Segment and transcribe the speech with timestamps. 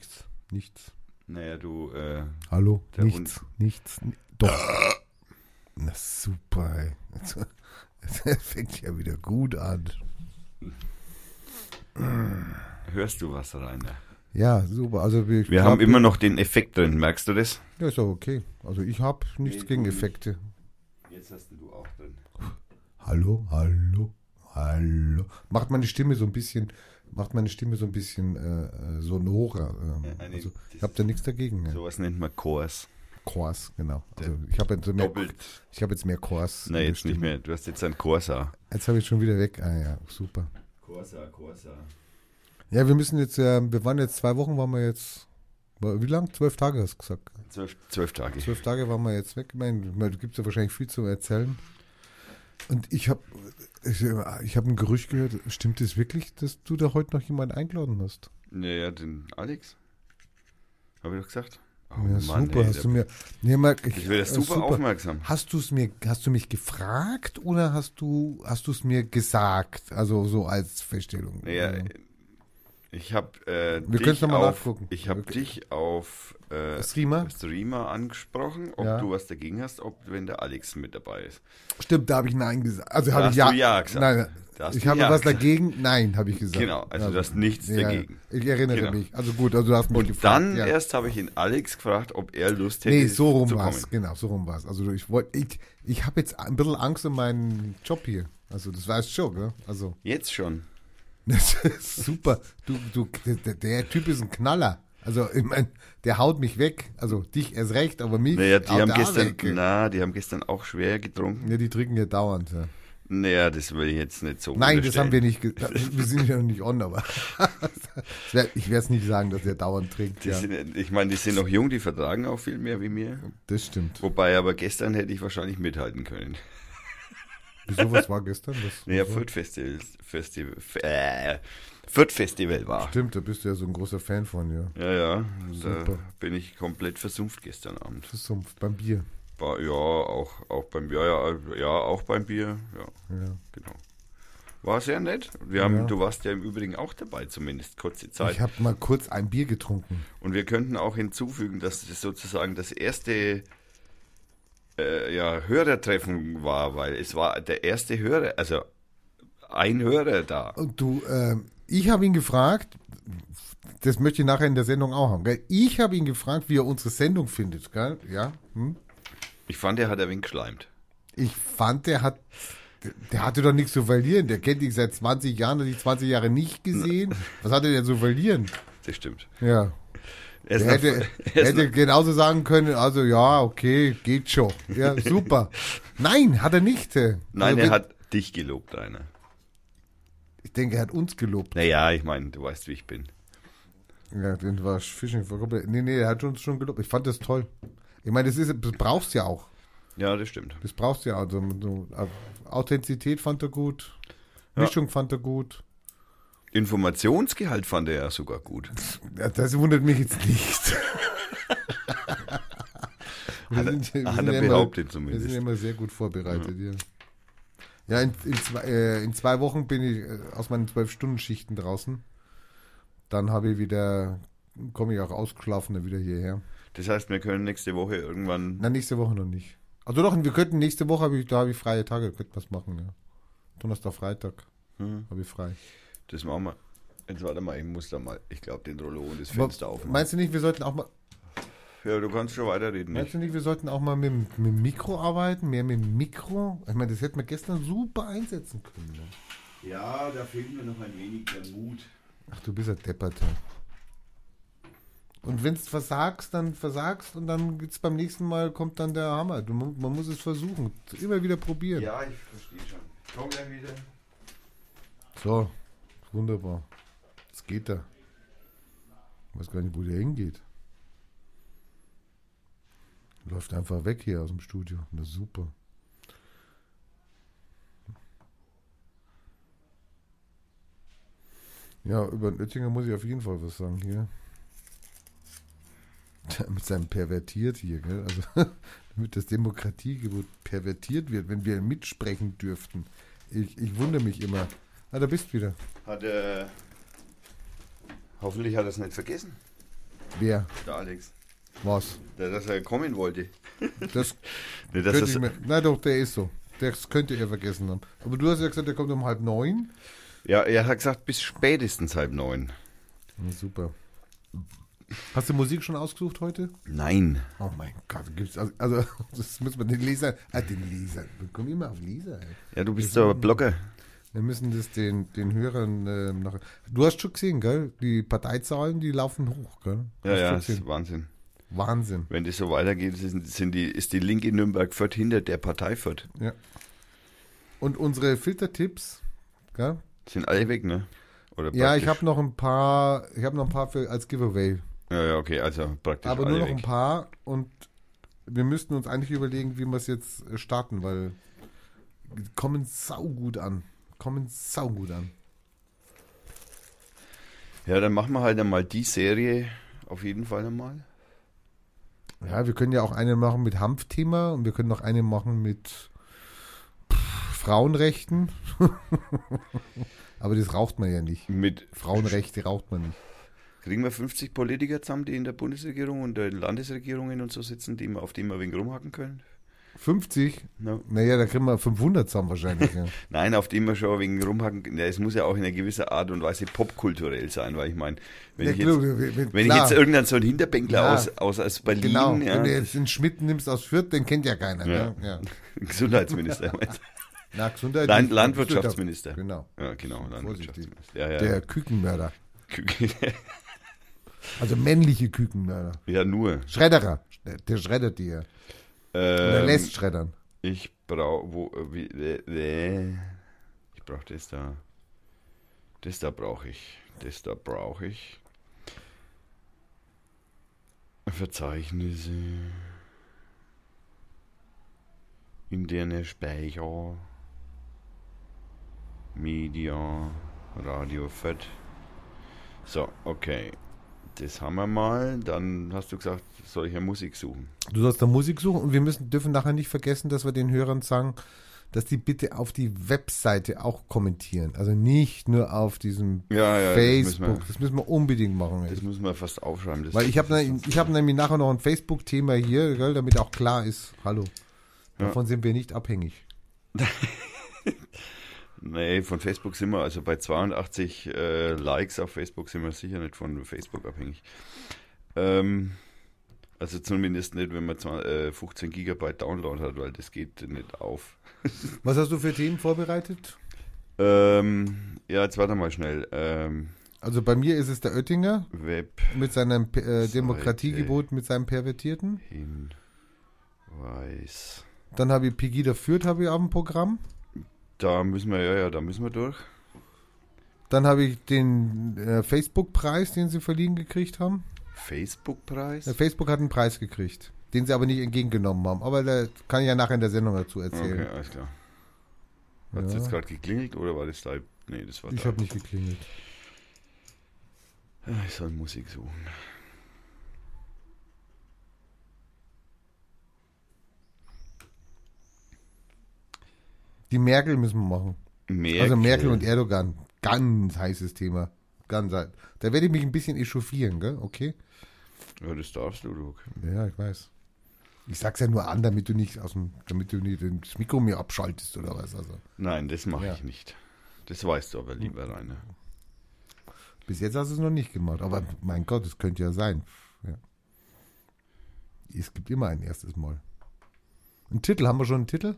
[0.00, 0.24] nichts.
[0.50, 0.92] Nichts.
[1.26, 2.82] Naja, du, äh, Hallo?
[2.96, 3.40] Der nichts.
[3.58, 4.00] Nichts.
[4.02, 4.58] ni- Doch.
[5.76, 6.92] Na super, ey.
[7.20, 7.44] Also,
[8.00, 9.84] Das fängt ja wieder gut an.
[12.92, 13.94] hörst du was, Rainer?
[14.32, 15.02] Ja, super.
[15.02, 17.60] Also wir, Wir haben immer noch den Effekt drin, merkst du das?
[17.78, 18.42] Ja, ist doch okay.
[18.64, 19.84] Also ich habe nichts Nee, gegen.
[19.84, 20.38] Effekte.
[21.10, 22.16] Jetzt hast du auch drin.
[23.00, 24.12] Hallo, hallo,
[24.54, 25.26] hallo.
[25.50, 26.72] Macht meine Stimme so ein bisschen,
[27.12, 28.64] macht meine Stimme so ein bisschen äh,
[28.98, 29.74] äh, sonorer.
[29.82, 31.66] Ähm, eine- also ich habe da nichts dagegen.
[31.66, 31.72] Ja.
[31.72, 32.88] Sowas nennt man Chors.
[33.24, 34.02] Chors, genau.
[34.16, 35.34] Also ich habe jetzt mehr, Doppelt.
[35.72, 36.66] ich habe jetzt mehr Chors.
[36.68, 37.26] in Nein, jetzt nicht Stimme.
[37.26, 37.38] mehr.
[37.38, 38.52] Du hast jetzt ein Corsa.
[38.72, 39.60] Jetzt habe ich schon wieder weg.
[39.62, 40.46] Ah ja, super.
[40.80, 41.70] Corsa, Corsa.
[42.70, 45.26] Ja, wir müssen jetzt, äh, wir waren jetzt zwei Wochen, waren wir jetzt,
[45.80, 46.32] wie lang?
[46.32, 47.30] Zwölf Tage hast du gesagt.
[47.50, 48.38] Zwölf, zwölf Tage.
[48.40, 49.48] Zwölf Tage waren wir jetzt weg.
[49.52, 51.58] Ich meine, da gibt es ja wahrscheinlich viel zu erzählen.
[52.68, 53.20] Und ich habe
[53.84, 54.04] ich,
[54.44, 58.00] ich hab ein Gerücht gehört, stimmt es wirklich, dass du da heute noch jemanden eingeladen
[58.02, 58.30] hast?
[58.50, 59.76] Naja, den Alex.
[61.02, 61.60] Habe ich doch gesagt.
[61.90, 63.06] Oh, ja, Mann, super, ey, hast du mir.
[63.42, 65.20] Nee, Marc, ich werde äh, super, aufmerksam.
[65.24, 69.02] Hast du es mir, hast du mich gefragt oder hast du, hast du es mir
[69.02, 69.90] gesagt?
[69.92, 71.40] Also so als Feststellung.
[71.42, 71.88] Naja, Ähm,
[72.92, 74.86] ich habe äh, Wir dich auf, nachgucken.
[74.90, 75.32] ich habe Okay.
[75.40, 77.28] dich auf äh, Streamer?
[77.30, 78.98] Streamer angesprochen, ob Ja.
[78.98, 81.40] du was dagegen hast, ob wenn der Alex mit dabei ist.
[81.80, 82.90] Stimmt, da habe ich Nein gesagt.
[82.90, 83.52] Also habe ich ja.
[83.52, 84.00] Ja gesagt.
[84.00, 84.26] Nein,
[84.74, 85.36] ich habe Ja was gesagt.
[85.40, 85.74] dagegen.
[85.80, 86.58] Nein, habe ich gesagt.
[86.58, 88.18] Genau, also du hast nichts ja, dagegen.
[88.30, 88.90] Ich erinnere Genau.
[88.92, 89.14] mich.
[89.14, 90.34] Also gut, also du hast mich Und gefragt.
[90.42, 90.66] dann ja.
[90.66, 93.88] erst habe ich ihn Alex gefragt, ob er Lust hätte Nee, so rum war es.
[93.88, 94.66] Genau, so rum war es.
[94.66, 98.26] Also ich wollte, ich, ich habe jetzt ein bisschen Angst um meinen Job hier.
[98.52, 99.52] Also das weißt du schon, gell?
[99.68, 100.64] Also Jetzt schon.
[101.30, 102.40] Das ist super.
[102.66, 103.08] Du, du,
[103.62, 104.82] der, Typ ist ein Knaller.
[105.02, 105.68] Also ich meine,
[106.04, 106.90] der haut mich weg.
[106.96, 108.36] Also dich erst recht, aber mich.
[108.36, 109.44] Naja, die haben gestern, weg.
[109.54, 111.50] na, die haben gestern auch schwer getrunken.
[111.50, 112.52] Ja, die trinken ja dauernd.
[112.52, 112.64] Ja.
[113.12, 115.42] Naja, das will ich jetzt nicht so Nein, das haben wir nicht.
[115.42, 117.02] Wir sind ja noch nicht on, aber
[118.54, 120.24] ich werde es nicht sagen, dass er dauernd trinkt.
[120.24, 123.18] Ja, sind, ich meine, die sind noch jung, die vertragen auch viel mehr wie mir.
[123.48, 124.00] das stimmt.
[124.00, 126.36] Wobei, aber gestern hätte ich wahrscheinlich mithalten können.
[127.66, 128.54] Wieso was war gestern?
[128.64, 131.38] Das, Naja, Fürth Festival, Festival, äh,
[131.86, 132.88] Fürth Festival war.
[132.88, 134.64] Stimmt, da bist du ja so ein großer Fan von, ja.
[134.82, 135.98] Ja, ja, da Super.
[136.20, 138.06] bin ich komplett versumpft gestern Abend.
[138.12, 139.04] So beim Bier.
[139.38, 143.24] War, ja, auch, auch beim, ja, ja, ja, auch beim Bier, ja, Ja.
[143.52, 143.72] genau.
[144.62, 145.30] War sehr nett.
[145.46, 145.84] Wir haben, Ja.
[145.84, 148.32] du warst ja im Übrigen auch dabei, zumindest kurze Zeit.
[148.32, 150.04] Ich habe mal kurz ein Bier getrunken.
[150.20, 153.42] Und wir könnten auch hinzufügen, dass das sozusagen das erste
[154.80, 158.62] äh, ja, Hörertreffen war, weil es war der erste Hörer, also
[159.48, 160.50] ein Hörer da.
[160.50, 162.76] Und du, ähm, ich habe ihn gefragt,
[163.82, 165.42] das möchte ich nachher in der Sendung auch haben, gell?
[165.48, 167.98] Ich habe ihn gefragt, wie er unsere Sendung findet, gell?
[168.10, 168.32] Ja.
[168.54, 168.76] Hm?
[169.48, 170.68] Ich fand, er hat ein wenig geschleimt.
[171.16, 172.20] Ich fand, der hat,
[173.12, 174.28] der hatte doch nichts zu verlieren.
[174.28, 177.14] Der kennt dich seit 20 Jahren, hat dich 20 Jahre nicht gesehen.
[177.42, 178.46] Was hat er denn zu verlieren?
[178.86, 179.26] Das stimmt.
[179.40, 179.72] Ja.
[180.50, 184.52] Er hätte, er hätte genauso sagen können, also ja, okay, geht schon.
[184.68, 185.48] Ja, super.
[185.96, 186.96] Nein, hat er nicht.
[186.96, 187.18] äh.
[187.32, 189.02] Nein, Also, er hat dich gelobt, Rainer.
[190.42, 191.54] Ich denke, er hat uns gelobt.
[191.54, 193.04] Naja, ich meine, du weißt, wie ich bin.
[194.12, 195.62] Ja, den war Fishing for Company.
[195.68, 196.80] Nee, nee, er hat uns schon gelobt.
[196.80, 197.46] Ich fand das toll.
[198.02, 199.46] Ich meine, das, ist, das brauchst du ja auch.
[199.96, 200.56] Ja, das stimmt.
[200.62, 201.16] Das brauchst du ja.
[201.16, 201.86] Also, so,
[202.46, 203.96] Authentizität fand er gut.
[204.56, 204.62] Ja.
[204.62, 205.62] Mischung fand er gut.
[206.52, 208.70] Informationsgehalt fand er ja sogar gut.
[209.16, 210.76] Ja, das wundert mich jetzt nicht.
[213.50, 215.22] Wir Hat er- sind- wir hat sind er ja immer- behauptet Wir zumindest.
[215.24, 216.70] sind ja immer sehr gut vorbereitet, ja.
[217.88, 221.18] Ja, in, in, zwei, äh, in zwei Wochen bin ich äh, aus meinen zwölf Stunden
[221.18, 222.04] Schichten draußen.
[223.08, 224.20] Dann habe ich wieder,
[224.72, 226.40] komme ich auch ausgeschlafen wieder hierher.
[226.74, 228.58] Das heißt, wir können nächste Woche irgendwann.
[228.60, 229.56] Na, nächste Woche noch nicht.
[229.84, 232.38] Also doch, wir könnten nächste Woche, habe ich, da habe ich freie Tage, könnten wir
[232.38, 232.94] es machen, ja.
[233.58, 234.34] Donnerstag, Freitag
[234.78, 235.56] Hm, habe ich frei.
[236.10, 236.56] Das machen wir.
[237.08, 239.68] Jetzt warte mal, ich muss da mal, ich glaube, den Rollo und das Aber Fenster
[239.68, 239.92] aufmachen.
[239.92, 240.86] Meinst du nicht, wir sollten auch mal,
[241.84, 242.92] Ja, du kannst schon weiterreden.
[242.92, 243.14] meinst Nicht?
[243.14, 245.96] du nicht, wir sollten auch mal mit, dem- mit dem Mikro arbeiten, mehr mit dem
[245.96, 246.60] Mikro?
[246.68, 248.92] Ich meine, das hätten wir gestern super einsetzen können.
[248.92, 249.68] Ne?
[249.70, 251.80] Ja, da fehlt mir noch ein wenig der Mut.
[252.30, 253.26] Ach, du bist ein Depperter.
[255.22, 259.10] Und wenn du versagst, dann versagst und dann geht's beim nächsten Mal kommt dann der
[259.10, 259.42] Hammer.
[259.42, 260.72] Du, man muss es versuchen.
[261.00, 261.82] Immer wieder probieren.
[261.82, 262.78] Ja, ich verstehe schon.
[263.16, 263.68] Komm gleich wieder.
[265.22, 265.50] So,
[266.12, 266.62] wunderbar.
[267.28, 267.84] Jetzt geht er.
[269.32, 270.40] Ich weiß gar nicht, wo der hingeht.
[273.26, 274.78] Läuft einfach weg hier aus dem Studio.
[275.00, 275.46] Ist super.
[281.84, 284.08] Ja, über den Oettinger muss ich auf jeden Fall was sagen hier.
[286.48, 288.02] Mit seinem Pervertiert hier, gell?
[288.02, 288.22] Also,
[288.94, 292.84] damit das Demokratiegebot pervertiert wird, wenn wir mitsprechen dürften.
[293.30, 294.46] Ich, ich wundere mich immer.
[294.92, 295.54] Ah, da bist du wieder.
[295.86, 296.48] Hat er.
[298.20, 299.32] Hoffentlich hat er es nicht vergessen.
[300.18, 300.46] Wer?
[300.66, 301.12] Der Alex.
[301.62, 301.98] Was?
[302.18, 303.28] Der, dass er kommen wollte.
[303.92, 304.16] Das
[304.72, 306.30] Nee, das, ich mir, nein, doch, der ist so.
[306.58, 307.80] Das könnte er vergessen haben.
[308.04, 309.70] Aber du hast ja gesagt, der kommt um halb neun.
[310.24, 312.50] ja, er hat gesagt, bis spätestens halb neun.
[313.16, 313.72] Na, super.
[315.14, 316.50] Hast du Musik schon ausgesucht heute?
[316.66, 317.20] Nein.
[317.38, 318.84] Oh mein Gott, gibt's also, also
[319.16, 322.20] das müssen wir den Lesern, ah, den Lesern, wir kommen immer auf Leser.
[322.20, 322.26] Ey.
[322.56, 323.54] Ja, du bist der Blogger.
[324.12, 326.38] Wir müssen das den, den Hörern äh, nach.
[326.68, 327.72] Du hast schon gesehen, gell?
[327.80, 329.84] Die Parteizahlen, die laufen hoch, gell?
[330.04, 330.66] Ja, ja, das ist?
[330.66, 331.06] Wahnsinn.
[331.50, 332.06] Wahnsinn.
[332.08, 336.08] Wenn das so weitergeht, sind, sind die, ist die Linke Nürnberg-Fürth hinter der Partei Fürth.
[336.18, 336.32] Ja.
[337.60, 339.00] Und unsere Filtertipps,
[339.54, 339.76] gell?
[340.08, 340.86] Sind alle weg, ne?
[341.36, 344.58] Oder Ja, ich habe noch ein paar, ich habe noch ein paar für, als Giveaway.
[344.90, 346.56] Ja, ja, okay, also praktisch Aber nur noch weg.
[346.56, 347.48] ein paar und
[348.26, 351.12] wir müssten uns eigentlich überlegen, wie wir es jetzt starten, weil
[352.16, 353.62] die kommen saugut an.
[354.00, 355.10] Kommen saugut an.
[357.66, 359.46] Ja, dann machen wir halt einmal die Serie
[359.84, 360.82] auf jeden Fall einmal.
[362.26, 365.42] Ja, wir können ja auch eine machen mit Hanfthema und wir können noch eine machen
[365.42, 365.90] mit
[366.90, 368.32] pff, Frauenrechten.
[370.18, 371.28] Aber das raucht man ja nicht.
[371.28, 372.98] Mit Frauenrechte raucht man nicht.
[373.60, 377.76] kriegen wir 50 Politiker zusammen, die in der Bundesregierung und den Landesregierungen und so sitzen,
[377.76, 379.22] die wir, auf die wir ein wenig rumhacken können.
[379.76, 380.44] 50?
[380.58, 380.82] No.
[380.90, 382.74] Naja, da kriegen wir 500 zusammen wahrscheinlich.
[382.74, 382.84] Ja.
[383.10, 384.76] Nein, auf die wir schon wenig rumhacken.
[384.76, 387.74] Ja, Es muss ja auch in einer gewissen Art und Weise popkulturell sein, weil ich
[387.76, 387.96] meine,
[388.36, 389.58] wenn, Ja, ich, klar, jetzt, wir- wenn ich klar.
[389.68, 390.94] jetzt irgendeinen so einen Hinterbänkler Ja.
[390.94, 394.26] aus, aus, aus Berlin, Genau, wenn du jetzt den Schmidt nimmst aus Fürth, den kennt
[394.26, 394.66] ja keiner.
[394.66, 394.94] Ja.
[395.56, 396.52] Gesundheitsminister?
[397.32, 397.86] Na, Gesundheit.
[397.88, 399.12] Land, Landwirtschaftsminister.
[399.14, 399.46] Genau.
[399.58, 400.06] Ja, genau.
[400.10, 400.94] Landwirtschaftsminister.
[400.94, 402.12] Der Kükenmörder.
[404.40, 405.72] Also männliche Kükenmörder.
[405.86, 406.40] ja, nur.
[406.46, 407.00] Schredderer.
[407.48, 408.20] Der schreddert die ja.
[408.92, 410.12] Oder Ähm, lässt schreddern.
[410.42, 412.94] Ich brauche, wo, äh, wie, äh, äh,
[413.76, 414.56] ich brauche das da.
[415.82, 416.78] Das da brauche ich.
[417.00, 418.20] Das da brauche ich.
[421.08, 422.10] Verzeichnisse.
[425.50, 426.96] Interne Speicher.
[429.14, 430.10] Media.
[430.56, 431.48] Radio Fett.
[432.64, 433.52] So, okay.
[434.16, 435.18] Das haben wir mal.
[435.20, 437.48] Dann hast du gesagt, soll ich ja Musik suchen.
[437.72, 440.50] Du sollst da Musik suchen und wir müssen, dürfen nachher nicht vergessen, dass wir den
[440.50, 441.14] Hörern sagen,
[441.72, 444.54] dass die bitte auf die Webseite auch kommentieren.
[444.56, 447.20] Also nicht nur auf diesem Ja, ja, das Facebook.
[447.28, 448.66] müssen wir- Das müssen wir unbedingt machen.
[448.68, 449.84] Das müssen wir fast aufschreiben.
[449.84, 453.30] Das Weil ich habe ich hab nämlich nachher noch ein Facebook-Thema hier, gell, damit auch
[453.30, 454.24] klar ist, hallo,
[454.98, 455.06] Ja.
[455.06, 456.24] davon sind wir nicht abhängig.
[458.62, 462.98] Nee, von Facebook sind wir, also bei 82 äh, Likes auf Facebook sind wir sicher
[462.98, 464.22] nicht von Facebook abhängig.
[465.16, 465.72] Ähm,
[466.58, 470.80] also zumindest nicht, wenn man zwar, äh, 15 Gigabyte Download hat, weil das geht nicht
[470.80, 471.16] auf.
[471.84, 473.38] Was hast du für Themen vorbereitet?
[473.98, 476.06] Ähm, ja, jetzt warte mal schnell.
[476.12, 476.68] Ähm,
[477.00, 480.06] Also bei mir ist es der Oettinger Web mit seinem äh.
[480.06, 482.20] Demokratiegebot, mit seinem Pervertierten.
[483.70, 484.64] Hinweis.
[484.96, 486.98] Dann habe ich Pegida Fürth habe ich auf dem Programm.
[487.80, 489.36] Da müssen wir, ja, ja, da müssen wir durch.
[490.68, 494.44] Dann habe ich den äh, Facebook-Preis, den sie verliehen gekriegt haben.
[494.74, 495.86] Facebook-Preis?
[495.88, 498.82] Äh, Facebook hat einen Preis gekriegt, den sie aber nicht entgegengenommen haben.
[498.82, 501.00] Aber da kann ich ja nachher in der Sendung dazu erzählen.
[501.00, 501.48] Okay, alles klar.
[502.74, 502.98] Hat es Ja.
[503.00, 504.34] jetzt gerade geklingelt oder war das da?
[504.68, 505.98] Nee, das war Ich habe nicht geklingelt.
[508.06, 509.10] Ja, Ich soll Musik suchen.
[517.10, 518.16] Die Merkel müssen wir machen.
[518.48, 518.82] Merkel.
[518.82, 519.94] Also Merkel und Erdogan.
[520.22, 521.50] Ganz heißes Thema.
[521.88, 522.28] Ganz heiß.
[522.60, 524.16] Da werde ich mich ein bisschen echauffieren, gell?
[524.20, 524.54] Okay?
[525.40, 526.34] Ja, das darfst du, du.
[526.66, 527.30] Ja, ich weiß.
[528.06, 531.00] Ich sag's ja nur an, damit du nicht aus dem, damit du nicht das Mikro
[531.00, 532.14] mir abschaltest oder was.
[532.14, 533.34] Also Nein, das mache Ja.
[533.34, 533.74] ich nicht.
[534.26, 535.56] Das weißt du aber, lieber Rainer.
[537.06, 538.22] bis jetzt hast du es noch nicht gemacht.
[538.22, 539.82] Aber mein Gott, es könnte ja sein.
[540.22, 540.34] Ja.
[542.16, 543.40] Es gibt immer ein erstes Mal.
[544.50, 545.56] Einen Titel, haben wir schon einen Titel?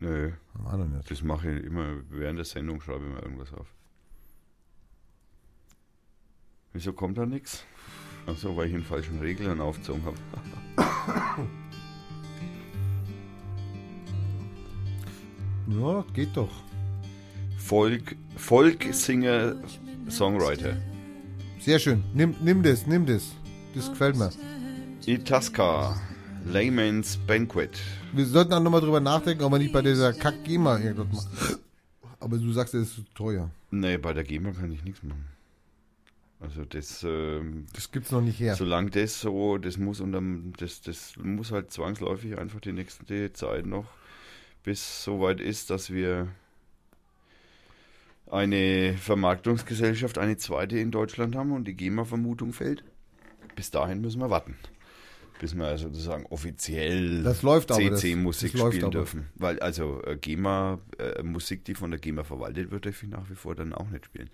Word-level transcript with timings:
Nö, 0.00 0.32
noch 0.54 0.76
nicht. 0.76 1.10
das 1.10 1.22
mache 1.22 1.50
ich 1.50 1.64
immer 1.64 1.88
während 2.10 2.38
der 2.38 2.44
Sendung, 2.44 2.80
schreibe 2.80 3.04
ich 3.04 3.12
mir 3.12 3.22
irgendwas 3.22 3.52
auf. 3.52 3.66
Wieso 6.72 6.92
kommt 6.92 7.18
da 7.18 7.26
nichts? 7.26 7.64
Achso, 8.26 8.56
weil 8.56 8.68
ich 8.68 8.74
in 8.74 8.84
falschen 8.84 9.18
Reglern 9.18 9.60
aufgezogen 9.60 10.04
habe. 10.04 10.16
Ja, 15.70 16.02
geht 16.14 16.34
doch. 16.34 16.48
Folk, 17.58 18.16
Folk-Singer, 18.36 19.56
Songwriter. 20.08 20.78
Sehr 21.60 21.78
schön. 21.78 22.02
Nimm, 22.14 22.34
nimm 22.40 22.62
das, 22.62 22.86
nimm 22.86 23.04
das. 23.04 23.34
Das 23.74 23.90
gefällt 23.90 24.16
mir. 24.16 24.30
Itasca, 25.04 26.00
Layman's 26.52 27.16
Banquet. 27.26 27.70
Wir 28.12 28.24
sollten 28.26 28.52
auch 28.52 28.60
nochmal 28.62 28.80
drüber 28.80 29.00
nachdenken, 29.00 29.42
ob 29.44 29.52
wir 29.52 29.58
nicht 29.58 29.72
bei 29.72 29.82
dieser 29.82 30.12
Kack-GEMA 30.12 30.78
irgendwas 30.78 31.26
machen. 31.26 31.58
Aber 32.20 32.36
du 32.38 32.50
sagst, 32.52 32.74
es 32.74 32.88
ist 32.88 32.94
zu 32.94 33.02
teuer. 33.14 33.50
Nee, 33.70 33.98
bei 33.98 34.12
der 34.12 34.24
GEMA 34.24 34.52
kann 34.52 34.72
ich 34.72 34.82
nichts 34.82 35.02
machen. 35.02 35.24
Also 36.40 36.64
das, 36.64 37.02
ähm, 37.04 37.66
Das 37.74 37.90
gibt's 37.90 38.10
noch 38.12 38.20
nicht 38.20 38.38
her. 38.40 38.54
solange 38.54 38.90
das 38.90 39.20
so, 39.20 39.58
das 39.58 39.76
muss 39.76 40.00
unter, 40.00 40.22
das, 40.56 40.80
das 40.82 41.14
muss 41.16 41.50
halt 41.50 41.72
zwangsläufig 41.72 42.38
einfach 42.38 42.60
die 42.60 42.72
nächste 42.72 43.32
Zeit 43.32 43.66
noch, 43.66 43.86
bis 44.62 45.02
soweit 45.04 45.40
ist, 45.40 45.70
dass 45.70 45.90
wir 45.90 46.28
eine 48.30 48.94
Vermarktungsgesellschaft, 48.98 50.16
eine 50.18 50.36
zweite 50.36 50.78
in 50.78 50.90
Deutschland 50.92 51.34
haben 51.34 51.52
und 51.52 51.66
die 51.66 51.74
GEMA-Vermutung 51.74 52.52
fällt. 52.52 52.84
bis 53.56 53.70
dahin 53.70 54.00
müssen 54.00 54.20
wir 54.20 54.30
warten. 54.30 54.54
Bis 55.40 55.54
wir 55.54 55.66
also 55.66 55.88
sozusagen 55.88 56.26
offiziell 56.26 57.24
CC-Musik 57.32 58.50
spielen 58.58 58.82
aber. 58.84 58.90
dürfen. 58.90 59.28
Weil 59.36 59.60
also 59.60 60.02
äh, 60.04 60.16
GEMA, 60.16 60.80
äh, 60.98 61.22
Musik, 61.22 61.64
die 61.64 61.74
von 61.74 61.90
der 61.92 62.00
GEMA 62.00 62.24
verwaltet 62.24 62.70
wird, 62.72 62.86
darf 62.86 63.02
ich 63.02 63.08
nach 63.08 63.28
wie 63.30 63.34
vor 63.36 63.54
dann 63.54 63.72
auch 63.72 63.88
nicht 63.88 64.06
spielen. 64.06 64.30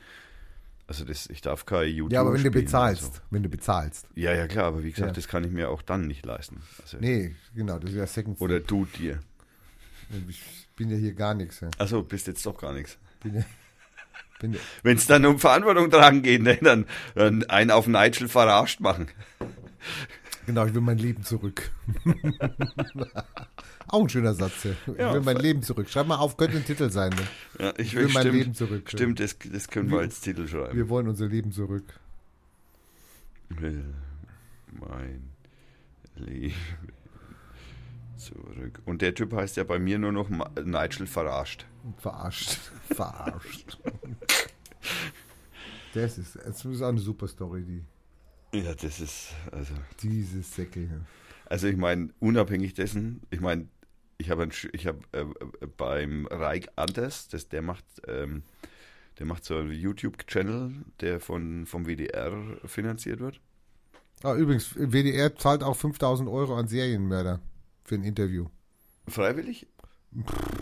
Also 0.86 1.04
das, 1.04 1.28
ich 1.30 1.40
darf 1.40 1.64
kein 1.66 1.88
YouTube 1.88 2.12
Ja, 2.12 2.20
aber 2.20 2.34
wenn 2.34 2.42
du 2.42 2.50
bezahlst, 2.50 3.02
so. 3.16 3.20
wenn 3.30 3.42
du 3.42 3.48
bezahlst. 3.48 4.06
Ja, 4.14 4.34
ja, 4.34 4.46
klar, 4.46 4.66
aber 4.66 4.82
wie 4.84 4.90
gesagt, 4.90 5.08
Ja. 5.10 5.14
das 5.14 5.28
kann 5.28 5.44
ich 5.44 5.50
mir 5.50 5.70
auch 5.70 5.82
dann 5.82 6.06
nicht 6.06 6.24
leisten. 6.26 6.60
Also, 6.82 6.98
Nee, 7.00 7.34
genau, 7.54 7.78
das 7.78 7.90
ist 7.90 7.96
ja 7.96 8.06
Second 8.06 8.40
Oder 8.40 8.60
du 8.60 8.84
dir. 8.86 9.20
Ich 10.28 10.68
bin 10.76 10.90
ja 10.90 10.96
hier 10.96 11.14
gar 11.14 11.34
nichts. 11.34 11.60
Ja. 11.60 11.70
Achso, 11.78 12.02
bist 12.02 12.26
jetzt 12.26 12.44
doch 12.44 12.58
gar 12.58 12.72
nichts. 12.74 12.98
Bin 13.22 13.34
ja, 13.34 13.44
bin 14.40 14.52
ja, 14.52 14.58
Wenn 14.82 14.96
es 14.98 15.06
dann 15.06 15.24
um 15.24 15.38
Verantwortung 15.38 15.90
tragen 15.90 16.22
geht, 16.22 16.42
ne, 16.42 16.58
dann, 16.60 16.84
dann 17.14 17.44
einen 17.44 17.70
auf 17.70 17.86
Nigel 17.86 18.28
verarscht 18.28 18.80
machen. 18.80 19.08
Genau, 20.46 20.66
ich 20.66 20.74
will 20.74 20.80
mein 20.80 20.98
Leben 20.98 21.22
zurück. 21.22 21.70
Auch 23.88 24.02
ein 24.02 24.08
schöner 24.08 24.34
Satz. 24.34 24.64
Ja. 24.64 24.70
Ich 24.86 24.98
Ja, 24.98 25.12
will 25.14 25.20
mein 25.20 25.36
Leben 25.36 25.62
zurück. 25.62 25.88
Schreib 25.88 26.06
mal 26.06 26.16
auf, 26.16 26.36
könnte 26.36 26.56
ein 26.56 26.64
Titel 26.64 26.90
sein. 26.90 27.10
Ne? 27.10 27.64
Ja, 27.64 27.72
ich 27.76 27.88
Ich 27.88 27.94
will 27.94 28.08
mein 28.08 28.22
stimmt, 28.22 28.34
Leben 28.34 28.54
zurück. 28.54 28.90
Stimmt, 28.90 29.20
das, 29.20 29.36
das 29.52 29.68
können 29.68 29.90
wir 29.90 29.98
als 29.98 30.20
Titel 30.20 30.48
schreiben. 30.48 30.76
Wir 30.76 30.88
wollen 30.88 31.08
unser 31.08 31.26
Leben 31.26 31.52
zurück. 31.52 31.84
will 33.50 33.84
mein 34.72 35.30
Leben 36.16 36.54
zurück. 38.16 38.80
Und 38.84 39.02
der 39.02 39.14
Typ 39.14 39.32
heißt 39.32 39.56
ja 39.56 39.64
bei 39.64 39.78
mir 39.78 39.98
nur 39.98 40.12
noch 40.12 40.28
Nigel 40.30 41.06
verarscht. 41.06 41.66
Verarscht. 41.98 42.58
Verarscht. 42.90 43.78
Das 45.94 46.18
ist, 46.18 46.34
das 46.34 46.64
ist 46.64 46.82
auch 46.82 46.88
eine 46.88 46.98
super 46.98 47.28
Story, 47.28 47.62
die, 47.62 47.84
Ja, 48.54 48.72
das 48.72 49.00
ist, 49.00 49.30
also, 49.50 49.74
diese 50.00 50.42
Säcke. 50.42 50.80
hier. 50.80 51.00
also 51.46 51.66
ich 51.66 51.76
meine, 51.76 52.10
unabhängig 52.20 52.74
dessen, 52.74 53.20
ich 53.30 53.40
meine, 53.40 53.66
ich 54.16 54.30
habe 54.30 54.48
ich 54.72 54.86
äh, 54.86 54.94
äh, 55.12 55.26
beim 55.76 56.26
Reik 56.26 56.68
Anders, 56.76 57.26
das, 57.26 57.48
der 57.48 57.62
macht, 57.62 57.84
ähm, 58.06 58.44
der 59.18 59.26
macht 59.26 59.44
so 59.44 59.56
einen 59.56 59.72
YouTube-Channel, 59.72 60.72
der 61.00 61.18
von, 61.18 61.66
vom 61.66 61.86
WDR 61.86 62.32
finanziert 62.64 63.18
wird. 63.18 63.40
Ah, 64.22 64.34
übrigens, 64.36 64.74
WDR 64.76 65.34
zahlt 65.34 65.64
auch 65.64 65.76
5000 65.76 66.28
Euro 66.28 66.54
an 66.54 66.68
Serienmörder 66.68 67.40
für 67.82 67.96
ein 67.96 68.04
Interview. 68.04 68.46
Freiwillig? 69.08 69.66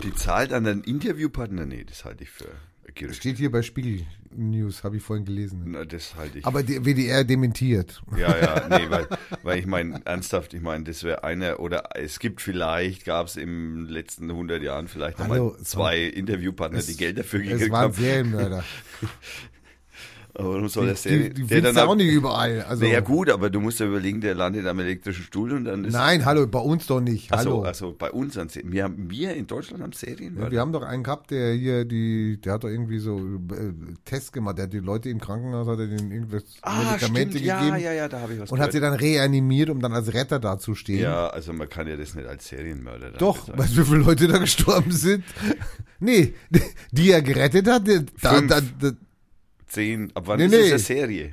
Die 0.02 0.14
zahlt 0.14 0.54
an 0.54 0.66
einen 0.66 0.82
Interviewpartner? 0.82 1.66
Nee, 1.66 1.84
das 1.84 2.06
halte 2.06 2.24
ich 2.24 2.30
für 2.30 2.48
Das 2.94 3.00
Gerücht. 3.00 3.20
steht 3.20 3.38
hier 3.38 3.50
bei 3.50 3.62
Spiegel 3.62 4.06
News, 4.34 4.84
habe 4.84 4.96
ich 4.96 5.02
vorhin 5.02 5.24
gelesen. 5.24 5.62
Na, 5.66 5.84
das 5.84 6.14
halte 6.16 6.38
ich. 6.38 6.46
Aber 6.46 6.62
die 6.62 6.84
WDR 6.84 7.24
dementiert. 7.24 8.02
Ja, 8.16 8.36
ja, 8.38 8.68
nee, 8.68 8.88
weil, 8.88 9.06
weil 9.42 9.58
ich 9.58 9.66
meine, 9.66 10.00
ernsthaft, 10.04 10.54
ich 10.54 10.62
meine, 10.62 10.84
das 10.84 11.04
wäre 11.04 11.24
einer, 11.24 11.60
oder 11.60 11.90
es 11.94 12.18
gibt 12.18 12.40
vielleicht, 12.40 13.04
gab 13.04 13.26
es 13.26 13.36
in 13.36 13.48
den 13.48 13.88
letzten 13.88 14.30
100 14.30 14.62
Jahren 14.62 14.88
vielleicht 14.88 15.18
nochmal 15.18 15.52
es 15.60 15.68
zwei 15.68 16.02
Interviewpartner, 16.02 16.82
die 16.82 16.96
Geld 16.96 17.18
dafür 17.18 17.40
Es 17.40 17.48
gekriegt 17.48 17.72
waren 17.72 17.82
haben. 17.84 17.92
Serienmörder. 17.92 18.64
Aber 20.34 20.54
warum 20.54 20.68
soll 20.68 20.84
Die, 20.86 20.90
das 20.92 21.02
die, 21.02 21.08
der, 21.10 21.18
die 21.28 21.34
der 21.42 21.46
findest 21.48 21.76
dann 21.76 21.84
du 21.86 21.90
auch 21.90 21.94
nicht 21.94 22.10
überall. 22.10 22.62
Also, 22.62 22.84
Naja, 22.84 23.00
gut, 23.00 23.28
aber 23.28 23.50
du 23.50 23.60
musst 23.60 23.80
ja 23.80 23.86
überlegen, 23.86 24.20
der 24.22 24.34
landet 24.34 24.66
am 24.66 24.78
elektrischen 24.78 25.24
Stuhl 25.24 25.52
und 25.52 25.64
dann 25.66 25.84
ist. 25.84 25.92
Nein, 25.92 26.24
hallo, 26.24 26.46
bei 26.46 26.58
uns 26.58 26.86
doch 26.86 27.00
nicht. 27.00 27.30
also, 27.32 27.50
Hallo. 27.50 27.62
also 27.64 27.94
bei 27.98 28.10
uns 28.10 28.38
an 28.38 28.48
Serien. 28.48 28.72
Wir, 28.72 28.84
haben, 28.84 29.10
wir 29.10 29.34
in 29.34 29.46
Deutschland 29.46 29.82
haben 29.82 29.92
Serien. 29.92 30.38
Ja, 30.40 30.50
wir 30.50 30.60
haben 30.60 30.72
doch 30.72 30.82
einen 30.82 31.02
gehabt, 31.02 31.30
der 31.32 31.52
hier 31.54 31.84
die, 31.84 32.40
der 32.40 32.54
hat 32.54 32.64
doch 32.64 32.68
irgendwie 32.70 32.98
so 32.98 33.18
äh, 33.18 33.72
Tests 34.06 34.32
gemacht, 34.32 34.56
der 34.56 34.64
hat 34.64 34.72
die 34.72 34.78
Leute 34.78 35.10
im 35.10 35.20
Krankenhaus, 35.20 35.66
hat 35.68 35.78
er 35.80 35.86
denen 35.86 36.10
irgendwas 36.10 36.44
ah, 36.62 36.92
Medikamente 36.92 37.32
stimmt, 37.32 37.44
ja, 37.46 37.58
gegeben 37.60 37.78
ja, 37.84 37.92
ja, 37.92 38.08
da 38.08 38.20
habe 38.20 38.32
ich 38.34 38.40
was 38.40 38.50
und 38.50 38.58
hat 38.58 38.72
sie 38.72 38.80
gehört. 38.80 38.94
dann 38.94 39.00
reanimiert, 39.00 39.68
um 39.68 39.80
dann 39.80 39.92
als 39.92 40.14
Retter 40.14 40.38
dazustehen. 40.40 41.00
Ja, 41.02 41.26
also 41.28 41.52
man 41.52 41.68
kann 41.68 41.86
ja 41.88 41.96
das 41.96 42.14
nicht 42.14 42.26
als 42.26 42.48
Serienmörder 42.48 43.10
Doch, 43.12 43.38
bezeichnen. 43.40 43.58
weißt 43.58 43.76
du, 43.76 43.80
wie 43.82 43.84
viele 43.84 43.98
Leute 43.98 44.28
da 44.28 44.38
gestorben 44.38 44.92
sind? 44.92 45.24
Nee, 46.00 46.32
die 46.90 47.10
er 47.10 47.20
gerettet 47.20 47.68
hat, 47.68 47.86
die- 47.86 48.06
da, 48.22 48.40
da, 48.40 48.60
da, 48.80 48.90
Zehn, 49.72 50.14
ab 50.14 50.24
wann 50.26 50.38
Nee, 50.38 50.44
ist 50.46 50.50
nee. 50.50 50.58
das 50.58 50.68
eine 50.70 50.78
Serie? 51.00 51.32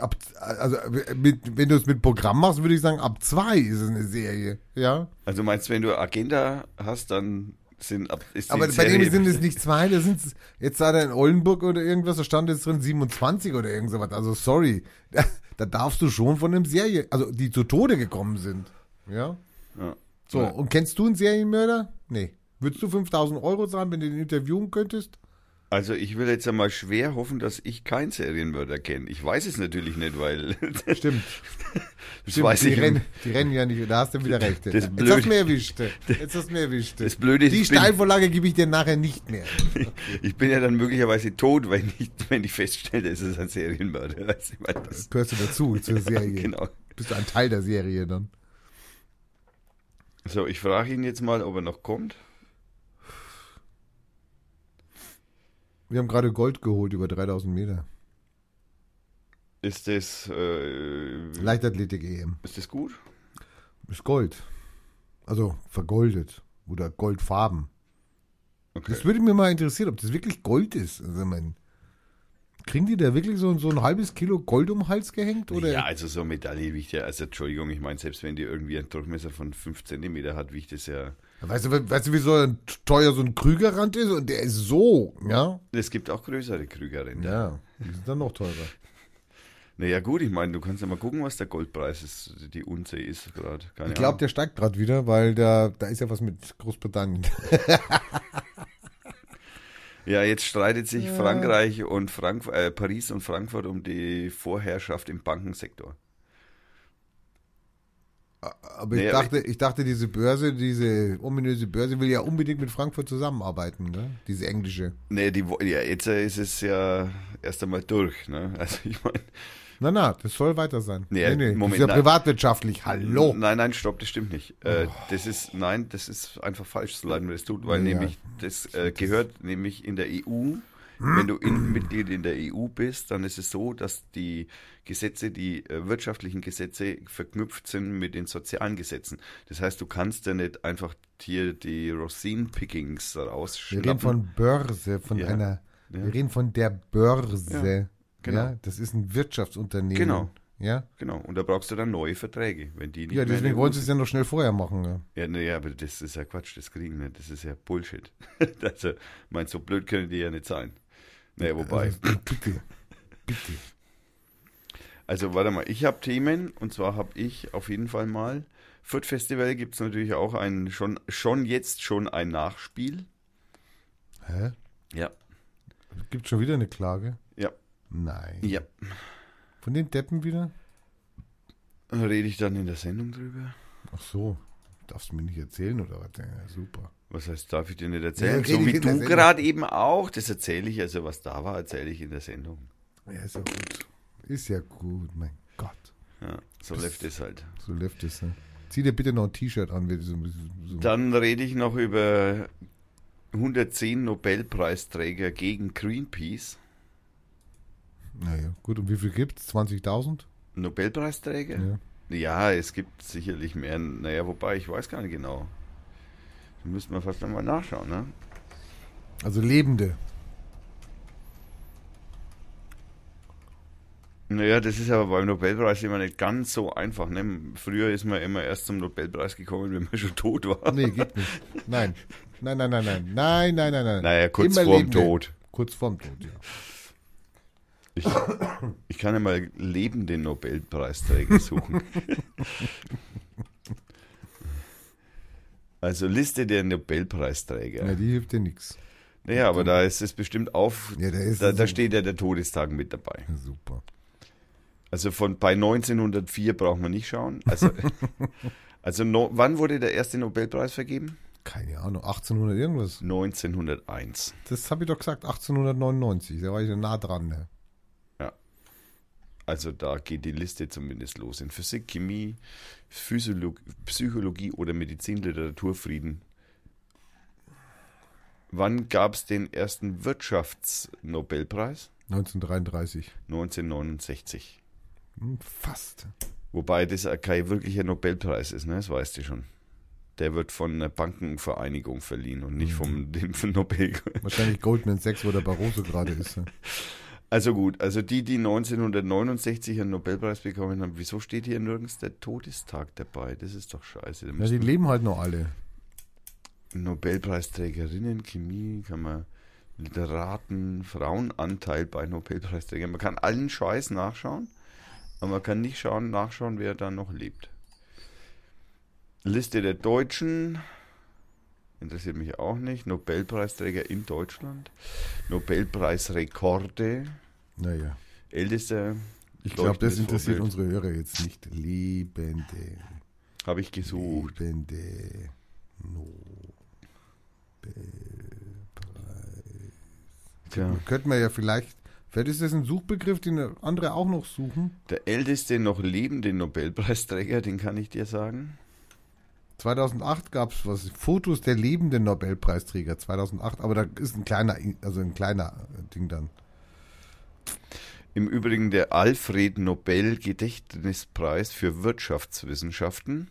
ab, 0.00 0.16
also 0.40 0.76
mit, 1.14 1.56
wenn 1.56 1.68
du 1.68 1.76
es 1.76 1.86
mit 1.86 2.02
Programm 2.02 2.40
machst, 2.40 2.60
würde 2.60 2.74
ich 2.74 2.80
sagen, 2.80 2.98
ab 2.98 3.22
zwei 3.22 3.56
ist 3.58 3.80
es 3.80 3.88
eine 3.88 4.02
Serie. 4.02 4.58
Ja. 4.74 5.06
Also 5.24 5.44
meinst 5.44 5.68
du, 5.68 5.74
wenn 5.74 5.82
du 5.82 5.96
Agenda 5.96 6.64
hast, 6.76 7.12
dann 7.12 7.54
sind 7.78 8.10
ab 8.10 8.24
ist 8.34 8.50
Aber 8.50 8.66
bei 8.66 8.84
dem 8.84 9.08
sind 9.08 9.26
es 9.28 9.40
nicht 9.40 9.60
zwei, 9.60 9.88
da 9.88 10.00
sind 10.00 10.18
es, 10.18 10.34
jetzt 10.58 10.80
da 10.80 11.00
in 11.00 11.12
Oldenburg 11.12 11.62
oder 11.62 11.80
irgendwas, 11.80 12.16
da 12.16 12.24
stand 12.24 12.48
jetzt 12.48 12.66
drin 12.66 12.80
27 12.80 13.54
oder 13.54 13.70
irgend 13.70 13.92
sowas. 13.92 14.10
Also 14.10 14.34
sorry, 14.34 14.82
da, 15.12 15.24
da 15.56 15.64
darfst 15.64 16.02
du 16.02 16.10
schon 16.10 16.36
von 16.36 16.52
einem 16.52 16.64
Serie, 16.64 17.06
also 17.10 17.30
die 17.30 17.50
zu 17.52 17.62
Tode 17.62 17.96
gekommen 17.96 18.38
sind. 18.38 18.66
Ja. 19.08 19.36
Ja. 19.78 19.94
So, 20.28 20.40
Ja. 20.42 20.48
und 20.50 20.68
kennst 20.68 20.98
du 20.98 21.06
einen 21.06 21.14
Serienmörder? 21.14 21.92
Nee. 22.08 22.34
Würdest 22.58 22.82
du 22.82 22.88
5000 22.88 23.40
Euro 23.40 23.68
zahlen, 23.68 23.92
wenn 23.92 24.00
du 24.00 24.10
den 24.10 24.18
interviewen 24.18 24.72
könntest? 24.72 25.16
Also 25.70 25.92
ich 25.92 26.16
will 26.16 26.26
jetzt 26.28 26.48
einmal 26.48 26.70
schwer 26.70 27.14
hoffen, 27.14 27.38
dass 27.38 27.60
ich 27.62 27.84
keinen 27.84 28.10
Serienmörder 28.10 28.78
kenne. 28.78 29.10
Ich 29.10 29.22
weiß 29.22 29.44
es 29.44 29.58
natürlich 29.58 29.98
nicht, 29.98 30.18
weil 30.18 30.56
Stimmt. 30.94 31.22
das 32.24 32.32
Stimmt, 32.32 32.44
weiß 32.46 32.60
die, 32.60 32.68
ich. 32.70 32.80
rennen, 32.80 33.02
die 33.22 33.32
rennen 33.32 33.52
ja 33.52 33.66
nicht, 33.66 33.90
da 33.90 33.98
hast 33.98 34.14
du 34.14 34.24
wieder 34.24 34.40
recht. 34.40 34.64
Das 34.64 34.72
Jetzt 34.72 34.96
Blöde- 34.96 35.14
hast 35.16 35.24
du 35.26 35.28
mir 35.28 35.34
erwischt. 35.36 35.78
Jetzt 36.08 36.34
hast 36.34 36.48
du 36.48 36.52
mir 36.54 36.60
erwischt. 36.60 36.98
Das 37.00 37.16
Blöde 37.16 37.44
ist, 37.46 37.52
Die 37.52 37.66
Steilvorlage 37.66 38.30
gebe 38.30 38.48
ich 38.48 38.54
dir 38.54 38.66
nachher 38.66 38.96
nicht 38.96 39.30
mehr. 39.30 39.44
Ich 40.22 40.34
bin 40.36 40.48
ja 40.50 40.58
dann 40.58 40.74
möglicherweise 40.74 41.36
tot, 41.36 41.68
wenn 41.68 41.92
ich, 41.98 42.10
wenn 42.30 42.44
ich 42.44 42.52
feststelle, 42.52 43.10
es 43.10 43.20
ist 43.20 43.38
ein 43.38 43.48
Serienmörder. 43.48 44.26
Also 44.28 44.54
ich 44.54 44.60
meine, 44.60 44.86
das, 44.88 45.10
Gehörst 45.10 45.32
du 45.32 45.36
dazu 45.36 45.76
zur 45.76 46.00
Serie. 46.00 46.30
genau. 46.32 46.66
Bist 46.96 47.10
du 47.10 47.14
ein 47.14 47.26
Teil 47.26 47.50
der 47.50 47.60
Serie 47.60 48.06
dann? 48.06 48.30
So, 50.24 50.46
ich 50.46 50.60
frage 50.60 50.94
ihn 50.94 51.04
jetzt 51.04 51.20
mal, 51.20 51.42
ob 51.42 51.56
er 51.56 51.60
noch 51.62 51.82
kommt. 51.82 52.14
Wir 55.88 56.00
haben 56.00 56.08
gerade 56.08 56.32
Gold 56.32 56.60
geholt 56.60 56.92
über 56.92 57.08
3000 57.08 57.54
Meter. 57.54 57.86
Ist 59.62 59.88
das, 59.88 60.28
äh, 60.28 61.32
Leichtathletik-EM. 61.40 62.36
ist 62.42 62.58
das 62.58 62.68
gut? 62.68 62.92
Ist 63.88 64.04
Gold. 64.04 64.42
Also 65.26 65.56
vergoldet. 65.68 66.42
Oder 66.66 66.90
Goldfarben. 66.90 67.68
Okay. 68.74 68.92
Das 68.92 69.04
würde 69.04 69.20
mich 69.20 69.34
mal 69.34 69.50
interessieren, 69.50 69.88
ob 69.88 69.96
das 69.96 70.12
wirklich 70.12 70.42
Gold 70.42 70.74
ist. 70.74 71.00
Also, 71.00 71.20
ich 71.20 71.26
mein, 71.26 71.56
kriegen 72.66 72.86
die 72.86 72.96
da 72.96 73.14
wirklich 73.14 73.38
so, 73.38 73.56
so 73.58 73.70
ein 73.70 73.82
halbes 73.82 74.14
Kilo 74.14 74.38
Gold 74.38 74.70
um 74.70 74.80
den 74.80 74.88
Hals 74.88 75.12
gehängt? 75.12 75.50
Oder? 75.50 75.72
Ja, 75.72 75.84
also 75.84 76.06
so 76.06 76.24
Medaille 76.24 76.74
wiegt 76.74 76.92
ja, 76.92 77.02
also 77.02 77.24
Entschuldigung, 77.24 77.70
ich 77.70 77.80
meine, 77.80 77.98
selbst 77.98 78.22
wenn 78.22 78.36
die 78.36 78.42
irgendwie 78.42 78.78
einen 78.78 78.90
Durchmesser 78.90 79.30
von 79.30 79.52
5 79.52 79.84
cm 79.84 80.36
hat, 80.36 80.52
wiegt 80.52 80.72
es 80.72 80.86
ja. 80.86 81.14
Weißt 81.40 81.66
du, 81.66 81.90
weißt 81.90 82.08
du, 82.08 82.12
wie 82.12 82.18
so 82.18 82.34
ein 82.34 82.58
teuer 82.84 83.12
so 83.12 83.20
ein 83.22 83.34
Krügerrand 83.34 83.96
ist? 83.96 84.10
Und 84.10 84.28
der 84.28 84.40
ist 84.42 84.54
so, 84.54 85.14
ja? 85.28 85.60
Es 85.72 85.90
gibt 85.90 86.10
auch 86.10 86.22
größere 86.22 86.66
Krügerrennen. 86.66 87.22
Ja, 87.22 87.58
die 87.78 87.92
sind 87.92 88.08
dann 88.08 88.18
noch 88.18 88.32
teurer. 88.32 88.52
Naja, 89.76 90.00
gut, 90.00 90.22
ich 90.22 90.30
meine, 90.30 90.52
du 90.52 90.60
kannst 90.60 90.82
ja 90.82 90.88
mal 90.88 90.98
gucken, 90.98 91.22
was 91.22 91.36
der 91.36 91.46
Goldpreis 91.46 92.02
ist, 92.02 92.34
die 92.52 92.64
Unze 92.64 92.98
ist 92.98 93.32
gerade. 93.34 93.64
Ich 93.86 93.94
glaube, 93.94 94.18
der 94.18 94.26
steigt 94.26 94.56
gerade 94.56 94.76
wieder, 94.76 95.06
weil 95.06 95.36
da, 95.36 95.72
da 95.78 95.86
ist 95.86 96.00
ja 96.00 96.10
was 96.10 96.20
mit 96.20 96.58
Großbritannien. 96.58 97.24
Ja, 100.08 100.22
jetzt 100.22 100.44
streitet 100.46 100.88
sich 100.88 101.10
Frankreich 101.10 101.84
und 101.84 102.10
Frank 102.10 102.46
äh, 102.46 102.70
Paris 102.70 103.10
und 103.10 103.20
Frankfurt 103.20 103.66
um 103.66 103.82
die 103.82 104.30
Vorherrschaft 104.30 105.10
im 105.10 105.22
Bankensektor. 105.22 105.96
Aber 108.40 108.94
ich 108.96 109.02
Nee, 109.02 109.10
dachte, 109.10 109.38
ich 109.40 109.58
dachte, 109.58 109.84
diese 109.84 110.06
Börse, 110.06 110.52
diese 110.54 111.18
ominöse 111.20 111.66
Börse 111.66 111.98
will 111.98 112.08
ja 112.08 112.20
unbedingt 112.20 112.60
mit 112.60 112.70
Frankfurt 112.70 113.08
zusammenarbeiten, 113.08 113.90
ne? 113.90 114.10
Diese 114.28 114.46
englische. 114.46 114.92
Nee, 115.08 115.30
die, 115.32 115.44
ja, 115.62 115.80
jetzt 115.82 116.06
äh, 116.06 116.24
ist 116.24 116.38
es 116.38 116.60
ja 116.60 117.08
erst 117.42 117.62
einmal 117.64 117.82
durch. 117.82 118.28
Ne? 118.28 118.52
Also 118.58 118.78
ich 118.84 119.02
meine, 119.02 119.20
Na, 119.80 119.90
na, 119.90 120.16
das 120.22 120.34
soll 120.34 120.56
weiter 120.56 120.80
sein. 120.80 121.06
Nee, 121.10 121.34
Moment, 121.54 121.62
das 121.62 121.80
ist 121.80 121.88
ja 121.88 121.94
privatwirtschaftlich. 121.94 122.86
Hallo. 122.86 123.34
Nein, 123.36 123.56
nein, 123.58 123.72
stopp, 123.72 123.98
das 123.98 124.08
stimmt 124.08 124.32
nicht. 124.32 124.54
Äh, 124.64 124.86
Oh. 124.86 124.92
das 125.10 125.26
ist, 125.26 125.54
nein, 125.54 125.88
das 125.88 126.08
ist 126.08 126.38
einfach 126.42 126.66
falsch, 126.66 126.94
so 126.96 127.08
leid 127.08 127.22
mir 127.22 127.32
das 127.32 127.42
tut, 127.44 127.66
weil 127.66 127.78
Ja, 127.86 127.94
nämlich 127.94 128.18
das 128.40 128.72
äh, 128.74 128.92
gehört 128.92 129.42
nämlich 129.42 129.84
in 129.84 129.96
der 129.96 130.06
EU. 130.06 130.54
Wenn 131.00 131.26
du 131.28 131.36
in, 131.36 131.72
Mitglied 131.72 132.08
in 132.08 132.22
der 132.22 132.34
EU 132.36 132.66
bist, 132.68 133.10
dann 133.10 133.22
ist 133.24 133.38
es 133.38 133.50
so, 133.50 133.72
dass 133.72 134.08
die 134.12 134.48
Gesetze, 134.84 135.30
die 135.30 135.64
äh, 135.70 135.86
wirtschaftlichen 135.86 136.40
Gesetze 136.40 136.98
verknüpft 137.06 137.66
sind 137.66 137.90
mit 137.98 138.14
den 138.14 138.26
sozialen 138.26 138.74
Gesetzen. 138.76 139.18
Das 139.48 139.60
heißt, 139.60 139.80
du 139.80 139.86
kannst 139.86 140.26
ja 140.26 140.34
nicht 140.34 140.64
einfach 140.64 140.94
hier 141.20 141.52
die 141.52 141.90
Rosin-Pickings 141.90 143.14
Wir 143.16 143.22
rausschnappen. 143.24 143.88
reden 143.90 144.00
von 144.00 144.28
Börse, 144.36 145.00
von 145.00 145.18
Ja. 145.18 145.28
einer, 145.28 145.62
Ja. 145.90 146.04
wir 146.04 146.14
reden 146.14 146.30
von 146.30 146.52
der 146.52 146.70
Börse. 146.90 147.88
Ja, 147.88 147.88
genau. 148.22 148.58
das 148.62 148.78
ist 148.78 148.94
ein 148.94 149.14
Wirtschaftsunternehmen. 149.14 149.96
Genau. 149.96 150.30
Ja, 150.60 150.88
Genau, 150.96 151.18
und 151.18 151.36
da 151.36 151.44
brauchst 151.44 151.70
du 151.70 151.76
dann 151.76 151.92
neue 151.92 152.16
Verträge, 152.16 152.72
wenn 152.74 152.90
die 152.90 153.06
nicht 153.06 153.16
ja 153.16 153.24
deswegen 153.24 153.54
wollen 153.56 153.70
EU 153.70 153.74
sie 153.74 153.78
es 153.78 153.86
ja 153.86 153.94
noch 153.94 154.06
schnell 154.08 154.24
vorher 154.24 154.50
machen. 154.50 154.82
Ja. 154.84 155.00
Ja, 155.14 155.28
naja, 155.28 155.56
aber 155.56 155.70
das 155.70 156.02
ist 156.02 156.16
ja 156.16 156.24
Quatsch, 156.24 156.56
das 156.56 156.72
kriegen 156.72 156.98
wir. 156.98 157.10
Das 157.10 157.30
ist 157.30 157.44
ja 157.44 157.54
Bullshit. 157.64 158.10
also, 158.62 158.90
meinst 159.30 159.52
so 159.52 159.60
blöd 159.60 159.86
können 159.86 160.08
die 160.08 160.16
ja 160.16 160.32
nicht 160.32 160.46
sein. 160.46 160.72
Naja, 161.38 161.56
wobei. 161.56 161.84
Also, 161.84 161.98
bitte, 162.00 162.60
bitte. 163.26 163.52
Also 165.06 165.32
warte 165.32 165.50
mal, 165.50 165.64
ich 165.68 165.84
habe 165.84 166.00
Themen 166.00 166.50
und 166.50 166.74
zwar 166.74 166.94
habe 166.94 167.18
ich 167.18 167.54
auf 167.54 167.70
jeden 167.70 167.88
Fall 167.88 168.06
mal. 168.06 168.44
Foot 168.82 169.06
Festival 169.06 169.54
gibt 169.54 169.74
es 169.74 169.80
natürlich 169.80 170.14
auch 170.14 170.34
ein, 170.34 170.70
schon, 170.70 171.00
schon 171.08 171.44
jetzt 171.44 171.82
schon 171.82 172.08
ein 172.08 172.28
Nachspiel. 172.28 173.06
Hä? 174.26 174.52
Ja. 174.92 175.10
Gibt 176.10 176.28
schon 176.28 176.40
wieder 176.40 176.54
eine 176.54 176.66
Klage? 176.66 177.16
Ja. 177.36 177.50
Nein. 177.90 178.40
Ja. 178.42 178.60
Von 179.60 179.74
den 179.74 179.90
Deppen 179.90 180.24
wieder? 180.24 180.50
Rede 181.90 182.28
ich 182.28 182.36
dann 182.36 182.56
in 182.56 182.66
der 182.66 182.76
Sendung 182.76 183.12
drüber? 183.12 183.54
Ach 183.92 184.00
so. 184.00 184.36
Darfst 184.86 185.10
du 185.10 185.16
mir 185.16 185.22
nicht 185.22 185.38
erzählen 185.38 185.80
oder 185.80 186.00
was? 186.00 186.10
Ja, 186.18 186.48
super. 186.48 186.90
Was 187.10 187.28
heißt, 187.28 187.52
darf 187.52 187.70
ich 187.70 187.76
dir 187.76 187.88
nicht 187.88 188.04
erzählen? 188.04 188.44
Ja, 188.44 188.56
so 188.56 188.66
wie 188.66 188.80
du 188.80 188.98
gerade 189.00 189.42
eben 189.42 189.64
auch. 189.64 190.10
Das 190.10 190.28
erzähle 190.28 190.68
ich, 190.68 190.80
also 190.80 191.04
was 191.04 191.22
da 191.22 191.42
war, 191.42 191.56
erzähle 191.56 191.90
ich 191.90 192.02
in 192.02 192.10
der 192.10 192.20
Sendung. 192.20 192.58
Ja, 193.06 193.22
ist 193.22 193.34
ja 193.34 193.40
gut. 193.40 193.86
Ist 194.28 194.48
ja 194.48 194.60
gut, 194.60 195.16
mein 195.16 195.30
Gott. 195.56 195.70
Ja, 196.20 196.38
so 196.62 196.74
läuft 196.74 197.02
es 197.04 197.20
halt. 197.20 197.46
So 197.66 197.72
läuft 197.72 198.04
es, 198.04 198.20
ne? 198.20 198.34
Zieh 198.68 198.82
dir 198.82 198.92
bitte 198.92 199.14
noch 199.14 199.24
ein 199.24 199.32
T-Shirt 199.32 199.70
an. 199.70 199.88
So, 200.00 200.16
so. 200.66 200.76
Dann 200.78 201.14
rede 201.14 201.42
ich 201.42 201.54
noch 201.54 201.76
über 201.76 202.50
110 203.32 204.04
Nobelpreisträger 204.04 205.30
gegen 205.30 205.72
Greenpeace. 205.72 206.58
Naja, 208.20 208.52
gut. 208.62 208.78
Und 208.78 208.90
wie 208.90 208.96
viel 208.96 209.10
gibt's? 209.10 209.54
20.000? 209.54 210.24
Nobelpreisträger? 210.54 211.58
Ja. 211.58 211.78
Ja, 212.10 212.52
es 212.52 212.72
gibt 212.72 213.02
sicherlich 213.02 213.54
mehr. 213.54 213.78
Naja, 213.78 214.26
wobei, 214.26 214.56
ich 214.56 214.68
weiß 214.68 214.88
gar 214.88 215.02
nicht 215.02 215.12
genau. 215.12 215.46
Da 216.64 216.70
müssten 216.70 216.92
wir 216.92 217.02
fast 217.02 217.22
einmal 217.22 217.42
nachschauen, 217.42 217.88
ne? 217.88 218.06
Also 219.24 219.40
Lebende. 219.40 219.96
Naja, 224.30 224.60
das 224.60 224.78
ist 224.78 224.90
aber 224.90 225.06
beim 225.06 225.26
Nobelpreis 225.26 225.82
immer 225.82 225.96
nicht 225.98 226.18
ganz 226.18 226.52
so 226.52 226.72
einfach. 226.74 227.08
Ne? 227.08 227.24
Früher 227.54 227.90
ist 227.90 228.04
man 228.04 228.20
immer 228.20 228.44
erst 228.44 228.66
zum 228.66 228.76
Nobelpreis 228.76 229.36
gekommen, 229.36 229.72
wenn 229.72 229.88
man 229.90 229.96
schon 229.98 230.14
tot 230.14 230.46
war. 230.46 230.70
Nee, 230.72 230.90
geht 230.90 231.16
nicht. 231.16 231.28
Nein. 231.66 231.94
Nein, 232.40 232.58
nein, 232.58 232.70
nein, 232.70 232.84
nein. 232.84 233.10
Nein, 233.14 233.54
nein, 233.54 233.72
nein, 233.72 233.84
nein. 233.84 234.02
Naja, 234.02 234.28
kurz 234.28 234.56
Immer 234.56 234.64
vorm 234.64 234.76
Lebende. 234.76 234.98
Tod. 234.98 235.32
Kurz 235.50 235.74
vorm 235.74 235.98
Tod, 235.98 236.16
ja. 236.20 236.28
Ich, 237.94 238.06
ich 238.86 238.98
kann 238.98 239.14
ja 239.14 239.18
mal 239.18 239.50
lebende 239.56 240.18
Nobelpreisträger 240.18 241.40
suchen. 241.40 241.82
also 245.80 246.06
Liste 246.06 246.46
der 246.46 246.64
Nobelpreisträger. 246.64 247.86
Ja, 247.86 247.94
die 247.94 248.10
hilft 248.10 248.32
dir 248.32 248.40
nichts. 248.40 248.76
Naja, 249.24 249.48
aber 249.48 249.62
da 249.62 249.82
ist 249.82 250.00
es 250.00 250.12
bestimmt 250.12 250.54
auf. 250.54 250.96
Ja, 250.98 251.10
da 251.10 251.18
da, 251.38 251.52
da 251.52 251.66
steht 251.66 251.92
ja 251.92 252.00
der 252.00 252.16
Todestag 252.16 252.72
mit 252.72 252.92
dabei. 252.92 253.24
Ja, 253.28 253.36
super. 253.36 253.82
Also 254.90 255.10
von 255.10 255.38
bei 255.38 255.52
1904 255.52 256.56
braucht 256.56 256.80
man 256.80 256.92
nicht 256.92 257.08
schauen. 257.08 257.40
Also, 257.44 257.70
also 258.82 259.04
no, 259.04 259.28
wann 259.32 259.58
wurde 259.58 259.80
der 259.80 259.92
erste 259.92 260.18
Nobelpreis 260.18 260.72
vergeben? 260.72 261.18
Keine 261.44 261.78
Ahnung, 261.78 262.02
1800 262.04 262.56
irgendwas. 262.56 263.02
1901. 263.02 264.34
Das 264.48 264.70
habe 264.70 264.84
ich 264.84 264.88
doch 264.88 264.98
gesagt, 264.98 265.24
1899. 265.24 266.40
Da 266.40 266.52
war 266.52 266.62
ich 266.62 266.68
ja 266.68 266.76
nah 266.76 266.96
dran. 266.96 267.28
Ne? 267.28 267.48
Also 269.48 269.72
da 269.72 269.96
geht 269.96 270.26
die 270.26 270.32
Liste 270.32 270.68
zumindest 270.68 271.16
los. 271.16 271.40
In 271.40 271.50
Physik, 271.50 271.88
Chemie, 271.88 272.36
Physiolog 272.90 273.58
Psychologie 273.86 274.52
oder 274.52 274.74
Medizin, 274.74 275.22
Literatur, 275.22 275.74
Frieden. 275.74 276.20
Wann 278.50 278.90
gab 278.90 279.14
es 279.14 279.24
den 279.24 279.50
ersten 279.50 280.04
Wirtschaftsnobelpreis? 280.04 281.88
1933. 282.10 283.10
1969. 283.28 284.62
Hm, 285.18 285.38
fast. 285.40 286.06
Wobei 286.52 286.84
das 286.84 287.08
kein 287.22 287.48
wirklicher 287.48 287.84
Nobelpreis 287.84 288.52
ist, 288.52 288.66
ne? 288.66 288.74
das 288.74 288.90
weißt 288.90 289.16
du 289.16 289.22
schon. 289.22 289.44
Der 290.18 290.34
wird 290.34 290.52
von 290.52 290.74
einer 290.74 290.90
Bankenvereinigung 290.90 292.02
verliehen 292.02 292.44
und 292.44 292.54
nicht 292.54 292.74
vom 292.74 293.12
dem 293.12 293.32
Nobel. 293.52 293.94
Wahrscheinlich 294.20 294.60
Goldman 294.60 294.98
Sachs, 294.98 295.24
wo 295.24 295.32
der 295.32 295.40
Barroso 295.40 295.82
gerade 295.82 296.12
ist. 296.12 296.38
Also 297.30 297.52
gut, 297.52 297.80
also 297.80 298.00
die, 298.00 298.22
die 298.22 298.36
1969 298.36 299.80
einen 299.80 299.90
Nobelpreis 299.90 300.40
bekommen 300.40 300.80
haben, 300.80 300.92
wieso 300.96 301.20
steht 301.20 301.44
hier 301.44 301.60
nirgends 301.60 301.98
der 301.98 302.18
Todestag 302.20 302.88
dabei? 302.94 303.34
Das 303.34 303.54
ist 303.54 303.74
doch 303.74 303.84
scheiße. 303.84 304.26
Ja, 304.38 304.46
die 304.46 304.58
leben 304.58 304.88
halt 304.88 305.02
noch 305.02 305.18
alle. 305.18 305.50
Nobelpreisträgerinnen, 306.72 308.22
Chemie, 308.22 308.82
kann 308.82 309.02
man 309.02 309.26
Literaten, 309.76 310.84
Frauenanteil 310.84 311.84
bei 311.84 312.06
Nobelpreisträgern. 312.06 312.90
Man 312.90 313.00
kann 313.00 313.18
allen 313.18 313.50
Scheiß 313.50 313.90
nachschauen, 313.90 314.48
aber 315.20 315.32
man 315.32 315.42
kann 315.42 315.60
nicht 315.60 315.78
schauen, 315.78 316.10
nachschauen, 316.10 316.58
wer 316.58 316.74
da 316.74 316.90
noch 316.90 317.12
lebt. 317.12 317.50
Liste 319.22 319.60
der 319.60 319.74
Deutschen, 319.74 320.58
interessiert 321.80 322.16
mich 322.16 322.38
auch 322.38 322.56
nicht. 322.56 322.86
Nobelpreisträger 322.86 323.88
in 323.90 324.04
Deutschland. 324.06 324.70
Nobelpreisrekorde, 325.28 327.06
Naja. 327.56 327.96
ältester. 328.30 328.96
Ich 329.44 329.54
glaube, 329.54 329.78
das 329.78 329.98
interessiert 329.98 330.38
Vorbild. 330.38 330.58
unsere 330.60 330.66
Hörer 330.82 330.90
jetzt 330.94 331.22
nicht. 331.24 331.46
Lebende. 331.54 332.44
Habe 333.46 333.60
ich 333.60 333.72
gesucht. 333.72 334.40
Lebende. 334.40 335.30
Tja. 340.50 340.76
Könnten 340.86 341.10
wir 341.10 341.18
ja 341.18 341.28
vielleicht, 341.28 341.76
vielleicht 342.10 342.28
ist 342.28 342.42
das 342.42 342.52
ein 342.54 342.64
Suchbegriff, 342.64 343.20
den 343.20 343.38
andere 343.62 343.92
auch 343.92 344.08
noch 344.08 344.24
suchen. 344.24 344.72
Der 344.90 345.06
älteste 345.06 345.58
noch 345.58 345.80
lebende 345.82 346.32
Nobelpreisträger, 346.32 347.40
den 347.40 347.58
kann 347.58 347.76
ich 347.76 347.90
dir 347.90 348.06
sagen. 348.06 348.58
2008 349.58 350.30
gab 350.30 350.52
es 350.52 350.64
was, 350.64 350.88
Fotos 350.90 351.40
der 351.40 351.56
lebenden 351.56 352.04
Nobelpreisträger 352.04 352.96
2008, 352.96 353.60
aber 353.60 353.74
da 353.74 353.86
ist 354.00 354.16
ein 354.16 354.24
kleiner, 354.24 354.56
also 354.82 355.00
ein 355.00 355.14
kleiner 355.14 355.52
Ding 355.94 356.08
dann. 356.08 356.30
Im 358.14 358.28
Übrigen 358.28 358.70
der 358.70 358.92
Alfred 358.92 359.58
Nobel 359.58 360.16
Gedächtnispreis 360.16 361.52
für 361.52 361.82
Wirtschaftswissenschaften 361.82 363.30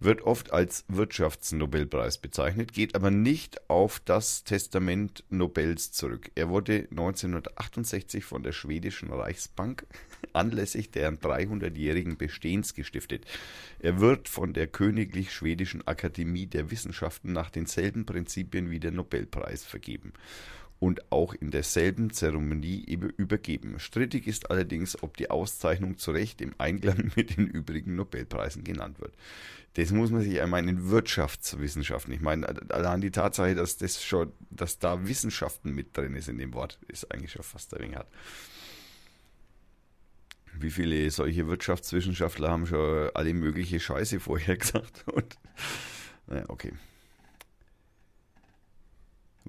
wird 0.00 0.22
oft 0.22 0.52
als 0.52 0.84
Wirtschaftsnobelpreis 0.88 2.18
bezeichnet, 2.18 2.72
geht 2.72 2.94
aber 2.94 3.10
nicht 3.10 3.68
auf 3.68 4.00
das 4.04 4.44
Testament 4.44 5.24
Nobels 5.28 5.92
zurück. 5.92 6.30
Er 6.34 6.48
wurde 6.48 6.86
1968 6.90 8.24
von 8.24 8.42
der 8.42 8.52
schwedischen 8.52 9.12
Reichsbank 9.12 9.86
anlässlich 10.32 10.90
deren 10.90 11.18
300-jährigen 11.18 12.16
Bestehens 12.16 12.74
gestiftet. 12.74 13.26
Er 13.80 14.00
wird 14.00 14.28
von 14.28 14.52
der 14.52 14.68
Königlich 14.68 15.32
Schwedischen 15.32 15.86
Akademie 15.86 16.46
der 16.46 16.70
Wissenschaften 16.70 17.32
nach 17.32 17.50
denselben 17.50 18.06
Prinzipien 18.06 18.70
wie 18.70 18.80
der 18.80 18.92
Nobelpreis 18.92 19.64
vergeben 19.64 20.12
und 20.80 21.10
auch 21.10 21.34
in 21.34 21.50
derselben 21.50 22.10
Zeremonie 22.10 22.84
über- 22.84 23.10
übergeben. 23.16 23.78
Strittig 23.78 24.26
ist 24.26 24.50
allerdings, 24.50 25.02
ob 25.02 25.16
die 25.16 25.30
Auszeichnung 25.30 25.98
zu 25.98 26.12
Recht 26.12 26.40
im 26.40 26.54
Einklang 26.58 27.10
mit 27.16 27.36
den 27.36 27.46
übrigen 27.48 27.96
Nobelpreisen 27.96 28.64
genannt 28.64 29.00
wird. 29.00 29.14
Das 29.74 29.92
muss 29.92 30.10
man 30.10 30.22
sich 30.22 30.40
einmal 30.40 30.66
in 30.68 30.88
Wirtschaftswissenschaften, 30.90 32.12
ich 32.12 32.20
meine, 32.20 32.46
allein 32.70 33.00
die 33.00 33.10
Tatsache, 33.10 33.54
dass 33.54 33.76
das 33.76 34.02
schon, 34.02 34.32
dass 34.50 34.78
da 34.78 35.06
Wissenschaften 35.06 35.72
mit 35.72 35.96
drin 35.96 36.14
ist 36.14 36.28
in 36.28 36.38
dem 36.38 36.54
Wort, 36.54 36.78
ist 36.88 37.12
eigentlich 37.12 37.32
schon 37.32 37.42
fast 37.42 37.74
ein 37.74 37.82
wenig 37.82 37.96
hart. 37.96 38.08
Wie 40.60 40.70
viele 40.70 41.08
solche 41.10 41.46
Wirtschaftswissenschaftler 41.46 42.50
haben 42.50 42.66
schon 42.66 43.10
alle 43.14 43.34
mögliche 43.34 43.78
Scheiße 43.78 44.18
vorher 44.18 44.56
gesagt? 44.58 45.04
Und, 45.06 45.36
naja, 46.26 46.44
okay. 46.48 46.72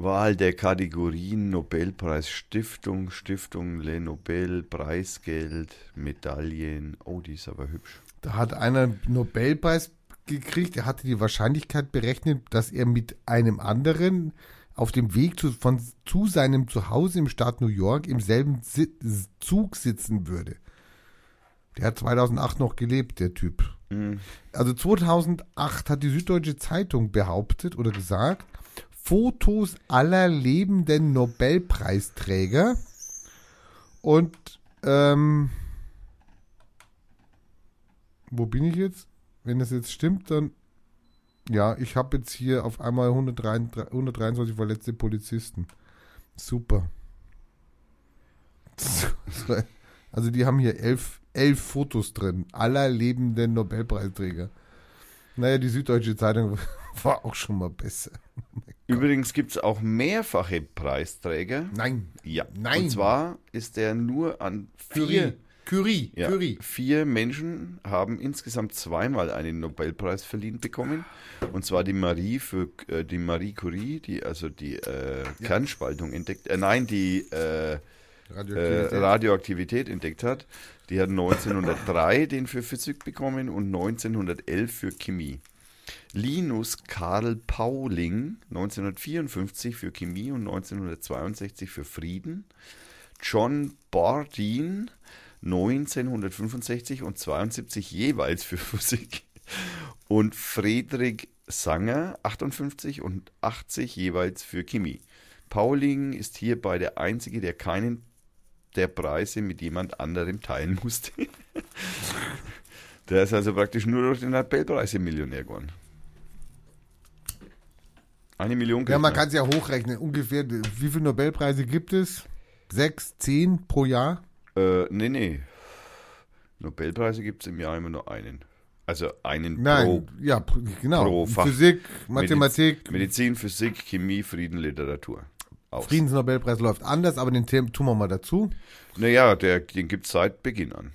Wahl 0.02 0.38
der 0.38 0.54
Kategorien 0.54 1.50
Nobelpreis 1.50 2.30
Stiftung, 2.30 3.12
Stiftung 3.12 3.82
Le 3.82 4.00
Nobel, 4.00 4.64
Preisgeld, 4.64 5.76
Medaillen. 5.94 6.96
Oh, 7.04 7.20
die 7.20 7.34
ist 7.34 7.50
aber 7.50 7.70
hübsch. 7.70 8.02
Da 8.22 8.36
hat 8.36 8.54
einer 8.54 8.84
einen 8.84 9.00
Nobelpreis 9.08 9.92
gekriegt, 10.26 10.78
er 10.78 10.86
hatte 10.86 11.06
die 11.06 11.20
Wahrscheinlichkeit 11.20 11.92
berechnet, 11.92 12.44
dass 12.52 12.72
er 12.72 12.86
mit 12.86 13.18
einem 13.26 13.60
anderen 13.60 14.32
auf 14.74 14.94
dem 14.94 15.16
Weg 15.16 15.38
zu, 15.38 15.52
von, 15.52 15.82
zu 16.06 16.28
seinem 16.28 16.70
Zuhause 16.70 17.20
im 17.20 17.28
Staat 17.28 17.60
New 17.60 17.68
York 17.68 18.08
im 18.08 18.22
selben 18.22 18.62
Si 18.62 18.98
Zug 19.42 19.76
sitzen 19.76 20.28
würde. 20.28 20.56
Der 21.78 21.88
hat 21.88 22.00
2008 22.00 22.60
noch 22.60 22.78
gelebt, 22.78 23.20
der 23.20 23.34
Typ. 23.34 23.64
Hm. 23.90 24.20
Also 24.54 24.74
2008 24.74 25.90
hat 25.90 26.04
die 26.04 26.10
Süddeutsche 26.10 26.56
Zeitung 26.56 27.12
behauptet 27.12 27.78
oder 27.78 27.92
gesagt, 27.92 28.46
Fotos 29.02 29.76
aller 29.88 30.28
lebenden 30.28 31.14
Nobelpreisträger 31.14 32.76
und 34.02 34.38
ähm, 34.84 35.50
wo 38.32 38.46
bin 38.46 38.64
ich 38.64 38.76
jetzt? 38.76 39.08
Wenn 39.44 39.60
das 39.60 39.72
jetzt 39.72 39.92
stimmt, 39.92 40.30
dann 40.30 40.52
ja, 41.50 41.76
ich 41.80 41.96
habe 41.96 42.18
jetzt 42.18 42.32
hier 42.32 42.64
auf 42.64 42.80
einmal 42.80 43.10
123, 43.10 43.92
123 43.92 44.56
verletzte 44.56 44.94
Polizisten. 44.94 45.68
Super. 46.36 46.90
Also 50.12 50.32
die 50.32 50.44
haben 50.44 50.58
hier 50.58 50.80
elf, 50.80 51.22
elf 51.34 51.60
Fotos 51.62 52.16
drin, 52.16 52.48
aller 52.52 52.90
lebenden 52.90 53.54
Nobelpreisträger. 53.54 54.50
Naja, 55.36 55.60
die 55.60 55.70
Süddeutsche 55.70 56.16
Zeitung 56.16 56.58
war 57.04 57.26
auch 57.26 57.36
schon 57.36 57.58
mal 57.58 57.70
besser. 57.70 58.12
Übrigens 58.88 59.34
gibt 59.34 59.52
es 59.52 59.58
auch 59.58 59.82
mehrfache 59.82 60.62
Preisträger. 60.62 61.70
Nein. 61.76 62.10
Ja. 62.24 62.46
Nein. 62.58 62.84
Und 62.84 62.90
zwar 62.90 63.38
ist 63.52 63.78
der 63.78 63.94
nur 63.94 64.42
an 64.42 64.70
vier, 64.92 65.38
Curie. 65.66 66.12
ja, 66.16 66.28
Curie. 66.30 66.58
vier 66.60 67.06
Menschen 67.06 67.80
haben 67.84 68.20
insgesamt 68.20 68.74
zweimal 68.74 69.30
einen 69.30 69.60
Nobelpreis 69.60 70.24
verliehen 70.24 70.60
bekommen. 70.60 71.06
Und 71.54 71.66
zwar 71.66 71.84
die 71.84 71.94
Marie 71.94 72.40
für 72.40 72.70
äh, 72.88 73.06
die 73.06 73.20
Marie 73.20 73.54
Curie, 73.54 74.00
die 74.00 74.24
also 74.24 74.50
die 74.50 74.78
äh, 74.78 75.24
Kernspaltung 75.44 76.12
entdeckt, 76.12 76.48
äh, 76.48 76.58
nein, 76.58 76.88
die 76.88 77.28
äh, 77.32 77.74
äh, 77.74 77.80
Radioaktivität. 78.36 78.92
Radioaktivität 78.94 79.90
entdeckt 79.90 80.24
hat. 80.24 80.48
Die 80.90 81.00
hat 81.00 81.10
1903 81.10 82.26
den 82.26 82.48
für 82.48 82.64
Physik 82.64 83.06
bekommen 83.06 83.50
und 83.50 83.68
1911 83.68 84.72
für 84.72 84.92
Chemie. 84.92 85.40
Linus 86.14 86.84
Karl 86.84 87.36
Pauling 87.36 88.38
1954 88.50 89.76
für 89.76 89.92
Chemie 89.92 90.32
und 90.32 90.42
1962 90.42 91.70
für 91.70 91.84
Frieden. 91.84 92.46
John 93.22 93.76
Bardeen 93.92 94.90
1965 95.44 97.04
und 97.04 97.18
72 97.18 97.92
jeweils 97.92 98.44
für 98.44 98.58
Physik. 98.58 99.24
Und 100.08 100.36
Friedrich 100.36 101.30
Sanger 101.48 102.18
58 102.24 103.02
und 103.02 103.32
80 103.42 103.96
jeweils 103.96 104.44
für 104.44 104.64
Chemie. 104.64 105.02
Pauling 105.50 106.14
ist 106.14 106.38
hierbei 106.38 106.78
der 106.78 106.98
Einzige, 106.98 107.42
der 107.42 107.54
keinen 107.54 108.04
der 108.76 108.88
Preise 108.88 109.42
mit 109.42 109.62
jemand 109.62 110.00
anderem 110.00 110.42
teilen 110.42 110.80
musste. 110.84 111.12
Der 113.10 113.24
ist 113.24 113.34
also 113.34 113.54
praktisch 113.56 113.88
nur 113.88 114.04
durch 114.04 114.20
den 114.20 114.30
Nobelpreis 114.30 114.94
Millionär 114.94 115.44
geworden. 115.44 115.72
Eine 118.40 118.56
Million 118.56 118.86
Ja, 118.88 118.98
man 118.98 119.12
kriegt 119.12 119.20
kann 119.20 119.28
es 119.28 119.34
ja 119.34 119.46
hochrechnen. 119.46 119.98
Ungefähr, 119.98 120.46
wie 120.50 120.88
viele 120.88 121.04
Nobelpreise 121.04 121.66
gibt 121.66 121.92
es? 121.92 122.24
Sechs, 122.72 123.18
zehn 123.18 123.68
pro 123.68 123.84
Jahr? 123.84 124.24
Äh, 124.56 124.86
nee, 124.90 125.10
nee. 125.10 125.42
Nobelpreise 126.60 127.22
gibt 127.22 127.44
es 127.44 127.48
im 127.48 127.60
Jahr 127.60 127.76
immer 127.76 127.90
nur 127.90 128.10
einen. 128.10 128.40
Also 128.86 129.12
einen 129.24 129.62
Nein, 129.62 129.86
pro 129.86 130.04
ja, 130.22 130.44
genau. 130.82 131.04
pro 131.04 131.26
Fach. 131.26 131.46
Physik, 131.46 131.82
Mathematik, 132.08 132.90
Medizin, 132.90 133.36
Physik, 133.36 133.76
Chemie, 133.86 134.24
Frieden, 134.24 134.58
Literatur. 134.58 135.24
Aus. 135.70 135.86
Friedensnobelpreis 135.88 136.60
läuft 136.60 136.82
anders, 136.82 137.18
aber 137.18 137.32
den 137.32 137.46
Thema 137.46 137.72
tun 137.72 137.88
wir 137.88 137.94
mal 137.94 138.08
dazu. 138.08 138.50
Naja, 138.96 139.36
der, 139.36 139.60
den 139.60 139.90
gibt 139.90 140.06
es 140.06 140.14
seit 140.14 140.42
Beginn 140.44 140.72
an. 140.74 140.92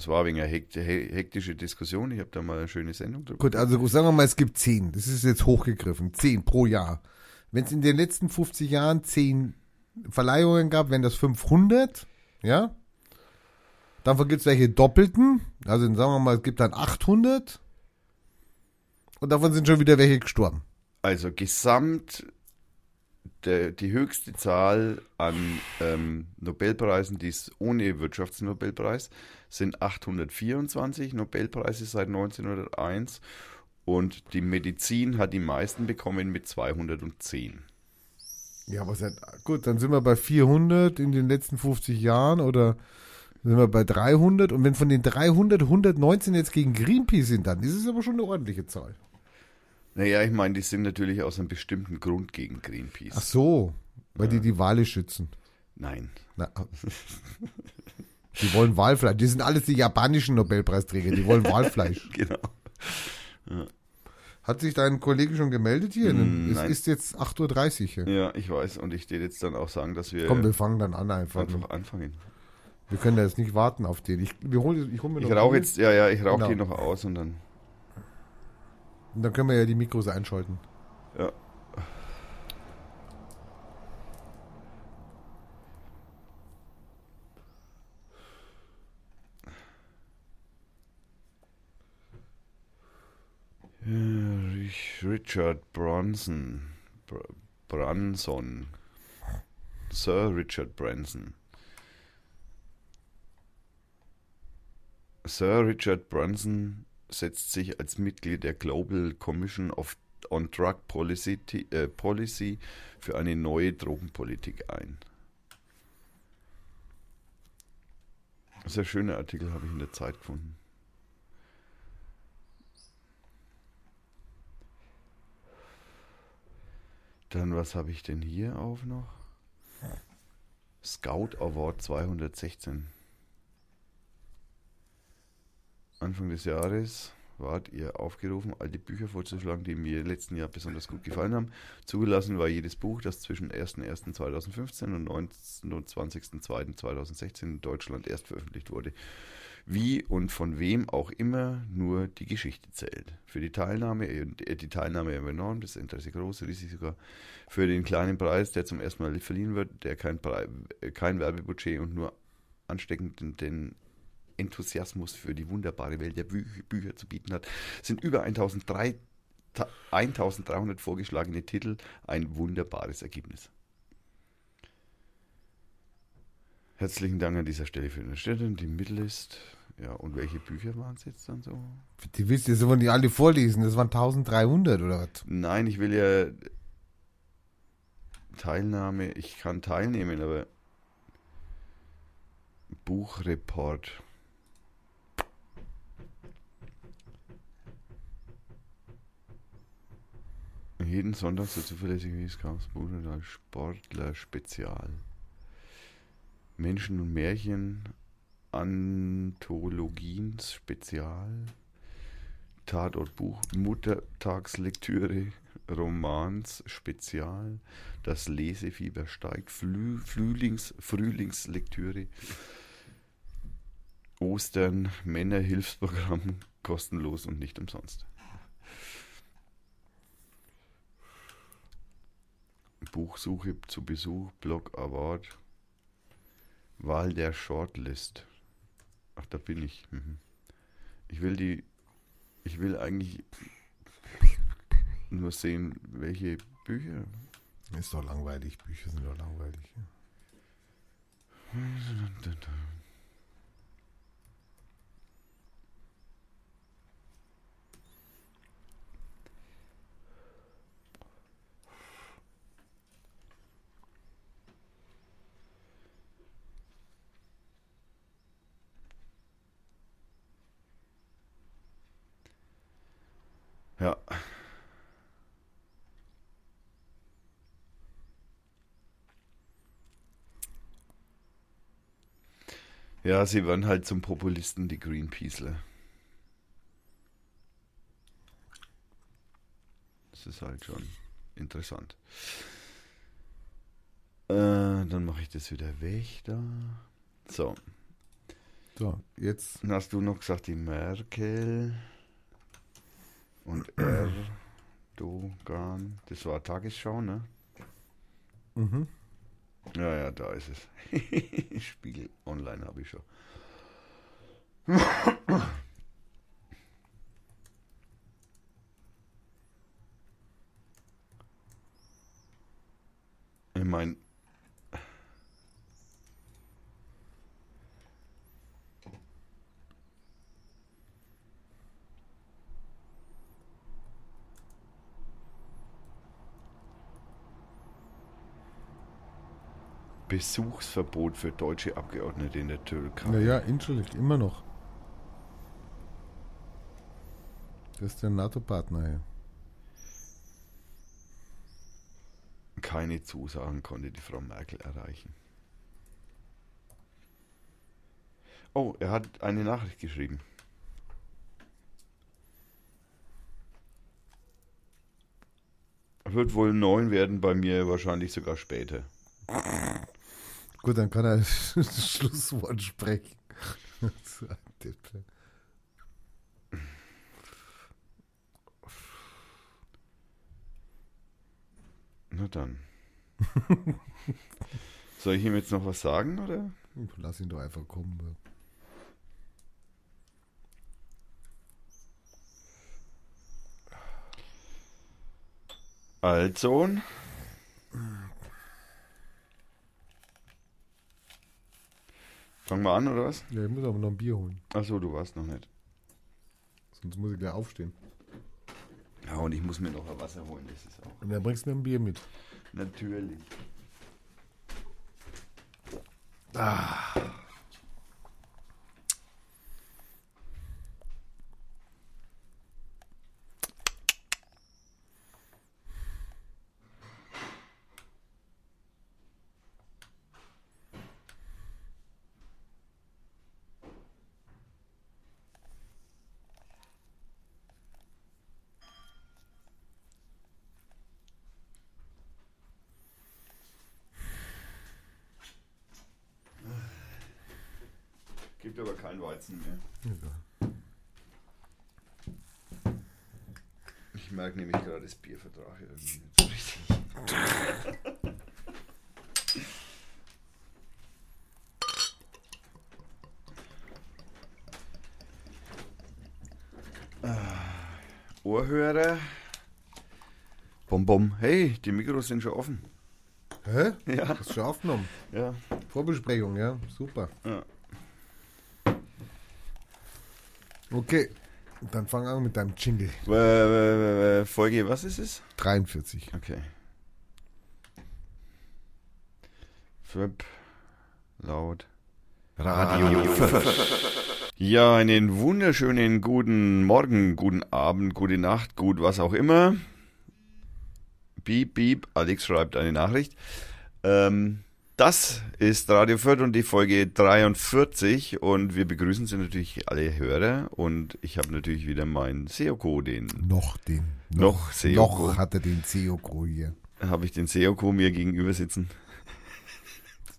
Es 0.00 0.08
war 0.08 0.24
wegen 0.24 0.38
einer 0.40 0.48
hekt 0.48 0.74
he- 0.76 1.10
hektische 1.12 1.54
Diskussion. 1.54 2.10
Ich 2.10 2.20
habe 2.20 2.30
da 2.32 2.40
mal 2.40 2.56
eine 2.56 2.68
schöne 2.68 2.94
Sendung 2.94 3.26
drüber. 3.26 3.38
Gut, 3.38 3.54
also 3.54 3.86
sagen 3.86 4.06
wir 4.06 4.12
mal, 4.12 4.24
es 4.24 4.36
gibt 4.36 4.56
zehn. 4.56 4.92
Das 4.92 5.06
ist 5.06 5.24
jetzt 5.24 5.44
hochgegriffen. 5.44 6.14
Zehn 6.14 6.42
pro 6.42 6.64
Jahr. 6.64 7.02
Wenn 7.52 7.64
es 7.64 7.72
in 7.72 7.82
den 7.82 7.96
letzten 7.96 8.30
50 8.30 8.70
Jahren 8.70 9.04
zehn 9.04 9.52
Verleihungen 10.08 10.70
gab, 10.70 10.88
wären 10.88 11.02
das 11.02 11.16
500. 11.16 12.06
Ja? 12.42 12.74
Dann 14.04 14.16
gibt 14.26 14.40
es 14.40 14.46
welche 14.46 14.70
Doppelten. 14.70 15.42
Also 15.66 15.84
sagen 15.84 15.98
wir 16.12 16.18
mal, 16.18 16.36
es 16.36 16.42
gibt 16.42 16.60
dann 16.60 16.72
800. 16.72 17.60
Und 19.20 19.30
davon 19.30 19.52
sind 19.52 19.66
schon 19.66 19.80
wieder 19.80 19.98
welche 19.98 20.18
gestorben. 20.18 20.62
Also 21.02 21.30
gesamt 21.30 22.24
der, 23.44 23.70
die 23.70 23.92
höchste 23.92 24.32
Zahl 24.32 25.02
an 25.18 25.34
ähm, 25.80 26.26
Nobelpreisen, 26.38 27.18
die 27.18 27.28
es 27.28 27.50
ohne 27.58 27.98
Wirtschaftsnobelpreis, 27.98 29.10
sind 29.48 29.82
824 29.82 31.14
Nobelpreise 31.14 31.84
seit 31.84 32.08
1901 32.08 33.20
und 33.84 34.32
die 34.32 34.40
Medizin 34.40 35.18
hat 35.18 35.32
die 35.32 35.40
meisten 35.40 35.86
bekommen 35.86 36.30
mit 36.30 36.46
210. 36.46 37.60
Ja, 38.66 38.82
aber 38.82 38.94
seit, 38.94 39.14
gut, 39.44 39.66
dann 39.66 39.78
sind 39.78 39.90
wir 39.90 40.00
bei 40.00 40.16
400 40.16 41.00
in 41.00 41.12
den 41.12 41.28
letzten 41.28 41.58
50 41.58 42.00
Jahren 42.00 42.40
oder 42.40 42.76
sind 43.42 43.56
wir 43.56 43.68
bei 43.68 43.84
300. 43.84 44.52
Und 44.52 44.64
wenn 44.64 44.74
von 44.74 44.88
den 44.88 45.02
300 45.02 45.62
119 45.62 46.34
jetzt 46.34 46.52
gegen 46.52 46.72
Greenpeace 46.72 47.28
sind, 47.28 47.46
dann 47.46 47.62
ist 47.62 47.74
es 47.74 47.88
aber 47.88 48.02
schon 48.02 48.14
eine 48.14 48.24
ordentliche 48.24 48.66
Zahl. 48.66 48.94
Naja, 49.94 50.22
ich 50.22 50.30
meine, 50.30 50.54
die 50.54 50.62
sind 50.62 50.82
natürlich 50.82 51.22
aus 51.22 51.38
einem 51.38 51.48
bestimmten 51.48 52.00
Grund 52.00 52.32
gegen 52.32 52.62
Greenpeace. 52.62 53.14
Ach 53.16 53.22
so, 53.22 53.74
weil 54.14 54.28
die 54.28 54.40
die 54.40 54.58
Wale 54.58 54.84
schützen. 54.84 55.28
Nein. 55.76 56.10
Na, 56.36 56.50
die 58.40 58.52
wollen 58.54 58.76
Walfleisch. 58.76 59.16
Die 59.16 59.26
sind 59.26 59.42
alles 59.42 59.64
die 59.64 59.74
japanischen 59.74 60.34
Nobelpreisträger. 60.36 61.10
Die 61.14 61.26
wollen 61.26 61.44
Walfleisch. 61.44 62.08
Genau. 63.46 63.66
Hat 64.42 64.60
sich 64.60 64.74
dein 64.74 65.00
Kollege 65.00 65.36
schon 65.36 65.50
gemeldet 65.50 65.92
hier? 65.94 66.14
Mm, 66.14 66.50
es 66.50 66.56
nein. 66.56 66.70
ist 66.70 66.86
jetzt 66.86 67.18
8.30 67.18 67.80
Uhr. 67.82 67.86
hier. 68.04 68.08
Ja, 68.08 68.34
ich 68.34 68.48
weiß. 68.48 68.78
Und 68.78 68.94
ich 68.94 69.02
stehe 69.02 69.20
jetzt 69.20 69.42
dann 69.42 69.54
auch 69.54 69.68
sagen, 69.68 69.94
dass 69.94 70.12
wir 70.12 70.26
Komm, 70.26 70.42
wir 70.42 70.54
fangen 70.54 70.78
dann 70.78 70.94
an 70.94 71.10
einfach. 71.10 71.40
einfach 71.42 71.70
anfangen. 71.70 72.14
Wir 72.88 72.98
können 72.98 73.16
da 73.16 73.22
jetzt 73.22 73.38
nicht 73.38 73.54
warten 73.54 73.86
auf 73.86 74.00
den. 74.00 74.20
Ich, 74.20 74.34
wir 74.40 74.60
holen, 74.62 74.92
ich 74.94 75.02
hol 75.02 75.10
mir 75.10 75.20
Ich 75.20 75.30
rauche 75.30 75.56
jetzt, 75.56 75.76
ja, 75.76 75.92
ja, 75.92 76.08
ich 76.08 76.24
rauche 76.24 76.36
Genau. 76.38 76.48
die 76.48 76.54
noch 76.56 76.70
aus 76.70 77.04
und 77.04 77.14
dann. 77.14 77.36
Und 79.14 79.22
dann 79.22 79.32
können 79.32 79.48
wir 79.48 79.56
ja 79.58 79.66
die 79.66 79.74
Mikros 79.74 80.08
einschalten. 80.08 80.58
Ja. 81.18 81.32
Ja, 93.84 94.52
Rich- 94.52 95.02
Richard 95.04 95.72
Bronson. 95.72 96.62
Br 97.06 97.20
Branson. 97.68 98.68
Sir 99.92 100.34
Richard 100.34 100.76
Branson. 100.76 101.34
Sir 105.26 105.66
Richard 105.66 106.08
Branson 106.08 106.84
setzt 107.10 107.52
sich 107.52 107.78
als 107.80 107.98
Mitglied 107.98 108.44
der 108.44 108.54
Global 108.54 109.14
Commission 109.14 109.70
of, 109.70 109.96
on 110.30 110.50
Drug 110.50 110.86
Policy, 110.88 111.38
äh, 111.70 111.88
Policy 111.88 112.58
für 113.00 113.16
eine 113.16 113.36
neue 113.36 113.72
Drogenpolitik 113.72 114.64
ein. 114.72 114.98
Sehr 118.66 118.84
schöner 118.84 119.16
Artikel 119.16 119.52
habe 119.52 119.66
ich 119.66 119.72
in 119.72 119.78
der 119.78 119.92
Zeit 119.92 120.18
gefunden. 120.18 120.56
Dann, 127.30 127.54
was 127.54 127.74
habe 127.74 127.90
ich 127.90 128.02
denn 128.02 128.22
hier 128.22 128.58
auf 128.58 128.84
noch? 128.84 129.08
Scout 130.82 131.36
Award 131.38 131.80
216. 131.80 132.88
Anfang 136.00 136.30
des 136.30 136.44
Jahres 136.44 137.12
wart 137.36 137.70
ihr 137.72 137.98
aufgerufen, 137.98 138.54
all 138.58 138.68
die 138.68 138.78
Bücher 138.78 139.08
vorzuschlagen, 139.08 139.64
die 139.64 139.74
mir 139.74 140.04
letzten 140.04 140.36
Jahr 140.36 140.48
besonders 140.48 140.88
gut 140.88 141.04
gefallen 141.04 141.34
haben. 141.34 141.52
Zugelassen 141.84 142.38
war 142.38 142.48
jedes 142.48 142.76
Buch, 142.76 143.00
das 143.00 143.20
zwischen 143.20 143.50
01.01.2015 143.50 144.94
und 144.94 145.08
29.02.2016 145.08 147.42
in 147.44 147.60
Deutschland 147.60 148.06
erst 148.06 148.28
veröffentlicht 148.28 148.70
wurde. 148.70 148.92
Wie 149.66 150.02
und 150.04 150.32
von 150.32 150.58
wem 150.58 150.88
auch 150.88 151.10
immer 151.10 151.62
nur 151.72 152.08
die 152.08 152.26
Geschichte 152.26 152.70
zählt. 152.72 153.12
Für 153.26 153.40
die 153.40 153.52
Teilnahme, 153.52 154.08
äh, 154.08 154.56
die 154.56 154.68
Teilnahme 154.68 155.14
enorm, 155.14 155.60
das 155.60 155.76
Interesse 155.76 156.10
groß, 156.10 156.42
riesig 156.42 156.70
sogar. 156.70 156.96
Für 157.48 157.66
den 157.66 157.84
kleinen 157.84 158.16
Preis, 158.16 158.52
der 158.52 158.64
zum 158.64 158.80
ersten 158.80 159.02
Mal 159.02 159.18
verliehen 159.20 159.54
wird, 159.54 159.84
der 159.84 159.96
kein, 159.96 160.18
Pre- 160.18 160.48
äh, 160.80 160.90
kein 160.90 161.20
Werbebudget 161.20 161.78
und 161.78 161.94
nur 161.94 162.12
ansteckenden 162.68 163.36
den 163.36 163.74
Enthusiasmus 164.40 165.12
für 165.12 165.34
die 165.34 165.48
wunderbare 165.48 166.00
Welt 166.00 166.16
der 166.16 166.24
Bü 166.24 166.44
Bücher 166.68 166.96
zu 166.96 167.06
bieten 167.06 167.32
hat, 167.32 167.46
sind 167.82 168.02
über 168.02 168.22
1003 168.24 168.96
ta- 169.54 169.68
1300 169.92 170.80
vorgeschlagene 170.80 171.42
Titel 171.44 171.76
ein 172.06 172.34
wunderbares 172.36 173.02
Ergebnis. 173.02 173.50
Herzlichen 176.76 177.18
Dank 177.18 177.36
an 177.36 177.44
dieser 177.44 177.66
Stelle 177.66 177.90
für 177.90 178.00
den 178.02 178.16
Städte, 178.16 178.48
die 178.50 178.66
Mittellist. 178.66 179.38
Ja, 179.78 179.92
und 179.92 180.14
welche 180.16 180.38
Bücher 180.38 180.76
waren 180.76 180.94
es 180.96 181.04
jetzt 181.04 181.28
dann 181.28 181.42
so? 181.42 181.58
Die 182.16 182.28
wisst 182.28 182.48
ihr, 182.48 182.56
sollen 182.56 182.80
die 182.80 182.88
alle 182.88 183.08
vorlesen? 183.08 183.62
Das 183.62 183.76
waren 183.76 183.86
1300 183.88 184.80
oder 184.82 185.00
was? 185.00 185.24
Nein, 185.26 185.66
ich 185.66 185.78
will 185.78 185.92
ja 185.94 186.26
Teilnahme, 188.36 189.12
ich 189.12 189.38
kann 189.38 189.60
teilnehmen, 189.62 190.20
aber 190.22 190.46
Buchreport. 192.84 194.02
Jeden 200.90 201.14
Sonntag 201.14 201.46
so 201.46 201.60
zuverlässig 201.60 202.12
wie 202.14 202.24
es 202.24 202.36
kam, 202.36 202.58
Buch 202.74 202.90
als 203.08 203.24
Sportler 203.24 204.12
Spezial. 204.12 204.90
Menschen 206.56 206.98
und 206.98 207.12
Märchen, 207.12 207.84
Anthologien, 208.50 210.36
Spezial, 210.40 211.30
Tatortbuch, 212.66 213.40
Muttertagslektüre, 213.56 215.28
Romans, 215.70 216.64
Spezial, 216.66 217.60
das 218.02 218.26
Lesefieber 218.26 219.06
steigt, 219.06 219.52
Flü 219.52 219.98
Frühlings, 219.98 220.74
Frühlingslektüre, 220.80 222.08
Ostern, 224.18 224.90
Männerhilfsprogramm, 225.04 226.40
kostenlos 226.64 227.26
und 227.26 227.38
nicht 227.38 227.60
umsonst. 227.60 228.09
Buchsuche 232.92 233.56
zu 233.66 233.84
Besuch, 233.84 234.32
Blog 234.40 234.76
Award, 234.78 235.38
Wahl 236.78 237.12
der 237.12 237.32
Shortlist. 237.32 238.26
Ach, 239.16 239.26
da 239.26 239.38
bin 239.38 239.62
ich. 239.62 239.84
Mhm. 239.90 240.18
Ich 241.08 241.20
will 241.20 241.36
die, 241.36 241.64
ich 242.44 242.58
will 242.58 242.78
eigentlich 242.78 243.22
nur 245.10 245.32
sehen, 245.32 245.78
welche 245.82 246.38
Bücher. 246.64 247.04
Ist 247.78 247.94
doch 247.94 248.04
langweilig, 248.04 248.58
Bücher 248.58 248.90
sind 248.90 249.04
doch 249.04 249.16
langweilig. 249.16 249.60
Ja. 249.76 249.82
Ja, 283.02 283.24
sie 283.24 283.46
werden 283.46 283.66
halt 283.66 283.86
zum 283.86 284.02
Populisten, 284.02 284.68
die 284.68 284.78
Greenpeaceler. 284.78 285.56
Das 290.10 290.26
ist 290.26 290.42
halt 290.42 290.64
schon 290.64 290.86
interessant. 291.34 291.96
Äh, 294.28 294.34
dann 294.34 295.04
mache 295.06 295.22
ich 295.22 295.30
das 295.30 295.50
wieder 295.50 295.80
weg 295.80 296.20
da. 296.24 296.42
So. 297.28 297.54
So, 298.78 299.00
jetzt. 299.16 299.62
Dann 299.62 299.72
hast 299.72 299.94
du 299.94 300.00
noch 300.02 300.18
gesagt, 300.18 300.46
die 300.46 300.54
Merkel 300.54 301.74
und 303.44 303.72
Erdogan. 304.96 305.98
Das 306.06 306.24
war 306.26 306.42
Tagesschau, 306.42 307.00
ne? 307.00 307.22
Mhm. 308.54 308.88
Ja, 309.76 309.96
ja, 309.96 310.10
da 310.10 310.32
ist 310.32 310.48
es. 310.48 310.68
Spiegel 311.62 312.10
online 312.26 312.64
habe 312.64 312.80
ich 312.82 312.88
schon. 312.88 313.02
Ich 323.54 323.64
meine, 323.64 323.96
Besuchsverbot 340.20 341.16
für 341.16 341.32
deutsche 341.32 341.78
Abgeordnete 341.78 342.40
in 342.40 342.48
der 342.48 342.62
Türkei. 342.62 343.08
Naja, 343.08 343.38
entschuldigt, 343.38 343.94
immer 343.94 344.18
noch. 344.18 344.44
Das 347.78 347.94
ist 347.94 348.02
der 348.02 348.10
NATO-Partner 348.10 348.86
hier. 348.86 349.00
Keine 352.60 353.02
Zusagen 353.02 353.62
konnte 353.62 353.90
die 353.90 354.00
Frau 354.02 354.20
Merkel 354.20 354.60
erreichen. 354.60 355.14
Oh, 358.52 358.74
er 358.78 358.90
hat 358.90 359.22
eine 359.22 359.42
Nachricht 359.42 359.78
geschrieben. 359.78 360.20
Wird 366.04 366.34
wohl 366.34 366.52
neun 366.52 366.90
werden, 366.90 367.22
bei 367.22 367.34
mir 367.34 367.66
wahrscheinlich 367.68 368.12
sogar 368.12 368.36
später. 368.36 368.84
Gut, 370.62 370.76
dann 370.76 370.90
kann 370.90 371.04
er 371.04 371.16
das 371.54 371.90
Schlusswort 371.90 372.60
sprechen. 372.62 373.16
Na 382.10 382.28
dann. 382.28 382.58
Soll 384.98 385.14
ich 385.14 385.24
ihm 385.24 385.34
jetzt 385.34 385.50
noch 385.52 385.64
was 385.64 385.80
sagen, 385.80 386.18
oder? 386.18 386.50
Lass 386.98 387.20
ihn 387.20 387.28
doch 387.28 387.38
einfach 387.38 387.66
kommen. 387.66 388.16
Also. 396.02 396.68
Fangen 402.50 402.64
wir 402.64 402.72
an, 402.72 402.88
oder 402.88 403.04
was? 403.04 403.22
Ja, 403.30 403.44
ich 403.44 403.48
muss 403.48 403.62
aber 403.62 403.78
noch 403.78 403.90
ein 403.90 403.96
Bier 403.96 404.16
holen. 404.16 404.40
Achso, 404.52 404.80
du 404.80 404.92
warst 404.92 405.14
noch 405.14 405.22
nicht. 405.22 405.46
Sonst 406.82 406.98
muss 406.98 407.12
ich 407.12 407.18
gleich 407.20 407.32
aufstehen. 407.32 407.72
Ja, 409.06 409.18
und 409.18 409.30
ich 409.30 409.40
muss 409.40 409.60
mir 409.60 409.70
noch 409.70 409.88
ein 409.88 410.00
Wasser 410.00 410.26
holen, 410.26 410.44
das 410.48 410.64
ist 410.64 410.84
auch. 410.84 411.00
Und 411.00 411.10
dann 411.10 411.22
bringst 411.22 411.46
du 411.46 411.50
mir 411.50 411.56
ein 411.56 411.62
Bier 411.62 411.78
mit. 411.78 412.00
Natürlich. 412.52 413.20
Gibt 448.60 448.68
aber 448.72 448.78
kein 448.78 449.00
Weizen 449.00 449.40
mehr. 449.40 449.58
Egal. 449.90 450.52
Ich 453.94 454.10
merke 454.10 454.38
nämlich 454.38 454.62
gerade 454.62 454.82
das 454.82 454.94
Biervertrag 454.96 455.58
irgendwie 455.62 455.98
nicht 455.98 456.20
so 456.20 456.26
richtig. 456.26 456.58
Ah, 467.02 467.78
Ohrhörer. 468.24 468.98
Bom 470.68 470.84
bom. 470.84 471.16
Hey, 471.18 471.56
die 471.64 471.72
Mikros 471.72 472.08
sind 472.08 472.22
schon 472.22 472.32
offen. 472.32 472.62
Hä? 473.44 473.72
Ja. 473.86 474.08
Hast 474.08 474.28
du 474.28 474.34
schon 474.34 474.44
aufgenommen? 474.44 474.86
Ja. 475.12 475.34
Vorbesprechung, 475.68 476.36
ja. 476.36 476.60
Super. 476.68 477.08
ja. 477.24 477.42
Okay. 480.72 481.08
Dann 481.72 481.86
fang 481.86 482.06
an 482.06 482.22
mit 482.22 482.36
deinem 482.36 482.54
Jingle. 482.56 482.88
Äh, 483.06 484.20
äh, 484.20 484.24
Folge, 484.24 484.68
was 484.68 484.84
ist 484.84 484.98
es? 484.98 485.22
43. 485.36 486.12
Okay. 486.14 486.38
Flip, 489.82 490.24
laut. 491.18 491.66
Radio 492.38 493.02
Ja, 494.36 494.76
einen 494.76 495.18
wunderschönen 495.18 496.00
guten 496.00 496.64
Morgen, 496.64 497.16
guten 497.16 497.42
Abend, 497.50 497.92
gute 497.92 498.16
Nacht, 498.16 498.56
gut 498.56 498.80
was 498.80 498.98
auch 499.00 499.12
immer. 499.12 499.56
Beep, 501.24 501.52
beep, 501.54 501.88
Alex 501.92 502.24
schreibt 502.24 502.56
eine 502.56 502.72
Nachricht. 502.72 503.14
Ähm, 503.82 504.44
Das 504.80 505.20
ist 505.38 505.68
Radio 505.68 505.98
Fürth 505.98 506.22
und 506.22 506.32
die 506.32 506.42
Folge 506.42 506.86
43 506.86 508.22
und 508.22 508.54
wir 508.54 508.64
begrüßen 508.64 509.06
Sie 509.06 509.18
natürlich 509.18 509.68
alle 509.68 509.98
Hörer 509.98 510.48
und 510.52 510.96
ich 511.02 511.18
habe 511.18 511.30
natürlich 511.32 511.66
wieder 511.66 511.84
meinen 511.84 512.28
Seoko, 512.28 512.80
den 512.80 513.08
Noch 513.28 513.58
den. 513.58 513.82
Noch 514.08 514.52
Seoko. 514.52 515.08
Noch 515.08 515.18
hat 515.18 515.34
er 515.34 515.40
den 515.40 515.62
Seoko 515.66 516.24
hier. 516.24 516.54
habe 516.80 517.04
ich 517.04 517.12
den 517.12 517.26
Seoko 517.26 517.72
mir 517.72 517.90
gegenüber 517.90 518.32
sitzen. 518.32 518.70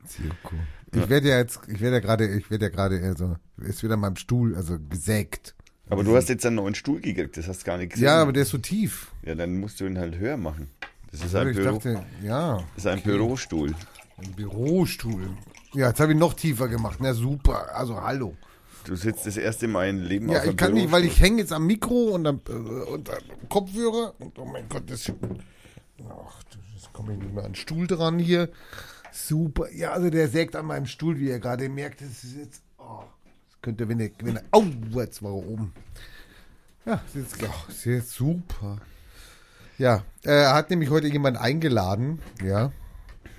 Seoko. 0.05 0.55
Ich 0.93 1.09
werde 1.09 1.29
ja 1.29 1.39
jetzt, 1.39 1.61
ich 1.67 1.81
werde 1.81 1.95
ja 1.95 1.99
gerade, 1.99 2.27
ich 2.27 2.51
werde 2.51 2.65
ja 2.65 2.69
gerade, 2.69 3.01
also, 3.01 3.37
ist 3.63 3.81
wieder 3.81 3.95
an 3.95 4.01
meinem 4.01 4.15
Stuhl, 4.17 4.55
also 4.55 4.77
gesägt. 4.77 5.55
Aber 5.89 6.03
du 6.03 6.15
hast 6.15 6.29
jetzt 6.29 6.45
einen 6.45 6.57
neuen 6.57 6.75
Stuhl 6.75 7.01
gekriegt, 7.01 7.35
das 7.35 7.47
hast 7.47 7.61
du 7.61 7.65
gar 7.65 7.79
nicht 7.79 7.93
gesehen. 7.93 8.05
Ja, 8.05 8.21
aber 8.21 8.31
der 8.31 8.43
ist 8.43 8.49
so 8.49 8.59
tief. 8.59 9.11
Ja, 9.23 9.33
dann 9.33 9.59
musst 9.59 9.79
du 9.79 9.87
ihn 9.87 9.97
halt 9.97 10.19
höher 10.19 10.37
machen. 10.37 10.69
Das 11.11 11.25
ist 11.25 11.33
Aber 11.33 11.45
ein, 11.45 11.49
ich 11.49 11.57
Büro, 11.57 11.73
dachte, 11.73 12.05
ja, 12.23 12.57
das 12.75 12.85
ist 12.85 12.87
ein 12.87 13.01
Bürostuhl. 13.01 13.73
Ein 14.21 14.33
Bürostuhl. 14.33 15.29
Ja, 15.73 15.89
jetzt 15.89 15.99
habe 15.99 16.13
ich 16.13 16.17
noch 16.17 16.33
tiefer 16.33 16.67
gemacht. 16.67 16.99
Na 17.01 17.13
super, 17.13 17.75
also 17.75 18.01
hallo. 18.01 18.35
Du 18.83 18.95
sitzt 18.95 19.25
das 19.27 19.37
erste 19.37 19.67
Mal 19.67 19.89
im 19.89 20.01
Leben 20.01 20.29
Ja, 20.29 20.39
auf 20.39 20.45
ich 20.47 20.57
kann 20.57 20.73
nicht, 20.73 20.91
weil 20.91 21.05
ich 21.05 21.19
hänge 21.19 21.39
jetzt 21.39 21.53
am 21.53 21.67
Mikro 21.67 22.15
und 22.15 22.25
am, 22.25 22.41
äh, 22.49 22.51
und 22.51 23.09
am 23.09 23.49
Kopfhörer. 23.49 24.15
Und 24.19 24.37
oh 24.39 24.45
mein 24.45 24.67
Gott, 24.69 24.83
das. 24.89 25.11
Ach, 26.09 26.43
das 26.73 26.91
komme 26.91 27.13
ich 27.13 27.19
nicht 27.19 27.33
mehr 27.33 27.43
an 27.43 27.51
den 27.51 27.55
Stuhl 27.55 27.85
dran 27.85 28.17
hier. 28.17 28.49
Super. 29.11 29.71
Ja, 29.71 29.91
also 29.91 30.09
der 30.09 30.27
sägt 30.29 30.55
an 30.55 30.65
meinem 30.65 30.87
Stuhl, 30.87 31.19
wie 31.19 31.27
ihr 31.27 31.39
gerade 31.39 31.69
merkt. 31.69 32.01
Das 32.01 32.23
ist 32.23 32.35
jetzt. 32.35 32.63
Oh, 32.79 33.03
das 33.49 33.61
könnte, 33.61 33.87
wenn 33.87 33.99
er. 33.99 34.09
Wenn 34.19 34.37
er 34.37 34.43
oh, 34.51 34.65
jetzt 34.95 35.21
war 35.21 35.31
er 35.31 35.47
oben. 35.47 35.73
Ja, 36.85 37.01
das 37.05 37.15
ist, 37.15 37.43
oh, 37.43 37.47
das 37.67 37.75
ist 37.77 37.85
jetzt 37.85 38.11
super. 38.13 38.77
Ja, 39.77 40.03
er 40.23 40.53
hat 40.53 40.69
nämlich 40.69 40.89
heute 40.89 41.07
jemand 41.07 41.37
eingeladen. 41.37 42.19
Ja. 42.43 42.71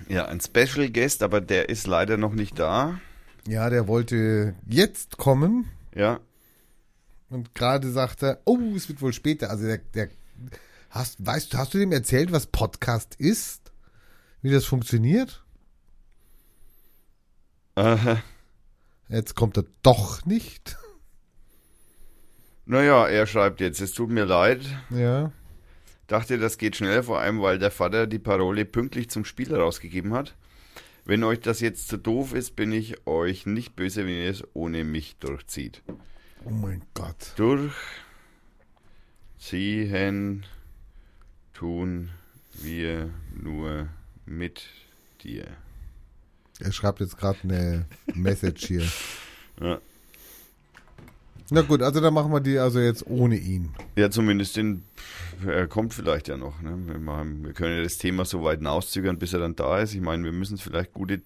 Ja, 0.09 0.25
ein 0.25 0.39
Special 0.41 0.89
Guest, 0.89 1.23
aber 1.23 1.41
der 1.41 1.69
ist 1.69 1.87
leider 1.87 2.17
noch 2.17 2.33
nicht 2.33 2.59
da. 2.59 2.99
Ja, 3.47 3.69
der 3.69 3.87
wollte 3.87 4.55
jetzt 4.67 5.17
kommen. 5.17 5.69
Ja, 5.95 6.19
Und 7.29 7.53
gerade 7.55 7.91
sagt 7.91 8.23
er, 8.23 8.39
oh, 8.45 8.57
es 8.75 8.89
wird 8.89 9.01
wohl 9.01 9.13
später. 9.13 9.49
Also 9.49 9.65
der, 9.65 9.77
der 9.93 10.09
hast, 10.89 11.25
weißt 11.25 11.53
du, 11.53 11.57
hast 11.57 11.73
du 11.73 11.77
dem 11.79 11.91
erzählt, 11.91 12.31
was 12.31 12.47
Podcast 12.47 13.15
ist? 13.15 13.71
Wie 14.41 14.51
das 14.51 14.65
funktioniert? 14.65 15.43
äh, 17.75 18.15
Jetzt 19.09 19.35
kommt 19.35 19.57
er 19.57 19.65
doch 19.83 20.25
nicht. 20.25 20.77
naja, 22.65 23.07
er 23.07 23.27
schreibt 23.27 23.59
jetzt, 23.61 23.81
es 23.81 23.91
tut 23.93 24.09
mir 24.09 24.25
leid. 24.25 24.61
Ja. 24.89 25.31
Dachte, 26.13 26.37
das 26.37 26.59
geht 26.59 26.75
schnell, 26.75 27.01
vor 27.01 27.19
allem 27.21 27.41
weil 27.41 27.57
der 27.57 27.71
Vater 27.71 28.05
die 28.05 28.19
Parole 28.19 28.65
pünktlich 28.65 29.09
zum 29.09 29.25
Spiel 29.25 29.51
rausgegeben 29.55 30.13
hat. 30.13 30.35
Wenn 31.05 31.23
euch 31.23 31.39
das 31.39 31.59
jetzt 31.59 31.87
zu 31.87 31.97
doof 31.97 32.35
ist, 32.35 32.55
bin 32.55 32.71
ich 32.71 33.07
euch 33.07 33.47
nicht 33.47 33.75
böse, 33.75 34.05
wenn 34.05 34.13
ihr 34.13 34.29
es 34.29 34.43
ohne 34.53 34.83
mich 34.83 35.15
durchzieht. 35.15 35.81
Oh 36.45 36.51
mein 36.51 36.83
Gott. 36.93 37.33
Durchziehen 39.39 40.45
tun 41.55 42.11
wir 42.61 43.09
nur 43.33 43.89
mit 44.27 44.67
dir. 45.23 45.47
Er 46.59 46.71
schreibt 46.71 46.99
jetzt 46.99 47.17
gerade 47.17 47.39
eine 47.41 47.87
Message 48.13 48.67
hier. 48.67 48.85
Ja. 49.59 49.81
Na 51.49 51.61
gut, 51.61 51.81
also 51.81 51.99
dann 51.99 52.13
machen 52.13 52.31
wir 52.31 52.39
die 52.39 52.57
also 52.57 52.79
jetzt 52.79 53.05
ohne 53.07 53.37
ihn. 53.37 53.73
Ja, 53.95 54.09
zumindest 54.09 54.55
den, 54.55 54.83
er 55.45 55.67
kommt 55.67 55.93
vielleicht 55.93 56.27
ja 56.27 56.37
noch. 56.37 56.61
Ne? 56.61 56.77
Wir, 56.87 56.99
machen, 56.99 57.43
wir 57.43 57.53
können 57.53 57.77
ja 57.77 57.83
das 57.83 57.97
Thema 57.97 58.25
so 58.25 58.43
weit 58.43 58.59
hinauszögern, 58.59 59.19
bis 59.19 59.33
er 59.33 59.39
dann 59.39 59.55
da 59.55 59.79
ist. 59.79 59.93
Ich 59.93 60.01
meine, 60.01 60.23
wir 60.23 60.31
müssen 60.31 60.55
es 60.55 60.61
vielleicht 60.61 60.93
gute 60.93 61.21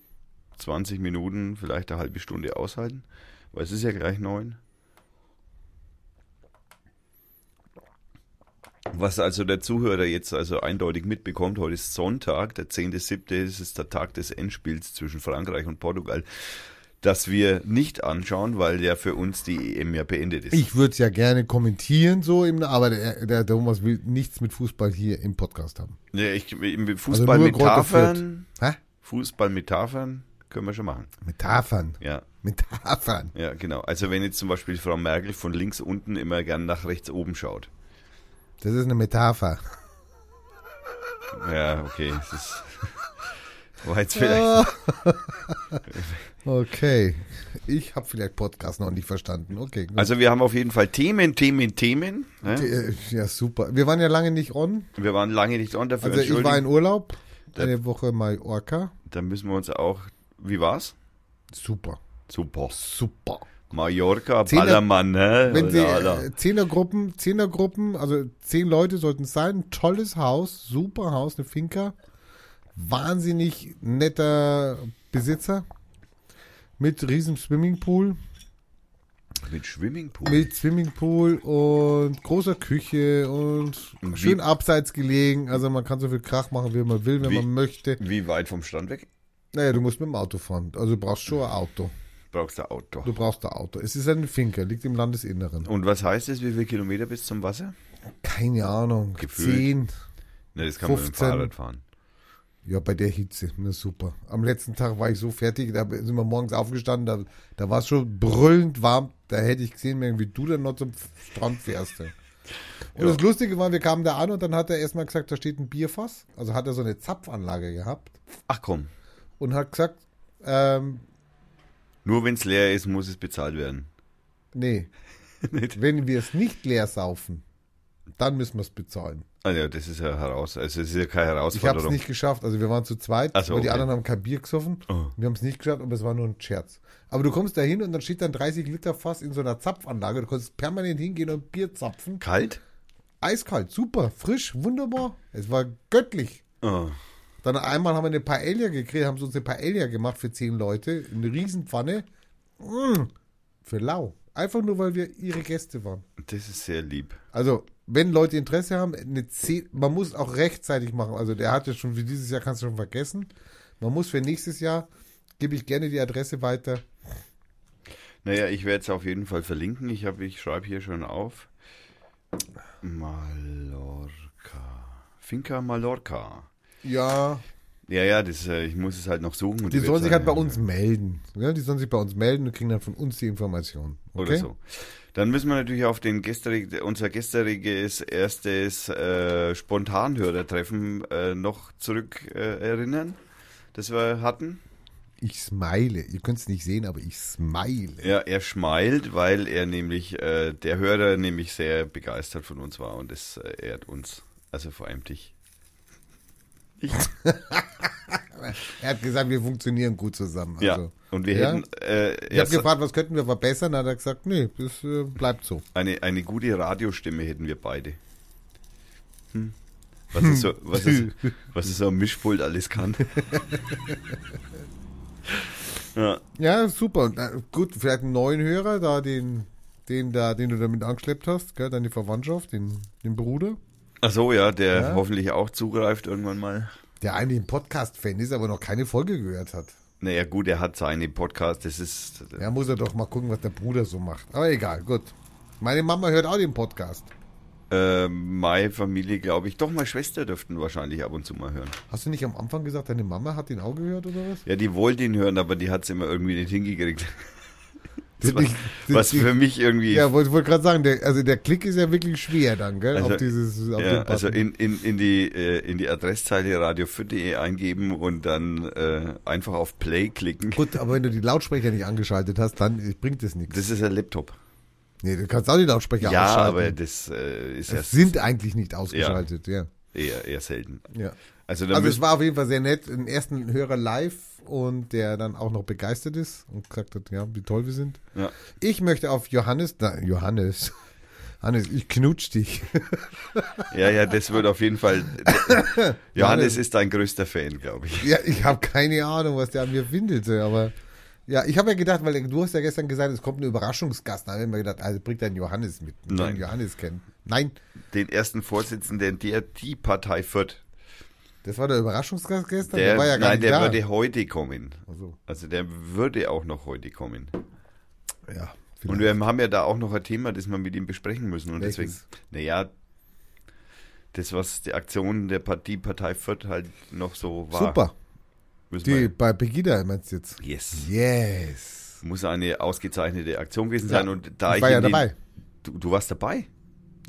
20 0.58 1.00
Minuten, 1.00 1.56
vielleicht 1.56 1.92
eine 1.92 2.02
halbe 2.02 2.20
Stunde 2.20 2.58
aushalten, 2.58 3.04
weil 3.52 3.64
es 3.64 3.72
ist 3.72 3.84
ja 3.84 3.92
gleich 3.92 4.20
neun. 4.20 4.56
Was 8.94 9.20
also 9.20 9.44
der 9.44 9.60
Zuhörer 9.60 10.06
jetzt 10.06 10.34
also 10.34 10.62
eindeutig 10.62 11.06
mitbekommt, 11.06 11.60
heute 11.60 11.74
ist 11.74 11.94
Sonntag, 11.94 12.56
der 12.56 12.70
10.7., 12.70 13.46
das 13.46 13.60
ist 13.60 13.78
der 13.78 13.90
Tag 13.90 14.14
des 14.14 14.32
Endspiels 14.32 14.94
zwischen 14.94 15.20
Frankreich 15.20 15.68
und 15.68 15.80
Portugal, 15.80 16.24
das 17.02 17.28
wir 17.30 17.62
nicht 17.64 18.04
anschauen, 18.04 18.58
weil 18.58 18.84
ja 18.84 18.96
für 18.96 19.16
uns 19.16 19.44
die 19.44 19.80
EM 19.80 19.94
ja 19.94 20.04
beendet 20.04 20.46
ist. 20.46 20.54
Ich 20.54 20.76
würde 20.76 20.92
es 20.92 20.98
ja 20.98 21.10
gerne 21.10 21.46
kommentieren, 21.46 22.24
so, 22.24 22.44
im, 22.44 22.64
aber 22.64 22.90
der, 22.90 23.26
der 23.26 23.46
Thomas 23.46 23.84
will 23.84 24.00
nichts 24.04 24.42
mit 24.42 24.54
Fußball 24.54 24.92
hier 24.92 25.22
im 25.22 25.36
Podcast 25.36 25.80
haben. 25.80 25.98
Ja, 26.14 26.32
ich, 26.32 26.52
im 26.52 26.86
nur 26.86 26.98
Fußballmetaphern, 26.98 28.46
Hä? 28.60 28.72
Fußballmetaphern 29.02 30.24
können 30.50 30.66
wir 30.66 30.74
schon 30.74 30.86
machen. 30.86 31.06
Metaphern. 31.26 31.96
Ja, 32.00 32.24
Metaphern. 32.42 33.32
ja, 33.36 33.54
genau. 33.54 33.82
Also 33.82 34.10
wenn 34.10 34.24
jetzt 34.24 34.38
zum 34.38 34.48
Beispiel 34.48 34.78
Frau 34.78 34.98
Merkel 34.98 35.34
von 35.34 35.54
links 35.54 35.80
unten 35.80 36.16
immer 36.16 36.44
gern 36.44 36.66
nach 36.66 36.86
rechts 36.86 37.10
oben 37.10 37.36
schaut. 37.36 37.70
Das 38.62 38.74
ist 38.74 38.86
eine 38.86 38.96
Metapher. 38.96 39.60
Ja, 41.52 41.84
okay. 41.84 42.12
Das 42.18 42.34
ist, 42.34 42.64
war 43.86 44.00
jetzt 44.00 44.16
vielleicht. 44.16 44.68
Okay. 46.48 47.16
Ich 47.66 47.96
habe 47.96 48.06
vielleicht 48.06 48.36
Podcast 48.36 48.80
noch 48.80 48.92
nicht 48.92 49.06
verstanden. 49.06 49.58
Okay, 49.58 49.86
gut. 49.88 49.98
Also 49.98 50.18
wir 50.20 50.32
haben 50.32 50.42
auf 50.42 50.54
jeden 50.54 50.72
Fall 50.72 50.88
Themen, 50.88 51.36
Themen, 51.36 51.76
Themen. 51.76 52.26
Ne? 52.42 52.54
Äh, 52.56 52.94
ja, 53.16 53.28
super. 53.28 53.76
Wir 53.76 53.86
waren 53.88 54.00
ja 54.00 54.08
lange 54.08 54.32
nicht 54.32 54.56
on. 54.56 54.86
Wir 54.96 55.14
waren 55.14 55.32
lange 55.32 55.58
nicht 55.58 55.76
on 55.76 55.90
dafür. 55.90 56.12
Also 56.12 56.22
ich 56.22 56.44
war 56.44 56.58
in. 56.58 56.66
Urlaub. 56.66 57.18
Eine 57.58 57.84
Woche 57.86 58.12
Mallorca. 58.12 58.92
Da 59.10 59.22
müssen 59.22 59.50
wir 59.50 59.56
uns 59.58 59.70
auch. 59.70 60.00
Wie 60.38 60.60
war's? 60.60 60.94
Super. 61.54 62.00
Super. 62.30 62.70
Super. 62.72 63.40
Mallorca, 63.72 64.42
Zehner- 64.46 64.62
Ballermann, 64.62 65.12
ne? 65.12 65.50
Wenn 65.52 65.70
Sie 65.70 65.80
äh, 65.80 66.32
Zehnergruppen, 66.36 67.18
Zehnergruppen, 67.18 67.98
also 67.98 68.24
zehn 68.42 68.68
Leute 68.68 68.98
sollten 68.98 69.24
es 69.24 69.34
sein. 69.34 69.58
Ein 69.58 69.70
tolles 69.72 70.16
Haus, 70.16 70.66
super 70.68 71.12
Haus, 71.12 71.38
eine 71.38 71.44
Finca. 71.46 71.94
Wahnsinnig 72.76 73.76
netter 73.82 74.78
Besitzer. 75.12 75.66
Mit 76.80 77.08
riesen 77.08 77.38
Swimmingpool. 77.38 78.16
Mit 79.52 79.66
Swimmingpool. 79.66 80.30
Mit 80.30 80.54
Swimmingpool 80.54 81.36
und 81.38 82.22
großer 82.24 82.56
Küche 82.56 83.30
und 83.30 83.96
Und 84.02 84.18
schön 84.20 84.38
wie- 84.40 84.42
abseits 84.42 84.94
gelegen. 84.94 85.50
Also 85.50 85.70
man 85.70 85.84
kann 85.84 86.00
so 86.00 86.10
viel 86.10 86.20
Krach 86.20 86.52
machen, 86.52 86.74
wie 86.74 86.84
man 86.84 87.06
will, 87.06 87.22
wenn 87.22 87.30
Wie- 87.32 87.36
man 87.36 87.54
möchte. 87.54 87.98
Wie 88.00 88.28
weit 88.28 88.50
vom 88.50 88.64
Strand 88.64 88.90
weg? 88.90 89.08
Naja, 89.54 89.74
du 89.74 89.82
musst 89.82 90.00
mit 90.00 90.08
dem 90.08 90.16
Auto 90.16 90.38
fahren. 90.38 90.72
Also 90.76 90.96
du 90.96 90.98
brauchst 90.98 91.24
schon 91.24 91.42
ein 91.44 91.50
Auto. 91.52 91.90
Brauchst 92.32 92.58
du 92.58 92.70
Auto. 92.70 93.02
Du 93.04 93.14
brauchst 93.14 93.46
ein 93.46 93.52
Auto. 93.52 93.80
Es 93.80 93.96
ist 93.96 94.08
eine 94.08 94.28
Finca, 94.28 94.64
liegt 94.64 94.84
im 94.86 94.96
Landesinneren. 94.96 95.66
Und 95.66 95.86
was 95.86 96.04
heißt 96.04 96.30
es? 96.30 96.42
Wie 96.42 96.52
viele 96.52 96.66
Kilometer 96.66 97.06
bis 97.06 97.26
zum 97.26 97.42
Wasser? 97.42 97.74
Keine 98.22 98.66
Ahnung. 98.68 99.14
Gefühlt. 99.14 99.56
Zehn. 99.56 99.88
Ne, 100.56 100.66
das 100.66 100.78
kann 100.78 100.92
man 100.92 101.00
mit 101.00 101.08
dem 101.10 101.14
15. 101.16 101.28
Fahrrad 101.30 101.54
fahren. 101.56 101.82
Ja, 102.68 102.82
bei 102.82 102.94
der 102.96 103.08
Hitze. 103.08 103.50
Na 103.58 103.72
super. 103.72 104.14
Am 104.28 104.44
letzten 104.44 104.76
Tag 104.76 105.00
war 105.00 105.10
ich 105.10 105.18
so 105.18 105.32
fertig, 105.32 105.74
da 105.74 105.88
sind 105.90 106.16
wir 106.16 106.24
morgens 106.26 106.52
aufgestanden, 106.52 107.06
da, 107.06 107.32
da 107.56 107.70
war 107.70 107.80
es 107.80 107.88
schon 107.88 108.20
brüllend 108.20 108.82
warm. 108.82 109.12
Da 109.30 109.38
hätte 109.38 109.64
ich 109.64 109.72
gesehen, 109.72 110.02
wie 110.20 110.26
du 110.28 110.46
dann 110.46 110.64
noch 110.64 110.76
zum 110.76 110.92
Strand 111.32 111.60
fährst. 111.62 112.00
Und 112.02 112.08
Ja. 112.98 113.06
das 113.06 113.20
Lustige 113.22 113.58
war, 113.58 113.72
wir 113.72 113.80
kamen 113.80 114.04
da 114.04 114.18
an 114.18 114.32
und 114.32 114.42
dann 114.44 114.54
hat 114.54 114.70
er 114.70 114.80
erstmal 114.80 115.06
gesagt, 115.06 115.32
da 115.32 115.38
steht 115.38 115.60
ein 115.60 115.70
Bierfass. 115.70 116.26
Also 116.36 116.54
hat 116.54 116.68
er 116.68 116.74
so 116.74 116.82
eine 116.82 116.98
Zapfanlage 116.98 117.74
gehabt 117.74 118.12
Ach 118.50 118.62
komm, 118.62 118.88
und 119.40 119.54
hat 119.54 119.72
gesagt, 119.72 120.06
ähm, 120.44 121.00
nur 122.04 122.24
wenn 122.26 122.34
es 122.36 122.44
leer 122.46 122.74
ist, 122.74 122.86
muss 122.86 123.08
es 123.08 123.16
bezahlt 123.18 123.56
werden. 123.56 123.86
nee, 124.54 124.90
wenn 125.52 126.08
wir 126.08 126.20
es 126.20 126.34
nicht 126.34 126.66
leer 126.66 126.88
saufen, 126.88 127.44
dann 128.18 128.36
müssen 128.38 128.56
wir 128.56 128.62
es 128.62 128.70
bezahlen. 128.70 129.24
Also 129.56 129.68
das 129.68 129.88
ist 129.88 130.00
ja 130.00 130.18
heraus, 130.18 130.58
also 130.58 130.82
es 130.82 130.90
ist 130.90 130.96
ja 130.96 131.06
keine 131.06 131.32
Ich 131.32 131.38
habe 131.38 131.48
es 131.48 131.62
Herausforderung. 131.62 131.94
nicht 131.94 132.08
geschafft. 132.08 132.44
Also 132.44 132.60
wir 132.60 132.70
waren 132.70 132.84
zu 132.84 132.96
zweit, 132.96 133.32
Ach 133.34 133.44
so, 133.44 133.54
aber 133.54 133.62
die 133.62 133.68
okay. 133.68 133.74
anderen 133.74 133.92
haben 133.92 134.04
kein 134.04 134.22
Bier 134.22 134.40
gesoffen. 134.40 134.80
Oh. 134.90 135.06
Wir 135.16 135.26
haben 135.28 135.34
es 135.34 135.42
nicht 135.42 135.60
geschafft, 135.60 135.82
aber 135.82 135.96
es 135.96 136.04
war 136.04 136.14
nur 136.14 136.28
ein 136.28 136.36
Scherz. 136.40 136.80
Aber 137.10 137.24
du 137.24 137.32
kommst 137.32 137.56
da 137.58 137.62
hin 137.62 137.82
und 137.82 137.92
dann 137.92 138.02
steht 138.02 138.22
dann 138.22 138.32
30 138.32 138.68
Liter 138.68 138.94
Fass 138.94 139.22
in 139.22 139.32
so 139.32 139.42
einer 139.42 139.60
Zapfanlage. 139.60 140.22
Du 140.22 140.28
kannst 140.28 140.58
permanent 140.58 141.00
hingehen 141.00 141.30
und 141.30 141.52
Bier 141.52 141.74
zapfen. 141.74 142.20
Kalt? 142.20 142.62
Eiskalt, 143.22 143.72
super, 143.72 144.12
frisch, 144.16 144.54
wunderbar. 144.56 145.16
Es 145.32 145.50
war 145.50 145.66
göttlich. 145.90 146.44
Oh. 146.62 146.90
Dann 147.44 147.56
einmal 147.56 147.94
haben 147.96 148.04
wir 148.04 148.08
eine 148.08 148.20
Paella 148.20 148.68
gekriegt, 148.68 149.06
haben 149.06 149.18
sie 149.18 149.24
uns 149.24 149.36
eine 149.36 149.44
Paella 149.44 149.88
gemacht 149.88 150.18
für 150.18 150.32
10 150.32 150.56
Leute. 150.56 151.06
Eine 151.14 151.32
Riesenpfanne. 151.32 152.04
Mm, 152.60 153.04
für 153.64 153.78
lau. 153.78 154.14
Einfach 154.38 154.62
nur, 154.62 154.78
weil 154.78 154.94
wir 154.94 155.10
ihre 155.18 155.42
Gäste 155.42 155.84
waren. 155.84 156.04
Das 156.28 156.48
ist 156.48 156.64
sehr 156.64 156.84
lieb. 156.84 157.16
Also, 157.32 157.66
wenn 157.88 158.12
Leute 158.12 158.38
Interesse 158.38 158.78
haben, 158.78 158.94
eine 158.94 159.28
10, 159.28 159.70
man 159.72 159.92
muss 159.94 160.14
auch 160.14 160.36
rechtzeitig 160.36 160.94
machen. 160.94 161.16
Also, 161.16 161.34
der 161.34 161.52
hat 161.52 161.66
ja 161.66 161.74
schon 161.74 161.96
für 161.96 162.04
dieses 162.04 162.30
Jahr, 162.30 162.40
kannst 162.42 162.62
du 162.62 162.68
schon 162.68 162.76
vergessen. 162.76 163.26
Man 163.80 163.92
muss 163.94 164.10
für 164.10 164.22
nächstes 164.22 164.60
Jahr, 164.60 164.90
gebe 165.40 165.56
ich 165.56 165.66
gerne 165.66 165.90
die 165.90 166.00
Adresse 166.00 166.40
weiter. 166.44 166.80
Naja, 168.26 168.48
ich 168.48 168.64
werde 168.64 168.82
es 168.84 168.90
auf 168.92 169.06
jeden 169.06 169.26
Fall 169.26 169.42
verlinken. 169.42 169.90
Ich, 169.90 170.06
hab- 170.06 170.22
ich 170.22 170.40
schreibe 170.40 170.68
hier 170.68 170.82
schon 170.82 171.04
auf. 171.04 171.50
Mallorca. 172.84 174.12
Finca 175.20 175.62
Mallorca. 175.62 176.48
Ja, 176.84 177.40
Ja, 177.90 178.04
ja, 178.04 178.22
das, 178.22 178.48
äh, 178.48 178.66
ich 178.66 178.76
muss 178.76 178.98
es 178.98 179.08
halt 179.08 179.22
noch 179.22 179.34
suchen. 179.34 179.64
und 179.66 179.74
Die 179.74 179.80
sollen 179.80 180.04
sich 180.04 180.12
halt 180.12 180.26
bei 180.26 180.34
uns 180.34 180.58
melden. 180.58 181.22
Ja, 181.36 181.54
die 181.54 181.62
sollen 181.62 181.80
sich 181.80 181.90
bei 181.90 181.98
uns 181.98 182.16
melden 182.16 182.46
und 182.46 182.54
kriegen 182.54 182.70
dann 182.70 182.82
von 182.82 182.94
uns 182.94 183.18
die 183.18 183.28
Information. 183.28 183.98
Okay? 184.14 184.24
Oder 184.24 184.38
so. 184.38 184.58
Dann 185.14 185.32
müssen 185.32 185.48
wir 185.48 185.56
natürlich 185.56 185.86
auf 185.86 186.00
den 186.00 186.22
gestrig, 186.22 186.82
unser 186.82 187.10
gestriges 187.10 188.02
erstes 188.02 188.90
äh, 188.90 189.56
Spontanhörertreffen 189.56 191.06
äh, 191.10 191.34
noch 191.34 191.72
zurück 191.80 192.30
äh, 192.36 192.60
erinnern, 192.60 193.16
das 193.74 193.90
wir 193.90 194.22
hatten. 194.22 194.60
Ich 195.20 195.42
smile. 195.42 196.02
Ihr 196.02 196.20
könnt 196.20 196.38
es 196.38 196.48
nicht 196.48 196.64
sehen, 196.64 196.86
aber 196.86 197.00
ich 197.00 197.18
smile. 197.18 197.94
Ja, 198.04 198.20
er 198.20 198.42
schmeilt, 198.42 199.16
weil 199.16 199.48
er 199.48 199.66
nämlich, 199.66 200.22
äh, 200.22 200.54
der 200.54 200.78
Hörer 200.78 201.18
nämlich 201.18 201.54
sehr 201.54 201.86
begeistert 201.86 202.46
von 202.46 202.60
uns 202.60 202.78
war 202.80 202.96
und 202.96 203.12
das 203.12 203.38
äh, 203.38 203.66
ehrt 203.66 203.88
uns. 203.88 204.22
Also 204.52 204.72
vor 204.72 204.88
allem 204.88 205.04
dich. 205.04 205.34
Er 208.82 208.92
hat 208.92 209.02
gesagt, 209.02 209.30
wir 209.30 209.42
funktionieren 209.42 209.98
gut 209.98 210.16
zusammen. 210.16 210.58
Ja, 210.62 210.74
Also, 210.74 210.92
und 211.12 211.26
wir 211.26 211.38
ja? 211.38 211.54
hätten 211.54 211.64
äh, 211.82 212.34
Ich 212.34 212.40
habe 212.40 212.50
gefragt, 212.50 212.82
was 212.82 212.94
könnten 212.94 213.16
wir 213.16 213.26
verbessern? 213.26 213.76
Hat 213.76 213.86
er 213.86 213.96
gesagt, 213.96 214.26
nee, 214.26 214.50
das 214.58 214.84
äh, 214.84 215.04
bleibt 215.04 215.44
so. 215.44 215.62
eine, 215.74 216.02
eine 216.04 216.24
gute 216.24 216.58
Radiostimme 216.58 217.24
hätten 217.24 217.48
wir 217.48 217.60
beide. 217.60 217.94
Hm. 219.34 219.54
Was, 220.14 220.24
ist 220.24 220.42
so, 220.42 220.54
was, 220.62 220.86
ist, 220.86 221.04
was 221.54 221.66
ist 221.66 221.78
so 221.78 221.88
ein 221.90 221.96
Mischpult 221.96 222.42
alles 222.42 222.70
kann. 222.70 222.96
ja, 225.96 226.20
Ja, 226.38 226.70
super. 226.70 227.12
Äh, 227.18 227.42
gut, 227.52 227.74
vielleicht 227.78 228.04
einen 228.04 228.14
neuen 228.14 228.40
Hörer, 228.40 228.80
da 228.80 229.02
den, 229.02 229.46
den 229.90 230.12
da, 230.14 230.34
den 230.34 230.50
du 230.50 230.58
damit 230.58 230.84
angeschleppt 230.84 231.28
hast, 231.28 231.56
gell, 231.56 231.70
deine 231.70 231.90
Verwandtschaft, 231.90 232.54
den, 232.54 232.78
den 233.04 233.16
Bruder, 233.16 233.58
Ach 234.02 234.12
so, 234.12 234.32
ja, 234.34 234.52
der 234.52 234.82
Ja. 234.82 234.96
hoffentlich 234.96 235.32
auch 235.32 235.50
zugreift 235.50 236.08
irgendwann 236.08 236.38
mal. 236.38 236.70
der 237.04 237.14
eigentlich 237.16 237.40
ein 237.40 237.46
Podcast-Fan 237.48 238.20
ist, 238.20 238.32
aber 238.32 238.48
noch 238.48 238.60
keine 238.60 238.86
Folge 238.88 239.22
gehört 239.22 239.54
hat. 239.54 239.66
Naja, 240.00 240.24
gut, 240.26 240.48
er 240.48 240.60
hat 240.60 240.76
seine 240.76 241.08
Podcast, 241.10 241.64
das 241.66 241.80
ist. 241.80 242.24
Ja, 242.40 242.50
muss 242.52 242.70
er 242.70 242.76
doch 242.76 242.94
mal 242.96 243.06
gucken, 243.06 243.30
was 243.30 243.40
der 243.40 243.50
Bruder 243.50 243.86
so 243.86 244.00
macht. 244.00 244.26
Aber 244.34 244.50
egal, 244.50 244.82
gut. 244.84 245.02
Meine 245.60 245.82
Mama 245.84 246.10
hört 246.10 246.26
auch 246.26 246.38
den 246.38 246.54
Podcast. 246.54 247.04
Äh, 247.70 248.08
meine 248.08 248.72
Familie, 248.72 249.20
glaube 249.20 249.48
ich, 249.48 249.58
doch 249.58 249.70
meine 249.70 249.86
Schwester 249.88 250.26
dürften 250.26 250.60
wahrscheinlich 250.60 251.04
ab 251.04 251.12
und 251.12 251.26
zu 251.26 251.34
mal 251.34 251.52
hören. 251.52 251.70
Hast 251.92 252.06
du 252.06 252.10
nicht 252.10 252.24
am 252.24 252.36
Anfang 252.38 252.64
gesagt, 252.64 252.90
deine 252.90 253.04
Mama 253.04 253.36
hat 253.36 253.50
den 253.50 253.60
auch 253.60 253.76
gehört 253.76 254.06
oder 254.06 254.22
was? 254.32 254.40
Ja, 254.46 254.56
die 254.56 254.74
wollte 254.74 255.04
ihn 255.04 255.16
hören, 255.16 255.38
aber 255.38 255.56
die 255.56 255.70
hat 255.70 255.84
es 255.84 255.90
immer 255.90 256.06
irgendwie 256.06 256.36
nicht 256.36 256.50
hingekriegt. 256.50 257.06
Das 258.20 258.34
was 258.88 259.12
für 259.12 259.36
mich 259.36 259.60
irgendwie. 259.60 259.94
Ja, 259.94 260.12
wollte 260.12 260.32
wollt 260.32 260.46
gerade 260.46 260.64
sagen, 260.64 260.82
der, 260.82 261.04
also 261.04 261.22
der 261.22 261.38
Klick 261.38 261.66
ist 261.66 261.76
ja 261.76 261.92
wirklich 261.92 262.20
schwer 262.22 262.56
dann, 262.56 262.80
gell? 262.80 262.98
Also, 262.98 263.12
auf 263.12 263.18
dieses, 263.18 263.72
auf 263.72 263.80
ja, 263.80 264.02
also 264.04 264.28
in, 264.28 264.54
in, 264.56 264.82
in, 264.84 264.98
die, 264.98 265.32
äh, 265.32 265.60
in 265.60 265.78
die 265.78 265.88
Adresszeile 265.88 266.58
radio4.de 266.58 267.36
eingeben 267.36 267.92
und 267.92 268.26
dann 268.26 268.70
äh, 268.70 269.14
einfach 269.24 269.54
auf 269.54 269.78
Play 269.78 270.10
klicken. 270.10 270.50
Gut, 270.50 270.78
aber 270.78 270.94
wenn 270.94 271.04
du 271.04 271.12
die 271.12 271.20
Lautsprecher 271.20 271.70
nicht 271.70 271.86
angeschaltet 271.86 272.40
hast, 272.40 272.56
dann 272.60 272.80
äh, 272.80 272.96
bringt 273.00 273.22
es 273.22 273.36
nichts. 273.36 273.56
Das 273.56 273.70
ist 273.70 273.84
ein 273.84 273.92
Laptop. 273.92 274.34
Nee, 275.04 275.16
du 275.16 275.28
kannst 275.28 275.48
auch 275.48 275.58
die 275.58 275.66
Lautsprecher 275.66 276.12
Ja, 276.12 276.26
ausschalten. 276.26 276.58
aber 276.58 276.72
das 276.72 277.10
äh, 277.10 277.60
ist 277.60 277.72
ja 277.72 277.80
es 277.82 277.92
sind 277.92 278.18
eigentlich 278.18 278.56
nicht 278.56 278.74
ausgeschaltet, 278.74 279.48
ja. 279.48 279.68
eher, 279.94 280.26
eher 280.26 280.42
selten. 280.42 280.82
ja. 280.98 281.12
Also, 281.48 281.66
Also 281.66 281.88
es 281.88 282.02
war 282.02 282.14
auf 282.14 282.22
jeden 282.22 282.36
Fall 282.36 282.46
sehr 282.48 282.60
nett, 282.60 282.90
einen 282.90 283.08
ersten 283.08 283.52
Hörer 283.52 283.78
live 283.78 284.16
und 284.46 284.92
der 284.94 285.18
dann 285.18 285.36
auch 285.36 285.52
noch 285.52 285.64
begeistert 285.64 286.16
ist 286.18 286.46
und 286.52 286.70
gesagt 286.70 286.94
hat, 286.96 287.10
ja, 287.10 287.26
wie 287.34 287.42
toll 287.42 287.66
wir 287.66 287.74
sind. 287.74 288.00
ja. 288.16 288.30
Ich 288.60 288.82
möchte 288.82 289.10
auf 289.12 289.28
Johannes, 289.28 289.76
na, 289.80 290.00
Johannes, 290.02 290.74
Hannes, 291.42 291.68
ich 291.70 291.88
knutsch 291.88 292.32
dich. 292.34 292.62
ja, 293.76 293.90
ja, 293.90 294.06
das 294.06 294.32
wird 294.32 294.46
auf 294.46 294.60
jeden 294.60 294.78
Fall. 294.78 295.04
Johannes 296.16 296.58
ist 296.58 296.74
dein 296.74 296.90
größter 296.90 297.26
Fan, 297.26 297.60
glaube 297.60 297.86
ich. 297.88 298.04
Ja, 298.04 298.18
ich 298.26 298.44
habe 298.44 298.60
keine 298.60 299.06
Ahnung, 299.06 299.38
was 299.38 299.52
der 299.52 299.62
an 299.64 299.72
mir 299.72 299.86
findet, 299.86 300.28
aber 300.30 300.72
ja, 301.28 301.46
ich 301.46 301.58
habe 301.58 301.70
ja 301.72 301.76
gedacht, 301.76 302.04
weil 302.04 302.28
du 302.28 302.44
hast 302.44 302.54
ja 302.54 302.62
gestern 302.62 302.88
gesagt, 302.88 303.14
es 303.14 303.22
kommt 303.22 303.42
ein 303.42 303.44
Überraschungsgast. 303.44 304.28
Da 304.28 304.34
habe 304.34 304.44
ich 304.44 304.50
mir 304.50 304.58
gedacht, 304.58 304.82
also 304.82 305.00
bringt 305.00 305.22
deinen 305.22 305.36
Johannes 305.36 305.82
mit, 305.82 305.96
Nein. 306.06 306.34
den 306.36 306.42
Johannes 306.42 306.78
kennen. 306.78 307.02
Nein, 307.26 307.52
Den 307.94 308.08
ersten 308.10 308.42
Vorsitzenden 308.42 309.20
der 309.20 309.42
die 309.42 309.76
Partei 309.76 310.24
Fürth. 310.24 310.56
Das 311.48 311.58
war 311.58 311.68
der 311.68 311.80
Überraschungsgast 311.80 312.48
gestern. 312.48 312.78
Der, 312.78 312.90
Der, 312.90 312.98
war 312.98 313.06
ja 313.08 313.18
gar 313.18 313.30
nein, 313.30 313.40
nicht 313.40 313.44
der 313.44 313.52
da. 313.52 313.62
würde 313.62 313.88
heute 313.88 314.26
kommen. 314.28 314.76
also, 314.88 315.18
Also 315.26 315.48
der 315.48 315.66
würde 315.68 316.30
auch 316.30 316.46
noch 316.46 316.66
heute 316.66 316.92
kommen. 316.92 317.28
ja, 318.34 318.54
Und 318.86 319.00
wir 319.00 319.18
haben 319.18 319.40
ja 319.40 319.48
da 319.48 319.64
auch 319.64 319.78
noch 319.78 319.94
ein 319.94 320.04
Thema, 320.04 320.32
das 320.32 320.48
wir 320.48 320.58
mit 320.58 320.76
ihm 320.76 320.86
besprechen 320.86 321.30
müssen. 321.30 321.54
Und 321.54 321.62
deswegen, 321.62 321.90
Welches? 321.90 322.08
naja, 322.32 322.70
das, 324.14 324.34
was 324.34 324.62
die 324.62 324.74
Aktion 324.74 325.28
der 325.28 325.40
Partie 325.40 325.78
Partei 325.78 326.16
Fürth 326.16 326.46
halt 326.46 326.68
noch 326.92 327.16
so 327.16 327.48
war. 327.52 327.60
super. 327.68 327.96
Müssen 328.70 328.86
Die 328.86 328.96
wir, 328.96 329.10
bei 329.18 329.32
Pegida 329.34 329.84
meinst 329.84 330.12
du 330.12 330.18
jetzt? 330.18 330.40
yes. 330.44 330.88
Yes. 330.90 332.00
Muss 332.04 332.24
eine 332.26 332.60
ausgezeichnete 332.60 333.40
Aktion 333.40 333.70
gewesen 333.70 333.90
Ja, 333.90 334.00
sein. 334.00 334.10
Und 334.10 334.32
da 334.38 334.52
ich 334.52 334.58
ich 334.58 334.62
war 334.62 334.70
ja 334.72 334.78
in 334.78 334.84
den- 334.84 334.92
dabei. 334.92 335.16
Du, 335.64 335.78
du 335.78 335.92
warst 335.92 336.12
dabei? 336.12 336.48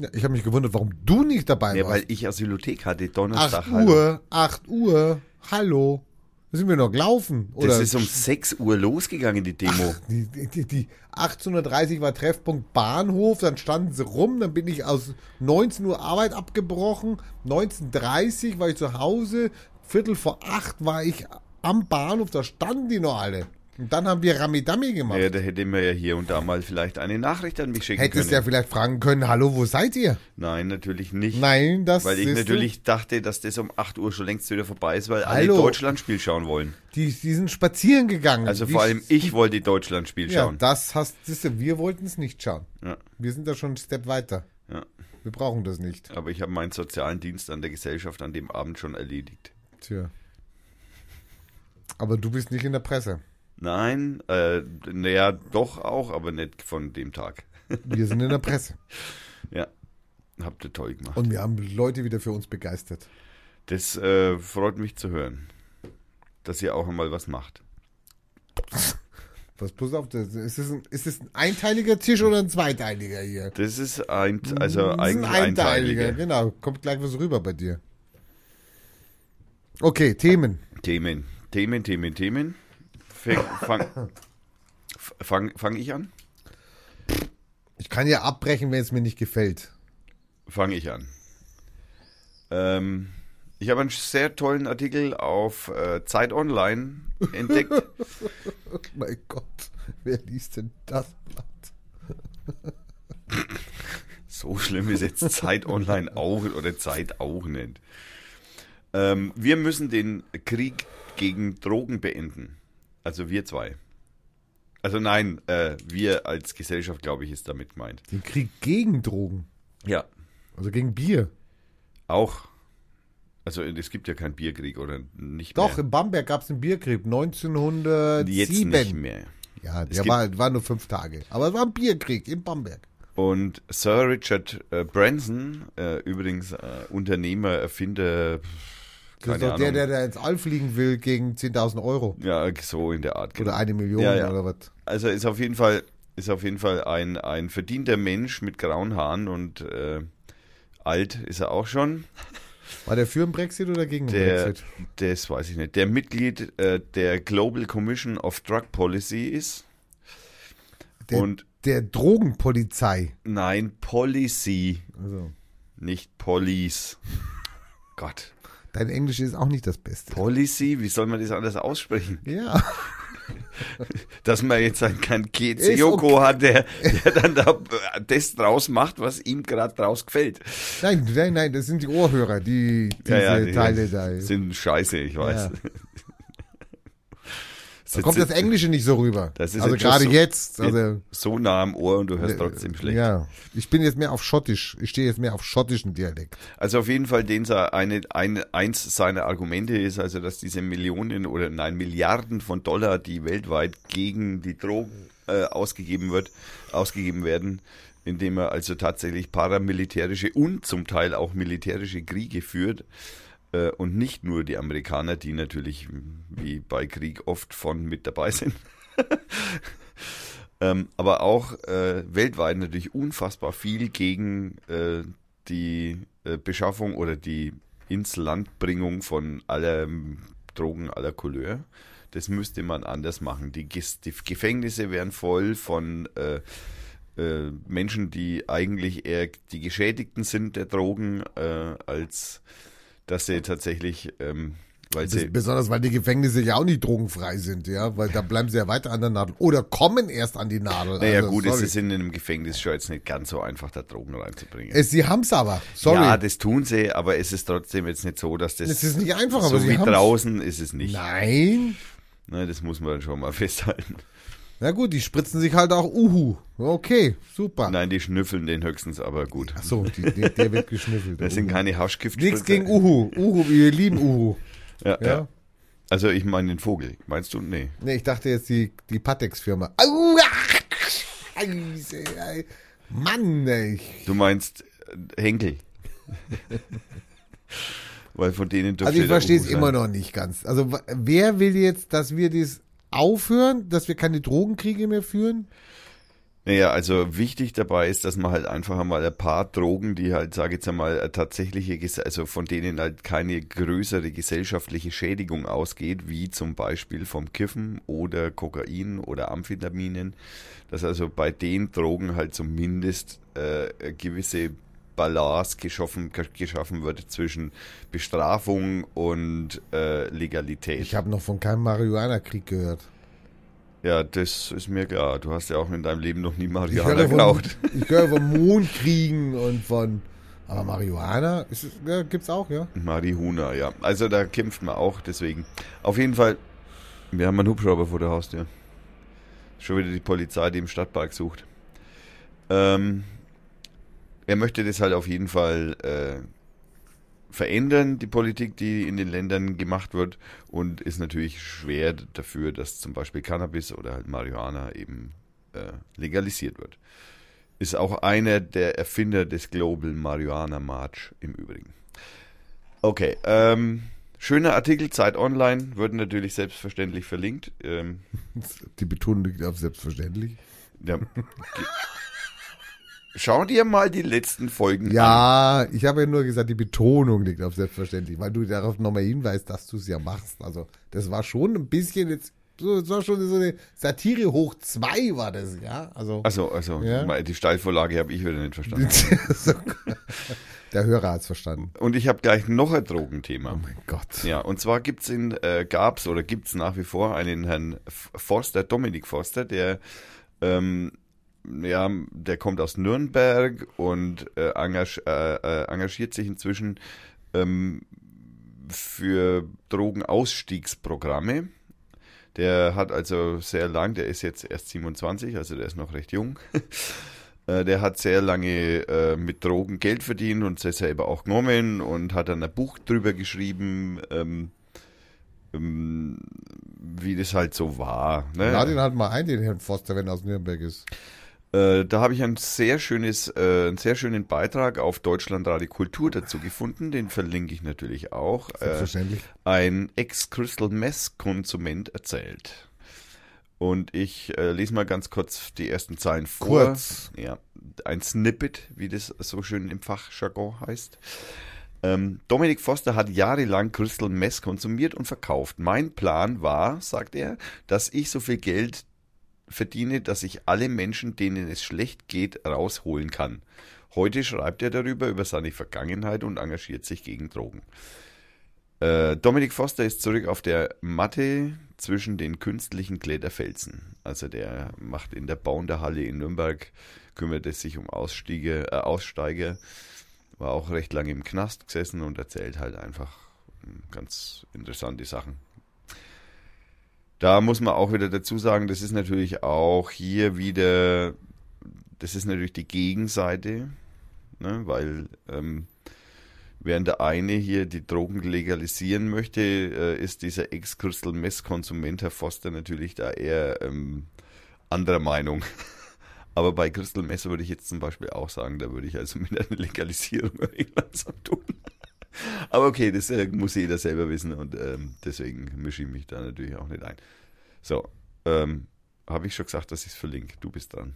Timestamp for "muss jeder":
513.28-513.78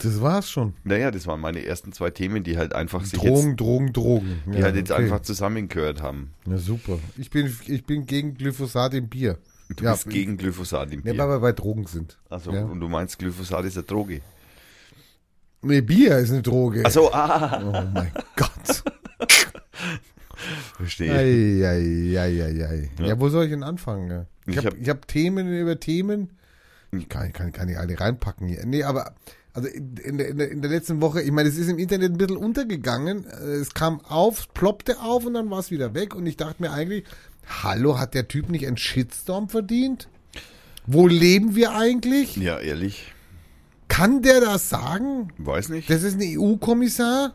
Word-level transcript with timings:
Das 0.00 0.20
war's 0.22 0.50
schon. 0.50 0.72
Naja, 0.84 1.10
das 1.10 1.26
waren 1.26 1.40
meine 1.40 1.64
ersten 1.64 1.92
zwei 1.92 2.10
Themen, 2.10 2.42
die 2.42 2.56
halt 2.56 2.74
einfach 2.74 3.04
sich 3.04 3.18
Drogen, 3.20 3.48
jetzt, 3.50 3.60
Drogen, 3.60 3.92
Drogen. 3.92 4.42
die 4.46 4.62
halt 4.62 4.76
jetzt 4.76 4.92
einfach 4.92 5.20
zusammengehört 5.20 6.00
haben. 6.00 6.32
Ja, 6.46 6.56
super. 6.56 6.98
Ich 7.18 7.28
bin, 7.30 7.54
ich 7.66 7.84
bin 7.84 8.06
gegen 8.06 8.34
Glyphosat 8.34 8.94
im 8.94 9.08
Bier. 9.08 9.38
Du 9.76 9.84
Ja, 9.84 9.92
bist 9.92 10.08
gegen 10.08 10.36
Glyphosat 10.38 10.90
im 10.92 11.00
Ja, 11.04 11.12
Bier. 11.12 11.18
weil 11.18 11.28
wir 11.28 11.40
bei 11.40 11.52
Drogen 11.52 11.86
sind. 11.86 12.18
also, 12.30 12.52
ja. 12.52 12.64
und 12.64 12.80
du 12.80 12.88
meinst, 12.88 13.18
Glyphosat 13.18 13.64
ist 13.66 13.76
eine 13.76 13.84
Droge. 13.84 14.22
Nee, 15.62 15.80
Bier 15.82 16.18
ist 16.18 16.30
eine 16.30 16.42
Droge. 16.42 16.84
Also, 16.84 17.12
ah, 17.12 17.60
Oh 17.62 17.90
mein 17.92 18.12
Gott. 18.36 18.84
verstehe. 20.76 21.12
Ei, 21.12 21.66
ei, 21.66 22.18
ei, 22.18 22.42
ei, 22.42 22.64
ei. 22.64 22.90
Ja. 22.98 23.06
Ja. 23.06 23.20
wo 23.20 23.28
soll 23.28 23.44
ich 23.44 23.50
denn 23.50 23.62
anfangen? 23.62 24.10
ja? 24.10 24.26
Ich 24.46 24.52
Ich 24.52 24.56
habe 24.58 24.68
hab- 24.68 24.78
ich 24.80 24.88
hab 24.88 25.08
Themen 25.08 25.52
über 25.52 25.78
Themen. 25.80 26.30
Ich 26.92 27.08
kann, 27.08 27.32
kann, 27.32 27.52
kann 27.52 27.68
ich 27.68 27.78
alle 27.78 27.98
reinpacken 27.98 28.46
hier. 28.46 28.64
Nee, 28.66 28.84
aber 28.84 29.14
also 29.52 29.68
in, 29.68 29.96
in, 29.96 30.18
in, 30.18 30.38
der, 30.38 30.50
in 30.50 30.62
der 30.62 30.70
letzten 30.70 31.00
Woche, 31.00 31.22
ich 31.22 31.30
meine, 31.32 31.48
es 31.48 31.56
ist 31.56 31.68
im 31.68 31.78
Internet 31.78 32.12
ein 32.12 32.18
bisschen 32.18 32.36
untergegangen. 32.36 33.24
Es 33.26 33.74
kam 33.74 34.00
auf, 34.04 34.52
ploppte 34.54 35.00
auf 35.00 35.24
und 35.26 35.34
dann 35.34 35.50
war 35.50 35.58
es 35.60 35.70
wieder 35.70 35.94
weg. 35.94 36.14
Und 36.14 36.26
ich 36.26 36.36
dachte 36.36 36.62
mir 36.62 36.72
eigentlich, 36.72 37.04
hallo, 37.62 37.98
hat 37.98 38.14
der 38.14 38.28
Typ 38.28 38.48
nicht 38.48 38.66
einen 38.66 38.76
Shitstorm 38.76 39.48
verdient? 39.48 40.08
Wo 40.86 41.06
leben 41.08 41.54
wir 41.56 41.74
eigentlich? 41.74 42.36
Ja, 42.36 42.58
ehrlich, 42.58 43.12
Kann 43.88 44.22
der 44.22 44.40
das 44.40 44.68
sagen? 44.68 45.32
weiß 45.38 45.68
nicht. 45.70 45.88
Das 45.88 46.02
ist 46.02 46.20
ein 46.20 46.38
EU-Kommissar 46.38 47.32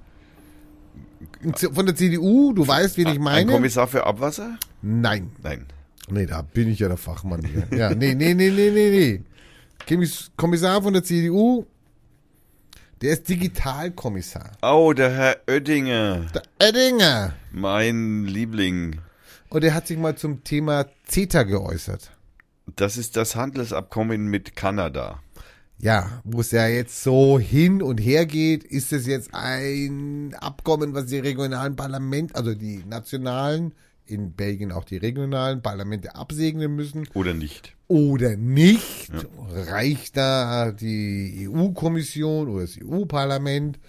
von 1.73 1.85
der 1.85 1.95
CDU. 1.95 2.53
Du 2.53 2.67
weißt, 2.67 2.97
wen 2.97 3.07
ich 3.07 3.15
Ein 3.15 3.21
meine. 3.23 3.51
Kommissar 3.51 3.87
für 3.87 4.05
Abwasser? 4.05 4.57
Nein. 4.81 5.31
Nein. 5.41 5.65
Nee, 6.09 6.25
da 6.25 6.41
bin 6.41 6.69
ich 6.69 6.79
ja 6.79 6.87
der 6.87 6.97
Fachmann. 6.97 7.43
Hier. 7.45 7.67
Ja, 7.77 7.93
nee, 7.93 8.15
nee, 8.15 8.33
nee, 8.33 8.49
nee, 8.49 8.71
nee, 8.71 8.89
nee. 8.89 9.21
Kommiss- 9.87 10.31
Kommissar 10.35 10.81
von 10.81 10.93
der 10.93 11.03
CDU, 11.03 11.65
der 13.01 13.13
ist 13.13 13.29
Digitalkommissar. 13.29 14.51
Oh, 14.61 14.93
der 14.93 15.11
Herr 15.11 15.37
Oettinger, 15.47 16.25
Der 16.33 16.43
Oettinger. 16.61 17.33
mein 17.51 18.25
Liebling. 18.25 18.99
Und 19.49 19.63
er 19.63 19.73
hat 19.73 19.87
sich 19.87 19.97
mal 19.97 20.15
zum 20.15 20.43
Thema 20.43 20.85
CETA 21.07 21.43
geäußert. 21.43 22.11
Das 22.75 22.97
ist 22.97 23.15
das 23.17 23.35
Handelsabkommen 23.35 24.27
mit 24.27 24.55
Kanada. 24.55 25.21
Ja, 25.81 26.21
wo 26.25 26.41
es 26.41 26.51
ja 26.51 26.67
jetzt 26.67 27.03
so 27.03 27.39
hin 27.39 27.81
und 27.81 27.99
her 27.99 28.25
geht, 28.25 28.65
ist 28.65 28.91
es 28.91 29.07
jetzt 29.07 29.33
ein 29.33 30.35
Abkommen, 30.37 30.93
was 30.93 31.05
die 31.05 31.19
regionalen 31.19 31.77
Parlamente, 31.77 32.35
also 32.35 32.53
die 32.53 32.83
nationalen, 32.85 33.73
in 34.05 34.33
Belgien 34.33 34.71
auch 34.71 34.83
die 34.83 34.97
regionalen 34.97 35.61
Parlamente 35.61 36.15
absegnen 36.15 36.75
müssen 36.75 37.07
Oder 37.13 37.33
nicht? 37.33 37.75
oder 37.87 38.35
nicht. 38.35 39.11
Reicht 39.51 40.17
da 40.17 40.71
die 40.71 41.47
EU-Kommission 41.49 42.49
oder 42.49 42.61
das 42.61 42.77
EU-Parlament? 42.83 43.79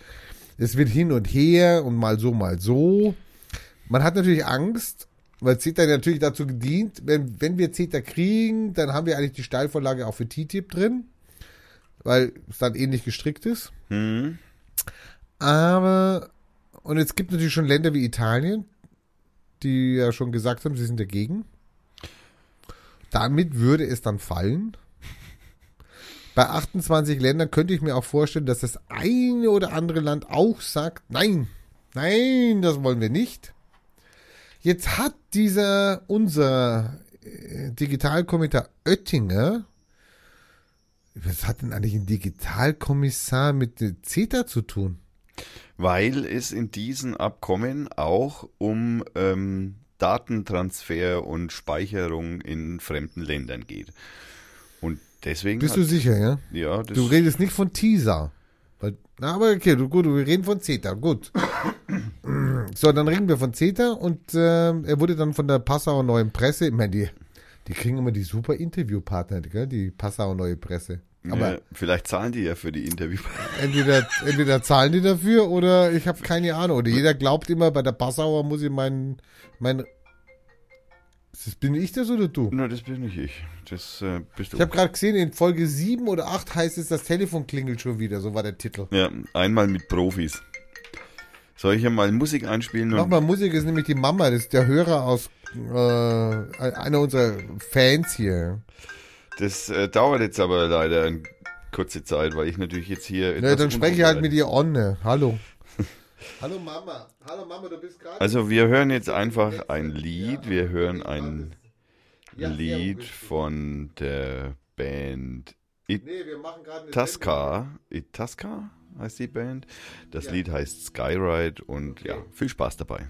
Es 0.58 0.76
wird 0.76 0.90
hin 0.90 1.10
und 1.10 1.26
her 1.26 1.84
und 1.84 1.96
mal 1.96 2.18
so, 2.18 2.32
mal 2.32 2.60
so. 2.60 3.14
Man 3.88 4.04
hat 4.04 4.14
natürlich 4.14 4.44
Angst, 4.44 5.08
weil 5.40 5.58
CETA 5.58 5.86
natürlich 5.86 6.20
dazu 6.20 6.46
gedient, 6.46 7.02
wenn, 7.04 7.40
wenn 7.40 7.58
wir 7.58 7.72
CETA 7.72 8.00
kriegen, 8.02 8.74
dann 8.74 8.92
haben 8.92 9.06
wir 9.06 9.16
eigentlich 9.16 9.32
die 9.32 9.42
Steilvorlage 9.42 10.06
auch 10.06 10.14
für 10.14 10.28
TTIP 10.28 10.70
drin, 10.70 11.04
weil 12.02 12.32
es 12.48 12.58
dann 12.58 12.74
ähnlich 12.74 13.04
gestrickt 13.04 13.46
ist. 13.46 13.72
Hm? 13.88 14.38
Aber, 15.38 16.30
und 16.82 16.98
es 16.98 17.14
gibt 17.14 17.32
natürlich 17.32 17.52
schon 17.52 17.66
Länder 17.66 17.94
wie 17.94 18.04
Italien, 18.04 18.64
die 19.62 19.94
ja 19.94 20.12
schon 20.12 20.32
gesagt 20.32 20.64
haben, 20.64 20.76
sie 20.76 20.86
sind 20.86 21.00
dagegen. 21.00 21.44
Damit 23.10 23.56
würde 23.56 23.84
es 23.84 24.02
dann 24.02 24.18
fallen. 24.18 24.76
Bei 26.34 26.48
28 26.48 27.20
Ländern 27.20 27.50
könnte 27.50 27.74
ich 27.74 27.82
mir 27.82 27.96
auch 27.96 28.04
vorstellen, 28.04 28.46
dass 28.46 28.60
das 28.60 28.78
eine 28.88 29.50
oder 29.50 29.72
andere 29.72 30.00
Land 30.00 30.30
auch 30.30 30.60
sagt, 30.60 31.02
nein, 31.08 31.48
nein, 31.94 32.62
das 32.62 32.82
wollen 32.82 33.00
wir 33.00 33.10
nicht. 33.10 33.52
Jetzt 34.60 34.98
hat 34.98 35.14
dieser, 35.34 36.02
unser 36.06 36.98
äh, 37.24 37.72
Digitalkommissar 37.72 38.68
Oettinger, 38.86 39.64
was 41.14 41.46
hat 41.46 41.62
denn 41.62 41.72
eigentlich 41.72 41.94
ein 41.94 42.06
Digitalkommissar 42.06 43.52
mit 43.52 43.78
CETA 44.02 44.46
zu 44.46 44.62
tun? 44.62 44.98
Weil 45.76 46.24
es 46.24 46.52
in 46.52 46.70
diesen 46.70 47.16
Abkommen 47.16 47.88
auch 47.92 48.48
um 48.58 49.02
ähm, 49.14 49.76
Datentransfer 49.98 51.26
und 51.26 51.52
Speicherung 51.52 52.40
in 52.40 52.80
fremden 52.80 53.22
Ländern 53.22 53.66
geht. 53.66 53.92
Und 54.80 54.98
deswegen. 55.24 55.60
Bist 55.60 55.72
hat, 55.72 55.78
du 55.78 55.84
sicher, 55.84 56.18
ja? 56.18 56.38
Ja, 56.52 56.82
Du 56.82 57.06
redest 57.06 57.38
nicht 57.38 57.52
von 57.52 57.72
TISA. 57.72 58.32
Weil, 58.80 58.96
na, 59.18 59.34
aber 59.34 59.52
okay, 59.52 59.76
du, 59.76 59.88
gut, 59.88 60.06
wir 60.06 60.26
reden 60.26 60.44
von 60.44 60.60
CETA, 60.60 60.94
gut. 60.94 61.32
So, 62.72 62.92
dann 62.92 63.08
reden 63.08 63.26
wir 63.26 63.36
von 63.36 63.52
CETA 63.52 63.90
und 63.90 64.20
ähm, 64.32 64.84
er 64.84 65.00
wurde 65.00 65.16
dann 65.16 65.34
von 65.34 65.48
der 65.48 65.58
Passauer 65.58 66.04
Neuen 66.04 66.30
Presse, 66.30 66.66
ich 66.66 66.72
meine, 66.72 66.90
die, 66.90 67.08
die 67.68 67.72
kriegen 67.72 67.98
immer 67.98 68.12
die 68.12 68.22
super 68.22 68.54
Interviewpartner, 68.54 69.40
gell? 69.42 69.66
die 69.66 69.90
Passauer 69.90 70.34
Neue 70.34 70.56
Presse. 70.56 71.00
Aber 71.28 71.52
ja, 71.52 71.58
vielleicht 71.72 72.06
zahlen 72.06 72.32
die 72.32 72.44
ja 72.44 72.54
für 72.54 72.72
die 72.72 72.86
Interviews. 72.86 73.20
entweder, 73.60 74.08
entweder 74.26 74.62
zahlen 74.62 74.92
die 74.92 75.02
dafür 75.02 75.50
oder 75.50 75.92
ich 75.92 76.08
habe 76.08 76.22
keine 76.22 76.54
Ahnung. 76.54 76.78
Oder 76.78 76.88
jeder 76.88 77.12
glaubt 77.12 77.50
immer, 77.50 77.70
bei 77.70 77.82
der 77.82 77.92
Passauer 77.92 78.42
muss 78.42 78.62
ich 78.62 78.70
mein, 78.70 79.18
mein 79.58 79.84
das 81.44 81.54
bin 81.54 81.74
ich 81.74 81.92
das 81.92 82.10
oder 82.10 82.28
du? 82.28 82.50
Na, 82.52 82.68
das 82.68 82.82
bin 82.82 83.00
nicht 83.00 83.16
ich. 83.16 83.44
Das 83.68 84.02
äh, 84.02 84.20
bist 84.36 84.52
du. 84.52 84.56
Ich 84.56 84.60
habe 84.60 84.72
gerade 84.72 84.92
gesehen, 84.92 85.16
in 85.16 85.32
Folge 85.32 85.66
7 85.66 86.06
oder 86.08 86.26
8 86.26 86.54
heißt 86.54 86.76
es, 86.76 86.88
das 86.88 87.04
Telefon 87.04 87.46
klingelt 87.46 87.80
schon 87.80 87.98
wieder. 87.98 88.20
So 88.20 88.34
war 88.34 88.42
der 88.42 88.58
Titel. 88.58 88.86
ja, 88.90 89.10
einmal 89.32 89.66
mit 89.66 89.88
Profis. 89.88 90.42
Soll 91.56 91.74
ich 91.74 91.82
ja 91.82 91.90
mal 91.90 92.10
Musik 92.10 92.46
einspielen? 92.46 92.88
Mach 92.88 93.06
mal 93.06 93.20
Musik, 93.20 93.52
ist 93.52 93.64
nämlich 93.64 93.84
die 93.84 93.94
Mama, 93.94 94.30
das 94.30 94.40
ist 94.40 94.52
der 94.54 94.66
Hörer 94.66 95.04
aus, 95.04 95.28
äh, 95.54 96.72
einer 96.72 97.00
unserer 97.00 97.38
Fans 97.58 98.12
hier. 98.14 98.60
Das 99.38 99.68
äh, 99.68 99.88
dauert 99.88 100.20
jetzt 100.20 100.38
aber 100.40 100.66
leider 100.68 101.04
eine 101.04 101.22
kurze 101.72 102.04
Zeit, 102.04 102.36
weil 102.36 102.48
ich 102.48 102.58
natürlich 102.58 102.88
jetzt 102.88 103.06
hier. 103.06 103.30
Ja, 103.30 103.36
etwas 103.36 103.56
dann 103.56 103.70
spreche 103.70 103.96
ich 103.96 104.04
halt 104.04 104.20
mit 104.20 104.32
ihr 104.32 104.48
on. 104.48 104.96
Hallo. 105.04 105.38
Hallo 106.40 106.58
Mama. 106.58 107.08
Hallo 107.28 107.46
Mama, 107.46 107.68
du 107.68 107.78
bist 107.78 107.98
gerade. 108.00 108.20
Also 108.20 108.50
wir 108.50 108.68
hören 108.68 108.90
jetzt 108.90 109.08
einfach 109.08 109.68
ein 109.68 109.90
Lied. 109.90 110.48
Wir 110.48 110.68
hören 110.68 111.02
ein 111.02 111.54
Lied 112.36 113.04
von 113.04 113.90
der 113.98 114.54
Band 114.76 115.54
It 115.88 116.04
Nee, 116.04 116.24
wir 116.24 116.38
machen 116.38 116.62
gerade 116.62 116.82
eine 116.82 116.90
Tasca, 116.92 117.66
Itasca 117.90 118.70
heißt 118.98 119.18
die 119.18 119.26
Band. 119.26 119.66
Das 120.10 120.26
Ja. 120.26 120.32
Lied 120.32 120.50
heißt 120.50 120.86
Skyride 120.86 121.62
und 121.64 121.92
Okay. 122.00 122.08
ja, 122.08 122.16
viel 122.32 122.48
Spaß 122.48 122.76
dabei. 122.76 123.08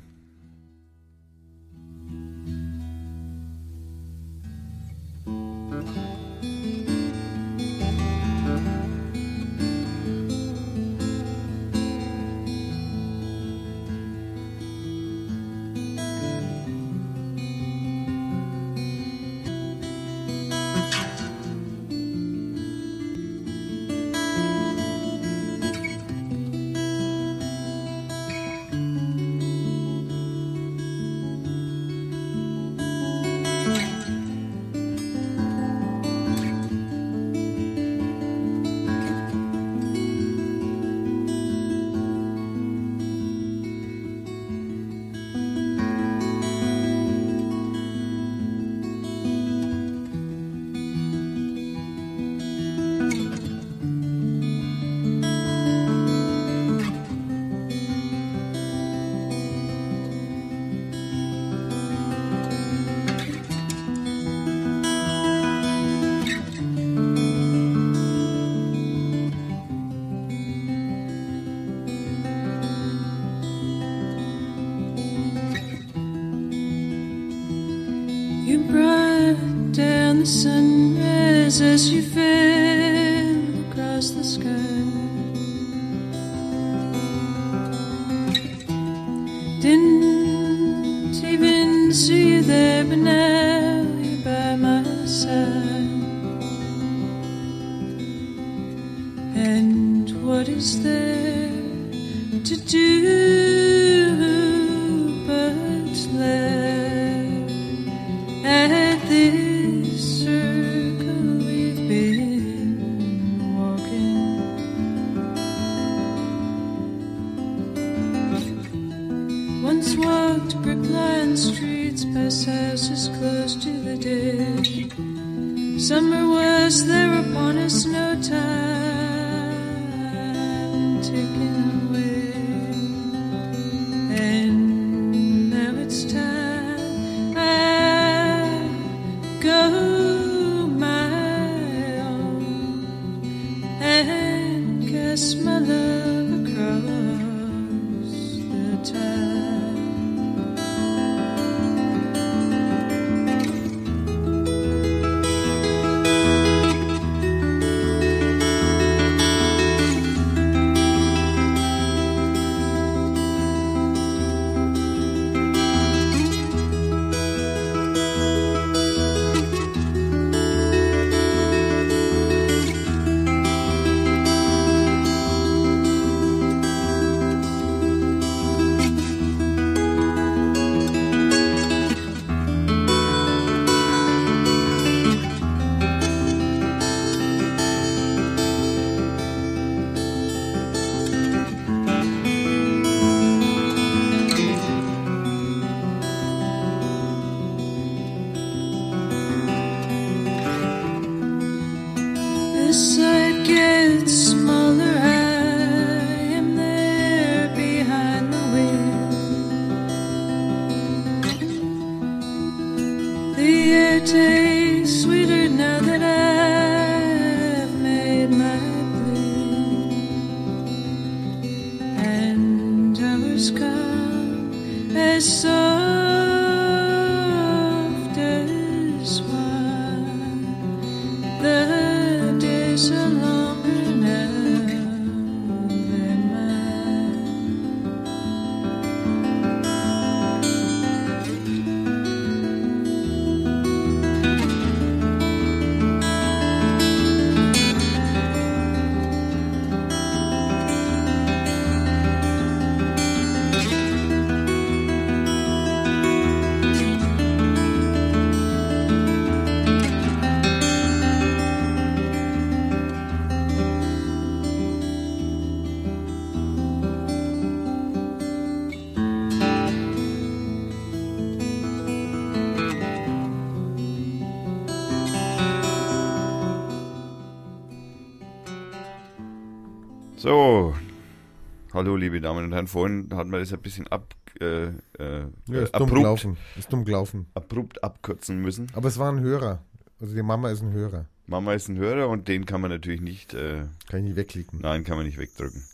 Hallo 281.80 281.96
liebe 281.96 282.20
Damen 282.20 282.44
und 282.44 282.52
Herren, 282.52 282.66
vorhin 282.66 283.08
hatten 283.14 283.32
wir 283.32 283.38
das 283.38 283.54
ein 283.54 283.62
bisschen 283.62 283.86
ab, 283.86 284.14
äh, 284.38 284.64
äh, 284.66 284.72
Ja, 284.98 285.62
ist 285.62 285.70
äh, 285.74 285.78
dumm 285.78 285.88
abrupt, 285.88 285.94
gelaufen. 285.94 286.36
Ist 286.58 286.70
dumm 286.70 286.84
gelaufen. 286.84 287.26
abrupt 287.32 287.82
abkürzen 287.82 288.38
müssen. 288.42 288.66
Aber 288.74 288.88
es 288.88 288.98
war 288.98 289.10
ein 289.10 289.20
Hörer. 289.20 289.62
Also 289.98 290.14
die 290.14 290.22
Mama 290.22 290.50
ist 290.50 290.60
ein 290.60 290.72
Hörer. 290.72 291.06
Mama 291.26 291.54
ist 291.54 291.68
ein 291.68 291.78
Hörer 291.78 292.10
und 292.10 292.28
den 292.28 292.44
kann 292.44 292.60
man 292.60 292.70
natürlich 292.70 293.00
nicht, 293.00 293.32
äh, 293.32 293.62
Kann 293.88 294.00
ich 294.00 294.04
nicht 294.04 294.16
wegklicken. 294.16 294.60
nein, 294.60 294.84
kann 294.84 294.98
man 294.98 295.06
nicht 295.06 295.16
wegdrücken. 295.16 295.64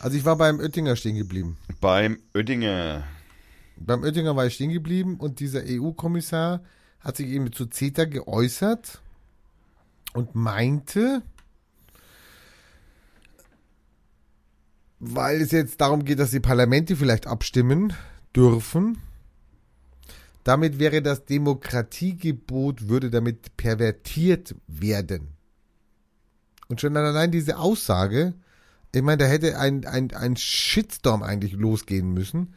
Also 0.00 0.16
ich 0.16 0.24
war 0.24 0.36
beim 0.36 0.58
Oettinger 0.58 0.96
stehen 0.96 1.14
geblieben. 1.14 1.56
Beim 1.80 2.18
Oettinger. 2.34 3.04
Beim 3.76 4.02
Oettinger 4.02 4.34
war 4.34 4.46
ich 4.46 4.54
stehen 4.54 4.72
geblieben 4.72 5.18
und 5.20 5.38
dieser 5.38 5.62
EU-Kommissar 5.64 6.64
hat 6.98 7.16
sich 7.16 7.28
eben 7.28 7.52
zu 7.52 7.66
CETA 7.66 8.06
geäußert 8.06 9.00
und 10.14 10.34
meinte, 10.34 11.22
weil 15.06 15.42
es 15.42 15.50
jetzt 15.50 15.80
darum 15.80 16.04
geht, 16.04 16.18
dass 16.18 16.30
die 16.30 16.40
Parlamente 16.40 16.96
vielleicht 16.96 17.26
abstimmen 17.26 17.92
dürfen, 18.34 18.98
damit 20.44 20.78
wäre 20.78 21.02
das 21.02 21.24
Demokratiegebot, 21.26 22.88
würde 22.88 23.10
damit 23.10 23.56
pervertiert 23.56 24.54
werden. 24.66 25.28
Und 26.68 26.80
schon 26.80 26.96
allein 26.96 27.30
diese 27.30 27.58
Aussage, 27.58 28.34
ich 28.94 29.02
meine, 29.02 29.18
da 29.18 29.26
hätte 29.26 29.58
ein, 29.58 29.84
ein, 29.86 30.12
ein 30.12 30.36
Shitstorm 30.36 31.22
eigentlich 31.22 31.52
losgehen 31.52 32.12
müssen. 32.12 32.54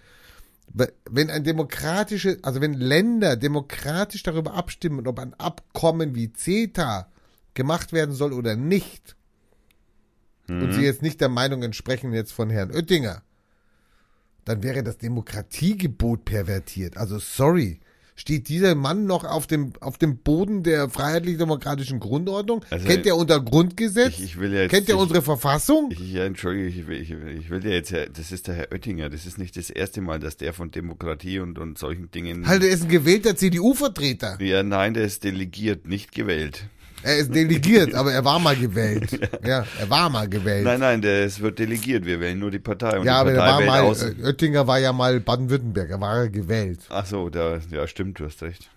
Wenn 1.09 1.29
ein 1.29 1.43
demokratische, 1.43 2.37
also 2.43 2.61
wenn 2.61 2.73
Länder 2.73 3.35
demokratisch 3.35 4.23
darüber 4.23 4.53
abstimmen, 4.53 5.07
ob 5.07 5.19
ein 5.19 5.33
Abkommen 5.33 6.15
wie 6.15 6.31
CETA 6.31 7.09
gemacht 7.53 7.91
werden 7.91 8.13
soll 8.13 8.33
oder 8.33 8.55
nicht, 8.55 9.16
und 10.49 10.73
sie 10.73 10.81
jetzt 10.81 11.01
nicht 11.01 11.19
der 11.21 11.29
Meinung 11.29 11.63
entsprechen 11.63 12.13
jetzt 12.13 12.31
von 12.31 12.49
Herrn 12.49 12.71
Oettinger, 12.71 13.21
dann 14.45 14.63
wäre 14.63 14.83
das 14.83 14.97
Demokratiegebot 14.97 16.25
pervertiert. 16.25 16.97
Also 16.97 17.19
sorry. 17.19 17.79
Steht 18.19 18.49
dieser 18.49 18.73
Mann 18.73 19.05
noch 19.05 19.25
auf 19.25 19.45
dem, 19.45 19.73
auf 19.79 19.99
dem 19.99 20.17
Boden 20.17 20.63
der 20.63 20.89
freiheitlich-demokratischen 20.89 21.99
Grundordnung? 21.99 22.65
Also, 22.71 22.87
Kennt 22.87 23.05
er 23.05 23.15
unser 23.15 23.39
Grundgesetz? 23.39 24.17
Ich, 24.17 24.23
ich 24.23 24.39
will 24.39 24.51
ja 24.51 24.61
jetzt. 24.61 24.71
Kennt 24.71 24.89
er 24.89 24.97
unsere 24.97 25.21
Verfassung? 25.21 25.91
Ich, 25.91 26.13
ja, 26.13 26.25
entschuldige, 26.25 26.65
ich 26.65 26.87
will, 26.87 26.99
ich, 26.99 27.11
ich 27.11 27.49
will 27.51 27.63
ja 27.63 27.73
jetzt, 27.73 27.93
das 27.93 28.31
ist 28.31 28.47
der 28.47 28.55
Herr 28.55 28.71
Oettinger, 28.71 29.11
das 29.11 29.27
ist 29.27 29.37
nicht 29.37 29.55
das 29.55 29.69
erste 29.69 30.01
Mal, 30.01 30.17
dass 30.17 30.35
der 30.35 30.53
von 30.53 30.71
Demokratie 30.71 31.37
und, 31.37 31.59
und 31.59 31.77
solchen 31.77 32.09
Dingen. 32.09 32.47
Halt, 32.47 32.63
er 32.63 32.69
ist 32.69 32.85
ein 32.85 32.89
gewählter 32.89 33.35
CDU-Vertreter. 33.35 34.41
Ja, 34.41 34.63
nein, 34.63 34.95
der 34.95 35.03
ist 35.03 35.23
delegiert, 35.23 35.85
nicht 35.85 36.11
gewählt. 36.11 36.65
Er 37.03 37.17
ist 37.17 37.33
delegiert, 37.33 37.93
aber 37.93 38.11
er 38.11 38.25
war 38.25 38.39
mal 38.39 38.55
gewählt. 38.55 39.11
Ja, 39.45 39.65
er 39.79 39.89
war 39.89 40.09
mal 40.09 40.27
gewählt. 40.27 40.65
Nein, 40.65 40.79
nein, 40.79 41.01
der 41.01 41.25
es 41.25 41.39
wird 41.39 41.59
delegiert, 41.59 42.05
wir 42.05 42.19
wählen 42.19 42.39
nur 42.39 42.51
die 42.51 42.59
Partei. 42.59 42.99
Und 42.99 43.05
ja, 43.05 43.23
die 43.23 43.29
aber 43.29 43.31
er 43.33 43.37
Partei 43.37 43.67
war 43.67 43.83
wählt 43.83 44.17
mal, 44.17 44.25
äh, 44.25 44.27
Oettinger 44.27 44.67
war 44.67 44.79
ja 44.79 44.93
mal 44.93 45.19
Baden-Württemberg, 45.19 45.89
er 45.89 46.01
war 46.01 46.23
ja 46.23 46.29
gewählt. 46.29 46.79
Ach 46.89 47.05
so, 47.05 47.29
da, 47.29 47.59
ja, 47.71 47.87
stimmt, 47.87 48.19
du 48.19 48.25
hast 48.25 48.41
recht. 48.41 48.69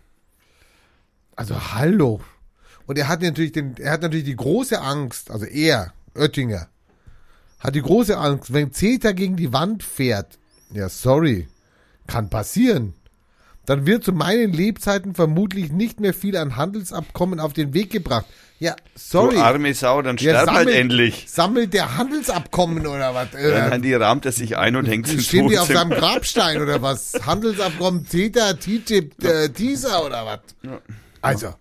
Also 1.34 1.72
hallo. 1.72 2.20
Und 2.86 2.98
er 2.98 3.08
hat 3.08 3.22
natürlich 3.22 3.52
den, 3.52 3.76
er 3.78 3.92
hat 3.92 4.02
natürlich 4.02 4.26
die 4.26 4.36
große 4.36 4.80
Angst, 4.80 5.30
also 5.30 5.46
er, 5.46 5.92
Oettinger, 6.14 6.68
hat 7.58 7.74
die 7.74 7.82
große 7.82 8.16
Angst, 8.18 8.52
wenn 8.52 8.72
CETA 8.72 9.12
gegen 9.12 9.36
die 9.36 9.52
Wand 9.52 9.82
fährt, 9.82 10.38
ja 10.72 10.88
sorry, 10.88 11.48
kann 12.06 12.30
passieren, 12.30 12.94
dann 13.70 13.86
wird 13.86 14.02
zu 14.02 14.12
meinen 14.12 14.52
Lebzeiten 14.52 15.14
vermutlich 15.14 15.70
nicht 15.70 16.00
mehr 16.00 16.12
viel 16.12 16.36
an 16.36 16.56
Handelsabkommen 16.56 17.38
auf 17.38 17.52
den 17.52 17.72
Weg 17.72 17.90
gebracht. 17.90 18.26
Ja, 18.58 18.74
sorry. 18.96 19.36
Du 19.36 19.42
arme 19.42 19.72
Sau, 19.74 20.02
dann 20.02 20.16
Ja, 20.16 20.32
sterb 20.34 20.50
halt 20.50 20.66
sammelt- 20.68 20.76
endlich. 20.76 21.24
Sammelt 21.28 21.72
der 21.72 21.96
Handelsabkommen 21.96 22.84
oder 22.86 23.14
was? 23.14 23.30
Dann, 23.30 23.40
Äh, 23.40 23.70
dann 23.70 23.80
die 23.82 23.94
rahmt 23.94 24.26
er 24.26 24.32
sich 24.32 24.56
ein 24.58 24.74
und 24.74 24.86
hängt 24.86 25.08
ins 25.08 25.24
stehen 25.26 25.48
die 25.48 25.56
auf 25.56 25.68
seinem 25.68 25.90
Grabstein 25.98 26.60
oder 26.60 26.82
was? 26.82 27.12
Handelsabkommen 27.24 28.06
CETA, 28.06 28.54
TTIP, 28.54 29.22
äh, 29.24 29.48
TISA 29.50 30.00
oder 30.00 30.26
was? 30.26 30.40
Also, 31.22 31.54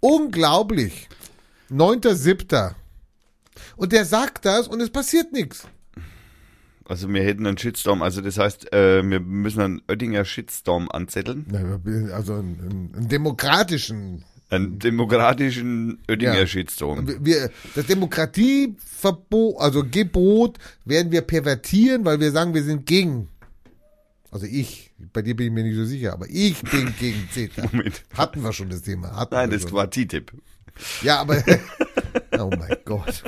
unglaublich. 0.00 1.08
9.7. 1.70 2.74
Und 3.76 3.92
der 3.92 4.04
sagt 4.04 4.44
das 4.44 4.66
und 4.66 4.80
es 4.80 4.90
passiert 4.90 5.32
nichts. 5.32 5.68
Also 6.88 7.12
wir 7.12 7.22
hätten 7.22 7.46
einen 7.46 7.58
Shitstorm, 7.58 8.00
also 8.00 8.22
das 8.22 8.38
heißt, 8.38 8.72
äh, 8.72 9.02
wir 9.08 9.20
müssen 9.20 9.60
einen 9.60 9.82
Oettinger 9.88 10.24
Shitstorm 10.24 10.88
anzetteln. 10.90 11.44
Also 12.14 12.34
einen, 12.34 12.92
einen 12.96 13.08
demokratischen. 13.08 14.24
Einen 14.48 14.78
demokratischen 14.78 15.98
Oettinger 16.08 16.38
Ja. 16.38 16.46
Shitstorm. 16.46 17.06
Wir, 17.22 17.50
das 17.74 17.84
Demokratieverbot, 17.86 19.60
also 19.60 19.84
Gebot, 19.84 20.56
werden 20.86 21.12
wir 21.12 21.20
pervertieren, 21.20 22.06
weil 22.06 22.20
wir 22.20 22.32
sagen, 22.32 22.54
wir 22.54 22.62
sind 22.62 22.86
gegen. 22.86 23.28
Also 24.30 24.46
ich, 24.46 24.90
bei 25.12 25.20
dir 25.20 25.36
bin 25.36 25.48
ich 25.48 25.52
mir 25.52 25.64
nicht 25.64 25.76
so 25.76 25.84
sicher, 25.84 26.14
aber 26.14 26.24
ich 26.30 26.62
bin 26.62 26.94
gegen 26.98 27.28
CETA. 27.30 27.68
Moment. 27.70 28.02
Hatten 28.16 28.40
wir 28.42 28.54
schon 28.54 28.70
das 28.70 28.80
Thema. 28.80 29.14
Hatten 29.14 29.34
Nein, 29.34 29.50
das 29.50 29.62
schon. 29.62 29.72
war 29.72 29.90
TTIP. 29.90 30.32
Ja, 31.02 31.20
aber. 31.20 31.44
oh 32.38 32.50
mein 32.58 32.76
Gott. 32.86 33.22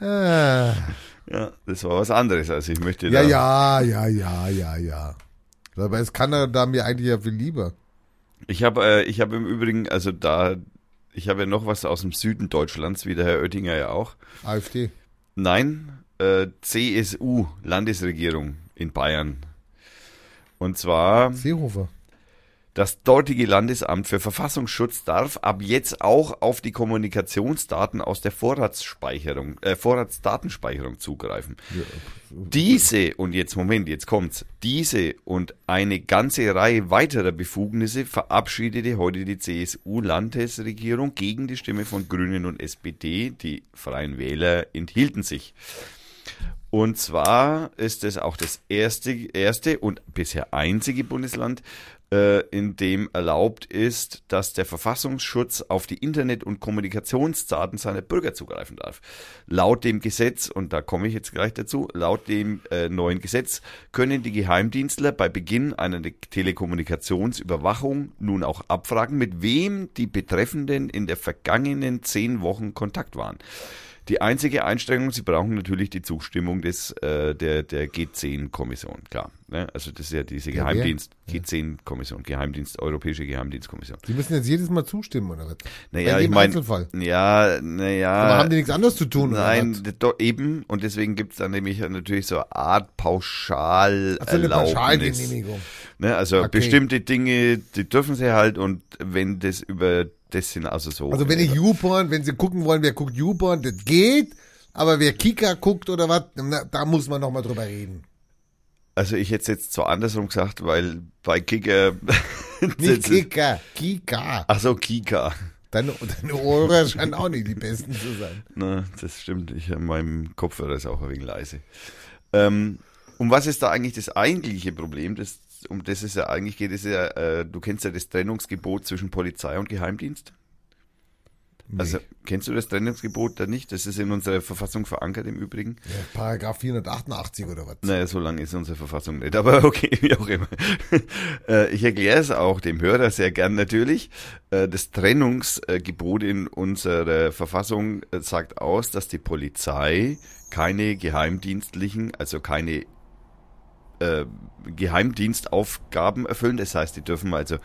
Ah. 0.00 0.74
Ja, 1.30 1.52
das 1.66 1.84
war 1.84 1.98
was 1.98 2.10
anderes. 2.10 2.50
Also 2.50 2.72
ich 2.72 2.80
möchte 2.80 3.08
Ja, 3.08 3.22
ja, 3.22 3.80
ja, 3.80 4.06
ja, 4.06 4.48
ja, 4.48 4.76
ja. 4.76 5.14
Aber 5.76 5.98
es 5.98 6.12
kann 6.12 6.32
er 6.32 6.46
da 6.46 6.66
mir 6.66 6.84
eigentlich 6.84 7.08
ja 7.08 7.18
viel 7.18 7.32
lieber. 7.32 7.72
Ich 8.46 8.62
habe 8.62 8.84
äh, 8.84 9.02
ich 9.04 9.20
habe 9.20 9.36
im 9.36 9.46
Übrigen, 9.46 9.88
also 9.88 10.12
da, 10.12 10.56
ich 11.12 11.28
habe 11.28 11.40
ja 11.40 11.46
noch 11.46 11.66
was 11.66 11.84
aus 11.84 12.02
dem 12.02 12.12
Süden 12.12 12.50
Deutschlands, 12.50 13.06
wie 13.06 13.14
der 13.14 13.24
Herr 13.24 13.40
Oettinger 13.40 13.74
ja 13.74 13.88
auch. 13.88 14.16
AfD. 14.44 14.90
Nein, 15.34 15.98
äh, 16.18 16.48
CSU, 16.60 17.46
Landesregierung 17.62 18.56
in 18.74 18.92
Bayern. 18.92 19.38
Und 20.58 20.78
zwar, 20.78 21.32
Seehofer. 21.32 21.88
Das 22.74 23.02
dortige 23.02 23.46
Landesamt 23.46 24.08
für 24.08 24.18
Verfassungsschutz 24.18 25.04
darf 25.04 25.38
ab 25.38 25.62
jetzt 25.62 26.00
auch 26.00 26.42
auf 26.42 26.60
die 26.60 26.72
Kommunikationsdaten 26.72 28.00
aus 28.00 28.20
der 28.20 28.32
Vorratsspeicherung, 28.32 29.58
äh, 29.60 29.76
Vorratsdatenspeicherung 29.76 30.98
zugreifen. 30.98 31.56
Diese, 32.30 33.14
und 33.14 33.32
jetzt 33.32 33.54
Moment, 33.54 33.88
jetzt 33.88 34.06
kommt's, 34.06 34.44
diese 34.64 35.14
und 35.24 35.54
eine 35.68 36.00
ganze 36.00 36.52
Reihe 36.52 36.90
weiterer 36.90 37.30
Befugnisse 37.30 38.04
verabschiedete 38.04 38.98
heute 38.98 39.24
die 39.24 39.38
CSU-Landesregierung 39.38 41.14
gegen 41.14 41.46
die 41.46 41.56
Stimme 41.56 41.84
von 41.84 42.08
Grünen 42.08 42.44
und 42.44 42.60
SPD. 42.60 43.30
Die 43.30 43.62
Freien 43.72 44.18
Wähler 44.18 44.66
enthielten 44.74 45.22
sich. 45.22 45.54
Und 46.70 46.98
zwar 46.98 47.70
ist 47.76 48.02
es 48.02 48.18
auch 48.18 48.36
das 48.36 48.60
erste, 48.68 49.12
erste 49.12 49.78
und 49.78 50.02
bisher 50.12 50.52
einzige 50.52 51.04
Bundesland, 51.04 51.62
äh, 52.14 52.40
in 52.50 52.76
dem 52.76 53.08
erlaubt 53.12 53.64
ist, 53.64 54.22
dass 54.28 54.52
der 54.52 54.64
Verfassungsschutz 54.64 55.62
auf 55.62 55.86
die 55.86 55.96
Internet- 55.96 56.44
und 56.44 56.60
Kommunikationsdaten 56.60 57.78
seiner 57.78 58.02
Bürger 58.02 58.34
zugreifen 58.34 58.76
darf. 58.76 59.00
Laut 59.46 59.84
dem 59.84 60.00
Gesetz, 60.00 60.48
und 60.48 60.72
da 60.72 60.82
komme 60.82 61.08
ich 61.08 61.14
jetzt 61.14 61.32
gleich 61.32 61.54
dazu, 61.54 61.88
laut 61.92 62.28
dem 62.28 62.60
äh, 62.70 62.88
neuen 62.88 63.20
Gesetz 63.20 63.62
können 63.92 64.22
die 64.22 64.32
Geheimdienstler 64.32 65.12
bei 65.12 65.28
Beginn 65.28 65.74
einer 65.74 66.02
Telekommunikationsüberwachung 66.02 68.12
nun 68.18 68.44
auch 68.44 68.62
abfragen, 68.68 69.18
mit 69.18 69.42
wem 69.42 69.92
die 69.94 70.06
Betreffenden 70.06 70.88
in 70.88 71.06
der 71.06 71.16
vergangenen 71.16 72.02
zehn 72.02 72.42
Wochen 72.42 72.74
Kontakt 72.74 73.16
waren. 73.16 73.38
Die 74.08 74.20
einzige 74.20 74.64
Einschränkung, 74.64 75.12
sie 75.12 75.22
brauchen 75.22 75.54
natürlich 75.54 75.88
die 75.88 76.02
Zustimmung 76.02 76.60
des, 76.60 76.90
äh, 77.00 77.34
der, 77.34 77.62
der 77.62 77.88
G10-Kommission, 77.88 78.98
klar. 79.08 79.30
Ne? 79.48 79.66
Also 79.72 79.92
das 79.92 80.06
ist 80.06 80.12
ja 80.12 80.22
diese 80.22 80.50
Ja? 80.50 80.64
Geheimdienst, 80.64 81.12
G10-Kommission, 81.30 82.22
Geheimdienst, 82.22 82.80
Europäische 82.82 83.24
Geheimdienstkommission. 83.26 83.98
Die 84.06 84.12
müssen 84.12 84.34
jetzt 84.34 84.46
jedes 84.48 84.68
Mal 84.68 84.84
zustimmen, 84.84 85.30
oder 85.30 85.46
was? 85.46 85.56
Naja, 85.90 86.18
ich 86.18 86.28
meine, 86.28 86.46
Einzelfall. 86.54 86.88
ja, 86.98 87.58
naja. 87.62 88.12
Aber 88.12 88.38
haben 88.38 88.50
die 88.50 88.56
nichts 88.56 88.70
anderes 88.70 88.96
zu 88.96 89.06
tun, 89.06 89.30
oder 89.32 89.40
Nein, 89.44 89.82
doch, 89.98 90.14
eben. 90.18 90.64
Und 90.68 90.82
deswegen 90.82 91.14
gibt 91.14 91.32
es 91.32 91.38
dann 91.38 91.52
nämlich 91.52 91.78
natürlich 91.80 92.26
so 92.26 92.36
eine 92.36 92.52
Art 92.52 92.96
Pauschal 92.98 94.18
Ach 94.20 94.28
so, 94.28 94.36
eine 94.36 94.48
Pauschalgenehmigung. 94.48 95.60
Ne, 95.98 96.14
also 96.16 96.38
Okay. 96.40 96.48
bestimmte 96.58 97.00
Dinge, 97.00 97.58
die 97.58 97.88
dürfen 97.88 98.16
sie 98.16 98.32
halt 98.32 98.58
und 98.58 98.82
wenn 98.98 99.38
das 99.38 99.60
über 99.62 100.06
das 100.34 100.52
sind 100.52 100.66
also 100.66 100.90
so. 100.90 101.10
Also 101.10 101.28
wenn 101.28 101.38
ich 101.38 101.52
YouPorn, 101.52 102.10
wenn 102.10 102.24
sie 102.24 102.32
gucken 102.32 102.64
wollen, 102.64 102.82
wer 102.82 102.92
guckt 102.92 103.14
YouPorn, 103.14 103.62
das 103.62 103.76
geht. 103.84 104.34
Aber 104.72 104.98
wer 104.98 105.12
Kika 105.12 105.54
guckt 105.54 105.88
oder 105.88 106.08
was, 106.08 106.24
da 106.70 106.84
muss 106.84 107.08
man 107.08 107.20
nochmal 107.20 107.42
drüber 107.42 107.64
reden. 107.64 108.02
Also 108.96 109.16
ich 109.16 109.30
hätte 109.30 109.42
es 109.42 109.46
jetzt 109.46 109.72
zwar 109.72 109.88
andersrum 109.88 110.26
gesagt, 110.26 110.64
weil 110.64 111.02
bei 111.22 111.40
Kicker. 111.40 111.92
Nicht 112.78 113.04
Kika, 113.04 113.60
Kika. 113.74 114.44
Ach 114.48 114.58
so, 114.58 114.74
Kika. 114.74 115.32
Deine, 115.70 115.92
deine 116.20 116.34
Ohren 116.34 116.88
scheinen 116.88 117.14
auch 117.14 117.28
nicht 117.28 117.48
die 117.48 117.56
besten 117.56 117.92
zu 117.92 118.14
sein. 118.14 118.44
Na, 118.54 118.84
das 119.00 119.20
stimmt. 119.20 119.50
Ich 119.50 119.70
in 119.70 119.84
meinem 119.84 120.36
Kopfhörer 120.36 120.74
ist 120.74 120.86
auch 120.86 121.02
ein 121.02 121.10
wenig 121.10 121.24
leise. 121.24 121.60
Ähm, 122.32 122.78
um 123.18 123.30
was 123.30 123.46
ist 123.46 123.62
da 123.62 123.70
eigentlich 123.70 123.94
das 123.94 124.08
eigentliche 124.08 124.72
Problem? 124.72 125.16
Das, 125.16 125.40
um 125.68 125.82
das 125.84 126.02
es 126.02 126.14
ja 126.14 126.28
eigentlich 126.28 126.56
geht, 126.56 126.72
ist 126.72 126.84
ja, 126.84 127.06
äh, 127.08 127.44
du 127.46 127.60
kennst 127.60 127.84
ja 127.84 127.90
das 127.90 128.08
Trennungsgebot 128.08 128.86
zwischen 128.86 129.10
Polizei 129.10 129.58
und 129.58 129.68
Geheimdienst. 129.68 130.32
Also, 131.78 131.98
kennst 132.26 132.46
du 132.46 132.52
das 132.52 132.68
Trennungsgebot 132.68 133.40
da 133.40 133.46
nicht? 133.46 133.72
Das 133.72 133.86
ist 133.86 133.98
in 133.98 134.12
unserer 134.12 134.42
Verfassung 134.42 134.84
verankert 134.84 135.26
im 135.26 135.36
Übrigen. 135.36 135.76
Ja, 135.86 136.04
Paragraph 136.12 136.58
488 136.60 137.46
oder 137.46 137.66
was? 137.66 137.76
Naja, 137.82 138.06
so 138.06 138.18
lang 138.18 138.36
ist 138.36 138.52
unsere 138.52 138.76
Verfassung 138.76 139.18
nicht, 139.20 139.34
aber 139.34 139.64
okay, 139.64 139.90
wie 140.02 140.14
auch 140.14 140.28
immer. 140.28 140.46
Äh, 141.48 141.74
Ich 141.74 141.82
erkläre 141.82 142.20
es 142.20 142.30
auch 142.30 142.60
dem 142.60 142.80
Hörer 142.82 143.10
sehr 143.10 143.30
gern 143.32 143.54
natürlich. 143.54 144.10
Äh, 144.50 144.68
Das 144.68 144.90
Trennungsgebot 144.90 146.22
in 146.22 146.48
unserer 146.48 147.32
Verfassung 147.32 148.02
äh, 148.10 148.20
sagt 148.20 148.58
aus, 148.58 148.90
dass 148.90 149.08
die 149.08 149.18
Polizei 149.18 150.18
keine 150.50 150.96
geheimdienstlichen, 150.96 152.14
also 152.14 152.40
keine 152.40 152.84
äh, 154.04 154.24
Geheimdienstaufgaben 154.76 156.26
erfüllen. 156.26 156.56
Das 156.56 156.74
heißt, 156.74 156.96
die 156.96 157.02
dürfen 157.02 157.32
also 157.34 157.56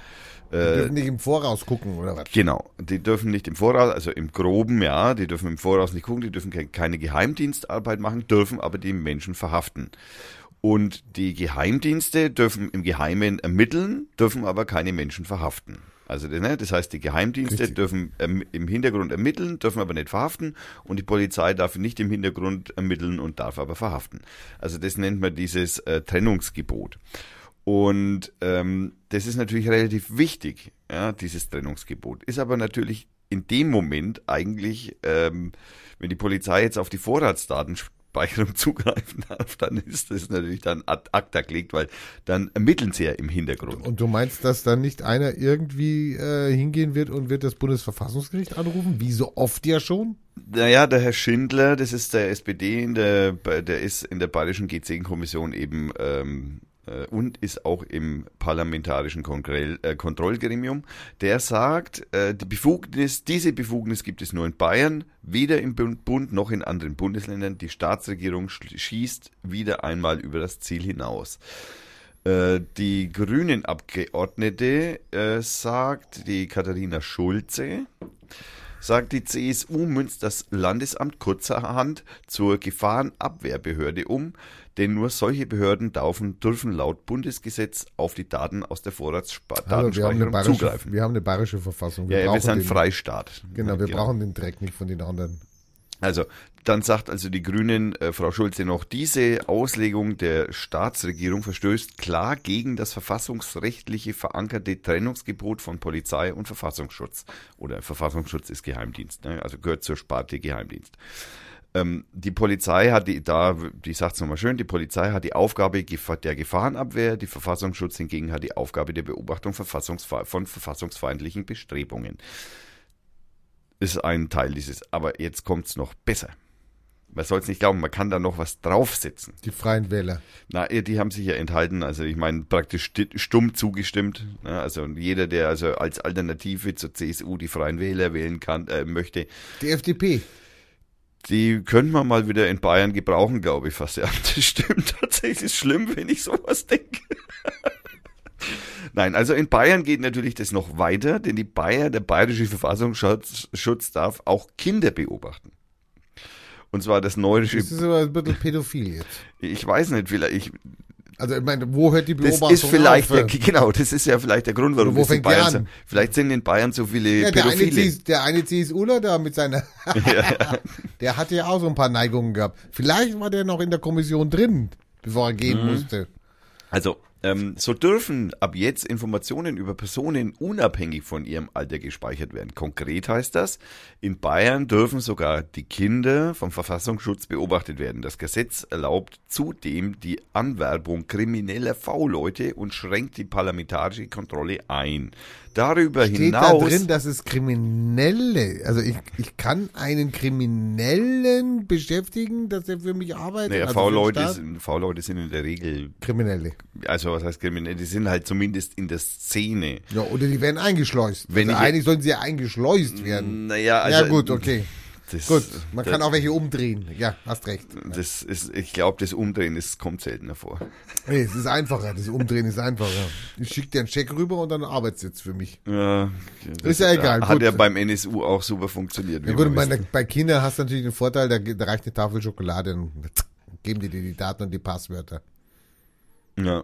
Die 0.51 0.55
dürfen 0.57 0.93
nicht 0.95 1.05
im 1.07 1.19
Voraus 1.19 1.65
gucken 1.65 1.97
oder 1.97 2.17
was? 2.17 2.23
Genau, 2.33 2.71
die 2.79 2.97
dürfen 2.97 3.29
nicht 3.29 3.47
im 3.47 3.55
Voraus, 3.55 3.93
also 3.93 4.09
im 4.11 4.31
Groben, 4.31 4.81
ja, 4.81 5.13
die 5.13 5.27
dürfen 5.27 5.47
im 5.47 5.57
Voraus 5.59 5.93
nicht 5.93 6.03
gucken, 6.03 6.21
die 6.21 6.31
dürfen 6.31 6.49
ke- 6.51 6.65
keine 6.65 6.97
Geheimdienstarbeit 6.97 7.99
machen, 7.99 8.27
dürfen 8.27 8.59
aber 8.59 8.79
die 8.79 8.93
Menschen 8.93 9.35
verhaften. 9.35 9.91
Und 10.61 11.03
die 11.17 11.35
Geheimdienste 11.35 12.31
dürfen 12.31 12.69
im 12.71 12.81
Geheimen 12.83 13.39
ermitteln, 13.39 14.07
dürfen 14.19 14.43
aber 14.43 14.65
keine 14.65 14.91
Menschen 14.91 15.23
verhaften. 15.23 15.77
Also 16.09 16.27
ne, 16.27 16.57
das 16.57 16.71
heißt, 16.71 16.91
die 16.91 16.99
Geheimdienste 16.99 17.59
Richtig. 17.59 17.75
dürfen 17.75 18.13
ähm, 18.17 18.43
im 18.51 18.67
Hintergrund 18.67 19.11
ermitteln, 19.11 19.59
dürfen 19.59 19.79
aber 19.79 19.93
nicht 19.93 20.09
verhaften 20.09 20.55
und 20.83 20.97
die 20.97 21.03
Polizei 21.03 21.53
darf 21.53 21.77
nicht 21.77 21.99
im 21.99 22.09
Hintergrund 22.09 22.75
ermitteln 22.75 23.19
und 23.19 23.39
darf 23.39 23.59
aber 23.59 23.75
verhaften. 23.75 24.21
Also 24.57 24.79
das 24.79 24.97
nennt 24.97 25.21
man 25.21 25.35
dieses 25.35 25.77
äh, 25.79 26.01
Trennungsgebot. 26.01 26.97
Und 27.63 28.33
ähm, 28.41 28.93
das 29.09 29.27
ist 29.27 29.35
natürlich 29.35 29.69
relativ 29.69 30.17
wichtig, 30.17 30.71
ja, 30.91 31.11
dieses 31.11 31.49
Trennungsgebot. 31.49 32.23
Ist 32.23 32.39
aber 32.39 32.57
natürlich 32.57 33.07
in 33.29 33.45
dem 33.45 33.69
Moment 33.69 34.23
eigentlich, 34.27 34.97
ähm, 35.03 35.51
wenn 35.99 36.09
die 36.09 36.15
Polizei 36.15 36.63
jetzt 36.63 36.79
auf 36.79 36.89
die 36.89 36.97
Vorratsdatenspeicherung 38.19 38.55
zugreifen 38.55 39.23
darf, 39.27 39.55
dann 39.55 39.77
ist 39.77 40.11
das 40.11 40.29
natürlich 40.29 40.61
dann 40.61 40.83
ad 40.85 41.09
acta 41.11 41.41
gelegt, 41.41 41.73
weil 41.73 41.87
dann 42.25 42.51
ermitteln 42.53 42.91
sie 42.91 43.05
ja 43.05 43.11
im 43.11 43.29
Hintergrund. 43.29 43.85
Und 43.85 43.99
du 43.99 44.07
meinst, 44.07 44.43
dass 44.43 44.63
dann 44.63 44.81
nicht 44.81 45.01
einer 45.01 45.37
irgendwie 45.37 46.15
äh, 46.15 46.55
hingehen 46.55 46.95
wird 46.95 47.09
und 47.09 47.29
wird 47.29 47.43
das 47.43 47.55
Bundesverfassungsgericht 47.55 48.57
anrufen? 48.57 48.99
Wie 48.99 49.11
so 49.11 49.33
oft 49.35 49.65
ja 49.65 49.79
schon? 49.79 50.15
Naja, 50.51 50.87
der 50.87 50.99
Herr 50.99 51.13
Schindler, 51.13 51.75
das 51.75 51.91
ist 51.91 52.13
der 52.13 52.29
SPD, 52.29 52.81
in 52.81 52.95
der, 52.95 53.33
der 53.33 53.81
ist 53.81 54.03
in 54.03 54.19
der 54.19 54.27
Bayerischen 54.27 54.67
G10-Kommission 54.67 55.51
eben 55.53 55.91
ähm, 55.99 56.61
äh, 56.63 56.68
und 57.09 57.37
ist 57.37 57.65
auch 57.65 57.83
im 57.83 58.25
parlamentarischen 58.39 59.23
Kontroll, 59.23 59.79
äh, 59.81 59.95
Kontrollgremium. 59.95 60.83
Der 61.21 61.39
sagt, 61.39 62.07
äh, 62.13 62.33
die 62.35 62.45
Befugnis, 62.45 63.23
diese 63.23 63.53
Befugnis 63.53 64.03
gibt 64.03 64.21
es 64.21 64.33
nur 64.33 64.45
in 64.45 64.55
Bayern, 64.55 65.03
weder 65.21 65.61
im 65.61 65.75
Bund 65.75 66.33
noch 66.33 66.51
in 66.51 66.63
anderen 66.63 66.95
Bundesländern. 66.95 67.57
Die 67.57 67.69
Staatsregierung 67.69 68.47
sch- 68.47 68.77
schießt 68.77 69.31
wieder 69.43 69.83
einmal 69.83 70.19
über 70.19 70.39
das 70.39 70.59
Ziel 70.59 70.81
hinaus. 70.83 71.39
Äh, 72.23 72.61
Die 72.77 73.11
grünen 73.11 73.65
Abgeordnete 73.65 74.99
äh, 75.11 75.41
sagt 75.41 76.27
die 76.27 76.47
Katharina 76.47 76.99
Schulze, 77.01 77.85
sagt 78.79 79.11
die 79.13 79.23
CSU 79.23 79.85
münzt 79.85 80.23
das 80.23 80.45
Landesamt 80.51 81.19
kurzerhand 81.19 82.03
zur 82.27 82.57
Gefahrenabwehrbehörde 82.57 84.05
um, 84.05 84.33
denn 84.77 84.93
nur 84.93 85.09
solche 85.09 85.45
Behörden 85.45 85.91
dürfen, 85.91 86.39
dürfen 86.39 86.71
laut 86.71 87.05
Bundesgesetz 87.05 87.85
auf 87.97 88.13
die 88.13 88.27
Daten 88.27 88.63
aus 88.63 88.81
der 88.81 88.91
wir, 88.91 88.97
Vorratsdatenspeicherung 88.97 90.43
zugreifen. 90.43 90.93
wir 90.93 91.01
haben 91.01 91.11
eine 91.11 91.21
bayerische 91.21 91.59
Verfassung. 91.59 92.09
Ja, 92.09 92.19
ja, 92.19 92.23
wir 92.23 92.29
brauchen 92.29 92.41
sind 92.41 92.59
den, 92.59 92.65
Freistaat. 92.65 93.43
Genau, 93.53 93.79
wir 93.79 93.87
brauchen 93.87 94.19
den 94.19 94.33
Dreck 94.33 94.61
nicht 94.61 94.73
von 94.73 94.87
den 94.87 95.01
anderen. 95.01 95.41
Also, 96.01 96.25
dann 96.63 96.81
sagt 96.81 97.09
also 97.09 97.29
die 97.29 97.41
Grünen, 97.41 97.95
äh, 97.95 98.13
Frau 98.13 98.31
Schulze 98.31 98.65
noch, 98.65 98.83
diese 98.83 99.47
Auslegung 99.47 100.17
der 100.17 100.51
Staatsregierung 100.51 101.43
verstößt 101.43 101.97
klar 101.97 102.35
gegen 102.35 102.75
das 102.75 102.93
verfassungsrechtliche 102.93 104.13
verankerte 104.13 104.81
Trennungsgebot 104.81 105.61
von 105.61 105.79
Polizei 105.79 106.33
und 106.33 106.47
Verfassungsschutz. 106.47 107.25
Oder 107.57 107.81
Verfassungsschutz 107.81 108.49
ist 108.49 108.63
Geheimdienst, 108.63 109.25
ne? 109.25 109.41
also 109.41 109.57
gehört 109.57 109.83
zur 109.83 109.97
Sparte 109.97 110.39
Geheimdienst. 110.39 110.95
Ähm, 111.73 112.05
die 112.13 112.31
Polizei 112.31 112.91
hat 112.91 113.07
die, 113.07 113.23
da, 113.23 113.55
die 113.85 113.93
sagt 113.93 114.15
es 114.15 114.21
nochmal 114.21 114.37
schön, 114.37 114.57
die 114.57 114.63
Polizei 114.63 115.11
hat 115.11 115.23
die 115.23 115.33
Aufgabe 115.33 115.83
der 115.83 116.35
Gefahrenabwehr, 116.35 117.15
die 117.15 117.27
Verfassungsschutz 117.27 117.97
hingegen 117.97 118.31
hat 118.31 118.43
die 118.43 118.57
Aufgabe 118.57 118.93
der 118.93 119.03
Beobachtung 119.03 119.53
von 119.53 119.65
verfassungsfeindlichen 119.65 121.45
Bestrebungen 121.45 122.17
ist 123.79 123.97
ein 124.03 124.29
Teil 124.29 124.51
dieses. 124.53 124.81
Aber 124.91 125.19
jetzt 125.21 125.43
kommt's 125.45 125.75
noch 125.75 125.93
besser. 125.93 126.29
Man 127.11 127.25
soll 127.25 127.39
es 127.39 127.47
nicht 127.47 127.59
glauben, 127.59 127.79
man 127.79 127.89
kann 127.89 128.11
da 128.11 128.19
noch 128.19 128.37
was 128.37 128.61
draufsetzen. 128.61 129.33
Die 129.43 129.49
Freien 129.49 129.89
Wähler. 129.89 130.21
Na, 130.49 130.67
die 130.67 130.99
haben 130.99 131.09
sich 131.09 131.25
ja 131.25 131.33
enthalten, 131.33 131.81
also 131.81 132.03
ich 132.03 132.15
meine 132.15 132.43
praktisch 132.43 132.91
stumm 133.15 133.55
zugestimmt. 133.55 134.27
Ja, 134.43 134.61
also 134.61 134.85
jeder, 134.85 135.25
der 135.25 135.47
also 135.47 135.73
als 135.73 135.99
Alternative 135.99 136.75
zur 136.75 136.93
CSU 136.93 137.37
die 137.37 137.47
Freien 137.47 137.79
Wähler 137.79 138.13
wählen 138.13 138.39
kann, 138.39 138.67
äh, 138.67 138.85
möchte, 138.85 139.25
Die 139.63 139.71
FDP. 139.71 140.21
die 141.29 141.63
könnte 141.63 141.91
man 141.91 142.07
mal 142.07 142.27
wieder 142.27 142.47
in 142.47 142.59
Bayern 142.59 142.93
gebrauchen, 142.93 143.41
glaube 143.41 143.69
ich 143.69 143.73
fast. 143.73 143.97
Ja, 143.97 144.07
das 144.35 144.43
stimmt 144.43 144.93
tatsächlich. 144.99 145.41
Ist 145.45 145.55
schlimm, 145.55 145.95
wenn 145.95 146.09
ich 146.09 146.21
sowas 146.21 146.67
denke. 146.67 147.01
Nein, 148.99 149.15
also 149.15 149.33
in 149.33 149.47
Bayern 149.47 149.83
geht 149.83 150.01
natürlich 150.01 150.35
das 150.35 150.51
noch 150.51 150.77
weiter, 150.77 151.19
denn 151.21 151.37
die 151.37 151.45
Bayer, 151.45 151.89
der 151.89 152.01
bayerische 152.01 152.45
Verfassungsschutz 152.47 153.47
Schutz 153.53 153.91
darf 153.91 154.21
auch 154.25 154.47
Kinder 154.57 154.91
beobachten. 154.91 155.51
Und 156.71 156.83
zwar 156.83 156.99
das 156.99 157.15
neuerische, 157.15 157.57
Das 157.59 157.71
ist 157.71 157.81
aber 157.81 157.99
ein 158.01 158.11
bisschen 158.11 158.35
pädophil 158.35 158.95
jetzt. 158.95 159.07
ich 159.39 159.65
weiß 159.65 159.91
nicht, 159.91 160.09
vielleicht, 160.09 160.33
ich, 160.33 160.51
Also 161.17 161.35
ich 161.37 161.41
meine, 161.43 161.73
wo 161.73 161.93
hört 161.93 162.09
die 162.09 162.13
das 162.15 162.25
Beobachtung 162.39 162.53
ist 162.53 162.65
vielleicht, 162.65 163.09
der, 163.09 163.23
auf? 163.23 163.31
genau, 163.45 163.71
das 163.71 163.93
ist 163.93 164.05
ja 164.05 164.19
vielleicht 164.19 164.47
der 164.47 164.53
Grund, 164.53 164.75
warum 164.75 164.95
wo 164.95 164.99
das 164.99 165.07
in 165.07 165.13
fängt 165.13 165.23
Bayern 165.23 165.55
an? 165.55 165.67
vielleicht 165.85 166.13
sind 166.13 166.29
in 166.31 166.43
Bayern 166.43 166.73
so 166.73 166.85
viele 166.85 167.09
ja, 167.21 167.31
der, 167.31 167.45
eine 167.45 167.55
Pädophile. 167.55 167.91
Der 168.05 168.23
eine 168.23 168.43
CSUler 168.43 168.99
da 168.99 169.17
mit 169.17 169.33
seiner, 169.33 169.63
der 170.99 171.15
hatte 171.17 171.35
ja 171.35 171.47
auch 171.47 171.59
so 171.61 171.67
ein 171.67 171.75
paar 171.75 171.89
Neigungen 171.89 172.33
gehabt. 172.33 172.59
Vielleicht 172.71 173.17
war 173.19 173.29
der 173.29 173.45
noch 173.45 173.61
in 173.61 173.69
der 173.69 173.79
Kommission 173.79 174.29
drin, 174.29 174.69
bevor 175.01 175.27
er 175.29 175.33
gehen 175.33 175.59
Mhm. 175.65 175.71
musste. 175.71 176.07
Also, 176.69 176.97
ähm, 177.21 177.55
so 177.57 177.73
dürfen 177.73 178.31
ab 178.39 178.55
jetzt 178.55 178.85
Informationen 178.85 179.57
über 179.57 179.73
Personen 179.73 180.33
unabhängig 180.39 181.03
von 181.03 181.25
ihrem 181.25 181.49
Alter 181.53 181.79
gespeichert 181.79 182.33
werden. 182.33 182.55
Konkret 182.55 183.09
heißt 183.09 183.35
das, 183.35 183.59
in 183.99 184.19
Bayern 184.19 184.67
dürfen 184.67 185.01
sogar 185.01 185.43
die 185.43 185.63
Kinder 185.63 186.33
vom 186.33 186.51
Verfassungsschutz 186.51 187.27
beobachtet 187.27 187.79
werden. 187.79 188.01
Das 188.01 188.17
Gesetz 188.17 188.65
erlaubt 188.69 189.19
zudem 189.27 189.99
die 189.99 190.21
Anwerbung 190.33 191.07
krimineller 191.07 191.75
V-Leute 191.75 192.53
und 192.53 192.73
schränkt 192.73 193.17
die 193.17 193.25
parlamentarische 193.25 194.07
Kontrolle 194.07 194.59
ein. 194.69 195.11
Darüber 195.59 196.05
Steht 196.05 196.17
hinaus 196.17 196.61
da 196.61 196.67
drin, 196.69 196.87
dass 196.87 197.03
es 197.03 197.25
Kriminelle, 197.25 198.61
also 198.65 198.79
ich, 198.79 198.95
ich 199.17 199.35
kann 199.35 199.69
einen 199.73 200.13
Kriminellen 200.13 201.67
beschäftigen, 201.67 202.47
dass 202.47 202.69
er 202.69 202.79
für 202.79 202.93
mich 202.93 203.13
arbeitet. 203.13 203.51
naja, 203.51 203.65
also 203.65 203.73
V-Leute 203.73 204.33
sind, 204.33 204.61
V-Leute 204.61 205.01
sind 205.01 205.17
in 205.17 205.29
der 205.29 205.43
Regel, 205.43 205.89
Kriminelle. 205.99 206.53
also 206.85 207.11
was 207.11 207.25
heißt 207.25 207.41
kriminell, 207.41 207.75
die 207.75 207.83
sind 207.83 208.07
halt 208.07 208.25
zumindest 208.25 208.75
in 208.75 208.87
der 208.87 208.99
Szene. 208.99 209.79
Ja, 209.93 210.01
oder 210.03 210.27
die 210.27 210.39
werden 210.39 210.57
eingeschleust. 210.57 211.25
Wenn 211.27 211.49
also 211.49 211.61
ich- 211.61 211.67
eigentlich 211.67 211.83
sollen 211.83 212.01
sie 212.01 212.09
ja 212.09 212.19
eingeschleust 212.19 213.03
werden. 213.03 213.47
Naja, 213.47 213.81
also, 213.81 214.03
ja 214.03 214.07
gut, 214.07 214.29
okay. 214.29 214.63
Das, 215.11 215.27
Gut, 215.27 215.43
man 215.73 215.85
da- 215.85 215.91
kann 215.91 216.01
auch 216.01 216.11
welche 216.11 216.31
umdrehen. 216.31 216.87
Ja, 216.97 217.15
hast 217.25 217.47
recht. 217.47 217.67
Das 217.93 218.21
ist, 218.21 218.55
ich 218.55 218.73
glaube, 218.73 218.97
das 218.99 219.13
Umdrehen, 219.13 219.55
das 219.55 219.77
kommt 219.77 220.01
seltener 220.01 220.35
vor. 220.35 220.59
Nee, 221.07 221.21
es 221.21 221.33
ist 221.35 221.47
einfacher. 221.47 221.93
Das 221.93 222.07
Umdrehen 222.09 222.45
ist 222.45 222.59
einfacher. 222.59 222.89
Ich 223.37 223.49
schicke 223.49 223.67
dir 223.69 223.79
einen 223.79 223.87
Check 223.87 224.11
rüber 224.13 224.37
und 224.37 224.49
dann 224.49 224.63
Arbeitssitz 224.63 225.21
für 225.21 225.33
mich. 225.33 225.59
Ja, 225.67 226.11
das 226.61 226.71
Ist 226.71 226.79
ja 226.81 226.91
egal, 226.93 227.21
Hat 227.21 227.29
gut. 227.33 227.41
ja 227.41 227.51
beim 227.51 227.75
NSU 227.75 228.23
auch 228.23 228.43
super 228.43 228.67
funktioniert. 228.67 229.23
Ja 229.25 229.29
wie 229.31 229.35
gut, 229.35 229.55
bei, 229.55 229.65
bei 229.91 230.03
Kindern 230.03 230.41
hast 230.41 230.59
du 230.59 230.63
natürlich 230.63 230.83
den 230.83 230.91
Vorteil, 230.91 231.27
da, 231.27 231.39
da 231.39 231.65
reicht 231.65 231.85
eine 231.85 231.93
Tafel 231.93 232.21
Schokolade 232.21 232.75
und 232.75 232.91
geben 233.63 233.79
die 233.79 233.89
dir 233.89 234.01
die 234.01 234.15
Daten 234.15 234.43
und 234.43 234.51
die 234.51 234.59
Passwörter. 234.59 235.21
ja. 236.37 236.63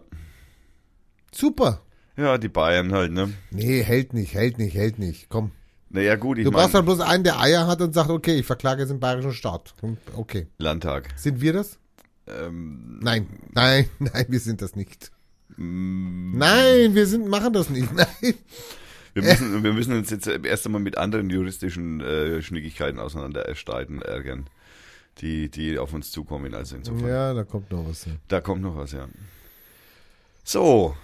Super. 1.34 1.82
ja, 2.16 2.38
die 2.38 2.48
Bayern 2.48 2.92
halt, 2.92 3.12
ne? 3.12 3.30
Nee, 3.50 3.82
hält 3.82 4.14
nicht, 4.14 4.32
hält 4.34 4.56
nicht, 4.58 4.74
hält 4.74 4.98
nicht. 4.98 5.28
Komm. 5.28 5.50
Naja, 5.88 6.16
gut, 6.16 6.38
ich 6.38 6.44
Du 6.44 6.50
brauchst 6.50 6.72
meine, 6.74 6.86
halt 6.86 6.96
bloß 6.98 7.00
einen, 7.08 7.24
der 7.24 7.38
Eier 7.40 7.66
hat 7.66 7.80
und 7.80 7.94
sagt, 7.94 8.10
okay, 8.10 8.34
ich 8.40 8.46
verklage 8.46 8.82
jetzt 8.82 8.90
den 8.90 9.00
bayerischen 9.00 9.32
Staat. 9.32 9.74
Okay. 10.16 10.48
Landtag. 10.58 11.08
Sind 11.16 11.40
wir 11.40 11.52
das? 11.52 11.78
Ähm, 12.26 12.98
Nein, 13.00 13.28
nein, 13.52 13.88
nein, 14.00 14.26
wir 14.28 14.40
sind 14.40 14.60
das 14.62 14.74
nicht. 14.74 15.12
mm, 15.56 16.36
Nein, 16.36 16.94
wir 16.94 17.06
sind, 17.06 17.28
machen 17.28 17.52
das 17.52 17.70
nicht. 17.70 17.92
Nein. 17.94 18.34
wir, 19.14 19.22
müssen, 19.22 19.62
wir 19.62 19.72
müssen 19.72 19.94
uns 19.96 20.10
jetzt 20.10 20.26
erst 20.26 20.66
einmal 20.66 20.80
mit 20.82 20.98
anderen 20.98 21.30
juristischen 21.30 22.00
äh, 22.00 22.42
Schnickigkeiten 22.42 22.98
auseinander 22.98 23.46
erstreiten, 23.46 24.02
ärgern, 24.02 24.48
die, 25.18 25.48
die 25.50 25.78
auf 25.78 25.94
uns 25.94 26.10
zukommen. 26.10 26.52
Also 26.54 26.74
insofern. 26.76 27.08
Ja, 27.08 27.32
da 27.32 27.44
kommt 27.44 27.70
noch 27.70 27.88
was. 27.88 28.06
Ja. 28.06 28.12
Da 28.26 28.40
kommt 28.40 28.60
noch 28.62 28.76
was, 28.76 28.90
ja. 28.90 29.06
So. 30.42 30.96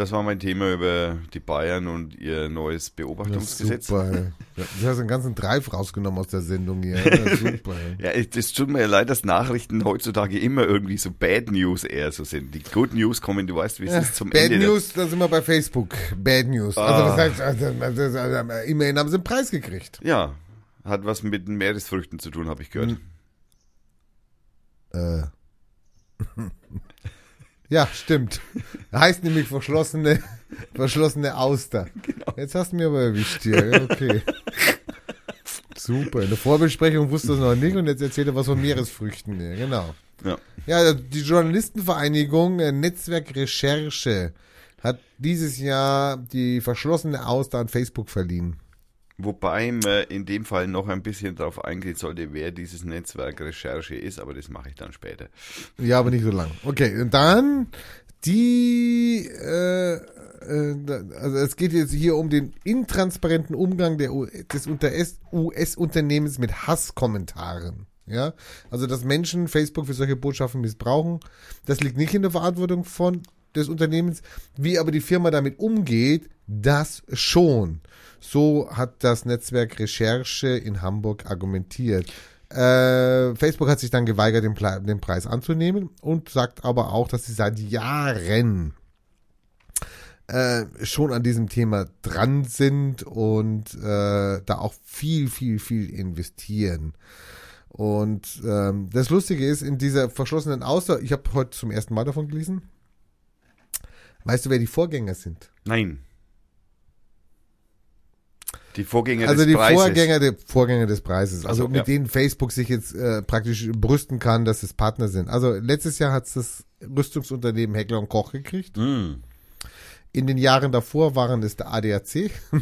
Das 0.00 0.10
war 0.12 0.22
mein 0.22 0.40
Thema 0.40 0.72
über 0.72 1.18
die 1.32 1.38
Bayern 1.40 1.86
und 1.86 2.14
ihr 2.16 2.48
neues 2.48 2.88
Ja, 2.88 3.04
Beobachtungsgesetz. 3.04 3.86
super. 3.86 4.12
Ja, 4.56 4.64
Du 4.80 4.86
hast 4.88 4.98
einen 4.98 5.06
ganzen 5.08 5.34
Dreif 5.34 5.72
rausgenommen 5.72 6.18
aus 6.18 6.28
der 6.28 6.40
Sendung 6.40 6.82
hier. 6.82 6.96
Ja, 6.98 7.36
super. 7.36 7.74
Ja, 7.98 8.10
es 8.10 8.52
tut 8.52 8.68
mir 8.68 8.80
ja 8.80 8.86
leid, 8.86 9.08
dass 9.10 9.24
Nachrichten 9.24 9.84
heutzutage 9.84 10.38
immer 10.38 10.64
irgendwie 10.66 10.96
so 10.96 11.10
Bad 11.10 11.50
News 11.50 11.84
eher 11.84 12.10
so 12.12 12.24
sind. 12.24 12.54
Die 12.54 12.62
Good 12.62 12.94
News 12.94 13.20
kommen, 13.20 13.46
du 13.46 13.56
weißt, 13.56 13.80
wie 13.80 13.86
es 13.86 14.08
ist 14.08 14.16
zum 14.16 14.30
Bad 14.30 14.42
Ende. 14.44 14.58
der- 14.58 14.68
News, 14.68 14.92
da 14.92 15.06
sind 15.06 15.18
wir 15.18 15.28
bei 15.28 15.42
Facebook. 15.42 15.94
Bad 16.16 16.46
News. 16.48 16.76
Also 16.76 17.04
Ah. 17.04 17.08
was 17.10 17.16
heißt, 17.18 17.40
also, 17.40 17.66
also, 17.80 18.18
also, 18.18 18.52
immerhin 18.66 18.98
haben 18.98 19.08
sie 19.08 19.14
einen 19.16 19.24
Preis 19.24 19.50
gekriegt. 19.50 20.00
Ja, 20.02 20.34
hat 20.84 21.04
was 21.04 21.22
mit 21.22 21.46
den 21.46 21.56
Meeresfrüchten 21.56 22.18
zu 22.18 22.30
tun, 22.30 22.48
habe 22.48 22.62
ich 22.62 22.70
gehört. 22.70 22.96
Äh. 24.92 25.22
ja, 27.70 27.88
stimmt. 27.92 28.40
Heißt 28.92 29.24
nämlich 29.24 29.48
verschlossene, 29.48 30.22
verschlossene 30.74 31.36
Auster. 31.36 31.86
Genau. 32.02 32.34
Jetzt 32.36 32.54
hast 32.54 32.72
du 32.72 32.76
mir 32.76 32.88
aber 32.88 33.02
erwischt 33.02 33.42
hier. 33.42 33.88
Okay. 33.90 34.22
Super. 35.76 36.22
In 36.22 36.28
der 36.28 36.36
Vorbesprechung 36.36 37.10
wusste 37.10 37.32
es 37.32 37.38
noch 37.38 37.54
nicht 37.54 37.74
und 37.74 37.86
jetzt 37.86 38.02
erzählt 38.02 38.26
er 38.26 38.34
was 38.34 38.46
von 38.46 38.60
Meeresfrüchten. 38.60 39.40
Ja, 39.40 39.54
genau. 39.54 39.94
Ja. 40.24 40.36
Ja, 40.66 40.92
die 40.92 41.22
Journalistenvereinigung 41.22 42.60
äh, 42.60 42.72
Netzwerk 42.72 43.34
Recherche 43.34 44.32
hat 44.82 44.98
dieses 45.18 45.58
Jahr 45.58 46.16
die 46.16 46.60
verschlossene 46.60 47.26
Auster 47.26 47.58
an 47.58 47.68
Facebook 47.68 48.10
verliehen. 48.10 48.56
Wobei 49.24 49.72
man 49.72 50.04
in 50.08 50.26
dem 50.26 50.44
Fall 50.44 50.66
noch 50.66 50.88
ein 50.88 51.02
bisschen 51.02 51.36
darauf 51.36 51.64
eingehen 51.64 51.96
sollte, 51.96 52.32
wer 52.32 52.50
dieses 52.50 52.84
Netzwerk 52.84 53.40
Recherche 53.40 53.94
ist, 53.94 54.18
aber 54.20 54.34
das 54.34 54.48
mache 54.48 54.68
ich 54.70 54.74
dann 54.74 54.92
später. 54.92 55.28
Ja, 55.78 55.98
aber 55.98 56.10
nicht 56.10 56.24
so 56.24 56.30
lang. 56.30 56.50
Okay, 56.64 57.00
und 57.00 57.12
dann 57.14 57.68
die, 58.24 59.26
äh, 59.26 59.94
äh, 59.94 60.76
also 61.18 61.36
es 61.38 61.56
geht 61.56 61.72
jetzt 61.72 61.92
hier 61.92 62.16
um 62.16 62.28
den 62.30 62.52
intransparenten 62.64 63.54
Umgang 63.54 63.98
der, 63.98 64.10
des 64.52 64.66
unter- 64.66 64.92
US-Unternehmens 65.32 66.38
mit 66.38 66.66
Hasskommentaren. 66.66 67.86
Ja, 68.06 68.34
also 68.70 68.88
dass 68.88 69.04
Menschen 69.04 69.46
Facebook 69.46 69.86
für 69.86 69.94
solche 69.94 70.16
Botschaften 70.16 70.60
missbrauchen, 70.60 71.20
das 71.66 71.80
liegt 71.80 71.96
nicht 71.96 72.12
in 72.12 72.22
der 72.22 72.32
Verantwortung 72.32 72.82
von 72.84 73.22
des 73.54 73.68
Unternehmens. 73.68 74.22
Wie 74.56 74.78
aber 74.78 74.90
die 74.90 75.00
Firma 75.00 75.30
damit 75.30 75.58
umgeht, 75.58 76.28
das 76.46 77.02
schon. 77.12 77.80
So 78.20 78.68
hat 78.70 79.02
das 79.04 79.24
Netzwerk 79.24 79.78
Recherche 79.78 80.48
in 80.48 80.82
Hamburg 80.82 81.26
argumentiert. 81.26 82.06
Äh, 82.50 83.34
Facebook 83.36 83.68
hat 83.68 83.78
sich 83.78 83.90
dann 83.90 84.06
geweigert, 84.06 84.44
den, 84.44 84.54
den 84.84 85.00
Preis 85.00 85.26
anzunehmen 85.26 85.90
und 86.00 86.28
sagt 86.28 86.64
aber 86.64 86.92
auch, 86.92 87.08
dass 87.08 87.26
sie 87.26 87.32
seit 87.32 87.58
Jahren 87.60 88.74
äh, 90.26 90.66
schon 90.82 91.12
an 91.12 91.22
diesem 91.22 91.48
Thema 91.48 91.86
dran 92.02 92.44
sind 92.44 93.04
und 93.04 93.74
äh, 93.74 94.40
da 94.44 94.58
auch 94.58 94.74
viel, 94.84 95.28
viel, 95.28 95.58
viel 95.58 95.90
investieren. 95.90 96.94
Und 97.68 98.42
ähm, 98.44 98.90
das 98.92 99.10
Lustige 99.10 99.46
ist, 99.46 99.62
in 99.62 99.78
dieser 99.78 100.10
verschlossenen 100.10 100.62
Außer, 100.62 101.00
ich 101.02 101.12
habe 101.12 101.22
heute 101.34 101.50
zum 101.50 101.70
ersten 101.70 101.94
Mal 101.94 102.04
davon 102.04 102.28
gelesen. 102.28 102.62
Weißt 104.24 104.46
du, 104.46 104.50
wer 104.50 104.58
die 104.58 104.66
Vorgänger 104.66 105.14
sind? 105.14 105.50
Nein. 105.64 106.00
Die 108.76 108.84
Vorgänger 108.84 109.28
also 109.28 109.42
des 109.42 109.48
die 109.48 109.54
Preises. 109.54 109.82
Vorgänger, 109.82 110.20
der 110.20 110.36
Vorgänger 110.46 110.86
des 110.86 111.00
Preises, 111.00 111.44
also 111.44 111.64
so, 111.64 111.68
mit 111.68 111.78
ja. 111.78 111.82
denen 111.82 112.06
Facebook 112.06 112.52
sich 112.52 112.68
jetzt 112.68 112.94
äh, 112.94 113.22
praktisch 113.22 113.68
brüsten 113.72 114.18
kann, 114.20 114.44
dass 114.44 114.62
es 114.62 114.72
Partner 114.72 115.08
sind. 115.08 115.28
Also 115.28 115.54
letztes 115.54 115.98
Jahr 115.98 116.12
hat 116.12 116.24
das 116.34 116.64
Rüstungsunternehmen 116.82 117.74
Heckler 117.74 117.98
und 117.98 118.08
Koch 118.08 118.32
gekriegt. 118.32 118.76
Mm. 118.76 119.22
In 120.12 120.26
den 120.26 120.38
Jahren 120.38 120.72
davor 120.72 121.14
waren 121.14 121.42
es 121.42 121.56
der 121.56 121.72
ADAC. 121.72 122.30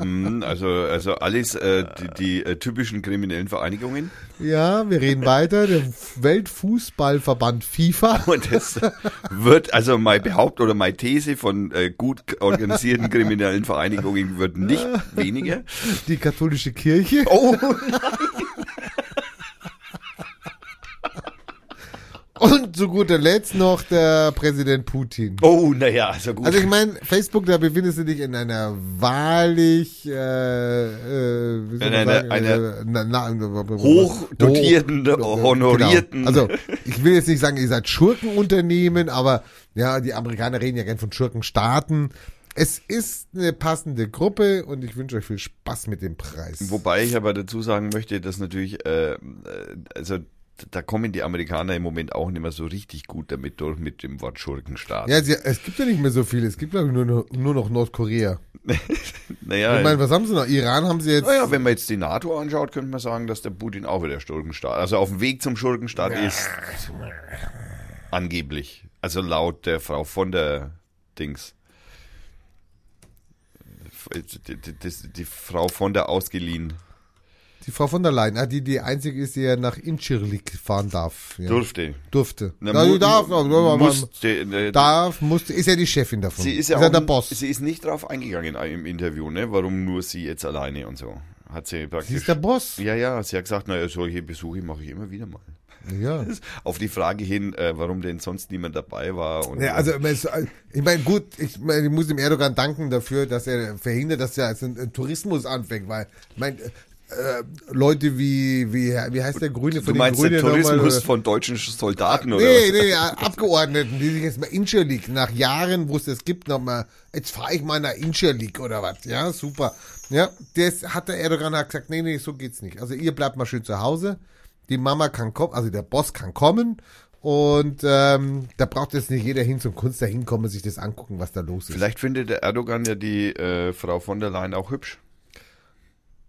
Mm, 0.00 0.44
Also, 0.44 0.68
also 0.68 1.16
alles 1.16 1.56
äh, 1.56 1.84
die, 1.98 2.08
die 2.18 2.44
äh, 2.44 2.54
typischen 2.54 3.02
kriminellen 3.02 3.48
Vereinigungen. 3.48 4.12
Ja, 4.38 4.88
wir 4.88 5.00
reden 5.00 5.24
weiter. 5.26 5.66
Der 5.66 5.82
Weltfußballverband 6.20 7.64
FIFA. 7.64 8.22
Und 8.26 8.52
das 8.52 8.78
wird, 9.30 9.74
also 9.74 9.98
meine 9.98 10.20
Behauptung 10.22 10.66
oder 10.66 10.74
meine 10.74 10.96
These 10.96 11.36
von 11.36 11.72
äh, 11.72 11.90
gut 11.90 12.22
organisierten 12.40 13.10
kriminellen 13.10 13.64
Vereinigungen 13.64 14.38
wird 14.38 14.56
nicht 14.56 14.86
weniger. 15.16 15.62
Die 16.06 16.16
katholische 16.16 16.72
Kirche. 16.72 17.24
Oh, 17.28 17.56
Und 22.40 22.76
zu 22.76 22.88
guter 22.88 23.18
Letzt 23.18 23.54
noch 23.54 23.82
der 23.82 24.32
Präsident 24.32 24.84
Putin. 24.86 25.36
oh, 25.42 25.72
naja, 25.76 26.10
also 26.10 26.34
gut. 26.34 26.46
Also 26.46 26.58
ich 26.58 26.66
meine, 26.66 26.94
Facebook, 27.02 27.46
da 27.46 27.58
befindest 27.58 27.98
du 27.98 28.04
dich 28.04 28.20
in 28.20 28.34
einer 28.34 28.74
wahrlich 28.98 30.06
äh, 30.06 30.10
äh, 30.12 31.62
wie 31.70 31.78
soll 31.78 31.86
In 31.86 31.92
man 31.92 31.94
einer- 31.94 32.12
sagen, 32.14 32.30
einer 32.30 32.54
äh, 32.54 32.84
na, 32.86 33.04
na, 33.04 33.30
hochdotierten, 33.76 35.06
hoch- 35.06 35.42
honorierten- 35.42 36.10
Genau. 36.24 36.26
Also 36.28 36.48
ich 36.84 37.02
will 37.04 37.14
jetzt 37.14 37.28
nicht 37.28 37.40
sagen, 37.40 37.56
ihr 37.56 37.68
seid 37.68 37.88
Schurkenunternehmen, 37.88 39.08
aber 39.08 39.42
ja, 39.74 40.00
die 40.00 40.14
Amerikaner 40.14 40.60
reden 40.60 40.76
ja 40.76 40.84
gern 40.84 40.98
von 40.98 41.12
Schurkenstaaten. 41.12 42.10
Es 42.54 42.80
ist 42.88 43.28
eine 43.36 43.52
passende 43.52 44.08
Gruppe 44.08 44.64
und 44.64 44.82
ich 44.82 44.96
wünsche 44.96 45.16
euch 45.16 45.24
viel 45.24 45.38
Spaß 45.38 45.86
mit 45.86 46.02
dem 46.02 46.16
Preis. 46.16 46.70
Wobei 46.70 47.04
ich 47.04 47.14
aber 47.14 47.32
dazu 47.32 47.62
sagen 47.62 47.90
möchte, 47.92 48.20
dass 48.20 48.38
natürlich, 48.38 48.84
äh, 48.84 49.12
äh, 49.12 49.16
also 49.94 50.18
da 50.70 50.82
kommen 50.82 51.12
die 51.12 51.22
Amerikaner 51.22 51.74
im 51.76 51.82
Moment 51.82 52.14
auch 52.14 52.30
nicht 52.30 52.40
mehr 52.42 52.52
so 52.52 52.66
richtig 52.66 53.06
gut 53.06 53.30
damit 53.32 53.60
durch 53.60 53.78
mit 53.78 54.02
dem 54.02 54.20
Wort 54.20 54.38
Schurkenstaat. 54.38 55.08
ja, 55.08 55.18
es 55.18 55.62
gibt 55.62 55.78
ja 55.78 55.84
nicht 55.84 56.00
mehr 56.00 56.10
so 56.10 56.24
viele. 56.24 56.46
Es 56.46 56.56
gibt 56.58 56.72
glaube 56.72 56.88
ich 56.88 56.92
nur, 56.92 57.04
noch- 57.04 57.26
nur 57.30 57.54
noch 57.54 57.70
Nordkorea. 57.70 58.40
naja, 59.40 59.78
Ich 59.78 59.84
meine, 59.84 59.98
was 59.98 60.10
haben 60.10 60.26
sie 60.26 60.34
noch? 60.34 60.46
Iran 60.46 60.84
haben 60.86 61.00
sie 61.00 61.12
jetzt. 61.12 61.26
naja, 61.26 61.50
wenn 61.50 61.62
man 61.62 61.70
jetzt 61.72 61.88
die 61.88 61.96
NATO 61.96 62.38
anschaut, 62.38 62.72
könnte 62.72 62.90
man 62.90 63.00
sagen, 63.00 63.26
dass 63.26 63.40
der 63.42 63.50
Putin 63.50 63.86
auch 63.86 64.02
wieder 64.02 64.20
Schurkenstaat, 64.20 64.78
also 64.78 64.98
auf 64.98 65.08
dem 65.08 65.20
Weg 65.20 65.42
zum 65.42 65.56
Schurkenstaat 65.56 66.12
ist. 66.12 66.48
Angeblich. 68.10 68.84
Also 69.00 69.20
laut 69.20 69.64
der 69.66 69.80
Frau 69.80 70.04
von 70.04 70.32
der 70.32 70.72
Dings. 71.18 71.54
Die, 74.14 74.56
die, 74.56 74.72
die, 74.72 75.12
die 75.12 75.24
Frau 75.24 75.68
von 75.68 75.92
der 75.92 76.08
ausgeliehen 76.08 76.72
Die 77.68 77.72
Frau 77.72 77.86
von 77.86 78.02
der 78.02 78.12
Leyen, 78.12 78.38
ah, 78.38 78.46
die 78.46 78.62
die 78.62 78.80
einzige 78.80 79.20
ist, 79.20 79.36
die 79.36 79.42
ja 79.42 79.54
nach 79.54 79.76
Inchirlik 79.76 80.52
fahren 80.58 80.88
darf. 80.88 81.34
Ja. 81.38 81.48
durfte. 81.50 81.94
Durfte. 82.10 82.54
Na, 82.60 82.72
ja, 82.72 82.86
mu- 82.86 82.96
darf, 82.96 83.28
musste, 83.28 84.28
äh, 84.28 84.72
darf, 84.72 85.20
musste, 85.20 85.52
ist 85.52 85.66
ja 85.66 85.76
die 85.76 85.86
Chefin 85.86 86.22
davon. 86.22 86.42
Sie 86.42 86.52
ist 86.54 86.70
ja, 86.70 86.78
ist 86.78 86.86
auch, 86.86 86.90
der 86.90 87.02
Boss. 87.02 87.28
Sie 87.28 87.46
ist 87.46 87.60
nicht 87.60 87.84
drauf 87.84 88.08
eingegangen 88.08 88.54
im 88.54 88.86
Interview, 88.86 89.30
ne? 89.30 89.52
Warum 89.52 89.84
nur 89.84 90.02
sie 90.02 90.24
jetzt 90.24 90.46
alleine 90.46 90.88
und 90.88 90.96
so. 90.96 91.20
Hat 91.52 91.66
sie 91.66 91.86
praktisch. 91.86 92.08
Sie 92.08 92.16
ist 92.16 92.28
der 92.28 92.36
Boss. 92.36 92.78
ja, 92.78 92.94
ja, 92.94 93.22
sie 93.22 93.36
hat 93.36 93.44
gesagt, 93.44 93.68
naja, 93.68 93.86
solche 93.86 94.22
Besuche 94.22 94.62
mache 94.62 94.82
ich 94.82 94.88
immer 94.88 95.10
wieder 95.10 95.26
mal. 95.26 95.40
Ja. 96.00 96.24
Auf 96.64 96.78
die 96.78 96.88
Frage 96.88 97.24
hin, 97.24 97.54
äh, 97.54 97.76
warum 97.76 98.02
denn 98.02 98.18
sonst 98.18 98.50
niemand 98.50 98.76
dabei 98.76 99.14
war. 99.14 99.48
Und 99.48 99.60
Ja, 99.60 99.74
also 99.74 99.92
ich 100.72 100.82
meine, 100.82 101.02
gut, 101.02 101.24
ich, 101.38 101.58
meine, 101.58 101.86
ich 101.86 101.92
muss 101.92 102.06
dem 102.08 102.18
Erdogan 102.18 102.54
danken 102.54 102.90
dafür, 102.90 103.26
dass 103.26 103.46
er 103.46 103.76
verhindert, 103.78 104.20
dass 104.20 104.36
ja 104.36 104.48
ein, 104.48 104.92
Tourismus 104.92 105.46
anfängt, 105.46 105.88
weil 105.88 106.06
ich 106.30 106.38
meine, 106.38 106.56
äh, 107.10 107.42
Leute 107.72 108.18
wie, 108.18 108.72
wie, 108.72 108.92
wie 108.92 109.22
heißt 109.22 109.40
der 109.40 109.50
Grüne 109.50 109.76
du 109.76 109.82
von 109.82 109.94
den 109.94 109.98
meinst 109.98 110.20
Grünen 110.20 110.34
den 110.34 110.40
nochmal, 110.42 110.60
Tourismus 110.62 110.96
oder? 110.96 111.06
von 111.06 111.22
deutschen 111.22 111.56
Soldaten 111.56 112.32
oder 112.32 112.44
Nee, 112.44 112.70
nee, 112.70 112.90
ja, 112.90 113.10
Abgeordneten, 113.14 113.98
die 113.98 114.10
sich 114.10 114.22
jetzt 114.22 114.40
mal 114.40 114.46
Incherlik, 114.46 115.08
nach 115.08 115.30
Jahren, 115.30 115.88
wo 115.88 115.96
es 115.96 116.04
das 116.04 116.24
gibt, 116.24 116.48
nochmal, 116.48 116.86
jetzt 117.14 117.30
fahre 117.30 117.54
ich 117.54 117.62
mal 117.62 117.80
nach 117.80 117.94
Incherlik 117.94 118.60
oder 118.60 118.82
was, 118.82 119.04
ja, 119.04 119.32
super. 119.32 119.74
Ja, 120.10 120.30
das 120.54 120.94
hat 120.94 121.08
der 121.08 121.18
Erdogan 121.18 121.54
hat 121.56 121.70
gesagt, 121.70 121.90
nee, 121.90 122.02
nee, 122.02 122.18
so 122.18 122.34
geht's 122.34 122.62
nicht. 122.62 122.80
Also 122.80 122.94
ihr 122.94 123.14
bleibt 123.14 123.36
mal 123.36 123.46
schön 123.46 123.64
zu 123.64 123.80
Hause, 123.80 124.18
die 124.68 124.78
Mama 124.78 125.08
kann 125.08 125.32
kommen, 125.32 125.54
also 125.54 125.70
der 125.70 125.82
Boss 125.82 126.12
kann 126.12 126.34
kommen 126.34 126.76
und 127.20 127.80
ähm, 127.84 128.48
da 128.58 128.66
braucht 128.66 128.94
jetzt 128.94 129.10
nicht 129.10 129.24
jeder 129.24 129.42
hin 129.42 129.60
zum 129.60 129.74
Kunst 129.74 130.00
da 130.02 130.06
hinkommen 130.06 130.44
und 130.44 130.50
sich 130.50 130.62
das 130.62 130.78
angucken, 130.78 131.18
was 131.18 131.32
da 131.32 131.40
los 131.40 131.68
ist. 131.68 131.74
Vielleicht 131.74 131.98
findet 131.98 132.28
der 132.28 132.42
Erdogan 132.42 132.84
ja 132.84 132.94
die 132.94 133.34
äh, 133.34 133.72
Frau 133.72 133.98
von 133.98 134.20
der 134.20 134.30
Leyen 134.30 134.54
auch 134.54 134.70
hübsch, 134.70 134.98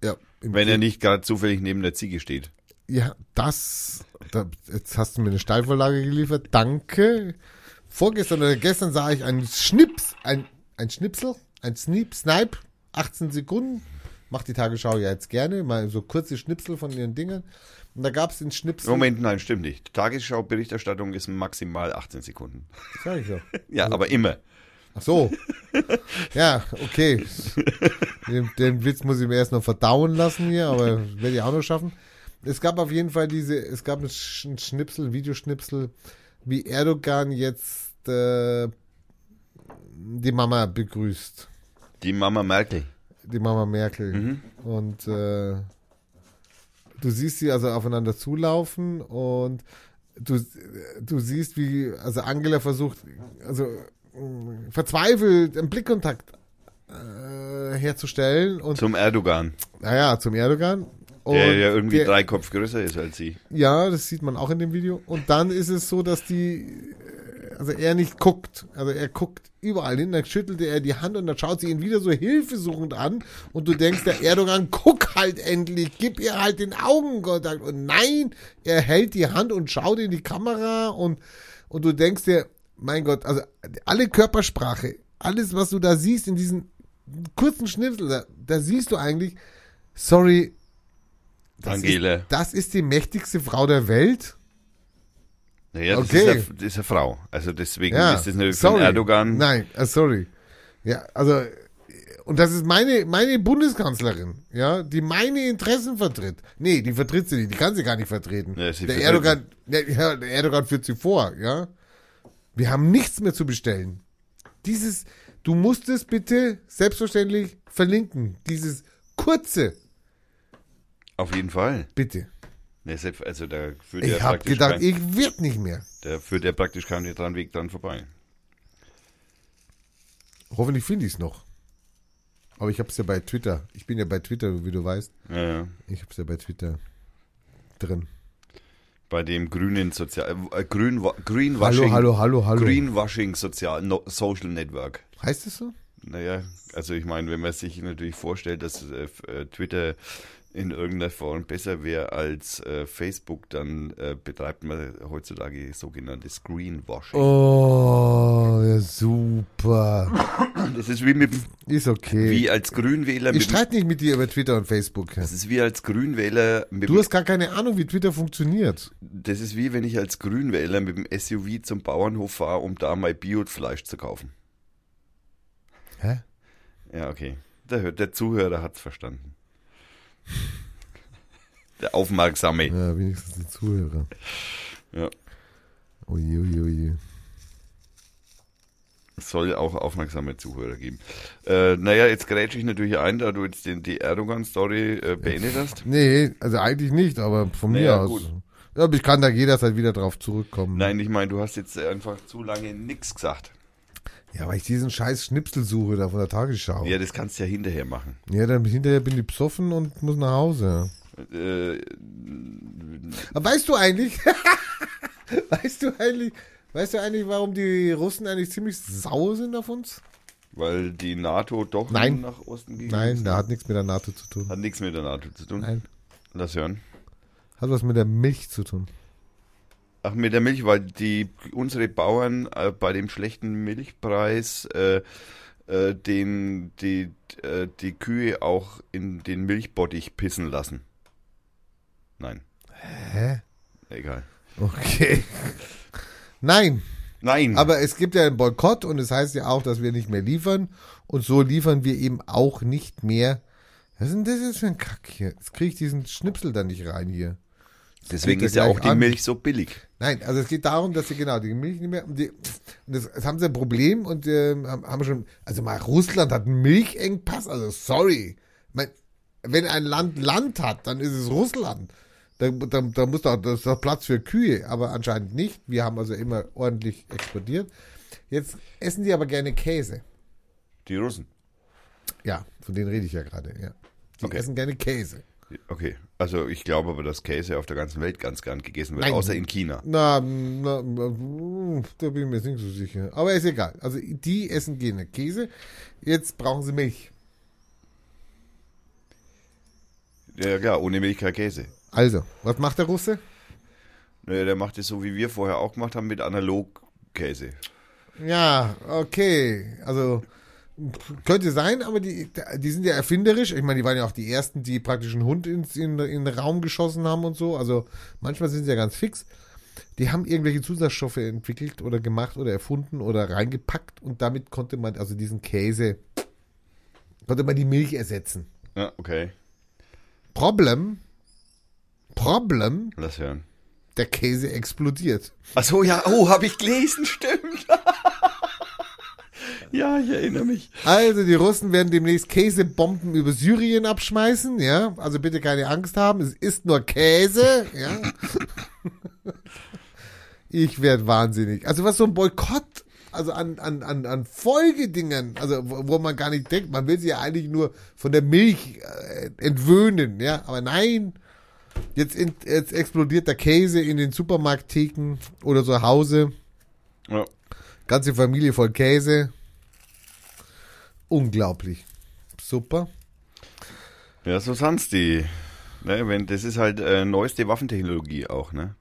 ja, 0.04 0.16
wenn 0.42 0.68
er 0.68 0.78
nicht 0.78 1.02
gerade 1.02 1.22
zufällig 1.22 1.62
neben 1.62 1.82
der 1.82 1.94
Ziege 1.94 2.20
steht. 2.20 2.52
Ja, 2.88 3.16
das, 3.36 4.06
da, 4.32 4.50
jetzt 4.72 4.98
hast 4.98 5.18
du 5.18 5.22
mir 5.22 5.30
eine 5.30 5.40
Steilvorlage 5.40 6.02
geliefert. 6.04 6.48
Danke. 6.52 7.36
Vorgestern 7.88 8.40
oder 8.40 8.56
gestern 8.56 8.92
sah 8.92 9.12
ich 9.12 9.24
einen 9.24 9.46
Schnips, 9.48 10.16
ein, 10.24 10.46
ein 10.78 10.90
Schnipsel, 10.90 11.36
ein 11.62 11.76
Snipe, 11.76 12.16
Snipe, 12.16 12.58
18 12.94 13.32
Sekunden. 13.32 13.82
Macht 14.32 14.48
die 14.48 14.54
Tagesschau 14.54 14.98
ja 14.98 15.10
jetzt 15.10 15.30
gerne, 15.30 15.64
mal 15.64 15.90
so 15.90 16.02
kurze 16.02 16.38
Schnipsel 16.38 16.78
von 16.78 16.92
ihren 16.92 17.16
Dingern. 17.16 17.44
Und 17.96 18.04
da 18.04 18.12
gab 18.12 18.32
es 18.32 18.38
den 18.38 18.52
Schnipsel. 18.52 18.90
Moment, 18.92 19.20
nein, 19.20 19.40
stimmt 19.40 19.64
nicht. 19.64 19.94
Tagesschau-Berichterstattung 19.94 21.14
ist 21.14 21.28
maximal 21.28 21.94
18 21.94 22.22
Sekunden. 22.22 22.66
Sag 23.04 23.22
ich 23.22 23.28
ja. 23.28 23.40
Ja, 23.70 23.92
aber 23.92 24.10
immer. 24.10 24.38
Ach 24.96 25.02
so. 25.02 25.32
Ja, 26.34 26.64
okay. 26.84 27.26
Den, 28.28 28.50
den 28.58 28.84
Witz 28.84 29.04
muss 29.04 29.22
ich 29.22 29.28
mir 29.28 29.36
erst 29.36 29.52
noch 29.52 29.64
verdauen 29.64 30.16
lassen 30.16 30.50
hier, 30.50 30.68
aber 30.68 31.00
werde 31.16 31.36
ich 31.36 31.42
auch 31.42 31.54
noch 31.54 31.62
schaffen. 31.62 31.92
Es 32.44 32.60
gab 32.62 32.80
auf 32.80 32.92
jeden 32.92 33.10
Fall 33.10 33.28
diese, 33.28 33.58
es 33.58 33.84
gab 33.84 34.00
ein 34.00 34.08
Sch- 34.08 34.50
ein 34.50 34.58
Schnipsel, 34.58 35.08
ein 35.08 35.14
Videoschnipsel, 35.14 35.90
wie 36.46 36.66
Erdogan 36.66 37.32
jetzt 37.32 38.08
äh, 38.08 38.68
die 39.94 40.32
Mama 40.32 40.66
begrüßt. 40.66 41.48
Die 42.04 42.14
Mama 42.14 42.44
Merkel. 42.44 42.84
Die 43.24 43.40
Mama 43.40 43.66
Merkel. 43.66 44.14
Mhm. 44.14 44.42
Und 44.64 45.08
äh, 45.08 45.56
du 47.02 47.10
siehst 47.10 47.40
sie 47.40 47.52
also 47.52 47.70
aufeinander 47.70 48.16
zulaufen 48.18 49.02
und 49.02 49.64
du, 50.18 50.40
du 51.02 51.20
siehst, 51.20 51.58
wie 51.58 51.92
also 52.02 52.22
Angela 52.22 52.60
versucht, 52.60 53.00
also 53.46 53.68
verzweifelt 54.72 55.58
einen 55.58 55.70
Blickkontakt 55.70 56.32
äh, 56.90 57.78
herzustellen 57.78 58.62
und 58.62 58.78
Zum 58.78 58.96
Erdogan. 58.96 59.54
naja, 59.80 60.20
zum 60.20 60.36
Erdogan. 60.36 60.86
Und 61.24 61.36
Der 61.36 61.54
ja 61.56 61.70
irgendwie 61.74 61.98
der- 61.98 62.06
drei 62.06 62.24
Kopf 62.24 62.50
größer 62.50 62.82
ist 62.84 62.98
als 62.98 63.18
sie. 63.18 63.38
Ja, 63.52 63.90
das 63.90 64.08
sieht 64.08 64.22
man 64.24 64.36
auch 64.38 64.50
in 64.50 64.58
dem 64.60 64.74
Video. 64.74 65.02
Und 65.06 65.30
dann 65.30 65.52
ist 65.52 65.70
es 65.70 65.88
so, 65.88 66.02
dass 66.02 66.26
die, 66.26 66.62
äh, 66.62 67.56
also 67.60 67.72
er 67.74 67.94
nicht 67.94 68.18
guckt. 68.20 68.66
Also 68.74 68.92
er 68.92 69.08
guckt 69.10 69.52
überall 69.62 69.98
hin, 69.98 70.12
dann 70.14 70.26
schüttelte 70.26 70.66
er 70.66 70.80
die 70.80 70.96
Hand 70.96 71.18
und 71.18 71.28
dann 71.28 71.38
schaut 71.38 71.60
sie 71.60 71.70
ihn 71.70 71.82
wieder 71.82 72.00
so 72.00 72.10
hilfesuchend 72.12 72.94
an. 72.96 73.24
Und 73.52 73.68
du 73.68 73.76
denkst, 73.76 74.06
der 74.06 74.24
Erdogan, 74.24 74.70
guck 74.72 75.14
halt 75.16 75.38
endlich, 75.40 75.92
gib 76.00 76.20
ihr 76.20 76.42
halt 76.42 76.60
den 76.60 76.74
Augenkontakt. 76.74 77.62
Und 77.62 77.86
nein, 77.86 78.32
er 78.64 78.82
hält 78.82 79.14
die 79.14 79.28
Hand 79.28 79.52
und 79.52 79.70
schaut 79.70 80.00
in 80.00 80.10
die 80.10 80.22
Kamera 80.24 80.88
und, 80.88 81.20
und 81.68 81.86
du 81.86 81.92
denkst 81.92 82.24
dir, 82.24 82.48
mein 82.80 83.04
Gott, 83.04 83.26
also 83.26 83.42
alle 83.86 84.08
Körpersprache, 84.08 84.96
alles, 85.20 85.54
was 85.54 85.70
du 85.70 85.80
da 85.80 85.96
siehst 85.96 86.28
in 86.28 86.36
diesen 86.36 86.72
kurzen 87.36 87.68
Schnipsel, 87.68 88.08
da, 88.08 88.24
da 88.46 88.60
siehst 88.60 88.92
du 88.92 88.96
eigentlich, 88.98 89.36
sorry, 89.96 90.54
das 91.60 91.74
Angela. 91.76 92.16
Ist, 92.16 92.26
das 92.30 92.54
ist 92.54 92.74
die 92.74 92.82
mächtigste 92.82 93.40
Frau 93.40 93.68
der 93.68 93.88
Welt. 93.88 94.36
Naja, 95.74 95.98
das, 95.98 96.06
Okay. 96.06 96.18
ist 96.20 96.28
eine, 96.30 96.56
das 96.56 96.64
ist 96.68 96.76
eine 96.76 96.84
Frau. 96.84 97.20
Also 97.32 97.52
deswegen 97.52 97.96
Ja, 97.96 98.14
ist 98.14 98.26
das 98.28 98.34
natürlich 98.36 98.56
sorry. 98.58 98.82
Erdogan. 98.82 99.38
Nein, 99.38 99.68
äh, 99.76 99.86
sorry. 99.86 100.28
Ja, 100.84 101.06
also 101.14 101.42
und 102.26 102.40
das 102.40 102.52
ist 102.52 102.66
meine 102.66 103.06
meine 103.06 103.38
Bundeskanzlerin, 103.40 104.36
ja, 104.54 104.84
die 104.84 105.02
meine 105.02 105.48
Interessen 105.50 105.98
vertritt. 105.98 106.38
Nee, 106.58 106.82
die 106.82 106.94
vertritt 106.94 107.28
sie 107.30 107.36
nicht, 107.38 107.52
die 107.52 107.58
kann 107.58 107.76
sie 107.76 107.84
gar 107.84 107.96
nicht 107.98 108.08
vertreten. 108.08 108.56
Ja, 108.58 108.72
der 108.72 109.02
Erdogan, 109.02 109.46
der, 109.66 109.84
der 109.84 110.32
Erdogan 110.32 110.66
führt 110.66 110.86
sie 110.86 110.96
vor, 110.96 111.34
ja. 111.40 111.68
Wir 112.60 112.70
haben 112.72 112.92
nichts 112.92 113.22
mehr 113.22 113.34
zu 113.34 113.46
bestellen. 113.46 114.02
Dieses, 114.66 115.06
du 115.44 115.56
musst 115.56 115.88
es 115.88 116.04
bitte 116.04 116.60
selbstverständlich 116.68 117.56
verlinken. 117.68 118.36
Dieses 118.50 118.84
kurze, 119.16 119.78
Auf 121.16 121.34
jeden 121.34 121.50
Fall. 121.50 121.88
bitte. 121.96 122.28
Also 123.26 123.48
da 123.48 123.72
führt 123.80 124.04
Ich 124.04 124.22
habe 124.22 124.40
gedacht, 124.40 124.74
kein, 124.74 124.82
ich 124.82 125.16
wird 125.16 125.40
nicht 125.40 125.58
mehr. 125.58 125.86
da 126.02 126.20
führt 126.20 126.44
ja 126.44 126.52
praktisch 126.52 126.86
kein 126.86 127.06
dran 127.16 127.34
Weg 127.36 127.54
dran 127.54 127.70
vorbei. 127.70 128.06
Hoffentlich 130.58 130.84
finde 130.84 131.06
ich 131.06 131.14
es 131.14 131.20
noch. 131.20 131.46
Aber 132.58 132.72
ich 132.72 132.80
habe 132.80 132.90
es 132.90 132.98
ja 132.98 133.06
bei 133.06 133.22
Twitter. 133.22 133.68
Ich 133.72 133.86
bin 133.86 133.98
ja 133.98 134.06
bei 134.06 134.20
Twitter, 134.20 134.66
wie 134.66 134.72
du 134.72 134.84
weißt. 134.84 135.14
Ja, 135.30 135.44
ja. 135.44 135.68
Ich 135.88 136.02
habe 136.02 136.12
es 136.12 136.18
ja 136.18 136.26
bei 136.26 136.36
Twitter 136.36 136.78
drin. 137.78 138.08
Bei 139.10 139.24
dem 139.24 139.50
grünen 139.50 139.92
Sozial 139.92 140.36
äh, 140.52 140.64
Grün 140.64 141.02
Hallo, 141.02 141.16
Greenwashing 141.26 141.92
hallo, 141.92 142.18
hallo, 142.20 142.46
hallo. 142.46 142.62
Greenwashing 142.62 143.36
Sozial 143.36 143.82
no, 143.82 144.04
Social 144.06 144.50
Network. 144.50 145.04
Heißt 145.24 145.48
es 145.48 145.58
so? 145.58 145.74
Naja, 146.04 146.44
also 146.74 146.94
ich 146.94 147.06
meine, 147.06 147.30
wenn 147.32 147.40
man 147.40 147.52
sich 147.52 147.82
natürlich 147.82 148.16
vorstellt, 148.16 148.62
dass 148.62 148.84
äh, 148.90 149.08
äh, 149.28 149.46
Twitter 149.46 149.96
in 150.52 150.72
irgendeiner 150.72 151.12
Form 151.12 151.44
besser 151.46 151.84
wäre 151.84 152.12
als 152.12 152.60
äh, 152.62 152.88
Facebook, 152.88 153.50
dann 153.50 153.92
äh, 153.98 154.16
betreibt 154.22 154.64
man 154.64 154.96
heutzutage 155.08 155.72
sogenanntes 155.74 156.44
Greenwashing. 156.44 157.20
Oh, 157.20 158.60
ja, 158.66 158.80
super. 158.80 160.12
Das 160.76 160.90
ist 160.90 161.06
wie 161.06 161.14
mit 161.14 161.32
Ist 161.68 161.88
okay. 161.88 162.32
wie 162.32 162.50
als 162.50 162.72
Grünwähler 162.72 163.34
ich 163.34 163.44
streite 163.44 163.76
nicht 163.76 163.86
mit 163.88 164.02
dir 164.02 164.16
über 164.16 164.28
Twitter 164.28 164.58
und 164.58 164.66
Facebook. 164.66 165.14
das 165.14 165.32
ist 165.32 165.50
wie 165.50 165.62
als 165.62 165.84
Grünwähler 165.84 166.66
mit 166.72 166.90
Du 166.90 166.98
hast 166.98 167.12
gar 167.12 167.24
keine 167.24 167.52
Ahnung, 167.52 167.78
wie 167.78 167.86
Twitter 167.86 168.12
funktioniert. 168.12 168.92
das 169.02 169.40
ist 169.42 169.56
wie 169.56 169.72
wenn 169.72 169.84
ich 169.84 169.98
als 170.00 170.18
Grünwähler 170.20 170.82
mit 170.82 170.98
dem 170.98 171.06
SUV 171.18 171.62
zum 171.62 171.82
Bauernhof 171.82 172.32
fahre, 172.32 172.60
um 172.62 172.76
da 172.76 172.96
mein 172.96 173.16
Biofleisch 173.18 173.84
zu 173.84 173.98
kaufen. 173.98 174.32
Hä? 176.00 176.22
Ja, 176.92 177.10
okay. 177.10 177.38
Der, 177.70 177.92
der 177.92 178.12
Zuhörer 178.12 178.62
hat's 178.64 178.80
verstanden. 178.82 179.36
Der 181.82 181.96
Aufmerksame. 181.96 182.68
Ja, 182.68 182.98
wenigstens 182.98 183.36
die 183.36 183.48
Zuhörer. 183.48 184.06
Ja. 184.92 185.10
Oje, 186.08 186.40
oje. 186.40 186.98
Es 189.18 189.30
soll 189.30 189.54
auch 189.54 189.76
aufmerksame 189.76 190.38
Zuhörer 190.38 190.76
geben. 190.78 191.00
Äh, 191.46 191.76
naja, 191.76 192.08
jetzt 192.08 192.28
grätsche 192.28 192.58
ich 192.58 192.64
natürlich 192.64 192.98
ein, 192.98 193.20
da 193.20 193.32
du 193.32 193.44
jetzt 193.46 193.66
den, 193.66 193.84
die 193.84 193.98
Erdogan-Story 194.00 194.94
äh, 195.00 195.18
beendet 195.18 195.56
hast. 195.56 195.86
Nee, 195.86 196.32
also 196.40 196.58
eigentlich 196.58 196.92
nicht, 196.92 197.20
aber 197.20 197.50
von 197.50 197.74
Naja, 197.74 197.98
mir 197.98 198.02
aus. 198.04 198.10
gut. 198.10 198.30
Ja, 198.78 198.84
aber 198.86 198.96
ich 198.96 199.04
kann 199.04 199.22
da 199.22 199.28
jederzeit 199.30 199.76
wieder 199.76 199.92
drauf 199.92 200.18
zurückkommen. 200.20 200.78
Nein, 200.78 201.00
ich 201.00 201.10
meine, 201.10 201.28
du 201.28 201.42
hast 201.42 201.58
jetzt 201.58 201.78
einfach 201.78 202.18
zu 202.28 202.44
lange 202.44 202.74
nichts 202.74 203.14
gesagt. 203.14 203.52
Ja, 204.34 204.48
weil 204.48 204.58
ich 204.58 204.64
diesen 204.64 204.90
scheiß 204.90 205.26
Schnipsel 205.26 205.64
suche 205.64 205.96
da 205.98 206.08
von 206.10 206.20
der 206.20 206.30
Tagesschau. 206.30 206.86
Ja, 206.86 206.98
das 206.98 207.14
kannst 207.14 207.40
du 207.40 207.44
ja 207.44 207.50
hinterher 207.50 207.86
machen. 207.86 208.16
Ja, 208.30 208.46
dann 208.46 208.64
hinterher 208.66 209.00
bin 209.00 209.18
ich 209.18 209.26
besoffen 209.26 209.72
und 209.72 210.02
muss 210.04 210.18
nach 210.18 210.32
Hause. 210.34 210.90
Äh, 211.34 211.82
Aber 213.34 213.50
weißt 213.50 213.68
du 213.68 213.76
eigentlich, 213.76 214.18
weißt 215.50 215.84
du 215.84 216.00
eigentlich, 216.00 216.34
weißt 216.74 216.94
du 216.94 217.02
eigentlich, 217.02 217.28
warum 217.28 217.54
die 217.54 217.92
Russen 217.92 218.28
eigentlich 218.28 218.52
ziemlich 218.52 218.78
sauer 218.78 219.36
sind 219.36 219.56
auf 219.56 219.70
uns? 219.70 220.02
weil 220.52 220.92
die 220.92 221.16
NATO 221.16 221.64
doch 221.64 221.90
Nein. 221.92 222.22
nach 222.22 222.40
Osten 222.48 222.78
gegangen 222.80 223.16
Nein, 223.18 223.24
da 223.24 223.38
hat 223.38 223.48
nichts 223.48 223.68
mit 223.68 223.76
der 223.76 223.84
NATO 223.84 224.12
zu 224.12 224.28
tun. 224.28 224.50
Hat 224.50 224.58
nichts 224.60 224.80
mit 224.82 224.94
der 224.94 225.04
NATO 225.04 225.30
zu 225.30 225.46
tun. 225.46 225.62
Nein, 225.62 225.84
Lass 226.34 226.56
hören. 226.56 226.82
hat 227.62 227.70
was 227.70 227.84
mit 227.84 227.96
der 227.96 228.04
Milch 228.06 228.50
zu 228.50 228.64
tun. 228.64 228.88
Ach, 230.02 230.14
mit 230.14 230.34
der 230.34 230.42
Milch, 230.42 230.64
weil 230.64 230.80
die 230.80 231.30
unsere 231.52 231.88
Bauern 231.88 232.48
äh, 232.56 232.72
bei 232.72 232.94
dem 232.94 233.10
schlechten 233.10 233.66
Milchpreis 233.66 234.66
äh, 234.74 235.02
äh, 235.68 235.94
den, 235.94 236.72
die, 236.78 237.12
äh, 237.44 237.68
die 237.80 237.94
Kühe 237.94 238.42
auch 238.42 238.82
in 238.92 239.24
den 239.24 239.46
Milchbottich 239.46 240.16
pissen 240.16 240.50
lassen. 240.50 240.82
Nein, 242.18 242.42
Hä? 243.12 243.42
egal. 243.90 244.24
Okay. 244.58 245.24
Nein, 246.42 246.82
Nein, 247.22 247.58
aber 247.58 247.80
es 247.82 247.98
gibt 247.98 248.16
ja 248.16 248.28
einen 248.28 248.38
Boykott 248.38 248.86
und 248.86 248.98
es 249.00 249.12
heißt 249.12 249.36
ja 249.36 249.48
auch, 249.48 249.62
dass 249.62 249.82
wir 249.82 249.92
nicht 249.92 250.10
mehr 250.10 250.22
liefern 250.22 250.70
und 251.08 251.26
so 251.26 251.42
liefern 251.42 251.84
wir 251.84 251.96
eben 251.96 252.22
auch 252.26 252.62
nicht 252.62 253.04
mehr. 253.04 253.42
Was 253.98 254.10
ist 254.10 254.16
denn 254.16 254.24
das 254.24 254.40
jetzt 254.40 254.60
für 254.60 254.68
ein 254.68 254.78
Kack 254.78 255.08
hier? 255.10 255.30
Jetzt 255.30 255.54
kriege 255.54 255.72
ich 255.72 255.78
diesen 255.78 256.06
Schnipsel 256.06 256.54
da 256.54 256.64
nicht 256.64 256.88
rein 256.88 257.10
hier. 257.10 257.36
deswegen 258.10 258.42
ist 258.42 258.56
ja 258.56 258.64
auch 258.64 258.80
die 258.80 258.88
an. 258.88 259.00
Milch 259.00 259.22
so 259.22 259.36
billig. 259.36 259.89
Nein, 260.00 260.24
also 260.24 260.40
es 260.40 260.48
geht 260.48 260.64
darum, 260.64 260.94
dass 260.94 261.10
sie 261.10 261.16
genau 261.16 261.40
die 261.40 261.54
Milch 261.54 261.82
nicht 261.82 261.90
mehr. 261.90 262.06
und 262.06 262.18
Die, 262.18 262.30
und 262.30 262.46
das, 262.88 263.12
das 263.12 263.26
haben 263.26 263.38
sie 263.38 263.46
ein 263.46 263.54
Problem 263.54 264.06
und 264.06 264.26
äh, 264.28 264.56
haben 264.66 265.04
schon. 265.04 265.26
Also 265.44 265.62
mal 265.62 265.78
Russland 265.78 266.32
hat 266.32 266.46
einen 266.46 266.62
Milchengpass. 266.62 267.48
Also 267.48 267.70
sorry, 267.70 268.38
mein, 268.72 268.88
wenn 269.44 269.68
ein 269.68 269.84
Land 269.84 270.18
Land 270.18 270.60
hat, 270.62 270.88
dann 270.88 271.00
ist 271.02 271.12
es 271.12 271.30
Russland. 271.30 271.92
Da, 272.38 272.50
da, 272.50 272.82
da 272.82 273.06
muss 273.06 273.24
doch, 273.24 273.36
das 273.36 273.56
ist 273.56 273.66
doch 273.66 273.82
Platz 273.82 274.06
für 274.06 274.22
Kühe, 274.22 274.66
aber 274.70 274.92
anscheinend 274.92 275.36
nicht. 275.36 275.62
Wir 275.68 275.84
haben 275.84 276.00
also 276.00 276.14
immer 276.14 276.46
ordentlich 276.56 277.06
exportiert. 277.10 277.70
Jetzt 278.30 278.56
essen 278.80 279.04
die 279.04 279.12
aber 279.12 279.26
gerne 279.26 279.52
Käse. 279.54 280.02
Die 280.88 280.96
Russen. 280.96 281.28
Ja, 282.24 282.46
von 282.62 282.74
denen 282.74 282.90
rede 282.90 283.06
ich 283.06 283.12
ja 283.12 283.24
gerade. 283.24 283.54
Ja. 283.62 283.74
Die 284.22 284.26
Okay. 284.26 284.38
essen 284.38 284.56
gerne 284.56 284.76
Käse. 284.76 285.24
Okay, 285.68 285.96
also 286.18 286.48
ich 286.48 286.64
glaube 286.64 286.90
aber, 286.92 287.02
dass 287.02 287.24
Käse 287.24 287.58
auf 287.58 287.66
der 287.66 287.76
ganzen 287.76 288.02
Welt 288.02 288.20
ganz 288.20 288.42
gern 288.42 288.62
gegessen 288.62 288.96
wird, 288.96 289.06
Nein. 289.06 289.14
außer 289.14 289.34
in 289.34 289.48
China. 289.48 289.82
Na, 289.84 290.20
na, 290.20 290.82
da 291.98 292.10
bin 292.10 292.24
ich 292.24 292.30
mir 292.30 292.36
jetzt 292.36 292.46
nicht 292.46 292.60
so 292.60 292.70
sicher. 292.70 293.10
Aber 293.14 293.34
ist 293.34 293.46
egal. 293.46 293.74
Also 293.80 294.00
die 294.00 294.50
essen 294.50 294.78
gerne 294.78 295.08
Käse. 295.08 295.50
Jetzt 296.02 296.38
brauchen 296.38 296.62
sie 296.62 296.72
Milch. 296.72 297.10
Ja, 300.36 300.60
klar, 300.60 300.82
ohne 300.82 301.00
Milch 301.00 301.18
kein 301.18 301.34
Käse. 301.34 301.66
Also, 301.92 302.24
was 302.44 302.58
macht 302.60 302.78
der 302.78 302.86
Russe? 302.86 303.20
Naja, 304.24 304.46
der 304.46 304.56
macht 304.56 304.78
es 304.78 304.88
so, 304.88 305.04
wie 305.04 305.16
wir 305.16 305.30
vorher 305.30 305.58
auch 305.58 305.74
gemacht 305.74 305.96
haben, 305.96 306.08
mit 306.08 306.22
Analogkäse. 306.22 307.52
Ja, 308.26 308.76
okay. 308.88 309.78
Also 309.86 310.24
könnte 311.26 311.52
sein, 311.52 311.82
aber 311.82 312.00
die, 312.00 312.30
die 312.58 312.72
sind 312.72 312.86
ja 312.86 312.94
erfinderisch. 312.94 313.52
Ich 313.52 313.62
meine, 313.62 313.80
die 313.80 313.84
waren 313.84 313.98
ja 313.98 314.06
auch 314.06 314.12
die 314.12 314.32
ersten, 314.32 314.64
die 314.64 314.80
praktisch 314.80 315.14
einen 315.14 315.26
Hund 315.26 315.48
ins, 315.48 315.76
in, 315.76 316.00
in 316.00 316.26
den 316.26 316.34
Raum 316.40 316.62
geschossen 316.62 317.06
haben 317.06 317.26
und 317.26 317.36
so. 317.36 317.58
Also 317.58 317.86
manchmal 318.22 318.50
sind 318.50 318.64
sie 318.64 318.70
ja 318.70 318.76
ganz 318.76 318.96
fix. 318.96 319.26
Die 319.98 320.12
haben 320.12 320.26
irgendwelche 320.26 320.62
Zusatzstoffe 320.62 321.18
entwickelt 321.18 321.82
oder 321.82 322.00
gemacht 322.00 322.38
oder 322.38 322.52
erfunden 322.52 323.02
oder 323.02 323.30
reingepackt 323.30 324.02
und 324.02 324.22
damit 324.22 324.50
konnte 324.50 324.78
man 324.78 324.98
also 324.98 325.16
diesen 325.16 325.42
Käse, 325.42 325.98
konnte 327.28 327.44
man 327.44 327.56
die 327.56 327.66
Milch 327.66 327.94
ersetzen. 327.94 328.48
Ja, 328.76 328.94
okay. 328.98 329.32
Problem, 330.34 331.00
Problem, 332.16 332.92
Lass 332.98 333.18
hören. 333.20 333.44
der 333.98 334.06
Käse 334.06 334.52
explodiert. 334.52 335.34
Ach 335.56 335.64
so, 335.64 335.84
ja, 335.84 336.04
oh, 336.06 336.30
habe 336.30 336.46
ich 336.46 336.58
gelesen, 336.58 337.06
stimmt. 337.06 337.68
Ja, 339.72 340.00
ich 340.00 340.10
erinnere 340.10 340.46
mich. 340.46 340.72
Also, 340.84 341.24
die 341.24 341.36
Russen 341.36 341.72
werden 341.72 341.92
demnächst 341.92 342.28
Käsebomben 342.30 343.14
über 343.14 343.32
Syrien 343.32 343.86
abschmeißen, 343.86 344.60
ja. 344.60 344.94
Also 344.98 345.20
bitte 345.20 345.42
keine 345.42 345.68
Angst 345.68 345.96
haben. 345.96 346.22
Es 346.22 346.34
ist 346.34 346.66
nur 346.66 346.82
Käse, 346.82 347.66
ja. 347.74 348.02
Ich 350.52 350.82
werde 350.82 351.06
wahnsinnig. 351.06 351.68
Also 351.68 351.84
was 351.84 351.98
so 351.98 352.06
ein 352.06 352.16
Boykott, 352.16 352.64
also 353.12 353.32
an, 353.32 353.60
an, 353.60 353.84
an, 353.84 354.08
an 354.08 354.26
Folgedingen, 354.26 355.36
also 355.40 355.62
wo, 355.70 355.88
wo 355.88 356.00
man 356.00 356.16
gar 356.16 356.32
nicht 356.32 356.52
denkt, 356.52 356.72
man 356.72 356.88
will 356.88 357.00
sie 357.00 357.10
ja 357.10 357.20
eigentlich 357.20 357.48
nur 357.48 357.72
von 357.96 358.12
der 358.12 358.24
Milch 358.24 358.80
äh, 358.80 359.30
entwöhnen, 359.38 360.20
ja. 360.20 360.42
Aber 360.48 360.62
nein, 360.62 361.14
jetzt, 361.94 362.16
in, 362.16 362.34
jetzt 362.46 362.74
explodiert 362.74 363.28
der 363.28 363.36
Käse 363.36 363.80
in 363.80 363.98
den 363.98 364.12
Supermarkttheken 364.12 365.20
oder 365.44 365.64
zu 365.64 365.84
Hause. 365.84 366.32
Ja. 367.08 367.26
Ganze 367.86 368.16
Familie 368.16 368.54
voll 368.54 368.72
Käse. 368.72 369.32
Unglaublich. 371.10 371.86
Super. 372.42 372.88
Ja, 374.26 374.40
so 374.40 374.54
sind's 374.54 374.90
die. 374.90 375.26
Ne, 375.84 376.08
wenn, 376.08 376.28
das 376.28 376.44
ist 376.44 376.58
halt 376.58 376.80
äh, 376.80 377.06
neueste 377.06 377.48
Waffentechnologie 377.48 378.28
auch, 378.28 378.52
ne? 378.54 378.76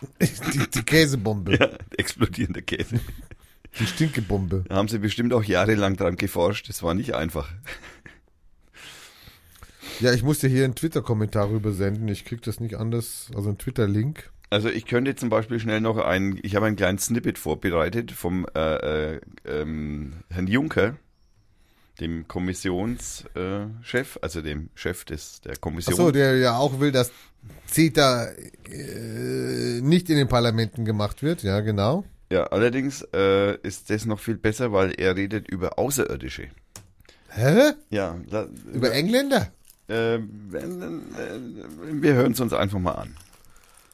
Die, 0.20 0.70
die 0.74 0.82
Käsebombe. 0.82 1.56
Ja, 1.56 1.70
explodierende 1.96 2.60
Käse. 2.60 3.00
Die 3.78 3.86
Stinkebombe. 3.86 4.64
Da 4.68 4.74
haben 4.76 4.88
sie 4.88 4.98
bestimmt 4.98 5.32
auch 5.32 5.42
jahrelang 5.42 5.96
dran 5.96 6.16
geforscht. 6.16 6.68
Das 6.68 6.82
war 6.82 6.92
nicht 6.92 7.14
einfach. 7.14 7.50
Ja, 10.00 10.12
ich 10.12 10.22
musste 10.22 10.48
hier 10.48 10.64
einen 10.64 10.74
Twitter-Kommentar 10.74 11.48
rübersenden. 11.48 12.08
Ich 12.08 12.26
krieg 12.26 12.42
das 12.42 12.60
nicht 12.60 12.74
anders. 12.74 13.30
Also 13.34 13.48
einen 13.48 13.58
Twitter-Link. 13.58 14.30
Also 14.48 14.68
ich 14.68 14.86
könnte 14.86 15.16
zum 15.16 15.28
Beispiel 15.28 15.58
schnell 15.58 15.80
noch 15.80 15.98
ein, 15.98 16.38
ich 16.42 16.54
habe 16.54 16.66
einen 16.66 16.76
kleinen 16.76 16.98
Snippet 16.98 17.38
vorbereitet 17.38 18.12
vom 18.12 18.46
äh, 18.54 19.14
äh, 19.14 19.20
ähm, 19.44 20.14
Herrn 20.30 20.46
Juncker, 20.46 20.96
dem 22.00 22.28
Kommissionschef, 22.28 23.26
äh, 23.34 24.18
also 24.22 24.42
dem 24.42 24.70
Chef 24.74 25.04
des 25.04 25.40
der 25.40 25.56
Kommission. 25.56 25.94
Achso, 25.94 26.10
der 26.12 26.36
ja 26.36 26.56
auch 26.56 26.78
will, 26.78 26.92
dass 26.92 27.10
CETA 27.66 28.28
äh, 28.70 29.80
nicht 29.80 30.08
in 30.10 30.16
den 30.16 30.28
Parlamenten 30.28 30.84
gemacht 30.84 31.22
wird. 31.22 31.42
Ja, 31.42 31.60
genau. 31.60 32.04
Ja, 32.30 32.44
allerdings 32.44 33.06
äh, 33.14 33.56
ist 33.62 33.90
das 33.90 34.04
noch 34.04 34.20
viel 34.20 34.36
besser, 34.36 34.72
weil 34.72 34.92
er 34.98 35.16
redet 35.16 35.48
über 35.48 35.78
Außerirdische. 35.78 36.48
Hä? 37.30 37.72
Ja, 37.90 38.16
da, 38.30 38.46
Über 38.72 38.92
Engländer? 38.92 39.52
äh, 39.88 40.18
wir 40.18 42.14
hören 42.14 42.32
es 42.32 42.40
uns 42.40 42.52
einfach 42.52 42.78
mal 42.78 42.92
an. 42.92 43.14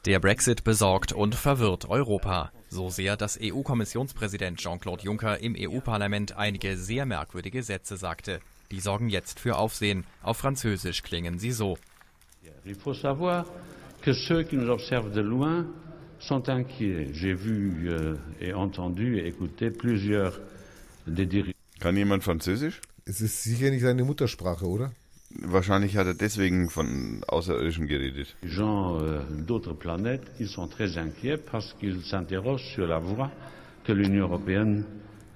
Der 0.05 0.19
Brexit 0.19 0.65
besorgt 0.65 1.13
und 1.13 1.33
verwirrt 1.33 1.89
Europa. 1.89 2.51
So 2.69 2.89
sehr, 2.89 3.15
dass 3.15 3.39
EU-Kommissionspräsident 3.41 4.59
Jean-Claude 4.59 5.01
Juncker 5.01 5.39
im 5.39 5.55
EU-Parlament 5.57 6.35
einige 6.35 6.75
sehr 6.75 7.05
merkwürdige 7.05 7.63
Sätze 7.63 7.95
sagte. 7.95 8.41
Die 8.71 8.81
sorgen 8.81 9.07
jetzt 9.07 9.39
für 9.39 9.55
Aufsehen. 9.55 10.03
Auf 10.21 10.35
Französisch 10.39 11.03
klingen 11.03 11.39
sie 11.39 11.53
so. 11.53 11.77
Il 12.65 12.75
faut 12.75 12.99
savoir 12.99 13.45
que 14.01 14.11
ceux 14.11 14.43
qui 14.43 14.57
nous 14.57 14.69
observent 14.69 15.13
de 15.13 15.21
loin 15.21 15.67
sont 16.19 16.49
inquiets. 16.49 17.13
J'ai 17.13 17.33
vu 17.33 17.89
euh, 17.89 18.17
et 18.41 18.53
entendu 18.53 19.19
et 19.19 19.27
écouté 19.27 19.71
plusieurs 19.71 20.37
des 21.07 21.25
dirigeants 21.25 21.53
Kann 21.79 21.95
jemand 21.95 22.23
Französisch? 22.23 22.81
Es 23.05 23.21
ist 23.21 23.41
sicher 23.43 23.69
nicht 23.69 23.83
seine 23.83 24.03
Muttersprache, 24.03 24.65
oder? 24.65 24.91
Wahrscheinlich 25.41 25.97
hat 25.97 26.05
er 26.05 26.13
deswegen 26.13 26.69
von 26.69 27.23
Außerirdischen 27.27 27.87
geredet. 27.87 28.35
euh, 29.01 29.21
d'autres 29.47 29.73
planètes 29.73 30.21
qui 30.37 30.45
sont 30.45 30.67
très 30.67 30.97
inquiets 30.97 31.37
parce 31.37 31.73
qu'ils 31.79 32.03
s'interrogent 32.03 32.71
sur 32.75 32.87
la 32.87 32.99
voie 32.99 33.31
que 33.83 33.93
l'Union 33.93 34.27
européenne 34.27 34.85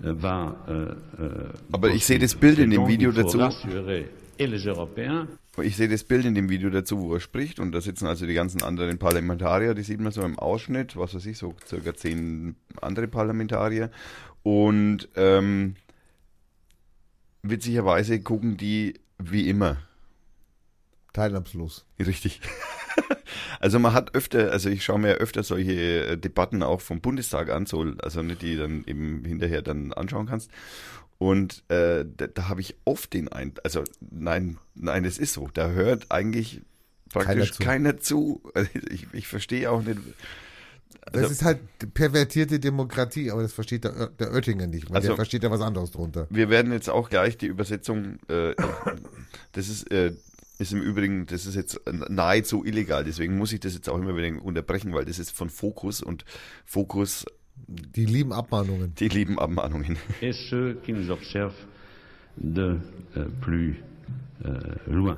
euh, 0.03 0.13
va. 0.13 0.55
euh, 0.69 1.51
Aber 1.71 1.89
ich 1.89 2.05
sehe 2.05 2.19
das. 2.19 2.35
Bild 2.35 2.59
in 2.59 2.69
dem 2.69 2.87
Video 2.87 3.11
dazu. 3.11 3.39
Ich 5.63 5.75
sehe 5.75 5.87
das 5.89 6.03
Bild 6.03 6.25
in 6.25 6.35
dem 6.35 6.49
Video 6.49 6.69
dazu, 6.69 6.99
wo 7.01 7.15
er 7.15 7.19
spricht 7.19 7.59
und 7.59 7.71
da 7.71 7.81
sitzen 7.81 8.05
also 8.05 8.27
die 8.27 8.35
ganzen 8.35 8.61
anderen 8.61 8.99
Parlamentarier, 8.99 9.73
die 9.73 9.81
sieht 9.81 9.99
man 9.99 10.11
so 10.11 10.21
im 10.21 10.37
Ausschnitt, 10.37 10.95
was 10.95 11.15
weiß 11.15 11.25
ich, 11.25 11.39
so 11.39 11.55
circa 11.65 11.95
zehn 11.95 12.55
andere 12.79 13.07
Parlamentarier 13.07 13.89
und 14.43 15.09
ähm, 15.15 15.75
witzigerweise 17.41 18.19
gucken 18.21 18.57
die 18.57 18.99
wie 19.17 19.49
immer. 19.49 19.77
Teilnahmslos. 21.17 21.85
Richtig. 21.99 22.41
Also 23.59 23.79
man 23.79 23.93
hat 23.93 24.13
öfter, 24.15 24.51
also 24.51 24.69
ich 24.69 24.83
schaue 24.83 24.99
mir 24.99 25.15
öfter 25.15 25.41
solche 25.43 25.71
äh, 26.05 26.17
Debatten 26.17 26.61
auch 26.63 26.79
vom 26.79 27.01
Bundestag 27.01 27.49
an, 27.49 27.65
so, 27.65 27.81
also 28.03 28.21
nicht 28.21 28.41
die 28.43 28.55
dann 28.55 28.83
eben 28.85 29.23
hinterher 29.25 29.61
dann 29.63 29.93
anschauen 29.93 30.27
kannst. 30.27 30.51
Und 31.17 31.63
äh, 31.69 32.05
da, 32.05 32.27
da 32.27 32.49
habe 32.49 32.61
ich 32.61 32.75
oft 32.85 33.13
den 33.13 33.27
ein, 33.27 33.53
also 33.63 33.83
nein, 34.11 34.57
nein, 34.75 35.05
es 35.05 35.17
ist 35.17 35.33
so. 35.33 35.49
Da 35.53 35.69
hört 35.71 36.11
eigentlich 36.11 36.61
praktisch 37.09 37.57
keiner 37.57 37.97
zu. 37.99 38.41
Also 38.53 38.69
ich, 38.91 39.07
ich 39.11 39.27
verstehe 39.27 39.69
auch 39.71 39.81
nicht. 39.81 39.99
Das 41.11 41.23
Also- 41.23 41.31
ist 41.31 41.43
halt 41.43 41.59
pervertierte 41.93 42.59
Demokratie, 42.59 43.31
aber 43.31 43.41
das 43.41 43.53
versteht 43.53 43.83
der, 43.85 44.07
der 44.19 44.33
Oettinger 44.33 44.67
nicht, 44.67 44.89
weil 44.89 44.97
Also- 44.97 45.09
der 45.09 45.15
versteht 45.15 45.43
ja 45.43 45.49
was 45.51 45.61
anderes 45.61 45.91
drunter. 45.91 46.27
Wir 46.29 46.49
werden 46.49 46.71
jetzt 46.71 46.89
auch 46.89 47.09
gleich 47.09 47.37
die 47.37 47.47
Übersetzung, 47.47 48.19
äh, 48.29 48.53
das 49.53 49.69
ist, 49.69 49.91
äh, 49.91 50.13
ist 50.59 50.71
im 50.73 50.81
Übrigen, 50.81 51.25
das 51.27 51.45
ist 51.45 51.55
jetzt 51.55 51.79
nahezu 52.09 52.65
illegal, 52.65 53.03
deswegen 53.03 53.37
muss 53.37 53.51
ich 53.53 53.59
das 53.59 53.73
jetzt 53.75 53.89
auch 53.89 53.97
immer 53.97 54.15
wieder 54.17 54.41
unterbrechen, 54.43 54.93
weil 54.93 55.05
das 55.05 55.19
ist 55.19 55.31
von 55.31 55.49
Fokus 55.49 56.01
und 56.01 56.25
Fokus, 56.65 57.25
Die 57.67 58.05
lieben 58.05 58.33
Abmahnungen. 58.33 58.93
die 58.95 59.07
lieben 59.09 59.39
Abmahnungen. 59.39 59.97
et 60.21 60.33
ceux 60.33 60.75
qui 60.83 60.93
nous 60.93 61.09
observent 61.09 61.55
de 62.37 62.79
euh, 63.15 63.25
plus 63.41 63.75
euh, 64.45 64.75
loin. 64.87 65.17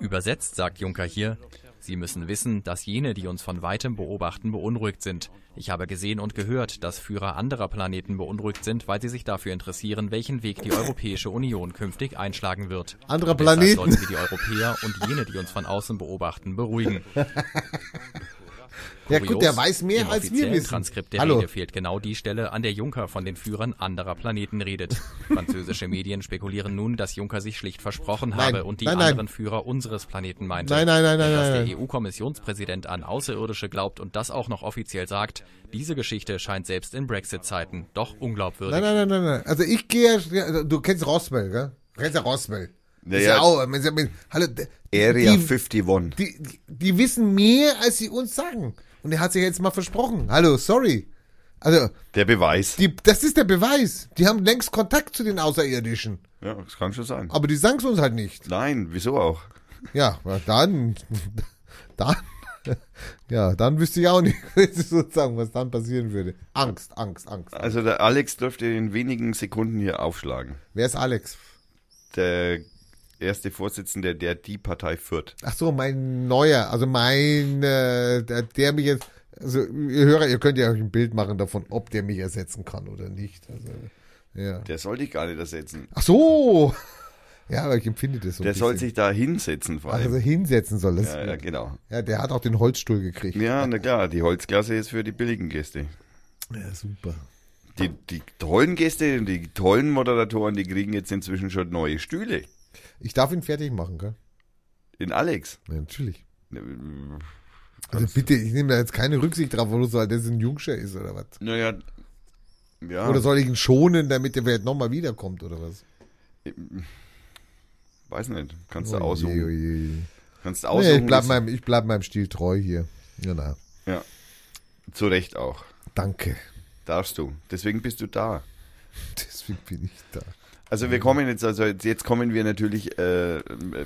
Übersetzt 0.00 0.54
sagt 0.54 0.78
Juncker 0.80 1.04
hier, 1.04 1.36
Sie 1.82 1.96
müssen 1.96 2.28
wissen, 2.28 2.62
dass 2.62 2.84
jene, 2.84 3.14
die 3.14 3.26
uns 3.26 3.42
von 3.42 3.62
weitem 3.62 3.96
beobachten, 3.96 4.52
beunruhigt 4.52 5.02
sind. 5.02 5.30
Ich 5.56 5.70
habe 5.70 5.86
gesehen 5.86 6.20
und 6.20 6.34
gehört, 6.34 6.84
dass 6.84 6.98
Führer 6.98 7.36
anderer 7.36 7.68
Planeten 7.68 8.18
beunruhigt 8.18 8.64
sind, 8.64 8.86
weil 8.86 9.00
sie 9.00 9.08
sich 9.08 9.24
dafür 9.24 9.52
interessieren, 9.52 10.10
welchen 10.10 10.42
Weg 10.42 10.62
die 10.62 10.72
Europäische 10.72 11.30
Union 11.30 11.72
künftig 11.72 12.18
einschlagen 12.18 12.68
wird. 12.68 12.98
Deshalb 13.08 13.38
Planeten. 13.38 13.76
sollten 13.76 14.00
wir 14.00 14.08
die 14.08 14.16
Europäer 14.16 14.76
und 14.82 15.08
jene, 15.08 15.24
die 15.24 15.38
uns 15.38 15.50
von 15.50 15.66
außen 15.66 15.98
beobachten, 15.98 16.56
beruhigen. 16.56 17.02
Ja 19.08 19.18
gut, 19.18 19.42
der 19.42 19.56
weiß 19.56 19.82
mehr 19.82 20.08
als 20.08 20.32
wir 20.32 20.50
wissen. 20.52 20.68
Transkript 20.68 21.12
der 21.12 21.20
Hallo. 21.20 21.36
Rede 21.36 21.48
fehlt 21.48 21.72
genau 21.72 21.98
die 21.98 22.14
Stelle, 22.14 22.52
an 22.52 22.62
der 22.62 22.72
Juncker 22.72 23.08
von 23.08 23.24
den 23.24 23.34
Führern 23.36 23.74
anderer 23.76 24.14
Planeten 24.14 24.62
redet. 24.62 24.94
Französische 25.26 25.88
Medien 25.88 26.22
spekulieren 26.22 26.76
nun, 26.76 26.96
dass 26.96 27.16
Juncker 27.16 27.40
sich 27.40 27.58
schlicht 27.58 27.82
versprochen 27.82 28.30
Nein, 28.30 28.40
habe 28.40 28.64
und 28.64 28.80
die 28.80 28.84
nein, 28.84 28.98
nein. 28.98 29.08
anderen 29.08 29.28
Führer 29.28 29.66
unseres 29.66 30.06
Planeten 30.06 30.46
meinte. 30.46 30.74
Nein, 30.74 30.86
nein, 30.86 31.02
nein, 31.02 31.18
nein, 31.18 31.32
dass 31.32 31.66
der. 31.66 31.78
EU-Kommissionspräsident 31.78 32.86
an 32.86 33.02
Außerirdische 33.02 33.68
glaubt 33.68 34.00
und 34.00 34.14
das 34.14 34.30
auch 34.30 34.48
noch 34.48 34.62
offiziell 34.62 35.08
sagt, 35.08 35.44
diese 35.72 35.94
Geschichte 35.94 36.38
scheint 36.38 36.66
selbst 36.66 36.94
in 36.94 37.06
Brexit-Zeiten 37.06 37.86
doch 37.94 38.14
unglaubwürdig. 38.18 38.80
Nein, 38.80 38.94
nein, 38.94 39.08
nein, 39.08 39.24
nein. 39.24 39.42
Also 39.44 39.64
ich 39.64 39.88
gehe, 39.88 40.20
du 40.64 40.80
kennst 40.80 41.06
Roswell, 41.06 41.50
gell? 41.50 41.72
Du 41.94 42.02
kennst 42.02 42.14
ja 42.14 42.22
Roswell. 42.22 42.70
Ja, 43.06 43.18
ist 43.18 43.24
ja. 43.24 43.34
ja 43.36 43.40
auch, 43.40 43.66
man 43.66 43.80
sagt, 43.82 43.96
man- 43.96 44.10
hallo, 44.30 44.46
Area 44.92 45.12
die, 45.12 45.28
51. 45.28 45.70
die, 46.18 46.42
die, 46.42 46.60
die 46.68 46.98
wissen 46.98 47.34
mehr, 47.34 47.74
als 47.80 47.98
sie 47.98 48.08
uns 48.08 48.34
sagen. 48.34 48.74
Und 49.02 49.12
er 49.12 49.20
hat 49.20 49.32
sich 49.32 49.42
jetzt 49.42 49.60
mal 49.60 49.70
versprochen. 49.70 50.26
Hallo, 50.30 50.56
sorry. 50.56 51.08
Also, 51.60 51.88
Der 52.14 52.24
Beweis. 52.24 52.76
die, 52.76 52.94
das 53.02 53.22
ist 53.22 53.36
der 53.36 53.44
Beweis. 53.44 54.08
Die 54.18 54.26
haben 54.26 54.44
längst 54.44 54.70
Kontakt 54.72 55.14
zu 55.14 55.22
den 55.24 55.38
Außerirdischen. 55.38 56.18
Ja, 56.42 56.54
das 56.54 56.76
kann 56.76 56.92
schon 56.92 57.04
sein. 57.04 57.30
Aber 57.30 57.46
die 57.46 57.56
sagen 57.56 57.78
es 57.78 57.84
uns 57.84 57.98
halt 58.00 58.14
nicht. 58.14 58.48
Nein, 58.48 58.88
wieso 58.90 59.18
auch? 59.18 59.42
Ja, 59.92 60.18
dann, 60.46 60.94
dann, 61.96 62.16
ja, 63.30 63.54
dann 63.54 63.78
wüsste 63.78 64.00
ich 64.00 64.08
auch 64.08 64.22
nicht, 64.22 64.36
sozusagen, 64.74 65.36
was 65.36 65.50
dann 65.50 65.70
passieren 65.70 66.12
würde. 66.12 66.34
Angst, 66.54 66.96
Angst, 66.96 67.28
Angst. 67.28 67.54
Also 67.54 67.82
der 67.82 68.00
Alex 68.00 68.36
dürfte 68.36 68.66
in 68.66 68.92
wenigen 68.92 69.32
Sekunden 69.34 69.78
hier 69.78 70.00
aufschlagen. 70.00 70.54
Wer 70.74 70.86
ist 70.86 70.96
Alex? 70.96 71.36
Der 72.16 72.60
erste 73.20 73.50
Vorsitzende 73.50 74.14
der 74.14 74.34
Die 74.34 74.58
Partei 74.58 74.96
führt. 74.96 75.36
Ach 75.42 75.54
so, 75.54 75.72
mein 75.72 76.26
neuer, 76.28 76.70
also 76.70 76.86
mein, 76.86 77.62
äh, 77.62 78.22
der, 78.22 78.42
der 78.42 78.72
mich 78.72 78.86
jetzt, 78.86 79.08
also 79.40 79.64
ihr 79.64 80.06
Hörer, 80.06 80.28
ihr 80.28 80.38
könnt 80.38 80.58
ja 80.58 80.70
euch 80.70 80.80
ein 80.80 80.90
Bild 80.90 81.14
machen 81.14 81.38
davon, 81.38 81.64
ob 81.70 81.90
der 81.90 82.02
mich 82.02 82.18
ersetzen 82.18 82.64
kann 82.64 82.88
oder 82.88 83.08
nicht. 83.08 83.48
Also, 83.50 83.68
ja. 84.34 84.58
Der 84.60 84.78
soll 84.78 84.98
dich 84.98 85.10
gar 85.10 85.26
nicht 85.26 85.38
ersetzen. 85.38 85.88
Ach 85.94 86.02
so, 86.02 86.74
ja, 87.50 87.64
aber 87.64 87.76
ich 87.76 87.86
empfinde 87.86 88.20
das 88.20 88.36
so. 88.36 88.44
Der 88.44 88.54
soll 88.54 88.76
sich 88.76 88.94
da 88.94 89.10
hinsetzen 89.10 89.80
vor 89.80 89.92
also 89.92 90.08
allem. 90.08 90.20
hinsetzen 90.20 90.78
soll. 90.78 90.96
Das, 90.96 91.12
Ja, 91.12 91.26
ja, 91.26 91.36
genau. 91.36 91.76
ja, 91.88 92.00
der 92.00 92.18
hat 92.18 92.30
auch 92.30 92.40
den 92.40 92.58
Holzstuhl 92.58 93.00
gekriegt. 93.00 93.36
Ja, 93.36 93.66
na 93.66 93.78
klar, 93.78 94.08
die 94.08 94.22
Holzklasse 94.22 94.74
ist 94.76 94.90
für 94.90 95.02
die 95.02 95.12
billigen 95.12 95.48
Gäste. 95.48 95.86
ja 96.54 96.72
super. 96.72 97.14
Die, 97.78 97.88
die 98.10 98.22
tollen 98.38 98.76
Gäste 98.76 99.18
und 99.18 99.26
die 99.26 99.48
tollen 99.48 99.90
Moderatoren, 99.90 100.54
die 100.54 100.64
kriegen 100.64 100.92
jetzt 100.92 101.10
inzwischen 101.10 101.50
schon 101.50 101.70
neue 101.70 101.98
Stühle. 101.98 102.42
Ich 103.00 103.14
darf 103.14 103.32
ihn 103.32 103.42
fertig 103.42 103.72
machen, 103.72 103.98
gell? 103.98 104.14
In 104.98 105.12
Alex. 105.12 105.58
Ja, 105.68 105.74
natürlich. 105.74 106.24
Also 107.90 108.06
bitte, 108.14 108.34
ich 108.34 108.52
nehme 108.52 108.68
da 108.70 108.78
jetzt 108.78 108.92
keine 108.92 109.20
Rücksicht 109.22 109.54
drauf, 109.54 109.68
weil 109.70 110.08
das 110.08 110.26
ein 110.26 110.40
Jungscher 110.40 110.74
ist 110.74 110.94
oder 110.96 111.14
was. 111.14 111.26
Naja, 111.40 111.74
Ja, 112.88 113.08
Oder 113.08 113.20
soll 113.20 113.38
ich 113.38 113.46
ihn 113.46 113.56
schonen, 113.56 114.08
damit 114.08 114.36
der 114.36 114.42
vielleicht 114.42 114.64
nochmal 114.64 114.90
wiederkommt 114.90 115.42
oder 115.42 115.60
was? 115.60 115.84
weiß 118.08 118.28
nicht. 118.30 118.54
Kannst 118.68 118.92
du 118.92 118.96
Oje, 118.96 119.04
aussuchen. 119.04 119.44
oje. 119.44 119.90
Kannst 120.42 120.62
Nee, 120.64 120.68
aussuchen. 120.68 121.00
ich 121.00 121.06
bleib, 121.06 121.24
meinem, 121.26 121.48
ich 121.48 121.60
bleib 121.62 121.84
meinem 121.84 122.02
Stil 122.02 122.26
treu 122.28 122.56
hier. 122.58 122.86
Genau. 123.18 123.54
ja. 123.86 124.02
Zu 124.92 125.06
Recht 125.08 125.36
auch. 125.36 125.64
Danke. 125.94 126.36
Darfst 126.84 127.18
du. 127.18 127.32
Deswegen 127.50 127.82
bist 127.82 128.00
du 128.00 128.06
da. 128.06 128.42
Deswegen 129.16 129.58
bin 129.68 129.84
ich 129.84 130.00
da. 130.12 130.20
Also 130.70 130.90
wir 130.90 131.00
kommen 131.00 131.26
jetzt, 131.26 131.44
also 131.44 131.64
jetzt, 131.64 131.84
jetzt 131.84 132.04
kommen 132.04 132.32
wir 132.32 132.44
natürlich, 132.44 132.96
äh, 132.96 133.40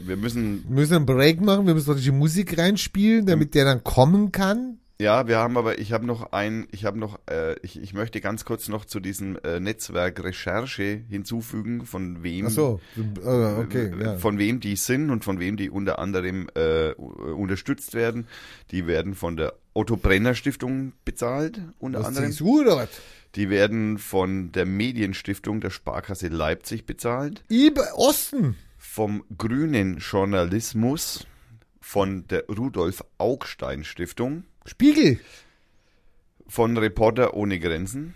wir 0.07 0.17
müssen, 0.19 0.65
Wir 0.69 0.75
müssen 0.75 0.95
einen 0.97 1.07
Break 1.07 1.41
machen, 1.41 1.67
wir 1.67 1.73
müssen 1.75 1.97
die 1.97 2.11
Musik 2.11 2.59
reinspielen, 2.59 3.25
damit 3.25 3.55
der 3.55 3.65
dann 3.65 3.83
kommen 3.83 4.33
kann. 4.33 4.79
ja, 5.01 5.27
wir 5.27 5.39
haben 5.39 5.57
aber, 5.57 5.79
ich 5.79 5.93
habe 5.93 6.05
noch 6.07 6.33
ein, 6.33 6.67
ich 6.73 6.85
habe 6.85 6.99
noch, 6.99 7.19
äh, 7.31 7.57
ich, 7.63 7.81
ich 7.83 7.95
möchte 7.95 8.21
ganz 8.21 8.45
kurz 8.45 8.69
noch 8.69 8.85
zu 8.85 9.01
diesem 9.01 9.39
äh, 9.45 9.61
Netzwerk 9.61 10.23
Recherche 10.23 11.01
hinzufügen, 11.09 11.87
von 11.87 12.23
wem, 12.23 12.49
Ach 12.49 12.51
so, 12.51 12.81
äh, 12.97 13.29
okay, 13.63 13.91
äh, 13.99 14.05
ja. 14.05 14.19
von 14.19 14.39
wem 14.39 14.61
die 14.61 14.77
sind 14.77 15.09
und 15.11 15.25
von 15.25 15.41
wem 15.41 15.57
die 15.57 15.71
unter 15.71 15.99
anderem 15.99 16.49
äh, 16.55 16.93
unterstützt 16.93 17.95
werden. 17.95 18.27
Die 18.73 18.87
werden 18.87 19.15
von 19.15 19.39
der 19.39 19.55
Otto 19.73 19.97
Brenner 19.97 20.35
Stiftung 20.35 20.93
bezahlt, 21.07 21.61
unter 21.79 22.01
Was, 22.01 22.09
anderem. 22.09 22.31
CSU 22.31 22.61
oder 22.61 22.77
was? 22.77 22.89
Die 23.35 23.51
werden 23.51 23.99
von 23.99 24.53
der 24.53 24.65
Medienstiftung 24.65 25.61
der 25.61 25.71
Sparkasse 25.71 26.29
Leipzig 26.29 26.87
bezahlt. 26.87 27.43
Ibe 27.49 27.83
Osten. 27.95 28.57
vom 28.79 29.25
grünen 29.37 29.99
Journalismus, 29.99 31.27
von 31.81 32.27
der 32.29 32.47
Rudolf 32.47 33.05
Augstein 33.19 33.83
Stiftung, 33.83 34.45
Spiegel. 34.67 35.19
von 36.47 36.77
Reporter 36.77 37.35
ohne 37.35 37.59
Grenzen. 37.59 38.15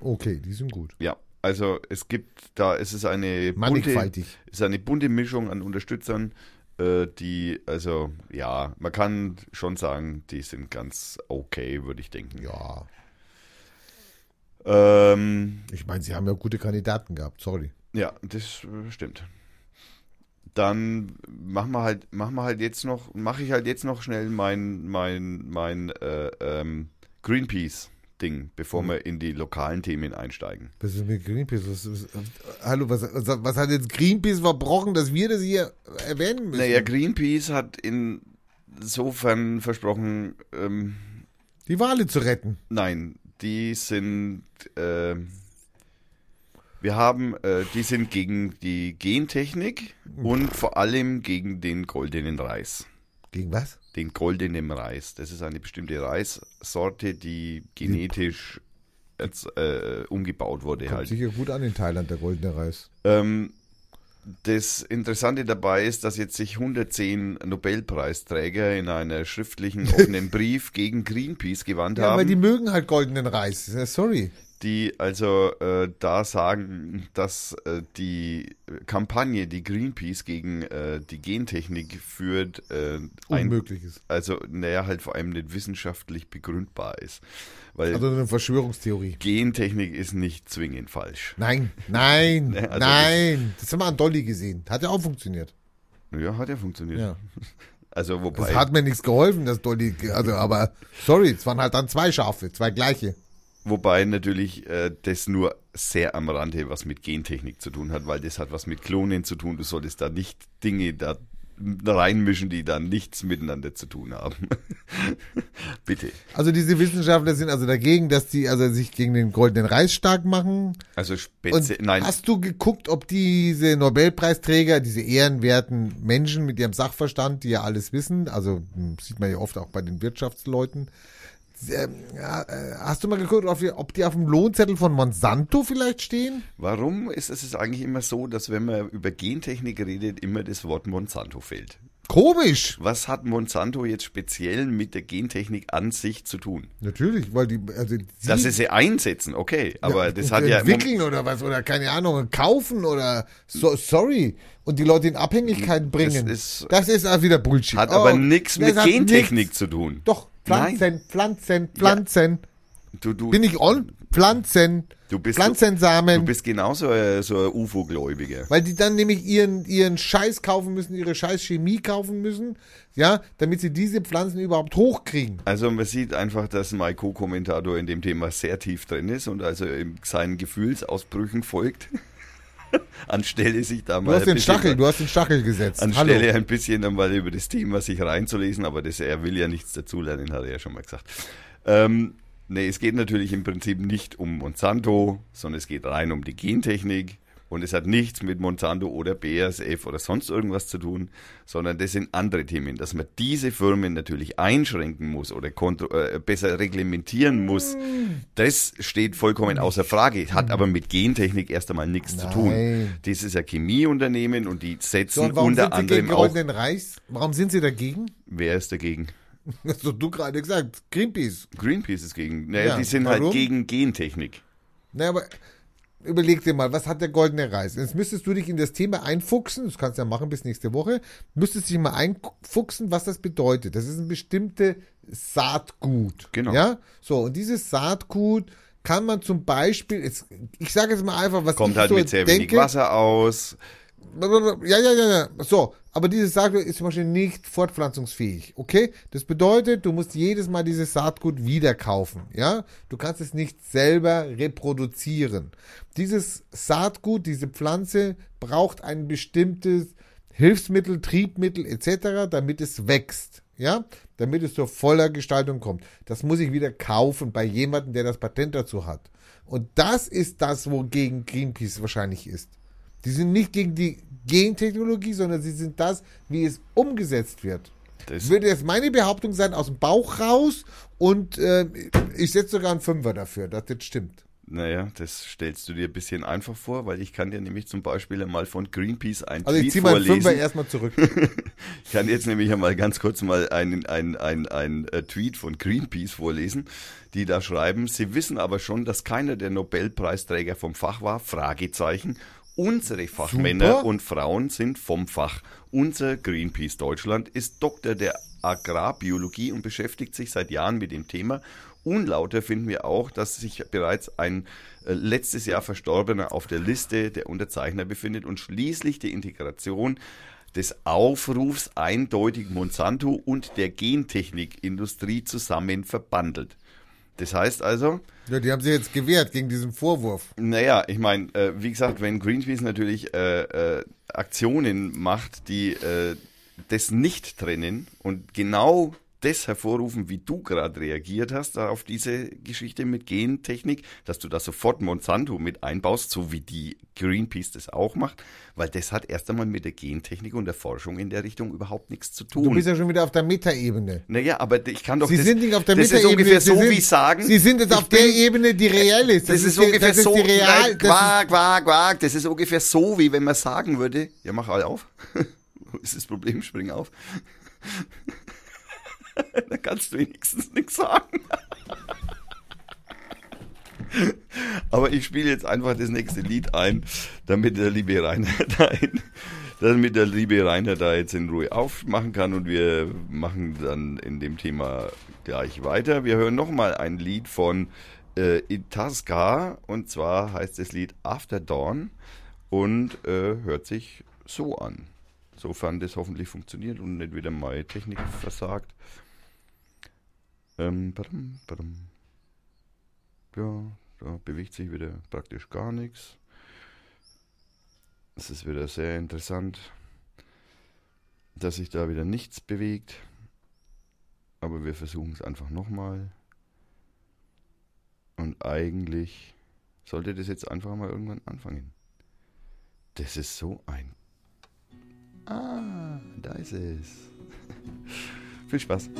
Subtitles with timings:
[0.00, 0.94] Okay, die sind gut.
[0.98, 4.18] Ja, also es gibt da, es ist eine bunte, es
[4.52, 6.32] ist eine bunte Mischung an Unterstützern,
[6.78, 12.42] äh, die, also ja, man kann schon sagen, die sind ganz okay, würde ich denken.
[12.42, 12.86] Ja,
[14.68, 17.72] Ähm, ich meine, sie haben ja gute Kandidaten gehabt, sorry.
[17.94, 19.24] Ja, das stimmt.
[20.52, 24.28] Dann machen wir halt, machen wir halt jetzt noch, mache ich halt jetzt noch schnell
[24.28, 26.90] mein, mein, mein äh, ähm,
[27.22, 30.70] Greenpeace-Ding, bevor wir in die lokalen Themen einsteigen.
[30.80, 31.62] Was ist mit Greenpeace?
[31.66, 32.08] Was, was,
[32.62, 35.72] hallo, was, was, was hat jetzt Greenpeace verbrochen, dass wir das hier
[36.06, 36.58] erwähnen müssen?
[36.58, 37.78] Naja, Greenpeace hat
[38.76, 40.96] insofern versprochen, ähm,
[41.68, 42.58] die Wale zu retten.
[42.68, 44.44] nein, die sind,
[44.76, 45.14] äh,
[46.80, 52.86] wir haben, äh, die sind gegen die Gentechnik und vor allem gegen den goldenen Reis.
[53.30, 53.78] Gegen was?
[53.98, 55.14] den goldenen Reis.
[55.14, 58.60] Das ist eine bestimmte Reissorte, die genetisch
[59.20, 61.08] jetzt, äh, umgebaut wurde Kommt halt.
[61.08, 62.90] sicher gut an in Thailand, der goldene Reis.
[63.02, 63.52] Ähm,
[64.44, 71.04] das Interessante dabei ist, dass jetzt sich 110 Nobelpreisträger in einer schriftlichen offenen Brief gegen
[71.04, 72.18] Greenpeace gewandt Ja, haben.
[72.18, 73.66] weil die mögen halt goldenen Reis.
[73.66, 74.30] Sorry.
[74.62, 78.56] Die also äh, da sagen, dass äh, die
[78.86, 84.02] Kampagne, die Greenpeace gegen äh, die Gentechnik führt, äh, ein, Unmöglich ist.
[84.08, 87.22] also naja, halt vor allem nicht wissenschaftlich begründbar ist.
[87.74, 89.16] Weil Also eine Verschwörungstheorie.
[89.18, 91.34] Gentechnik ist nicht zwingend falsch.
[91.36, 93.54] Nein, nein, Ne, also nein.
[93.60, 94.64] Das haben wir an Dolly gesehen.
[94.68, 95.54] Hat ja auch funktioniert.
[96.10, 96.98] Ja, hat ja funktioniert.
[97.00, 97.16] Ja.
[97.90, 100.72] Also wobei, Es hat mir nichts geholfen, dass Dolly, also, aber,
[101.04, 103.16] sorry, es waren halt dann zwei Schafe, zwei gleiche.
[103.64, 108.20] Wobei natürlich äh, das nur sehr am Rande was mit Gentechnik zu tun hat, weil
[108.20, 109.56] das hat was mit Klonen zu tun.
[109.56, 111.16] Du solltest da nicht Dinge da
[111.84, 114.48] reinmischen, die da nichts miteinander zu tun haben.
[115.84, 116.10] Bitte.
[116.34, 120.24] Also diese Wissenschaftler sind also dagegen, dass die also sich gegen den goldenen Reis stark
[120.24, 120.76] machen.
[120.94, 127.44] Also speziell, nein, hast du geguckt, ob diese Nobelpreisträger, diese ehrenwerten Menschen mit ihrem Sachverstand,
[127.44, 130.88] die ja alles wissen, also hm, sieht man ja oft auch bei den Wirtschaftsleuten,
[131.68, 131.88] äh,
[132.78, 136.42] hast du mal geguckt, ob die, ob die auf dem Lohnzettel von Monsanto vielleicht stehen?
[136.56, 140.86] warum ist es eigentlich immer so, dass wenn man über Gentechnik redet, immer das Wort
[140.86, 141.78] Monsanto fällt?
[142.08, 142.78] Komisch.
[142.80, 146.68] Was hat Monsanto jetzt speziell mit der Gentechnik an sich zu tun?
[146.80, 150.60] Natürlich, weil die, also sie, Dass sie sie einsetzen, okay, aber ja, das hat ja
[150.60, 155.90] entwickeln oder was oder keine Ahnung kaufen oder so, sorry und die Leute in Abhängigkeit
[155.90, 156.28] bringen.
[156.28, 157.78] ist- das ist auch wieder Bullshit.
[157.78, 159.58] hat Oh, aber nichts das mit Gentechnik nix.
[159.58, 160.00] zu tun.
[160.06, 161.00] Doch Pflanzen, Nein.
[161.08, 162.38] Pflanzen, Pflanzen.
[163.00, 163.92] Du, du, Bin ich on?
[164.10, 164.84] Pflanzen.
[165.10, 166.20] Du bist- Pflanzensamen.
[166.20, 168.44] du bist genauso ein, so ein UFO-Gläubiger.
[168.48, 172.56] weil die dann nämlich ihren, ihren Scheiß kaufen müssen, ihre Scheiß Chemie kaufen müssen,
[172.94, 175.38] ja, damit sie diese Pflanzen überhaupt hochkriegen.
[175.44, 179.42] Also man sieht einfach, dass mein Co-Kommentator in dem Thema sehr tief drin ist und
[179.42, 181.88] also in seinen Gefühlsausbrüchen folgt.
[183.08, 185.82] Anstelle sich da mal Du hast den Stachel, du hast den Stachel gesetzt.
[185.82, 186.36] Anstelle Hallo.
[186.36, 190.32] ein bisschen einmal über das Thema sich reinzulesen, aber das, er will ja nichts dazulernen,
[190.32, 191.04] hat er ja schon mal gesagt.
[191.64, 192.14] Ähm,
[192.48, 196.36] nee, es geht natürlich im Prinzip nicht um Monsanto, sondern es geht rein um die
[196.36, 197.18] Gentechnik.
[197.48, 201.08] Und es hat nichts mit Monsanto oder BASF oder sonst irgendwas zu tun,
[201.46, 202.76] sondern das sind andere Themen.
[202.76, 207.76] Dass man diese Firmen natürlich einschränken muss oder äh, besser reglementieren muss,
[208.34, 210.26] das steht vollkommen außer Frage.
[210.32, 212.50] Hat aber mit Gentechnik erst einmal nichts zu tun.
[212.50, 212.94] Nein.
[213.02, 216.14] Das ist ein Chemieunternehmen und die So, setzen und warum unter sind sie anderem gegen
[216.14, 216.28] auch.
[217.08, 218.06] Warum sind sie dagegen?
[218.26, 219.06] Wer ist dagegen?
[219.66, 220.82] Hast doch du gerade gesagt.
[220.90, 221.48] Greenpeace.
[221.56, 222.50] Greenpeace ist gegen.
[222.50, 223.24] Naja, Ja, die sind warum?
[223.24, 224.42] halt gegen Gentechnik.
[224.92, 225.22] Na, aber
[226.04, 227.74] überleg dir mal, was hat der goldene Reis?
[227.74, 230.72] Jetzt müsstest du dich in das Thema einfuchsen, das kannst du ja machen bis nächste
[230.72, 231.00] Woche,
[231.34, 233.74] müsstest dich mal einfuchsen, was das bedeutet.
[233.74, 234.76] Das ist ein bestimmte
[235.10, 236.28] Saatgut.
[236.32, 236.52] Genau.
[236.52, 236.78] Ja?
[237.00, 238.50] So, und dieses Saatgut
[238.82, 240.26] kann man zum Beispiel, jetzt,
[240.58, 242.52] ich sage jetzt mal einfach, was Kommt ich halt so mit sehr denke.
[242.52, 243.56] wenig Wasser aus.
[244.20, 245.28] Ja, ja, ja, ja.
[245.38, 248.52] So, aber dieses Saatgut ist zum Beispiel nicht fortpflanzungsfähig.
[248.56, 248.92] Okay?
[249.10, 252.22] Das bedeutet, du musst jedes Mal dieses Saatgut wieder kaufen.
[252.32, 252.64] Ja?
[252.88, 255.50] Du kannst es nicht selber reproduzieren.
[255.96, 259.94] Dieses Saatgut, diese Pflanze braucht ein bestimmtes
[260.30, 263.42] Hilfsmittel, Triebmittel etc., damit es wächst.
[263.56, 263.84] Ja?
[264.18, 265.84] Damit es zur voller Gestaltung kommt.
[266.04, 269.10] Das muss ich wieder kaufen bei jemandem, der das Patent dazu hat.
[269.46, 272.50] Und das ist das, wogegen Greenpeace wahrscheinlich ist.
[273.08, 277.72] Die sind nicht gegen die Gentechnologie, sondern sie sind das, wie es umgesetzt wird.
[278.04, 280.66] Das, Würde jetzt meine Behauptung sein, aus dem Bauch raus
[280.98, 281.64] und äh,
[282.14, 284.24] ich setze sogar einen Fünfer dafür, dass das stimmt.
[284.46, 287.80] naja, das stellst du dir ein bisschen einfach vor, weil ich kann dir nämlich zum
[287.82, 290.40] Beispiel einmal von Greenpeace ein Also ich Tweet ziehe meinen Fünfer vorlesen.
[290.42, 290.92] erstmal zurück.
[291.84, 295.56] Ich kann jetzt nämlich einmal ganz kurz mal einen ein, ein, ein, äh, Tweet von
[295.56, 296.66] Greenpeace vorlesen,
[297.14, 302.18] die da schreiben, sie wissen aber schon, dass keiner der Nobelpreisträger vom Fach war, Fragezeichen.
[302.58, 303.84] Unsere Fachmänner Super.
[303.84, 305.42] und Frauen sind vom Fach.
[305.70, 311.40] Unser Greenpeace Deutschland ist Doktor der Agrarbiologie und beschäftigt sich seit Jahren mit dem Thema.
[311.84, 314.44] Unlauter finden wir auch, dass sich bereits ein
[314.86, 320.00] äh, letztes Jahr Verstorbener auf der Liste der Unterzeichner befindet und schließlich die Integration
[320.56, 326.56] des Aufrufs eindeutig Monsanto und der Gentechnikindustrie zusammen verbandelt.
[327.18, 328.00] Das heißt also,
[328.30, 330.34] ja, die haben sich jetzt gewehrt gegen diesen Vorwurf.
[330.36, 336.16] naja, ich meine, äh, wie gesagt, wenn Greenpeace natürlich äh, äh, Aktionen macht, die äh,
[336.68, 342.28] das nicht trennen und genau das hervorrufen, wie du gerade reagiert hast da auf diese
[342.28, 347.68] Geschichte mit Gentechnik, dass du da sofort Monsanto mit einbaust, so wie die Greenpeace das
[347.68, 348.22] auch macht,
[348.54, 351.90] weil das hat erst einmal mit der Gentechnik und der Forschung in der Richtung überhaupt
[351.90, 352.44] nichts zu tun.
[352.44, 354.04] Du bist ja schon wieder auf der Metaebene.
[354.08, 356.12] naja, aber ich kann doch Sie das, sind nicht auf der das ist Metaebene.
[356.16, 357.22] ungefähr Sie so sind, wie sagen.
[357.24, 359.28] Sie sind jetzt auf der bin- Ebene, die reell ist.
[359.28, 362.00] das, ist die- ungefähr das ist so, die real, nein, das ist, quak, quak, quak.
[362.00, 364.86] Das ist ungefähr so, wie wenn man sagen würde, ja, mach alle auf.
[365.72, 366.40] Wo ist das Problem?
[366.42, 366.90] Spring auf.
[369.48, 371.20] Dann kannst du wenigstens nichts sagen.
[374.70, 376.84] Aber ich spiele jetzt einfach das nächste Lied ein,
[377.26, 378.28] damit der liebe Rainer
[378.58, 379.00] da in,
[379.60, 384.20] damit der liebe Rainer da jetzt in Ruhe aufmachen kann und wir machen dann in
[384.20, 384.90] dem Thema
[385.24, 386.04] gleich weiter.
[386.04, 387.68] Wir hören nochmal ein Lied von
[388.16, 391.90] äh, Itasca und zwar heißt das Lied After Dawn
[392.50, 394.86] und äh, hört sich so an.
[395.36, 398.74] Sofern das hoffentlich funktioniert und nicht wieder meine Technik versagt.
[400.58, 401.76] Ähm, badum, badum.
[403.36, 403.70] Ja,
[404.00, 406.16] da bewegt sich wieder praktisch gar nichts.
[408.16, 409.60] Es ist wieder sehr interessant,
[411.36, 412.96] dass sich da wieder nichts bewegt.
[414.40, 416.10] Aber wir versuchen es einfach nochmal.
[418.16, 419.34] Und eigentlich
[419.84, 421.72] sollte das jetzt einfach mal irgendwann anfangen.
[422.94, 423.94] Das ist so ein.
[425.26, 427.10] Ah, da ist es.
[428.48, 428.90] Viel Spaß.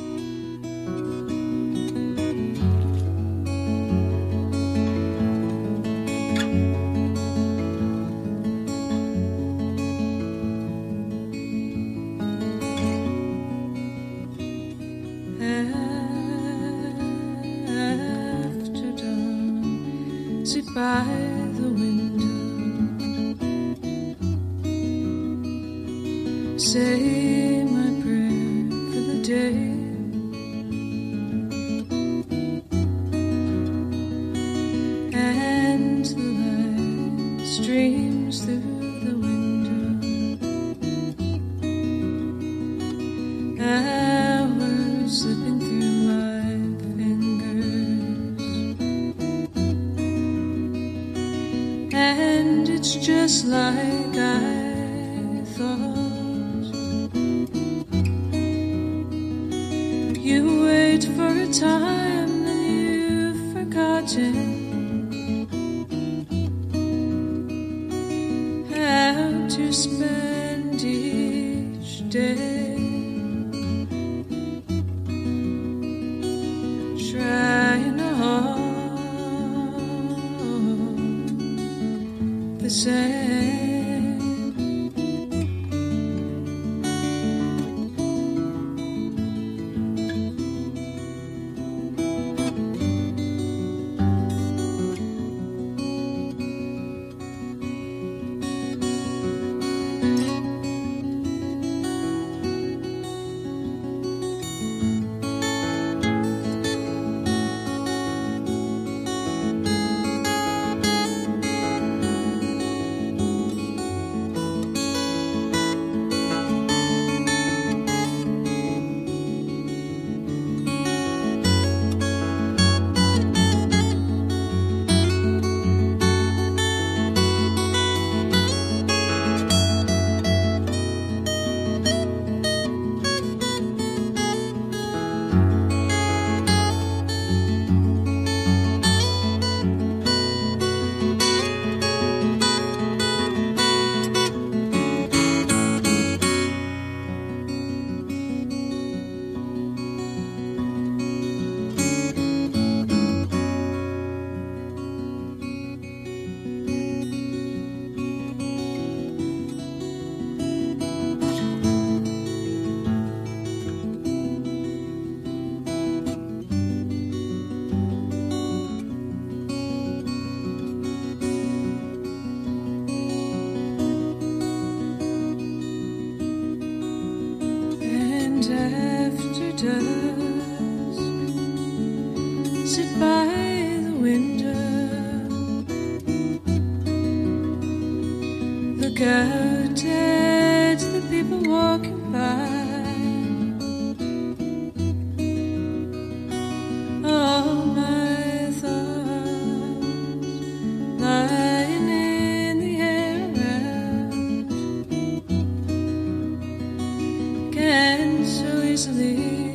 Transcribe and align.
so 208.29 208.61
easily. 208.61 209.48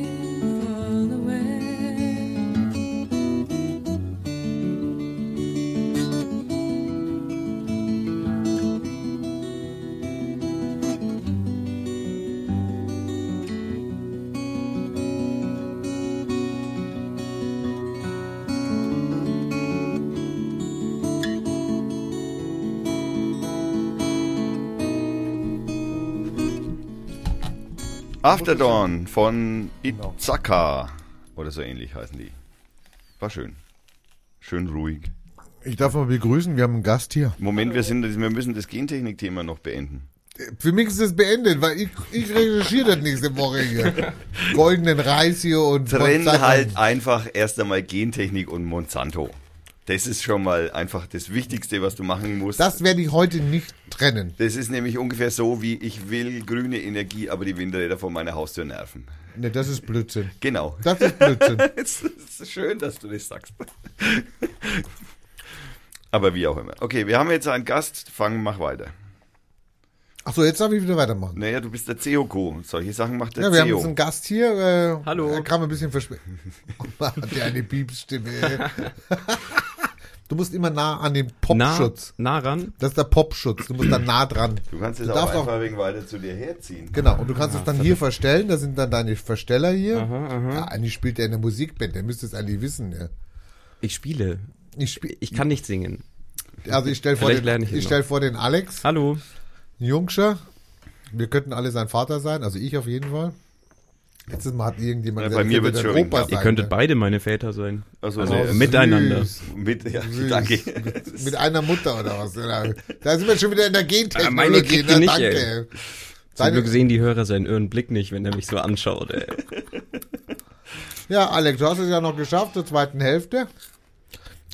After 28.25 28.55
Dawn 28.55 29.05
von 29.05 29.69
Itzaka. 29.83 30.89
Oder 31.35 31.51
so 31.51 31.61
ähnlich 31.61 31.93
heißen 31.93 32.17
die. 32.17 32.31
War 33.19 33.29
schön. 33.29 33.55
Schön 34.39 34.67
ruhig. 34.67 35.11
Ich 35.63 35.75
darf 35.75 35.93
mal 35.93 36.07
begrüßen, 36.07 36.57
wir 36.57 36.63
haben 36.63 36.73
einen 36.73 36.81
Gast 36.81 37.13
hier. 37.13 37.35
Moment, 37.37 37.75
wir, 37.75 37.83
sind, 37.83 38.01
wir 38.01 38.29
müssen 38.31 38.55
das 38.55 38.67
Gentechnik-Thema 38.67 39.43
noch 39.43 39.59
beenden. 39.59 40.09
Für 40.57 40.71
mich 40.71 40.87
ist 40.87 41.01
es 41.01 41.15
beendet, 41.15 41.61
weil 41.61 41.79
ich, 41.79 41.89
ich 42.11 42.33
recherchiere 42.33 42.95
das 42.95 43.03
nächste 43.03 43.37
Woche 43.37 43.61
hier. 43.61 44.13
Goldenen 44.55 44.99
Reis 44.99 45.43
hier 45.43 45.61
und 45.61 45.87
Trenn 45.87 46.23
Monsanto. 46.23 46.47
halt 46.47 46.77
einfach 46.77 47.27
erst 47.31 47.59
einmal 47.59 47.83
Gentechnik 47.83 48.49
und 48.49 48.65
Monsanto. 48.65 49.29
Das 49.87 50.07
ist 50.07 50.23
schon 50.23 50.41
mal 50.41 50.71
einfach 50.71 51.05
das 51.05 51.31
Wichtigste, 51.31 51.79
was 51.81 51.93
du 51.93 52.03
machen 52.03 52.39
musst. 52.39 52.59
Das 52.59 52.83
werde 52.83 53.01
ich 53.01 53.11
heute 53.11 53.37
nicht 53.37 53.73
trennen. 53.91 54.33
Das 54.39 54.55
ist 54.55 54.71
nämlich 54.71 54.97
ungefähr 54.97 55.29
so, 55.29 55.61
wie 55.61 55.75
ich 55.75 56.09
will 56.09 56.43
grüne 56.43 56.81
Energie, 56.81 57.29
aber 57.29 57.45
die 57.45 57.55
Windräder 57.55 57.97
vor 57.99 58.09
meiner 58.09 58.33
Haustür 58.33 58.65
nerven. 58.65 59.05
Ne, 59.35 59.51
das 59.51 59.67
ist 59.67 59.85
Blödsinn. 59.85 60.31
Genau. 60.39 60.75
Das 60.81 60.99
ist 61.01 61.19
Blödsinn. 61.19 61.57
Es 61.75 62.01
ist 62.41 62.51
schön, 62.51 62.79
dass 62.79 62.97
du 62.97 63.07
das 63.07 63.27
sagst. 63.27 63.53
Aber 66.11 66.33
wie 66.33 66.47
auch 66.47 66.57
immer. 66.57 66.73
Okay, 66.79 67.05
wir 67.05 67.19
haben 67.19 67.29
jetzt 67.29 67.47
einen 67.47 67.65
Gast. 67.65 68.09
Fang, 68.09 68.41
mach 68.41 68.59
weiter. 68.59 68.87
Achso, 70.23 70.43
jetzt 70.43 70.59
darf 70.59 70.71
ich 70.71 70.81
wieder 70.81 70.97
weitermachen. 70.97 71.37
Naja, 71.37 71.59
du 71.59 71.69
bist 71.69 71.87
der 71.87 71.99
CEO-Co. 71.99 72.61
Solche 72.63 72.91
Sachen 72.93 73.17
macht 73.17 73.37
der 73.37 73.43
Ja, 73.43 73.51
wir 73.53 73.59
haben 73.61 73.67
CEO. 73.67 73.77
jetzt 73.77 73.85
einen 73.85 73.95
Gast 73.95 74.25
hier. 74.25 74.47
Äh, 75.01 75.05
Hallo. 75.05 75.29
Er 75.31 75.43
kam 75.43 75.61
ein 75.61 75.69
bisschen 75.69 75.91
verspätet. 75.91 76.23
Hat 76.99 77.31
der 77.35 77.45
eine 77.45 77.61
Piepsstimme. 77.61 78.31
du 80.27 80.35
musst 80.35 80.53
immer 80.53 80.69
nah 80.69 80.97
an 80.99 81.13
den 81.13 81.27
Nah, 81.27 81.31
Popschutz. 81.41 82.13
nah 82.17 82.39
ran. 82.39 82.73
Das 82.79 82.89
ist 82.91 82.97
der 82.97 83.03
Popschutz. 83.05 83.67
Du 83.67 83.73
musst 83.75 83.91
da 83.91 83.99
nah 83.99 84.25
dran. 84.25 84.59
Du 84.71 84.79
kannst 84.79 84.99
es 84.99 85.07
Du 85.07 85.13
auch 85.13 85.17
darfst 85.17 85.35
einfach 85.35 85.53
auch- 85.53 85.61
wegen 85.61 85.77
weiter 85.77 86.05
zu 86.07 86.17
dir 86.19 86.33
herziehen. 86.35 86.89
Genau, 86.91 87.19
und 87.19 87.27
du 87.29 87.33
kannst 87.33 87.55
es 87.55 87.63
dann 87.63 87.79
hier 87.79 87.95
verstellen. 87.97 88.47
Da 88.47 88.57
sind 88.57 88.77
dann 88.77 88.89
deine 88.91 89.15
Versteller 89.15 89.71
hier. 89.71 89.95
Ja, 89.97 90.65
eigentlich 90.65 90.93
spielt 90.93 91.19
er 91.19 91.25
in 91.25 91.31
der 91.31 91.39
Musikband. 91.39 91.95
Der 91.95 92.03
müsste 92.03 92.25
es 92.25 92.33
eigentlich 92.33 92.61
wissen. 92.61 92.91
Ja. 92.91 93.09
Ich 93.81 93.93
spiele. 93.93 94.39
Ich 94.77 94.93
spiel, 94.93 95.15
Ich 95.19 95.33
kann 95.33 95.47
nicht 95.47 95.65
singen. 95.65 96.03
also 96.69 96.89
ich 96.89 96.97
stelle 96.97 97.15
vor, 97.17 97.27
Vielleicht 97.27 97.41
den, 97.41 97.45
lerne 97.45 97.63
ich 97.65 97.71
es 97.71 97.77
ich 97.77 97.83
noch. 97.85 97.89
stell 97.89 98.03
vor 98.03 98.19
den 98.19 98.35
Alex. 98.35 98.83
Hallo. 98.83 99.17
Jungscher. 99.79 100.37
Wir 101.11 101.27
könnten 101.27 101.53
alle 101.53 101.71
sein 101.71 101.87
Vater 101.87 102.19
sein, 102.19 102.43
also 102.43 102.57
ich 102.59 102.75
auf 102.77 102.87
jeden 102.87 103.11
Fall. 103.11 103.31
Letztes 104.27 104.53
Mal 104.53 104.65
hat 104.65 104.79
irgendjemand 104.79 105.29
Ja, 105.29 105.37
bei 105.37 105.43
mir 105.43 105.61
dein 105.61 105.75
schon 105.75 105.91
Opa 105.91 105.95
wegen- 106.21 106.29
Ihr 106.29 106.35
sein, 106.35 106.43
könntet 106.43 106.65
ne? 106.65 106.69
beide 106.69 106.95
meine 106.95 107.19
Väter 107.19 107.53
sein. 107.53 107.83
Also, 108.01 108.21
Also 108.21 108.33
nee, 108.33 108.53
miteinander. 108.53 109.19
Süß. 109.23 109.41
mit, 109.55 109.83
ja, 109.91 110.01
Süß. 110.01 110.29
danke. 110.29 110.59
Mit 111.23 111.35
einer 111.35 111.61
Mutter 111.61 111.99
oder 111.99 112.17
was? 112.17 112.33
Da 112.33 113.17
sind 113.17 113.27
wir 113.27 113.37
schon 113.37 113.51
wieder 113.51 113.67
in 113.67 113.73
der 113.73 113.83
Gentechnologie. 113.83 114.27
Ah, 114.27 114.31
meine 114.31 114.63
kriegt 114.63 114.89
ihr 114.89 114.93
ne? 114.95 114.99
nicht, 115.01 115.09
Danke. 115.09 115.37
ey. 115.37 115.63
Zum 116.33 116.51
Glück 116.51 116.67
sehen 116.67 116.89
die 116.89 116.99
Hörer 116.99 117.25
seinen 117.25 117.45
irren 117.45 117.69
Blick 117.69 117.91
nicht, 117.91 118.11
wenn 118.11 118.25
er 118.25 118.35
mich 118.35 118.47
so 118.47 118.57
anschaut. 118.57 119.11
Ey. 119.11 119.25
Ja, 121.07 121.29
Alex, 121.29 121.59
du 121.59 121.67
hast 121.67 121.77
es 121.77 121.87
ja 121.89 122.01
noch 122.01 122.17
geschafft 122.17 122.55
zur 122.55 122.65
zweiten 122.65 122.99
Hälfte. 122.99 123.47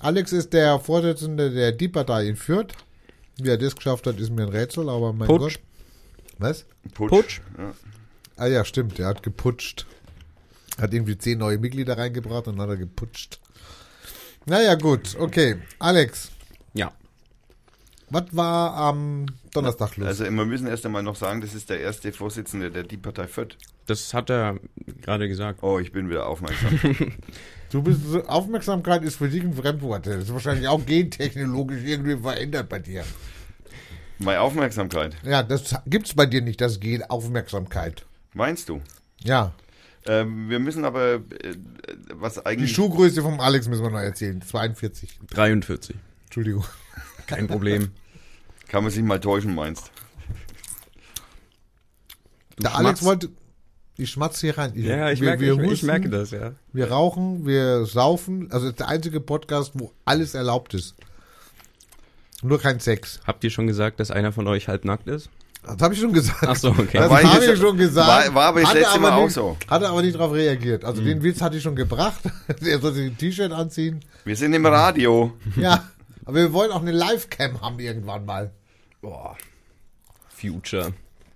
Alex 0.02 0.34
ist 0.34 0.52
der 0.52 0.80
Vorsitzende 0.80 1.50
der 1.50 1.72
Die-Partei 1.72 2.28
in 2.28 2.36
Fürth. 2.36 2.74
Wie 3.38 3.48
er 3.48 3.58
das 3.58 3.74
geschafft 3.76 4.06
hat, 4.06 4.20
ist 4.20 4.32
mir 4.32 4.44
ein 4.44 4.50
Rätsel, 4.50 4.90
aber 4.90 5.14
mein 5.14 5.28
Putsch. 5.30 5.40
Gott. 5.56 5.60
Was? 6.40 6.66
Putsch. 6.94 7.10
Putsch. 7.10 7.42
Ja. 7.58 7.74
Ah 8.42 8.48
ja, 8.48 8.66
stimmt, 8.66 8.98
er 8.98 9.06
hat 9.08 9.22
geputscht. 9.22 9.86
Hat 10.82 10.94
irgendwie 10.96 11.16
zehn 11.16 11.38
neue 11.38 11.60
Mitglieder 11.60 11.96
reingebracht 11.98 12.48
und 12.48 12.56
dann 12.58 12.64
hat 12.64 12.70
er 12.70 12.78
geputscht. 12.78 13.40
Naja, 14.48 14.74
gut, 14.74 15.16
okay. 15.20 15.58
Alex, 15.78 16.32
Ja. 16.74 16.92
was 18.10 18.24
war 18.32 18.74
am 18.74 19.28
Donnerstag 19.54 19.96
los? 19.98 20.08
Also 20.08 20.24
wir 20.24 20.32
müssen 20.32 20.66
erst 20.66 20.86
einmal 20.88 21.04
noch 21.04 21.16
sagen, 21.16 21.42
das 21.42 21.54
ist 21.54 21.70
der 21.70 21.82
erste 21.82 22.12
Vorsitzende 22.12 22.72
der 22.72 22.82
Die 22.82 22.98
Partei 22.98 23.28
Fürth. 23.28 23.58
Das 23.86 24.12
hat 24.16 24.32
er 24.32 24.58
gerade 25.04 25.28
gesagt. 25.28 25.62
Oh, 25.62 25.78
ich 25.78 25.92
bin 25.92 26.10
wieder 26.10 26.26
aufmerksam. 26.26 26.80
du 27.72 27.84
bist, 27.84 28.04
so- 28.06 28.24
Aufmerksamkeit 28.26 29.04
ist 29.04 29.18
für 29.18 29.30
dich 29.30 29.44
ein 29.44 29.54
Fremdwort. 29.54 30.08
Das 30.08 30.16
ist 30.24 30.34
wahrscheinlich 30.34 30.68
auch 30.68 30.84
gentechnologisch 30.84 31.84
irgendwie 31.84 32.18
verändert 32.18 32.70
bei 32.70 32.80
dir. 32.80 33.04
Meine 34.18 34.42
Aufmerksamkeit. 34.42 35.16
Ja, 35.24 35.44
das 35.44 35.76
gibt's 35.86 36.16
bei 36.16 36.26
dir 36.26 36.42
nicht, 36.42 36.60
das 36.60 36.80
Gen 36.80 37.04
Aufmerksamkeit. 37.04 38.04
Meinst 38.34 38.70
du? 38.70 38.82
Ja, 39.24 39.54
Ähm, 40.08 40.50
wir 40.50 40.58
müssen 40.58 40.84
aber, 40.84 41.14
äh, 41.16 41.22
was 42.16 42.34
die 42.34 42.46
eigentlich... 42.48 42.74
Schuhgröße 42.74 43.22
vom 43.22 43.40
Alex 43.40 43.68
müssen 43.68 43.84
wir 43.84 43.92
noch 43.92 44.00
erzählen. 44.00 44.42
42. 44.42 45.20
43. 45.30 45.96
Entschuldigung. 46.24 46.66
Kein 47.28 47.48
Problem. 47.48 47.92
Kann 48.68 48.84
man 48.84 48.92
sich 48.92 49.04
mal 49.04 49.20
täuschen, 49.20 49.54
meinst 49.54 49.92
Der 52.58 52.70
schmatzt. 52.70 52.86
Alex 52.86 53.04
wollte. 53.04 53.30
Ich 53.98 54.10
schmatze 54.10 54.48
hier 54.48 54.58
rein. 54.58 54.72
Ich, 54.74 54.86
Ja, 54.86 55.12
ich, 55.12 55.22
wir, 55.22 55.30
merke, 55.30 55.42
wir 55.44 55.64
ich, 55.66 55.72
ich 55.74 55.84
merke 55.84 56.10
das, 56.10 56.32
ja. 56.32 56.54
Wir 56.74 56.90
rauchen, 56.90 57.46
wir 57.46 57.86
saufen. 57.86 58.52
Also 58.52 58.66
das 58.66 58.72
ist 58.72 58.80
der 58.80 58.88
einzige 58.88 59.20
Podcast, 59.20 59.74
wo 59.76 59.94
alles 60.06 60.34
erlaubt 60.34 60.74
ist. 60.74 60.96
Nur 62.42 62.60
kein 62.60 62.80
Sex. 62.80 63.20
Habt 63.28 63.44
ihr 63.44 63.52
schon 63.52 63.68
gesagt, 63.68 64.00
dass 64.00 64.10
einer 64.10 64.32
von 64.32 64.48
euch 64.48 64.68
halb 64.68 64.86
nackt 64.86 65.08
ist? 65.08 65.30
Das 65.64 65.78
habe 65.80 65.94
ich 65.94 66.00
schon 66.00 66.12
gesagt. 66.12 66.44
Ach 66.48 66.56
so, 66.56 66.70
okay. 66.70 66.98
Das 66.98 67.22
ich 67.22 67.28
habe 67.28 67.46
ich 67.46 67.60
schon 67.60 67.78
gesagt. 67.78 68.08
war- 68.08 68.34
war 68.36 68.46
aber 68.48 68.64
Hatte 68.64 68.80
letzte 68.80 69.00
Mal 69.00 69.12
auch 69.12 69.26
nicht, 69.26 69.34
so. 69.34 69.58
Hatte 69.70 69.88
aber 69.90 70.02
nicht 70.02 70.16
darauf 70.16 70.34
reagiert. 70.34 70.82
Mhm. 70.82 70.88
Also 70.90 71.02
den 71.04 71.22
Witz 71.24 71.40
hatte 71.42 71.58
ich 71.58 71.64
schon 71.64 71.76
gebracht. 71.76 72.22
Er 72.66 72.80
soll 72.80 72.94
sich 72.94 73.12
ein 73.12 73.18
T-Shirt 73.18 73.52
anziehen. 73.52 74.00
Wir 74.26 74.36
sind 74.36 74.54
im 74.54 74.66
Radio. 74.66 75.34
Ja, 75.56 75.84
aber 76.26 76.38
wir 76.38 76.54
wollen 76.54 76.72
auch 76.72 76.82
eine 76.82 76.92
Live-Cam 76.92 77.62
haben 77.62 77.80
irgendwann 77.80 78.26
mal. 78.26 78.52
Boah. 79.02 79.38
Future. 80.30 80.94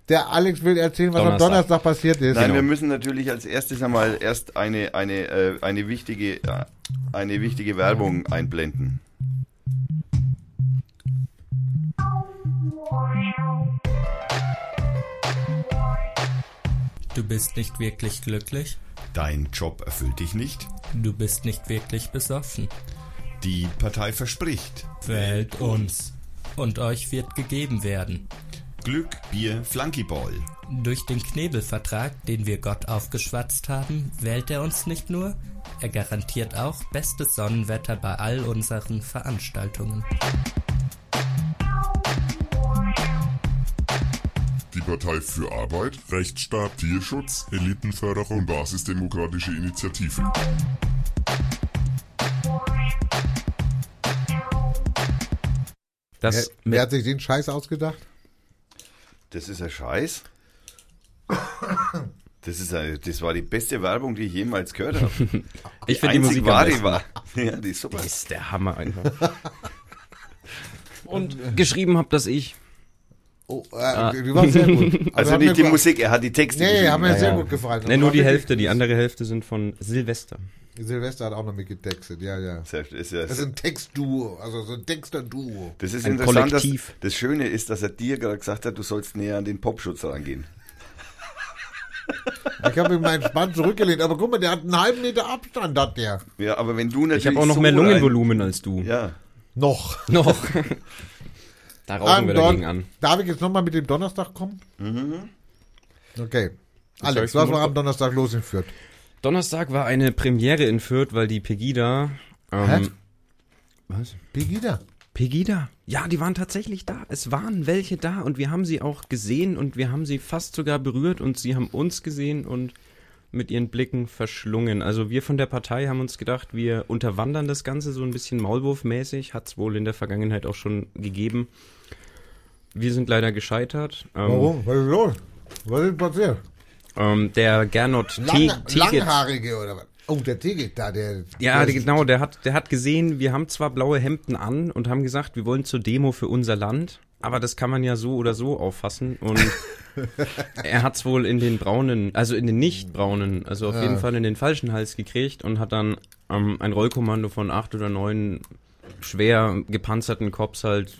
Der 0.08 0.28
Alex 0.28 0.62
will 0.62 0.76
erzählen, 0.78 1.12
was 1.12 1.20
am 1.20 1.24
Donnerstag. 1.26 1.48
Donnerstag 1.48 1.82
passiert 1.82 2.20
ist. 2.20 2.34
Nein, 2.34 2.44
Genau. 2.44 2.54
wir 2.56 2.62
müssen 2.62 2.88
natürlich 2.88 3.30
als 3.30 3.44
erstes 3.44 3.82
einmal 3.82 4.18
erst 4.20 4.56
eine, 4.56 4.94
eine, 4.94 5.28
äh, 5.28 5.58
eine, 5.62 5.88
wichtige, 5.88 6.36
äh, 6.44 6.64
eine 7.12 7.40
wichtige 7.40 7.76
Werbung 7.76 8.24
einblenden. 8.26 9.00
Du 17.16 17.24
bist 17.24 17.56
nicht 17.56 17.80
wirklich 17.80 18.20
glücklich. 18.20 18.76
Dein 19.14 19.48
Job 19.50 19.80
erfüllt 19.86 20.20
dich 20.20 20.34
nicht. 20.34 20.68
Du 20.92 21.14
bist 21.14 21.46
nicht 21.46 21.66
wirklich 21.70 22.08
besoffen. 22.08 22.68
Die 23.42 23.66
Partei 23.78 24.12
verspricht. 24.12 24.86
Wählt 25.06 25.58
uns. 25.58 26.12
Und 26.56 26.78
euch 26.78 27.12
wird 27.12 27.34
gegeben 27.34 27.82
werden. 27.82 28.28
Glück, 28.84 29.08
Bier, 29.30 29.64
Flunkyball. 29.64 30.34
Durch 30.82 31.06
den 31.06 31.22
Knebelvertrag, 31.22 32.12
den 32.26 32.44
wir 32.44 32.60
Gott 32.60 32.86
aufgeschwatzt 32.86 33.70
haben, 33.70 34.12
wählt 34.20 34.50
er 34.50 34.60
uns 34.60 34.86
nicht 34.86 35.08
nur, 35.08 35.34
er 35.80 35.88
garantiert 35.88 36.54
auch 36.54 36.84
bestes 36.92 37.34
Sonnenwetter 37.34 37.96
bei 37.96 38.14
all 38.16 38.40
unseren 38.40 39.00
Veranstaltungen. 39.00 40.04
Partei 44.86 45.20
für 45.20 45.50
Arbeit, 45.50 45.98
Rechtsstaat, 46.12 46.78
Tierschutz, 46.78 47.46
Elitenförderung 47.50 48.38
und 48.38 48.46
basisdemokratische 48.46 49.50
Initiative. 49.50 50.32
Das 56.20 56.36
Wer, 56.36 56.72
wer 56.72 56.82
hat 56.82 56.90
sich 56.92 57.02
den 57.02 57.18
Scheiß 57.18 57.48
ausgedacht? 57.48 57.98
Das 59.30 59.48
ist 59.48 59.60
ein 59.60 59.70
Scheiß. 59.70 60.22
Das, 62.42 62.60
ist 62.60 62.72
eine, 62.72 62.96
das 63.00 63.20
war 63.22 63.34
die 63.34 63.42
beste 63.42 63.82
Werbung, 63.82 64.14
die 64.14 64.22
ich 64.22 64.34
jemals 64.34 64.72
gehört 64.72 65.02
habe. 65.02 65.10
ich 65.88 65.98
finde 65.98 66.12
die 66.12 66.20
Musik 66.20 66.44
wahre 66.44 66.66
besten. 66.66 66.84
war. 66.84 67.02
Ja, 67.34 67.56
die 67.56 67.70
ist 67.70 67.80
super. 67.80 67.96
Das 67.96 68.06
ist 68.06 68.30
der 68.30 68.52
Hammer 68.52 68.76
einfach. 68.76 69.32
Und 71.06 71.56
geschrieben 71.56 71.98
hab 71.98 72.08
das 72.10 72.26
ich. 72.26 72.54
Oh, 73.48 73.62
äh, 73.72 74.22
die 74.22 74.34
war 74.34 74.48
sehr 74.48 74.66
gut. 74.66 74.98
Also 75.14 75.30
hat 75.32 75.38
mir 75.38 75.46
nicht 75.46 75.56
die 75.58 75.62
Musik, 75.62 76.00
er 76.00 76.10
hat 76.10 76.24
die 76.24 76.32
Texte 76.32 76.64
Nee, 76.64 76.88
haben 76.88 77.00
mir 77.02 77.10
Ja, 77.10 77.16
sehr 77.16 77.28
ja. 77.30 77.36
gut 77.36 77.48
gefallen. 77.48 77.84
Ne, 77.86 77.96
nur 77.96 78.10
die 78.10 78.24
Hälfte, 78.24 78.56
die 78.56 78.68
andere 78.68 78.94
Hälfte 78.96 79.24
sind 79.24 79.44
von 79.44 79.74
Silvester. 79.78 80.36
Silvester 80.78 81.26
hat 81.26 81.32
auch 81.32 81.44
noch 81.44 81.54
mitgetextet, 81.54 82.20
ja, 82.20 82.38
ja. 82.38 82.58
Das 82.58 82.72
ist, 82.90 83.12
ja, 83.12 83.22
Das 83.22 83.38
ist 83.38 83.44
ein 83.46 83.54
Textduo, 83.54 84.36
also 84.42 84.62
so 84.62 84.74
ein 84.74 84.84
Texter-Duo. 84.84 85.74
das 85.78 85.94
ist 85.94 86.04
ein 86.06 86.12
interessant. 86.12 86.52
Dass, 86.52 86.62
Kollektiv. 86.62 86.92
das 87.00 87.14
Schöne 87.14 87.46
ist, 87.46 87.70
dass 87.70 87.82
er 87.82 87.88
dir 87.88 88.18
gerade 88.18 88.36
gesagt 88.38 88.66
hat, 88.66 88.76
du 88.76 88.82
sollst 88.82 89.16
näher 89.16 89.38
an 89.38 89.44
den 89.44 89.60
Popschutz 89.60 90.04
rangehen. 90.04 90.44
Ich 92.70 92.78
habe 92.78 92.94
ihm 92.94 93.00
meinen 93.00 93.22
Spann 93.22 93.54
zurückgelehnt, 93.54 94.00
aber 94.02 94.16
guck 94.16 94.30
mal, 94.32 94.38
der 94.38 94.50
hat 94.50 94.60
einen 94.62 94.78
halben 94.80 95.02
Meter 95.02 95.28
Abstand, 95.28 95.78
hat 95.78 95.96
der. 95.96 96.20
Ja, 96.38 96.56
aber 96.58 96.76
wenn 96.76 96.90
du 96.90 97.00
natürlich. 97.06 97.24
Ich 97.24 97.26
habe 97.28 97.40
auch 97.40 97.46
noch 97.46 97.54
so 97.56 97.60
mehr 97.60 97.72
rein- 97.72 97.76
Lungenvolumen 97.78 98.40
als 98.42 98.60
du. 98.62 98.80
Ja. 98.82 99.12
Noch. 99.54 100.06
Noch. 100.08 100.36
da 101.86 101.96
rauchen 101.96 102.26
wir 102.26 102.34
Don- 102.34 102.44
dagegen 102.44 102.64
an. 102.64 102.84
Darf 103.00 103.20
ich 103.20 103.26
jetzt 103.26 103.40
nochmal 103.40 103.62
mit 103.62 103.74
dem 103.74 103.86
Donnerstag 103.86 104.34
kommen? 104.34 104.60
Mhm. 104.78 105.28
Okay. 106.18 106.50
Alex, 107.00 107.22
heißt, 107.22 107.34
was 107.34 107.50
war 107.50 107.62
am 107.62 107.74
Donnerstag 107.74 108.14
los 108.14 108.34
in 108.34 108.42
Fürth? 108.42 108.64
Donnerstag 109.22 109.70
war 109.72 109.84
eine 109.86 110.12
Premiere 110.12 110.64
in 110.64 110.80
Fürth, 110.80 111.12
weil 111.12 111.26
die 111.26 111.40
Pegida. 111.40 112.10
Hä? 112.52 112.76
Ähm, 112.76 112.90
was? 113.88 114.14
Pegida. 114.32 114.80
Pegida. 115.14 115.68
Ja, 115.86 116.08
die 116.08 116.20
waren 116.20 116.34
tatsächlich 116.34 116.84
da. 116.84 117.04
Es 117.08 117.30
waren 117.30 117.66
welche 117.66 117.96
da 117.96 118.20
und 118.20 118.38
wir 118.38 118.50
haben 118.50 118.64
sie 118.64 118.82
auch 118.82 119.08
gesehen 119.08 119.56
und 119.56 119.76
wir 119.76 119.90
haben 119.90 120.04
sie 120.06 120.18
fast 120.18 120.54
sogar 120.56 120.78
berührt 120.78 121.20
und 121.20 121.38
sie 121.38 121.54
haben 121.54 121.68
uns 121.68 122.02
gesehen 122.02 122.44
und 122.46 122.74
mit 123.32 123.50
ihren 123.50 123.68
Blicken 123.68 124.06
verschlungen. 124.06 124.82
Also 124.82 125.10
wir 125.10 125.22
von 125.22 125.36
der 125.36 125.46
Partei 125.46 125.86
haben 125.88 126.00
uns 126.00 126.18
gedacht, 126.18 126.54
wir 126.54 126.84
unterwandern 126.88 127.48
das 127.48 127.64
Ganze 127.64 127.92
so 127.92 128.02
ein 128.02 128.10
bisschen 128.10 128.40
Maulwurfmäßig. 128.40 129.34
Hat 129.34 129.48
es 129.48 129.58
wohl 129.58 129.76
in 129.76 129.84
der 129.84 129.94
Vergangenheit 129.94 130.46
auch 130.46 130.54
schon 130.54 130.86
gegeben. 130.94 131.48
Wir 132.74 132.92
sind 132.92 133.08
leider 133.08 133.32
gescheitert. 133.32 134.06
Ähm, 134.14 134.28
Warum? 134.28 134.66
Was 134.66 134.76
ist 134.76 134.86
los? 134.86 135.14
Was 135.64 135.80
ist 135.82 135.96
passiert? 135.96 136.38
Ähm, 136.96 137.32
der 137.34 137.66
Gernot 137.66 138.16
Lang, 138.18 138.36
Teget. 138.36 138.74
Langhaarige 138.74 139.58
oder 139.58 139.76
was? 139.76 139.86
Oh, 140.08 140.16
der 140.16 140.38
Teget 140.38 140.78
da, 140.78 140.92
der. 140.92 141.24
Ja, 141.40 141.64
der, 141.64 141.74
genau, 141.74 142.04
der 142.04 142.20
hat, 142.20 142.44
der 142.44 142.52
hat 142.52 142.70
gesehen, 142.70 143.18
wir 143.18 143.32
haben 143.32 143.48
zwar 143.48 143.70
blaue 143.70 143.98
Hemden 143.98 144.36
an 144.36 144.70
und 144.70 144.88
haben 144.88 145.02
gesagt, 145.02 145.34
wir 145.36 145.44
wollen 145.44 145.64
zur 145.64 145.80
Demo 145.80 146.12
für 146.12 146.28
unser 146.28 146.54
Land, 146.54 147.00
aber 147.20 147.40
das 147.40 147.56
kann 147.56 147.70
man 147.70 147.82
ja 147.84 147.96
so 147.96 148.16
oder 148.16 148.34
so 148.34 148.58
auffassen 148.58 149.16
und 149.20 149.38
er 150.62 150.82
hat's 150.82 151.04
wohl 151.04 151.26
in 151.26 151.38
den 151.38 151.58
braunen, 151.58 152.14
also 152.14 152.34
in 152.36 152.46
den 152.46 152.58
nicht 152.58 152.92
braunen, 152.92 153.46
also 153.46 153.68
auf 153.68 153.74
Ja. 153.74 153.82
jeden 153.82 153.98
Fall 153.98 154.14
in 154.14 154.22
den 154.22 154.36
falschen 154.36 154.72
Hals 154.72 154.96
gekriegt 154.96 155.42
und 155.42 155.58
hat 155.58 155.72
dann 155.72 155.96
ähm, 156.30 156.56
ein 156.60 156.72
Rollkommando 156.72 157.28
von 157.28 157.50
acht 157.50 157.74
oder 157.74 157.88
neun 157.88 158.40
schwer 159.00 159.62
gepanzerten 159.68 160.30
Cops 160.30 160.64
halt 160.64 160.96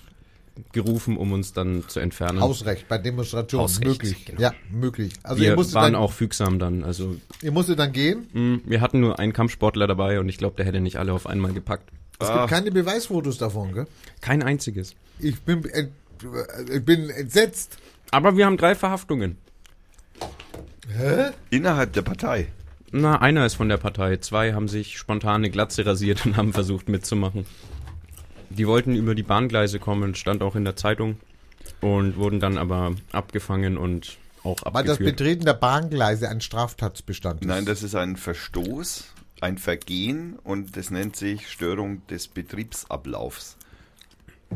gerufen, 0.73 1.19
um 1.19 1.33
uns 1.33 1.53
dann 1.53 1.85
zu 1.87 2.01
entfernen. 2.01 2.41
Hausrecht 2.41 2.89
bei 2.89 2.97
Demonstrationen. 2.97 3.65
Hausrecht, 3.65 4.03
möglich. 4.03 4.25
genau. 4.25 4.41
Ja, 4.41 4.55
möglich. 4.71 5.13
Also 5.23 5.43
wir 5.43 5.55
waren 5.57 5.93
dann, 5.93 5.95
auch 5.95 6.13
fügsam 6.13 6.59
dann, 6.59 6.83
also 6.83 7.17
ihr 7.43 7.53
musstet 7.53 7.79
dann 7.79 7.93
gehen. 7.93 8.27
mh, 8.33 8.61
wir 8.65 8.81
hatten 8.81 9.01
nur 9.01 9.19
einen 9.19 9.35
Kampfsportler 9.35 9.87
dabei 9.87 10.19
und 10.19 10.29
ich 10.31 10.39
glaube, 10.39 10.57
der 10.57 10.65
hätte 10.65 10.81
nicht 10.81 10.97
alle 10.97 11.13
auf 11.13 11.27
einmal 11.27 11.53
gepackt. 11.53 11.91
Es 12.19 12.29
Ah. 12.29 12.39
gibt 12.39 12.49
keine 12.49 12.71
Beweisfotos 12.71 13.37
davon, 13.37 13.75
gell? 13.75 13.87
Kein 14.23 14.43
einziges. 14.43 14.95
Ich 15.19 15.39
bin, 15.43 15.63
ent, 15.67 15.91
ich 16.73 16.85
bin 16.85 17.11
entsetzt. 17.11 17.79
Aber 18.11 18.37
wir 18.37 18.47
haben 18.47 18.57
drei 18.57 18.75
Verhaftungen. 18.75 19.39
Innerhalb 21.51 21.93
der 21.93 22.03
Partei. 22.03 22.49
Na, 22.93 23.21
einer 23.21 23.45
ist 23.45 23.55
von 23.55 23.69
der 23.69 23.77
Partei. 23.77 24.17
Zwei 24.19 24.55
haben 24.55 24.69
sich 24.69 24.97
spontan 24.97 25.37
eine 25.37 25.51
Glatze 25.51 25.85
rasiert 25.85 26.25
und 26.25 26.37
haben 26.37 26.53
versucht 26.53 26.89
mitzumachen. 26.89 27.45
Die 28.49 28.67
wollten 28.67 28.95
über 28.95 29.15
die 29.15 29.25
Bahngleise 29.25 29.79
kommen, 29.81 30.15
stand 30.15 30.43
auch 30.43 30.55
in 30.55 30.65
der 30.65 30.77
Zeitung 30.77 31.19
und 31.81 32.17
wurden 32.17 32.39
dann 32.39 32.59
aber 32.59 32.95
abgefangen 33.13 33.77
und 33.77 34.17
auch 34.45 34.59
Weil 34.65 34.85
das 34.85 34.93
abgeführt. 34.93 35.17
Betreten 35.17 35.45
der 35.45 35.55
Bahngleise 35.55 36.29
ein 36.29 36.41
Straftatsbestand 36.41 37.43
ist. 37.43 37.49
Nein, 37.49 37.67
das 37.67 37.83
ist 37.83 37.97
ein 37.97 38.17
Verstoß, 38.17 39.05
ein 39.41 39.59
Vergehen 39.59 40.39
und 40.45 40.77
das 40.77 40.91
nennt 40.91 41.17
sich 41.17 41.51
Störung 41.51 42.07
des 42.07 42.29
Betriebsablaufs. 42.29 43.56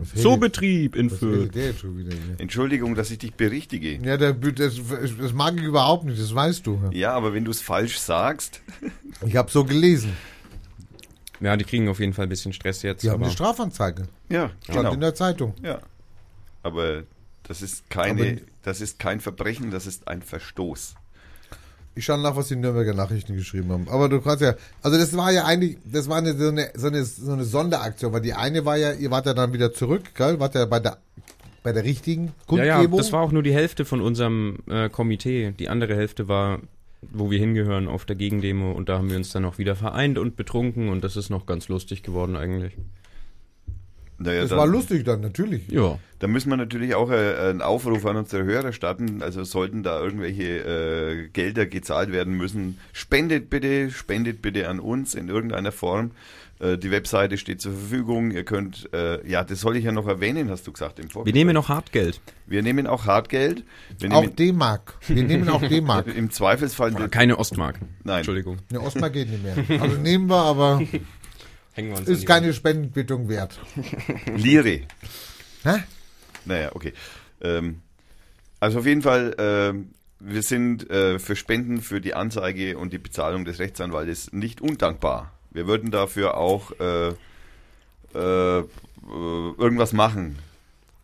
Was 0.01 0.23
so 0.23 0.31
redet- 0.31 0.41
Betrieb 0.41 0.97
in 0.97 1.11
Fürth. 1.11 1.51
Entschuldigung, 2.39 2.95
dass 2.95 3.11
ich 3.11 3.19
dich 3.19 3.35
berichtige. 3.35 3.95
Ja, 3.97 4.17
der, 4.17 4.33
das, 4.33 4.81
das 5.19 5.33
mag 5.33 5.55
ich 5.57 5.63
überhaupt 5.63 6.05
nicht, 6.05 6.21
das 6.21 6.35
weißt 6.35 6.67
du. 6.67 6.81
Ja, 6.93 7.13
aber 7.13 7.33
wenn 7.35 7.45
du 7.45 7.51
es 7.51 7.61
falsch 7.61 7.99
sagst, 7.99 8.61
Ich 9.27 9.37
habe 9.37 9.51
so 9.51 9.65
gelesen. 9.65 10.17
Ja, 11.41 11.57
die 11.57 11.65
kriegen 11.65 11.89
auf 11.89 12.01
jeden 12.01 12.13
Fall 12.13 12.27
ein 12.27 12.29
bisschen 12.29 12.53
Stress 12.53 12.83
jetzt. 12.83 13.03
Die 13.03 13.09
haben 13.09 13.17
aber 13.17 13.25
eine 13.27 13.33
Strafanzeige. 13.33 14.09
ja, 14.29 14.51
Stand 14.63 14.79
genau. 14.79 14.93
in 14.95 15.01
der 15.01 15.15
Zeitung. 15.15 15.55
Ja. 15.63 15.81
Aber 16.63 17.05
das 17.45 17.63
ist 17.63 17.89
keine, 17.91 18.23
Aber- 18.33 18.41
das 18.63 18.81
ist 18.81 18.99
kein 18.99 19.21
Verbrechen, 19.21 19.71
das 19.71 19.87
ist 19.87 20.07
ein 20.09 20.23
Verstoß. 20.23 20.95
Ich 21.95 22.05
schaue 22.05 22.19
nach, 22.19 22.37
was 22.37 22.49
die 22.49 22.57
Nürnberger 22.57 22.95
Nachrichten 22.95 23.37
geschrieben 23.37 23.71
haben. 23.73 23.89
Aber 23.89 24.09
du 24.09 24.21
kannst 24.21 24.43
ja, 24.43 24.55
also 24.83 24.97
das 24.97 25.17
war 25.17 25.33
ja 25.33 25.45
eigentlich, 25.45 25.77
das 25.85 26.09
war 26.09 26.19
eine, 26.19 26.37
so, 26.37 26.49
eine, 26.49 26.71
so, 26.75 26.87
eine, 26.87 27.05
so 27.05 27.33
eine 27.33 27.45
Sonderaktion, 27.45 28.13
weil 28.13 28.21
die 28.21 28.33
eine 28.33 28.65
war 28.65 28.77
ja, 28.77 28.93
ihr 28.93 29.11
wart 29.11 29.27
ja 29.27 29.35
dann 29.35 29.53
wieder 29.53 29.73
zurück, 29.73 30.15
gell? 30.15 30.39
Wart 30.39 30.55
ja 30.55 30.67
bei 30.67 30.79
der, 30.79 30.99
bei 31.63 31.73
der 31.73 31.85
richtigen 31.85 32.27
ja, 32.27 32.33
Kundgebung. 32.47 32.93
ja, 32.93 32.97
das 32.97 33.13
war 33.13 33.23
auch 33.23 33.33
nur 33.33 33.43
die 33.43 33.53
Hälfte 33.53 33.85
von 33.85 34.01
unserem 34.01 34.59
äh, 34.69 34.89
Komitee. 34.89 35.53
Die 35.59 35.69
andere 35.69 35.97
Hälfte 35.97 36.29
war, 36.29 36.61
wo 37.03 37.31
wir 37.31 37.39
hingehören, 37.39 37.89
auf 37.89 38.05
der 38.05 38.17
Gegendemo 38.17 38.73
und 38.73 38.89
da 38.89 38.99
haben 38.99 39.11
wir 39.11 39.17
uns 39.17 39.31
dann 39.31 39.45
auch 39.45 39.59
wieder 39.59 39.75
vereint 39.75 40.17
und 40.19 40.37
betrunken 40.37 40.89
und 40.91 41.03
das 41.03 41.17
ist 41.17 41.29
noch 41.29 41.45
ganz 41.45 41.69
lustig 41.69 42.03
geworden 42.03 42.37
eigentlich. 42.37 42.77
Naja, 44.23 44.43
das 44.43 44.51
dann, 44.51 44.59
war 44.59 44.67
lustig 44.67 45.05
dann, 45.05 45.23
natürlich. 45.23 45.69
Ja. 45.69 45.99
Da 46.19 46.27
müssen 46.27 46.51
wir 46.51 46.59
natürlich 46.59 46.95
auch 46.95 47.11
äh, 47.11 47.37
einen 47.39 47.63
Aufruf 47.63 48.05
an 48.05 48.17
unsere 48.17 48.45
Hörer 48.45 48.73
starten. 48.73 49.23
Also 49.23 49.45
sollten 49.45 49.83
da 49.83 49.99
irgendwelche 49.99 50.43
äh, 50.45 51.29
Gelder 51.29 51.65
gezahlt 51.65 52.13
werden 52.13 52.37
müssen, 52.37 52.79
spendet 52.93 53.49
bitte, 53.49 53.91
spendet 53.91 54.43
bitte 54.43 54.69
an 54.69 54.79
uns 54.79 55.15
in 55.15 55.29
irgendeiner 55.29 55.73
Form. 55.73 56.11
Äh, 56.59 56.77
die 56.77 56.91
Webseite 56.91 57.39
steht 57.39 57.63
zur 57.63 57.73
Verfügung. 57.73 58.31
Ihr 58.31 58.45
könnt, 58.45 58.93
äh, 58.93 59.27
ja, 59.27 59.43
das 59.43 59.61
soll 59.61 59.77
ich 59.79 59.85
ja 59.85 59.93
noch 59.93 60.07
erwähnen, 60.07 60.51
hast 60.51 60.67
du 60.67 60.73
gesagt 60.73 60.99
im 60.99 61.07
Wir 61.07 61.11
Vorgespräch. 61.11 61.35
nehmen 61.35 61.55
noch 61.55 61.71
Hartgeld. 61.71 62.21
Wir 62.47 62.63
nehmen 62.63 62.87
auch 62.87 63.07
Hartgeld. 63.07 63.65
Wir 63.99 64.13
Auch 64.13 64.21
nehmen 64.21 64.37
D-Mark. 64.37 64.99
Wir 65.07 65.23
nehmen 65.23 65.49
auch 65.49 65.63
D-Mark. 65.67 66.07
im 66.15 66.31
Zweifelsfall 66.31 66.95
Oder 66.95 67.09
keine 67.09 67.39
Ostmark. 67.39 67.79
Nein. 68.05 68.19
Entschuldigung. 68.19 68.59
Ne, 68.71 68.81
Ostmark 68.83 69.15
geht 69.15 69.31
nicht 69.31 69.43
mehr. 69.43 69.81
Also 69.81 69.97
nehmen 69.97 70.27
wir, 70.29 70.37
aber 70.37 70.83
Hängen 71.81 71.93
wir 71.93 71.99
uns 71.99 72.09
ist 72.09 72.27
keine 72.27 72.53
Spendenbittung 72.53 73.29
wert. 73.31 73.59
Lire. 74.37 74.81
Hä? 75.63 75.83
Naja, 76.45 76.71
okay. 76.75 76.93
Ähm, 77.41 77.81
also 78.61 78.81
auf 78.81 78.87
jeden 78.87 79.01
Fall, 79.01 79.35
ähm, 79.39 79.93
wir 80.19 80.43
sind 80.43 80.91
äh, 80.91 81.19
für 81.19 81.37
Spenden 81.37 81.81
für 81.81 82.03
die 82.03 82.13
Anzeige 82.13 82.77
und 82.77 82.93
die 82.93 82.99
Bezahlung 82.99 83.47
des 83.47 83.59
Rechtsanwaltes 83.59 84.33
nicht 84.35 84.61
undankbar. 84.61 85.33
Wir 85.51 85.67
würden 85.67 85.91
dafür 85.91 86.37
auch 86.37 86.71
äh, 86.81 87.09
äh, 87.09 88.65
irgendwas 89.03 89.95
machen 89.95 90.39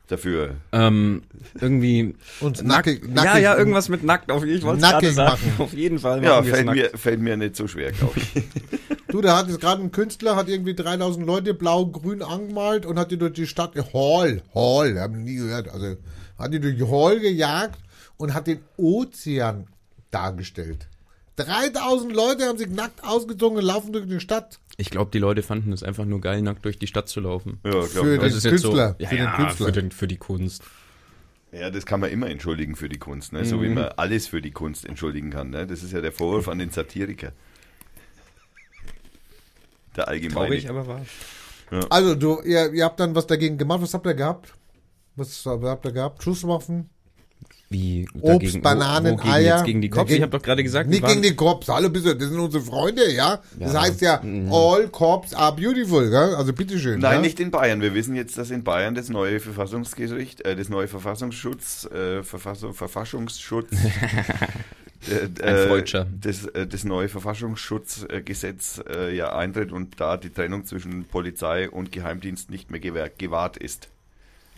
dafür. 0.08 0.56
Ähm, 0.72 1.22
irgendwie 1.58 2.14
Uns 2.40 2.62
nackt. 2.62 2.86
nackig, 2.86 3.02
ja, 3.02 3.10
nackig, 3.24 3.42
ja, 3.42 3.56
irgendwas 3.56 3.88
mit 3.88 4.04
nackt. 4.04 4.30
Auf, 4.30 4.44
ich 4.44 4.62
wollte 4.62 4.82
Nackig 4.82 5.00
gerade 5.00 5.14
sagen. 5.14 5.30
machen. 5.46 5.52
Auf 5.58 5.72
jeden 5.72 5.98
Fall 5.98 6.22
Ja, 6.22 6.42
fällt 6.42 6.66
mir, 6.66 6.90
fällt 6.94 7.20
mir 7.20 7.36
nicht 7.36 7.56
so 7.56 7.66
schwer, 7.66 7.92
glaube 7.92 8.20
ich. 8.20 8.42
Du, 9.08 9.20
da 9.20 9.36
hat 9.36 9.48
jetzt 9.48 9.60
gerade 9.60 9.82
ein 9.82 9.92
Künstler, 9.92 10.36
hat 10.36 10.48
irgendwie 10.48 10.74
3000 10.74 11.24
Leute 11.24 11.54
blau-grün 11.54 12.22
angemalt 12.22 12.86
und 12.86 12.98
hat 12.98 13.10
die 13.10 13.18
durch 13.18 13.34
die 13.34 13.46
Stadt, 13.46 13.74
Hall, 13.94 14.42
Hall, 14.54 14.98
haben 14.98 15.22
nie 15.22 15.36
gehört, 15.36 15.68
also 15.68 15.96
hat 16.38 16.52
die 16.52 16.60
durch 16.60 16.76
die 16.76 16.88
Hall 16.88 17.20
gejagt 17.20 17.78
und 18.16 18.34
hat 18.34 18.46
den 18.46 18.60
Ozean 18.76 19.68
dargestellt. 20.10 20.88
3000 21.36 22.14
Leute 22.14 22.46
haben 22.46 22.58
sich 22.58 22.68
nackt 22.68 23.04
ausgezogen 23.04 23.58
und 23.58 23.64
laufen 23.64 23.92
durch 23.92 24.06
die 24.06 24.20
Stadt. 24.20 24.58
Ich 24.78 24.90
glaube, 24.90 25.10
die 25.10 25.18
Leute 25.18 25.42
fanden 25.42 25.72
es 25.72 25.82
einfach 25.82 26.04
nur 26.04 26.20
geil, 26.20 26.42
nackt 26.42 26.64
durch 26.64 26.78
die 26.78 26.86
Stadt 26.86 27.08
zu 27.08 27.20
laufen. 27.20 27.60
Ja, 27.64 27.70
glaub 27.70 27.88
Für 27.88 28.14
ich. 28.14 28.20
den 28.20 28.20
Das 28.20 28.34
ist 28.34 28.44
jetzt 28.44 28.62
so, 28.62 28.70
Künstler, 28.70 28.96
ja, 28.98 29.08
für 29.08 29.16
den 29.16 29.24
ja, 29.24 29.36
Künstler. 29.36 29.66
Für, 29.66 29.72
den, 29.72 29.90
für 29.90 30.08
die 30.08 30.16
Kunst. 30.16 30.62
Ja, 31.52 31.70
das 31.70 31.86
kann 31.86 32.00
man 32.00 32.10
immer 32.10 32.28
entschuldigen 32.28 32.74
für 32.74 32.88
die 32.88 32.98
Kunst, 32.98 33.32
ne? 33.32 33.44
so 33.44 33.62
wie 33.62 33.68
man 33.68 33.84
alles 33.96 34.26
für 34.26 34.42
die 34.42 34.50
Kunst 34.50 34.84
entschuldigen 34.84 35.30
kann. 35.30 35.50
Ne? 35.50 35.66
Das 35.66 35.82
ist 35.82 35.92
ja 35.92 36.00
der 36.00 36.12
Vorwurf 36.12 36.48
an 36.48 36.58
den 36.58 36.70
Satiriker. 36.70 37.32
Der 39.96 40.08
allgemeine. 40.08 40.46
Traurig, 40.46 40.68
aber 40.68 40.86
wahr. 40.86 41.00
Also, 41.90 42.14
du, 42.14 42.40
ihr, 42.42 42.72
ihr 42.72 42.84
habt 42.84 43.00
dann 43.00 43.14
was 43.14 43.26
dagegen 43.26 43.58
gemacht. 43.58 43.80
Was 43.82 43.94
habt 43.94 44.06
ihr 44.06 44.14
gehabt? 44.14 44.54
Was 45.16 45.44
habt 45.46 45.84
ihr 45.86 45.92
gehabt? 45.92 46.22
Schusswaffen? 46.22 46.90
Wie? 47.68 48.08
Obst, 48.20 48.62
Bananen, 48.62 49.14
wo, 49.14 49.18
wogegen 49.18 49.32
Eier. 49.32 49.56
Jetzt 49.56 49.64
gegen 49.66 49.80
die 49.80 49.88
Ja, 49.88 49.94
Cops? 49.94 50.12
ich 50.12 50.22
habe 50.22 50.30
doch 50.30 50.42
gerade 50.42 50.62
gesagt, 50.62 50.88
Nicht 50.88 51.04
gegen 51.04 51.22
die 51.22 51.34
Cops. 51.34 51.68
Hallo, 51.68 51.88
bitte, 51.90 52.14
das 52.14 52.28
sind 52.28 52.38
unsere 52.38 52.62
Freunde, 52.62 53.10
ja? 53.12 53.40
Das 53.58 53.72
Ja. 53.72 53.80
heißt 53.82 54.00
ja, 54.02 54.22
all 54.52 54.88
cops 54.88 55.34
are 55.34 55.56
beautiful, 55.56 56.08
gell? 56.08 56.36
Also 56.36 56.52
bitteschön. 56.52 57.00
Nein, 57.00 57.14
ja? 57.16 57.20
nicht 57.22 57.40
in 57.40 57.50
Bayern. 57.50 57.80
Wir 57.80 57.92
wissen 57.92 58.14
jetzt, 58.14 58.38
dass 58.38 58.50
in 58.50 58.62
Bayern 58.62 58.94
das 58.94 59.08
neue 59.08 59.40
Verfassungsgericht, 59.40 60.42
äh, 60.44 60.54
das 60.54 60.68
neue 60.68 60.86
Verfassungsschutz, 60.86 61.86
äh, 61.86 62.22
Verfassung, 62.22 62.72
Verfassungsschutz, 62.72 63.70
äh, 65.08 65.66
Freudscher. 65.66 66.06
das, 66.20 66.46
äh, 66.46 66.66
das 66.66 66.84
neue 66.84 67.08
Verfassungsschutzgesetz 67.08 68.82
äh, 68.88 69.14
ja 69.14 69.36
eintritt 69.36 69.72
und 69.72 70.00
da 70.00 70.16
die 70.16 70.30
Trennung 70.30 70.64
zwischen 70.64 71.04
Polizei 71.04 71.68
und 71.70 71.92
Geheimdienst 71.92 72.50
nicht 72.50 72.70
mehr 72.70 72.80
gewahrt 72.80 73.56
ist. 73.56 73.88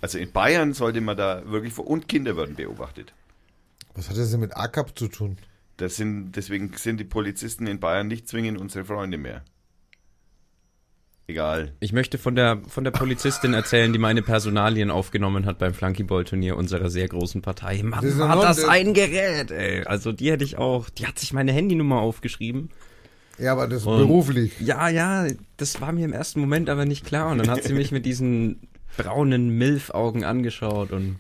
Also 0.00 0.18
in 0.18 0.32
Bayern 0.32 0.74
sollte 0.74 1.00
man 1.00 1.16
da 1.16 1.42
wirklich 1.46 1.72
vor 1.72 1.86
und 1.86 2.08
Kinder 2.08 2.36
werden 2.36 2.54
beobachtet. 2.54 3.12
Was 3.94 4.08
hat 4.08 4.16
das 4.16 4.30
denn 4.30 4.40
mit 4.40 4.56
ACAP 4.56 4.96
zu 4.96 5.08
tun? 5.08 5.38
Das 5.76 5.96
sind, 5.96 6.32
deswegen 6.32 6.72
sind 6.76 6.98
die 6.98 7.04
Polizisten 7.04 7.66
in 7.66 7.80
Bayern 7.80 8.08
nicht 8.08 8.28
zwingend 8.28 8.60
unsere 8.60 8.84
Freunde 8.84 9.18
mehr. 9.18 9.42
Egal. 11.30 11.72
Ich 11.80 11.92
möchte 11.92 12.16
von 12.16 12.34
der, 12.34 12.62
von 12.68 12.84
der 12.84 12.90
Polizistin 12.90 13.52
erzählen, 13.52 13.92
die 13.92 13.98
meine 13.98 14.22
Personalien 14.22 14.90
aufgenommen 14.90 15.44
hat 15.44 15.58
beim 15.58 15.74
Flunkyball-Turnier 15.74 16.56
unserer 16.56 16.88
sehr 16.88 17.06
großen 17.06 17.42
Partei. 17.42 17.82
Mann, 17.82 18.02
Das 18.02 18.18
war 18.18 18.34
das 18.40 18.64
ein 18.64 18.94
Gerät, 18.94 19.50
ey. 19.50 19.84
Also 19.84 20.12
die 20.12 20.30
hätte 20.30 20.42
ich 20.44 20.56
auch, 20.56 20.88
die 20.88 21.06
hat 21.06 21.18
sich 21.18 21.34
meine 21.34 21.52
Handynummer 21.52 21.96
aufgeschrieben. 22.00 22.70
Ja, 23.38 23.52
aber 23.52 23.68
das 23.68 23.82
ist 23.82 23.86
Und- 23.86 23.98
beruflich. 23.98 24.58
Ja, 24.58 24.88
ja, 24.88 25.26
das 25.58 25.80
war 25.82 25.92
mir 25.92 26.06
im 26.06 26.14
ersten 26.14 26.40
Moment 26.40 26.70
aber 26.70 26.86
nicht 26.86 27.04
klar. 27.04 27.30
Und 27.30 27.38
dann 27.38 27.50
hat 27.50 27.62
sie 27.62 27.74
mich 27.74 27.92
mit 27.92 28.06
diesen 28.06 28.66
braunen 28.96 29.50
Milf-Augen 29.50 30.24
angeschaut 30.24 30.92
und 30.92 31.16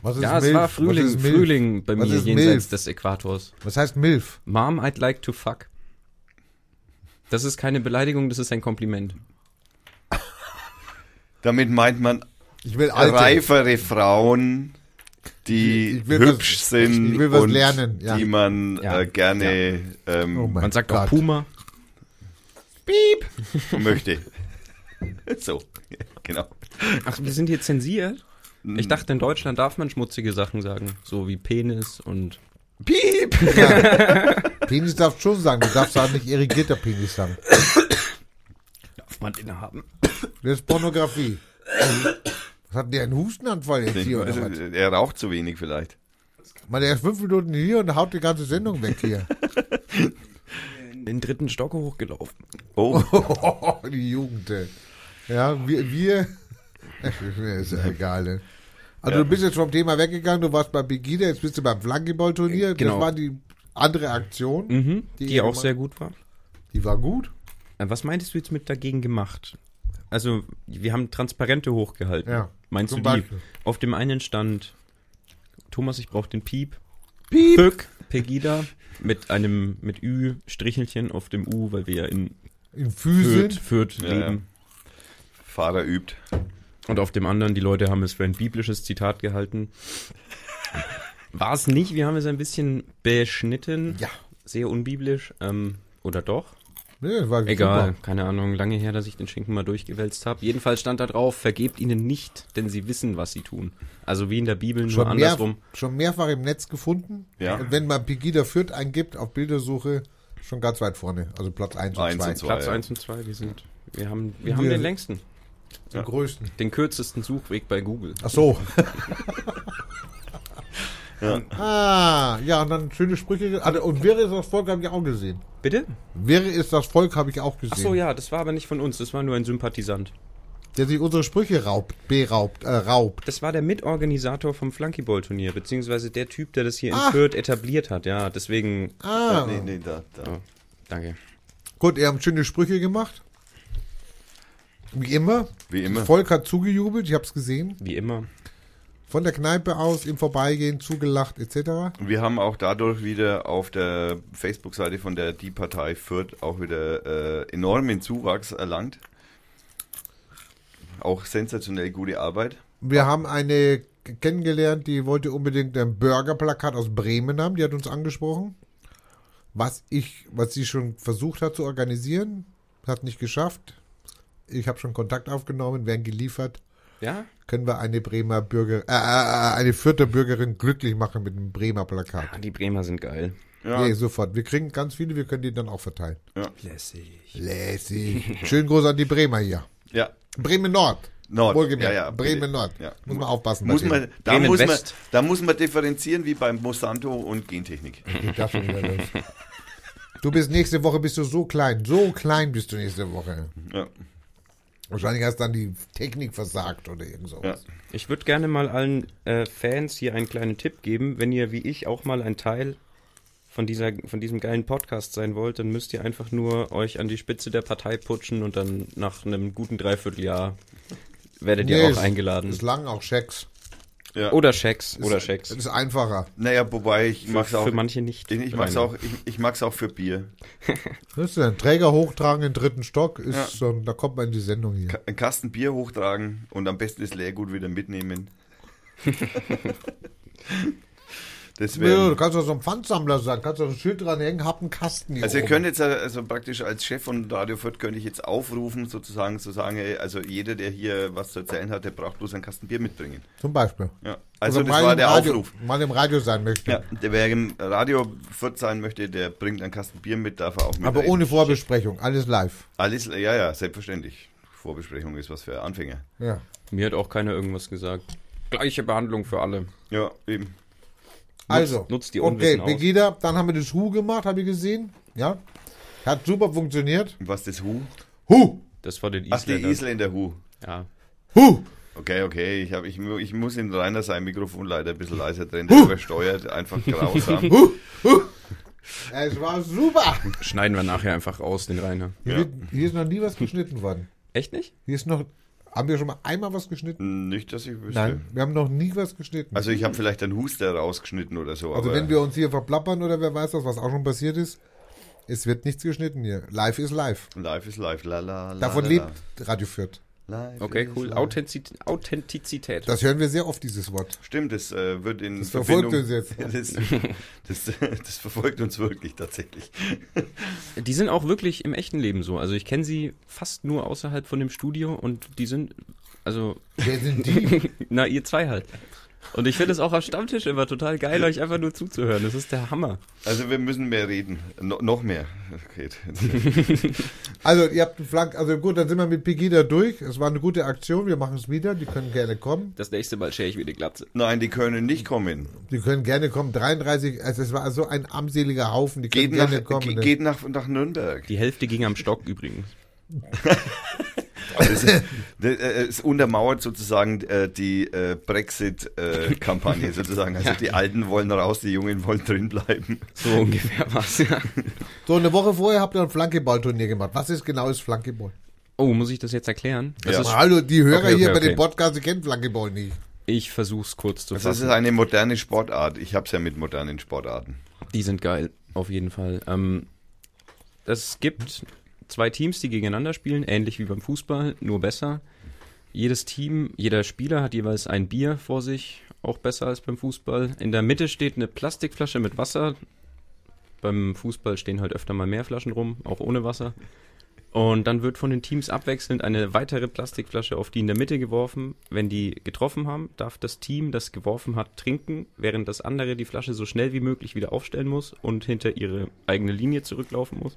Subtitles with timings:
[0.00, 0.54] Was ist ja, es Milf?
[0.54, 1.18] war Was Frühling?
[1.18, 2.68] Frühling bei Was mir jenseits Milf?
[2.70, 3.52] des Äquators.
[3.64, 4.40] Was heißt Milf?
[4.44, 5.66] Mom, I'd like to fuck.
[7.30, 9.14] Das ist keine Beleidigung, das ist ein Kompliment.
[11.42, 12.24] Damit meint man
[12.62, 13.16] Ich will alte.
[13.16, 14.74] reifere Frauen,
[15.46, 18.16] die Ich will hübsch was- sind ich will was und lernen, ja.
[18.16, 19.00] die man Ja.
[19.00, 20.98] äh, gerne ähm, Oh Man sagt Gott.
[21.00, 21.44] auch Puma.
[23.78, 24.18] möchte.
[25.38, 25.62] so,
[26.22, 26.46] genau.
[27.04, 28.24] Ach, wir sind hier zensiert?
[28.76, 30.92] Ich dachte, in Deutschland darf man schmutzige Sachen sagen.
[31.02, 32.38] So wie Penis und.
[32.84, 33.30] Piep!
[34.66, 35.60] Penis darfst du schon sagen.
[35.60, 37.36] Du darfst auch nicht irrigierter Penis sagen.
[38.96, 39.84] Darf man den haben?
[40.42, 41.38] Das ist Pornografie.
[42.68, 44.58] Was hat der einen Hustenanfall jetzt hier oder was?
[44.58, 45.96] er raucht zu wenig vielleicht.
[46.68, 49.26] Man, der ist fünf Minuten hier und haut die ganze Sendung weg hier.
[50.92, 52.36] In den dritten Stock hochgelaufen.
[52.74, 53.02] Oh,
[53.90, 54.50] die Jugend.
[54.50, 54.66] ey.
[55.28, 56.26] Ja, wir, wir
[57.60, 58.26] ist ja egal.
[58.26, 58.40] ey.
[59.06, 61.80] Also du bist jetzt vom Thema weggegangen, du warst bei Begida, jetzt bist du beim
[61.80, 62.74] Flankeball-Turnier.
[62.74, 62.92] Genau.
[62.92, 63.32] Das war die
[63.74, 64.66] andere Aktion.
[64.68, 66.12] Mhm, die, ihr auch gemacht- sehr gut war.
[66.72, 67.30] Die war gut.
[67.78, 69.58] Äh, Was meintest du jetzt mit dagegen gemacht?
[70.10, 72.30] Also, wir haben Transparente hochgehalten.
[72.30, 73.16] Ja, Meinst zum du die?
[73.20, 73.38] Beispiel.
[73.64, 74.74] Auf dem einen stand
[75.70, 76.76] Thomas, ich brauche den Piep.
[77.30, 77.56] Piep.
[77.56, 78.64] Pück, Pegida
[79.00, 82.30] mit einem mit Ü Strichelchen auf dem U, weil wir ja in
[82.72, 83.50] In Füßen.
[83.50, 84.46] Fürth, Fürth Ja, leben.
[85.44, 86.14] Fahrer übt.
[86.88, 89.70] Und auf dem anderen, die Leute haben es für ein biblisches Zitat gehalten.
[91.32, 93.96] War es nicht, wir haben es ein bisschen beschnitten.
[93.98, 94.08] Ja.
[94.44, 95.32] Sehr unbiblisch.
[95.40, 96.46] Ähm, oder doch?
[97.00, 97.98] Nee, war Egal, super.
[98.02, 100.44] keine Ahnung, lange her, dass ich den Schinken mal durchgewälzt habe.
[100.44, 103.72] Jedenfalls stand da drauf, vergebt ihnen nicht, denn sie wissen, was sie tun.
[104.06, 105.56] Also wie in der Bibel, nur Schon, mehr, andersrum.
[105.74, 107.26] schon mehrfach im Netz gefunden.
[107.38, 107.56] Ja.
[107.56, 110.02] Und wenn man Pegida Fürth eingibt auf Bildersuche,
[110.40, 111.28] schon ganz weit vorne.
[111.38, 112.28] Also Platz 1 und Eins 2.
[112.30, 112.46] und zwei.
[112.46, 112.72] Platz ja.
[112.72, 115.20] 1 und 2, wir sind, wir haben, wir haben Wir- den längsten,
[115.92, 116.50] Den größten.
[116.58, 118.14] den kürzesten Suchweg bei Google.
[118.22, 118.58] Ach so.
[121.58, 123.64] Ah, ja, und dann schöne Sprüche.
[123.64, 125.40] Also, und wäre es das Volk, habe ich auch gesehen.
[125.62, 125.86] Bitte?
[126.12, 127.72] Wäre es das Volk, habe ich auch gesehen.
[127.78, 130.12] Ach so, ja, das war aber nicht von uns, das war nur ein Sympathisant.
[130.76, 133.26] Der sich unsere Sprüche raubt, beraubt, äh, raubt.
[133.28, 137.10] Das war der Mitorganisator vom Flunkyball-Turnier, beziehungsweise der Typ, der das hier in Ah.
[137.12, 138.04] Fürth etabliert hat.
[138.06, 140.22] Ja, deswegen, Ah, Nee, nee, da, da.
[140.30, 140.38] Oh.
[140.88, 141.16] danke.
[141.78, 143.22] gut, ihr habt schöne Sprüche gemacht.
[144.94, 145.48] Wie immer.
[145.68, 146.00] Wie immer.
[146.00, 147.76] Das Volk hat zugejubelt, ich habe es gesehen.
[147.80, 148.24] Wie immer.
[149.06, 151.96] Von der Kneipe aus, im Vorbeigehen, zugelacht, etc.
[152.00, 157.06] Wir haben auch dadurch wieder auf der Facebook-Seite von der Die Partei Fürth auch wieder
[157.06, 158.98] äh, enormen Zuwachs erlangt.
[161.00, 162.56] Auch sensationell gute Arbeit.
[162.80, 163.82] Wir haben eine
[164.20, 167.56] kennengelernt, die wollte unbedingt ein Burgerplakat aus Bremen haben.
[167.56, 168.54] Die hat uns angesprochen.
[169.54, 172.44] Was ich, was sie schon versucht hat zu organisieren,
[172.86, 173.74] hat nicht geschafft.
[174.48, 176.60] Ich habe schon Kontakt aufgenommen, werden geliefert.
[177.00, 177.24] Ja?
[177.46, 181.84] Können wir eine Bremer Bürger, äh, äh, eine vierte Bürgerin glücklich machen mit einem Bremer
[181.84, 182.28] Plakat?
[182.32, 183.32] Ah, Die Bremer sind geil.
[183.62, 184.34] Ja, Nee, sofort.
[184.34, 186.16] Wir kriegen ganz viele, wir können die dann auch verteilen.
[186.62, 187.10] Lässig.
[187.34, 188.38] Lässig.
[188.44, 189.64] Schönen Gruß an die Bremer hier.
[189.90, 190.10] ja.
[190.36, 190.98] Bremen Nord.
[191.28, 191.54] Nord.
[191.56, 191.94] Wohlgemerkt.
[191.94, 192.50] Ja, ja, Bremen.
[192.50, 192.72] Nord.
[192.78, 192.92] Ja.
[193.06, 193.66] Muss man aufpassen.
[193.66, 194.94] Muss man, da, Bremen muss man, West.
[195.10, 198.02] da muss man differenzieren wie beim Monsanto und Gentechnik.
[200.22, 201.84] Du bist nächste Woche bist du so klein.
[201.84, 203.46] So klein bist du nächste Woche.
[203.72, 203.86] Ja.
[204.90, 207.40] Wahrscheinlich hast dann die Technik versagt oder irgend so.
[207.42, 207.56] Ja.
[207.92, 211.18] Ich würde gerne mal allen äh, Fans hier einen kleinen Tipp geben.
[211.18, 212.76] Wenn ihr wie ich auch mal ein Teil
[213.48, 217.08] von, dieser, von diesem geilen Podcast sein wollt, dann müsst ihr einfach nur euch an
[217.08, 220.56] die Spitze der Partei putschen und dann nach einem guten Dreivierteljahr
[221.40, 222.50] werdet ihr Nee, auch ist- eingeladen.
[222.50, 223.46] Ist lang auch Schecks.
[224.14, 224.30] Ja.
[224.32, 224.96] Oder Schecks.
[225.02, 225.48] Oder ist, Schecks.
[225.48, 226.26] Das ist einfacher.
[226.36, 227.64] Naja, wobei ich Für, mag's auch.
[227.64, 228.30] für manche nicht.
[228.30, 228.80] ich, ich mag's Rainer.
[228.86, 230.24] auch, ich, ich mag's auch für Bier.
[231.16, 233.18] Das ist ein Träger hochtragen im dritten Stock.
[233.18, 233.46] Ist Ja.
[233.48, 234.88] schon, da kommt man in die Sendung hier.
[234.88, 238.28] Ka- Einen Kasten Bier hochtragen und am besten das Leergut wieder mitnehmen.
[241.56, 243.40] das du kannst doch so ein Pfandsammler sein.
[243.40, 245.48] Kannst doch ein Schild dranhängen, hab einen Kasten hier Also ihr oben.
[245.50, 249.52] könnt jetzt also praktisch als Chef von Radio Fürth könnte ich jetzt aufrufen, sozusagen zu
[249.52, 252.66] sagen, ey, also jeder, der hier was zu erzählen hat, der braucht bloß einen Kasten
[252.66, 253.22] Bier mitbringen.
[253.40, 253.88] Zum Beispiel.
[254.04, 254.16] Ja.
[254.40, 255.52] Also Oder das war der Radio, Aufruf.
[255.64, 256.72] Mal im Radio sein möchte.
[256.72, 260.56] Ja, der wer im Radio Fürth sein möchte, der bringt einen Kasten Bier mit, darf
[260.56, 260.86] er auch mit.
[260.86, 262.00] Aber ohne Vorbesprechung.
[262.00, 262.64] Alles live.
[262.78, 264.28] Alles, ja, ja, selbstverständlich.
[264.56, 266.00] Vorbesprechung ist was für Anfänger.
[266.18, 266.40] Ja.
[266.72, 268.02] Mir hat auch keiner irgendwas gesagt.
[268.50, 269.66] Gleiche Behandlung für alle.
[269.90, 270.54] Ja, eben.
[271.48, 272.66] Also, nutzt die okay, Unwissen aus.
[272.72, 274.90] Begida, dann haben wir das Hu gemacht, habe ich gesehen.
[275.14, 275.38] Ja.
[276.06, 277.16] Hat super funktioniert.
[277.20, 277.80] Und was das Hu?
[278.28, 278.60] Hu!
[278.82, 279.68] Das war den Ach, die Isländer.
[279.70, 280.32] Isländer Hu.
[280.66, 280.86] Ja.
[281.34, 281.62] Hu!
[281.96, 285.18] Okay, okay, ich, hab, ich, mu- ich muss in Rainer sein Mikrofon leider ein bisschen
[285.18, 285.68] leiser drehen.
[285.68, 287.70] Der übersteuert einfach grausam.
[289.12, 290.14] Es war super.
[290.40, 292.10] Schneiden wir nachher einfach raus, den Rainer.
[292.24, 292.38] Hier, Ja.
[292.40, 294.08] wird, hier ist noch nie was geschnitten worden.
[294.32, 294.74] Echt nicht?
[294.86, 295.24] Hier ist noch.
[295.74, 297.28] Haben wir schon mal einmal was geschnitten?
[297.28, 298.00] Nicht, dass ich wüsste.
[298.00, 299.56] Nein, wir haben noch nie was geschnitten.
[299.56, 301.74] Also ich habe vielleicht einen Huster rausgeschnitten oder so.
[301.74, 304.60] Also wenn wir uns hier verplappern oder wer weiß was, was auch schon passiert ist,
[305.26, 306.44] es wird nichts geschnitten hier.
[306.50, 307.28] Live ist live.
[307.34, 308.04] live ist live.
[308.04, 309.10] La, la, la, Davon lebt.
[309.40, 310.00] Radio Fürth.
[310.26, 311.08] Life Okay, cool.
[311.08, 311.18] life.
[311.18, 312.88] Authentiz Authentizität.
[312.88, 314.18] Das hören wir sehr oft, dieses Wort.
[314.22, 316.34] Stimmt, das äh, wird in Das verfolgt uns jetzt.
[317.46, 319.70] Das, das, das verfolgt uns wirklich tatsächlich.
[320.76, 322.38] Die sind auch wirklich im echten Leben so.
[322.38, 325.74] Also ich kenne sie fast nur außerhalb von dem Studio und die sind,
[326.24, 327.70] also, Wer sind die?
[327.90, 328.64] na, ihr zwei halt.
[329.32, 332.22] Und ich finde es auch am Stammtisch immer total geil, euch einfach nur zuzuhören.
[332.22, 332.98] Das ist der Hammer.
[333.24, 334.38] Also wir müssen mehr reden.
[334.60, 335.24] No, noch mehr.
[335.70, 335.88] Okay.
[337.46, 340.00] Also, ihr habt einen Flank, also gut, dann sind wir mit Pegida durch.
[340.00, 342.72] Es war eine gute Aktion, wir machen es wieder, die können gerne kommen.
[342.76, 344.06] Das nächste Mal schere ich wieder die Glatze.
[344.14, 345.46] Nein, die können nicht kommen.
[345.70, 346.52] Die können gerne kommen.
[346.54, 349.80] 33, also es war so ein armseliger Haufen, die können Geht nach, gerne kommen.
[349.86, 351.26] ge- geht nach, nach Nürnberg.
[351.26, 352.64] Die Hälfte ging am Stock übrigens.
[354.58, 354.86] Das ist,
[355.38, 360.36] das äh, es untermauert sozusagen äh, die äh, Brexit-Kampagne sozusagen.
[360.36, 363.00] Also die Alten wollen raus, die Jungen wollen drin bleiben.
[363.14, 364.40] So ungefähr was, ja.
[365.06, 367.10] So, eine Woche vorher habt ihr ein Flankeball-Turnier gemacht.
[367.14, 368.32] Was ist genau das Flankeball?
[368.76, 369.94] Oh, muss ich das jetzt erklären?
[370.02, 370.20] Das Ja.
[370.22, 371.48] ist, Hallo, die Hörer Okay, okay, hier bei okay.
[371.48, 372.92] dem Podcast, die kennen Flankeball nicht.
[373.26, 374.72] ich versuch's kurz zu Also das ist fassen.
[374.74, 375.96] eine moderne Sportart.
[375.98, 377.56] Ich hab's ja mit modernen Sportarten.
[377.94, 379.40] Die sind geil, auf jeden Fall.
[379.46, 379.86] Ähm,
[380.86, 381.62] es gibt
[382.08, 385.20] zwei Teams, die gegeneinander spielen, ähnlich wie beim Fußball, nur besser.
[385.92, 390.56] Jedes Team, jeder Spieler hat jeweils ein Bier vor sich, auch besser als beim Fußball.
[390.58, 392.74] In der Mitte steht eine Plastikflasche mit Wasser.
[393.80, 396.74] Beim Fußball stehen halt öfter mal mehr Flaschen rum, auch ohne Wasser.
[397.54, 401.20] Und dann wird von den Teams abwechselnd eine weitere Plastikflasche auf die in der Mitte
[401.20, 401.76] geworfen.
[401.88, 406.24] Wenn die getroffen haben, darf das Team, das geworfen hat, trinken, während das andere die
[406.24, 410.56] Flasche so schnell wie möglich wieder aufstellen muss und hinter ihre eigene Linie zurücklaufen muss.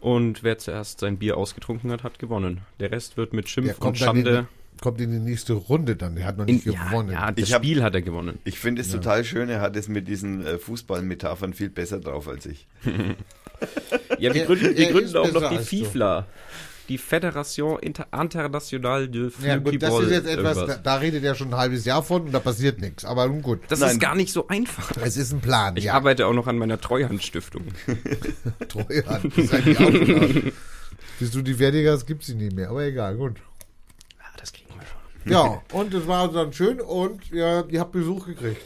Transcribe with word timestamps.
Und 0.00 0.42
wer 0.42 0.56
zuerst 0.58 1.00
sein 1.00 1.18
Bier 1.18 1.36
ausgetrunken 1.36 1.90
hat, 1.92 2.02
hat 2.04 2.18
gewonnen. 2.18 2.62
Der 2.80 2.90
Rest 2.90 3.16
wird 3.16 3.32
mit 3.34 3.48
Schimpf 3.48 3.78
und 3.80 3.88
in, 3.88 3.94
Schande. 3.96 4.46
kommt 4.80 5.00
in 5.00 5.10
die 5.10 5.18
nächste 5.18 5.52
Runde 5.52 5.94
dann. 5.96 6.16
Der 6.16 6.24
hat 6.24 6.38
noch 6.38 6.46
In, 6.46 6.54
nicht 6.56 6.66
ja, 6.66 6.84
gewonnen. 6.84 7.12
ja, 7.12 7.30
das 7.30 7.48
Ich 7.48 7.52
hab- 7.54 7.62
Spiel 7.62 7.82
hat 7.82 7.94
er 7.94 8.00
gewonnen. 8.02 8.38
Ich 8.44 8.58
finde 8.58 8.80
es 8.80 8.90
total 8.90 9.24
schön, 9.24 9.50
er 9.50 9.60
hat 9.60 9.76
es 9.76 9.88
mit 9.88 10.08
diesen 10.08 10.44
äh, 10.46 10.56
Fußballmetaphern 10.58 11.52
viel 11.52 11.68
besser 11.68 12.00
drauf 12.00 12.28
als 12.28 12.46
ich. 12.46 12.66
Ja, 14.18 14.32
wir 14.32 14.46
gründen, 14.46 14.74
wir 14.74 14.90
gründen 14.90 15.16
auch 15.18 15.30
noch 15.32 15.50
die. 15.50 15.58
FIFLA. 15.58 16.26
Die 16.90 16.98
Fédération 16.98 17.78
Inter 17.78 18.08
Internationale 18.12 19.08
de 19.08 19.30
Ja 19.44 19.58
gut, 19.58 19.80
das 19.80 19.96
ist 20.00 20.10
jetzt 20.10 20.26
etwas, 20.26 20.56
da, 20.56 20.76
da 20.76 20.96
redet 20.96 21.22
er 21.22 21.36
schon 21.36 21.54
ein 21.54 21.56
halbes 21.56 21.84
Jahr 21.84 22.02
von 22.02 22.22
und 22.22 22.32
da 22.32 22.40
passiert 22.40 22.80
nichts. 22.80 23.04
Aber 23.04 23.28
nun 23.28 23.42
gut, 23.42 23.60
Das 23.68 23.78
Nein. 23.78 23.92
ist 23.92 24.00
gar 24.00 24.16
nicht 24.16 24.32
so 24.32 24.48
einfach. 24.48 24.90
es 25.00 25.16
ist 25.16 25.32
ein 25.32 25.40
Plan. 25.40 25.76
Ich 25.76 25.84
ja. 25.84 25.94
arbeite 25.94 26.26
auch 26.26 26.32
noch 26.32 26.48
an 26.48 26.58
meiner 26.58 26.80
Treuhandstiftung. 26.80 27.62
Treuhand, 28.68 29.36
das 29.36 29.44
ist 29.44 29.54
eigentlich 29.54 29.78
auch 29.78 29.92
schon 29.92 30.46
aus. 30.48 30.52
Bis 31.20 31.30
du 31.30 31.42
die 31.42 31.54
fertig 31.54 31.86
hast, 31.86 32.06
gibt 32.06 32.24
sie 32.24 32.34
nicht 32.34 32.56
mehr. 32.56 32.70
Aber 32.70 32.82
egal, 32.82 33.16
gut. 33.16 33.36
Ja, 34.18 34.24
das 34.36 34.52
kriegen 34.52 34.70
wir 34.70 34.84
schon. 34.84 35.32
Ja, 35.32 35.62
und 35.72 35.94
es 35.94 36.08
war 36.08 36.32
dann 36.32 36.52
schön 36.52 36.80
und 36.80 37.30
ja, 37.30 37.62
ihr 37.68 37.78
habt 37.78 37.92
Besuch 37.92 38.26
gekriegt. 38.26 38.62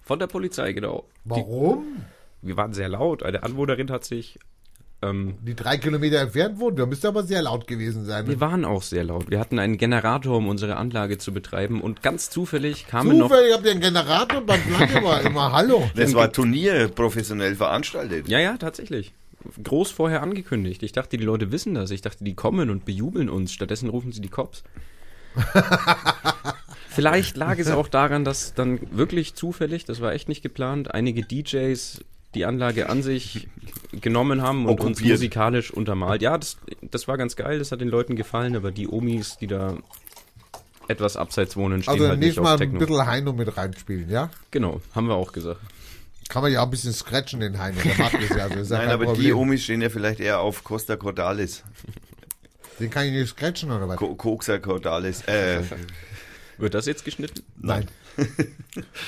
Von 0.00 0.18
der 0.18 0.26
Polizei, 0.26 0.72
genau. 0.72 1.04
Warum? 1.26 1.84
Die, 2.40 2.48
wir 2.48 2.56
waren 2.56 2.72
sehr 2.72 2.88
laut. 2.88 3.22
Eine 3.22 3.42
Anwohnerin 3.42 3.90
hat 3.90 4.06
sich. 4.06 4.38
Ähm, 5.00 5.36
Die 5.46 5.54
drei 5.54 5.76
Kilometer 5.78 6.18
entfernt 6.20 6.58
wurden. 6.58 6.76
Da 6.76 6.86
müsste 6.86 7.08
aber 7.08 7.22
sehr 7.22 7.42
laut 7.42 7.66
gewesen 7.68 8.04
sein. 8.04 8.26
wir 8.26 8.40
waren 8.40 8.64
auch 8.64 8.82
sehr 8.82 9.04
laut. 9.04 9.30
Wir 9.30 9.38
hatten 9.38 9.58
einen 9.60 9.76
Generator, 9.76 10.36
um 10.38 10.48
unsere 10.48 10.76
Anlage 10.76 11.18
zu 11.18 11.32
betreiben. 11.32 11.80
Und 11.80 12.02
ganz 12.02 12.30
zufällig 12.30 12.86
kamen 12.88 13.16
noch. 13.16 13.28
Zufällig 13.28 13.54
habt 13.54 13.64
ihr 13.64 13.70
einen 13.72 13.80
Generator 13.80 14.40
beim 14.40 14.60
Flanke 14.60 14.98
immer. 15.26 15.52
Hallo. 15.52 15.88
Das 15.94 16.14
war 16.14 16.32
Turnier 16.32 16.88
professionell 16.88 17.54
veranstaltet. 17.54 18.28
Ja, 18.28 18.40
ja, 18.40 18.56
tatsächlich. 18.56 19.12
Groß 19.62 19.92
vorher 19.92 20.22
angekündigt. 20.22 20.82
Ich 20.82 20.90
dachte, 20.92 21.16
die 21.16 21.24
Leute 21.24 21.52
wissen 21.52 21.74
das. 21.74 21.92
Ich 21.92 22.00
dachte, 22.02 22.24
die 22.24 22.34
kommen 22.34 22.68
und 22.68 22.84
bejubeln 22.84 23.28
uns. 23.28 23.52
Stattdessen 23.52 23.88
rufen 23.88 24.10
sie 24.10 24.20
die 24.20 24.28
Cops. 24.28 24.64
Vielleicht 26.88 27.36
lag 27.36 27.58
es 27.58 27.70
auch 27.70 27.86
daran, 27.86 28.24
dass 28.24 28.54
dann 28.54 28.80
wirklich 28.90 29.34
zufällig, 29.34 29.84
das 29.84 30.00
war 30.00 30.12
echt 30.12 30.28
nicht 30.28 30.42
geplant, 30.42 30.92
einige 30.92 31.22
DJs 31.22 32.00
die 32.34 32.44
Anlage 32.44 32.88
an 32.88 33.02
sich 33.02 33.48
genommen 33.92 34.42
haben 34.42 34.66
und 34.66 34.80
uns 34.80 34.98
Okkupiert. 34.98 35.12
musikalisch 35.12 35.70
untermalt. 35.70 36.20
Ja, 36.22 36.36
das, 36.36 36.58
das 36.82 37.08
war 37.08 37.16
ganz 37.16 37.36
geil, 37.36 37.58
das 37.58 37.72
hat 37.72 37.80
den 37.80 37.88
Leuten 37.88 38.16
gefallen, 38.16 38.54
aber 38.56 38.70
die 38.70 38.86
Omis, 38.88 39.38
die 39.38 39.46
da 39.46 39.76
etwas 40.88 41.16
abseits 41.16 41.56
wohnen, 41.56 41.82
stehen 41.82 41.92
Also 41.94 42.08
halt 42.08 42.18
nicht 42.18 42.26
nächstes 42.26 42.38
auf 42.38 42.44
Mal 42.44 42.52
ein 42.54 42.58
Techno. 42.58 42.78
bisschen 42.78 43.06
Heino 43.06 43.32
mit 43.32 43.56
reinspielen, 43.56 44.08
ja? 44.10 44.30
Genau, 44.50 44.80
haben 44.94 45.06
wir 45.08 45.14
auch 45.14 45.32
gesagt. 45.32 45.60
Kann 46.28 46.42
man 46.42 46.52
ja 46.52 46.60
auch 46.60 46.64
ein 46.64 46.70
bisschen 46.70 46.92
scratchen, 46.92 47.40
den 47.40 47.58
Heino. 47.58 47.78
Der 47.82 47.96
macht 47.96 48.14
das 48.14 48.28
ja. 48.36 48.46
Also 48.48 48.74
Nein, 48.74 48.90
aber 48.90 49.06
die 49.06 49.10
Problem. 49.12 49.38
Omis 49.38 49.64
stehen 49.64 49.80
ja 49.80 49.88
vielleicht 49.88 50.20
eher 50.20 50.40
auf 50.40 50.62
Costa 50.64 50.96
Cordalis. 50.96 51.64
Den 52.78 52.90
kann 52.90 53.06
ich 53.06 53.12
nicht 53.12 53.28
scratchen, 53.30 53.70
oder 53.70 53.88
was? 53.88 53.96
Co 53.96 54.14
Coxa 54.14 54.58
Cordalis. 54.58 55.22
Äh, 55.22 55.62
Wird 56.58 56.74
das 56.74 56.84
jetzt 56.86 57.04
geschnitten? 57.04 57.42
Nein. 57.60 57.88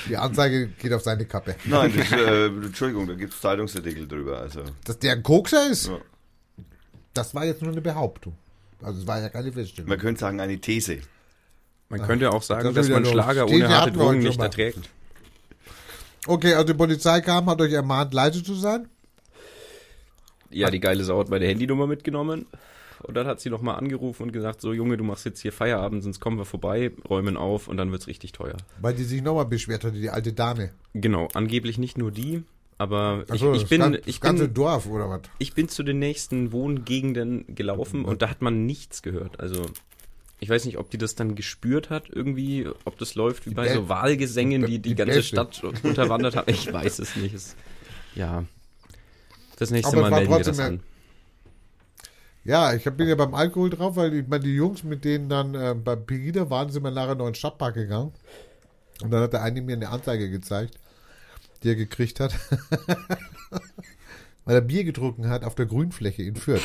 Die 0.09 0.17
Anzeige 0.17 0.67
geht 0.67 0.93
auf 0.93 1.01
seine 1.03 1.25
Kappe. 1.25 1.55
nein, 1.65 1.93
das, 1.95 2.11
äh, 2.19 2.45
Entschuldigung, 2.47 3.07
da 3.07 3.13
gibt 3.13 3.33
es 3.33 3.41
Zeitungsartikel 3.41 4.07
drüber. 4.07 4.39
Also. 4.39 4.63
Dass 4.85 4.99
der 4.99 5.13
ein 5.13 5.23
Kokser 5.23 5.69
ist? 5.69 5.87
Ja. 5.87 5.99
Das 7.13 7.35
war 7.35 7.45
jetzt 7.45 7.61
nur 7.61 7.71
eine 7.71 7.81
Behauptung. 7.81 8.35
Also 8.81 9.01
es 9.01 9.07
war 9.07 9.19
ja 9.21 9.29
keine 9.29 9.51
Feststellung. 9.51 9.89
Man 9.89 9.99
könnte 9.99 10.21
sagen, 10.21 10.39
eine 10.39 10.59
These. 10.59 10.99
Man 11.89 12.01
könnte 12.03 12.31
auch 12.31 12.41
sagen, 12.41 12.63
das 12.63 12.73
dass 12.73 12.89
man 12.89 13.03
los. 13.03 13.11
Schlager 13.11 13.47
ohne 13.47 13.69
harte 13.69 13.91
Drogen 13.91 14.19
nicht 14.19 14.37
mal. 14.37 14.45
erträgt. 14.45 14.89
Okay, 16.25 16.53
also 16.53 16.67
die 16.67 16.77
Polizei 16.77 17.19
kam, 17.21 17.49
hat 17.49 17.59
euch 17.61 17.73
ermahnt, 17.73 18.13
leise 18.13 18.43
zu 18.43 18.53
sein. 18.53 18.87
Ja, 20.49 20.69
die 20.69 20.79
geile 20.79 21.03
Sau 21.03 21.19
hat 21.19 21.29
meine 21.29 21.47
Handynummer 21.47 21.87
mitgenommen. 21.87 22.45
Und 23.03 23.15
dann 23.15 23.27
hat 23.27 23.39
sie 23.39 23.49
nochmal 23.49 23.75
angerufen 23.77 24.23
und 24.23 24.31
gesagt, 24.31 24.61
so 24.61 24.73
Junge, 24.73 24.97
du 24.97 25.03
machst 25.03 25.25
jetzt 25.25 25.41
hier 25.41 25.51
Feierabend, 25.51 26.03
sonst 26.03 26.19
kommen 26.19 26.37
wir 26.37 26.45
vorbei, 26.45 26.91
räumen 27.09 27.37
auf 27.37 27.67
und 27.67 27.77
dann 27.77 27.91
wird's 27.91 28.07
richtig 28.07 28.31
teuer. 28.31 28.57
Weil 28.79 28.93
die 28.93 29.03
sich 29.03 29.21
nochmal 29.21 29.45
beschwert 29.45 29.83
hatte, 29.83 29.97
die 29.97 30.09
alte 30.09 30.33
Dame. 30.33 30.71
Genau, 30.93 31.27
angeblich 31.33 31.77
nicht 31.77 31.97
nur 31.97 32.11
die, 32.11 32.43
aber 32.77 33.25
ich, 33.33 33.41
ich, 33.43 33.61
das, 33.61 33.69
bin, 33.69 33.79
das 33.93 34.01
ich, 34.05 34.21
ganze 34.21 34.45
bin, 34.45 34.53
Dorf 34.55 34.87
oder 34.87 35.09
was? 35.09 35.21
ich 35.39 35.53
bin 35.53 35.67
zu 35.69 35.83
den 35.83 35.99
nächsten 35.99 36.51
Wohngegenden 36.51 37.55
gelaufen 37.55 38.05
und 38.05 38.21
da 38.21 38.29
hat 38.29 38.41
man 38.41 38.65
nichts 38.65 39.01
gehört. 39.01 39.39
Also 39.39 39.61
ich 40.39 40.49
weiß 40.49 40.65
nicht, 40.65 40.77
ob 40.79 40.89
die 40.89 40.97
das 40.97 41.13
dann 41.13 41.35
gespürt 41.35 41.89
hat 41.91 42.09
irgendwie, 42.09 42.67
ob 42.85 42.97
das 42.97 43.13
läuft 43.13 43.45
wie 43.45 43.53
bei 43.53 43.69
Bä- 43.69 43.73
so 43.75 43.89
Wahlgesängen, 43.89 44.65
die 44.65 44.79
die, 44.79 44.89
die 44.89 44.95
ganze 44.95 45.17
Bäste. 45.17 45.27
Stadt 45.35 45.63
unterwandert 45.83 46.35
haben. 46.35 46.51
Ich 46.51 46.71
weiß 46.73 46.97
es 46.99 47.15
nicht. 47.15 47.35
Es, 47.35 47.55
ja, 48.15 48.43
das 49.57 49.69
nächste 49.69 49.95
Aber 49.95 50.07
es 50.07 50.11
Mal 50.11 50.17
melden 50.25 50.31
wir 50.33 50.43
das 50.43 50.59
an. 50.59 50.79
Ja, 52.43 52.73
ich 52.73 52.83
bin 52.83 53.07
ja 53.07 53.15
beim 53.15 53.35
Alkohol 53.35 53.69
drauf, 53.69 53.95
weil 53.95 54.13
ich 54.15 54.27
meine, 54.27 54.43
die 54.43 54.55
Jungs, 54.55 54.83
mit 54.83 55.05
denen 55.05 55.29
dann 55.29 55.53
äh, 55.53 55.75
beim 55.75 56.05
Pegida 56.05 56.49
waren, 56.49 56.69
sind 56.71 56.83
wir 56.83 56.91
nachher 56.91 57.15
noch 57.15 57.27
in 57.27 57.33
den 57.33 57.35
Stadtpark 57.35 57.75
gegangen. 57.75 58.11
Und 59.03 59.11
dann 59.11 59.21
hat 59.21 59.33
der 59.33 59.43
eine 59.43 59.61
mir 59.61 59.73
eine 59.75 59.89
Anzeige 59.89 60.29
gezeigt, 60.29 60.75
die 61.63 61.69
er 61.69 61.75
gekriegt 61.75 62.19
hat. 62.19 62.33
weil 64.45 64.55
er 64.55 64.61
Bier 64.61 64.83
getrunken 64.83 65.29
hat 65.29 65.43
auf 65.43 65.53
der 65.55 65.67
Grünfläche 65.67 66.23
in 66.23 66.35
Fürth. 66.35 66.63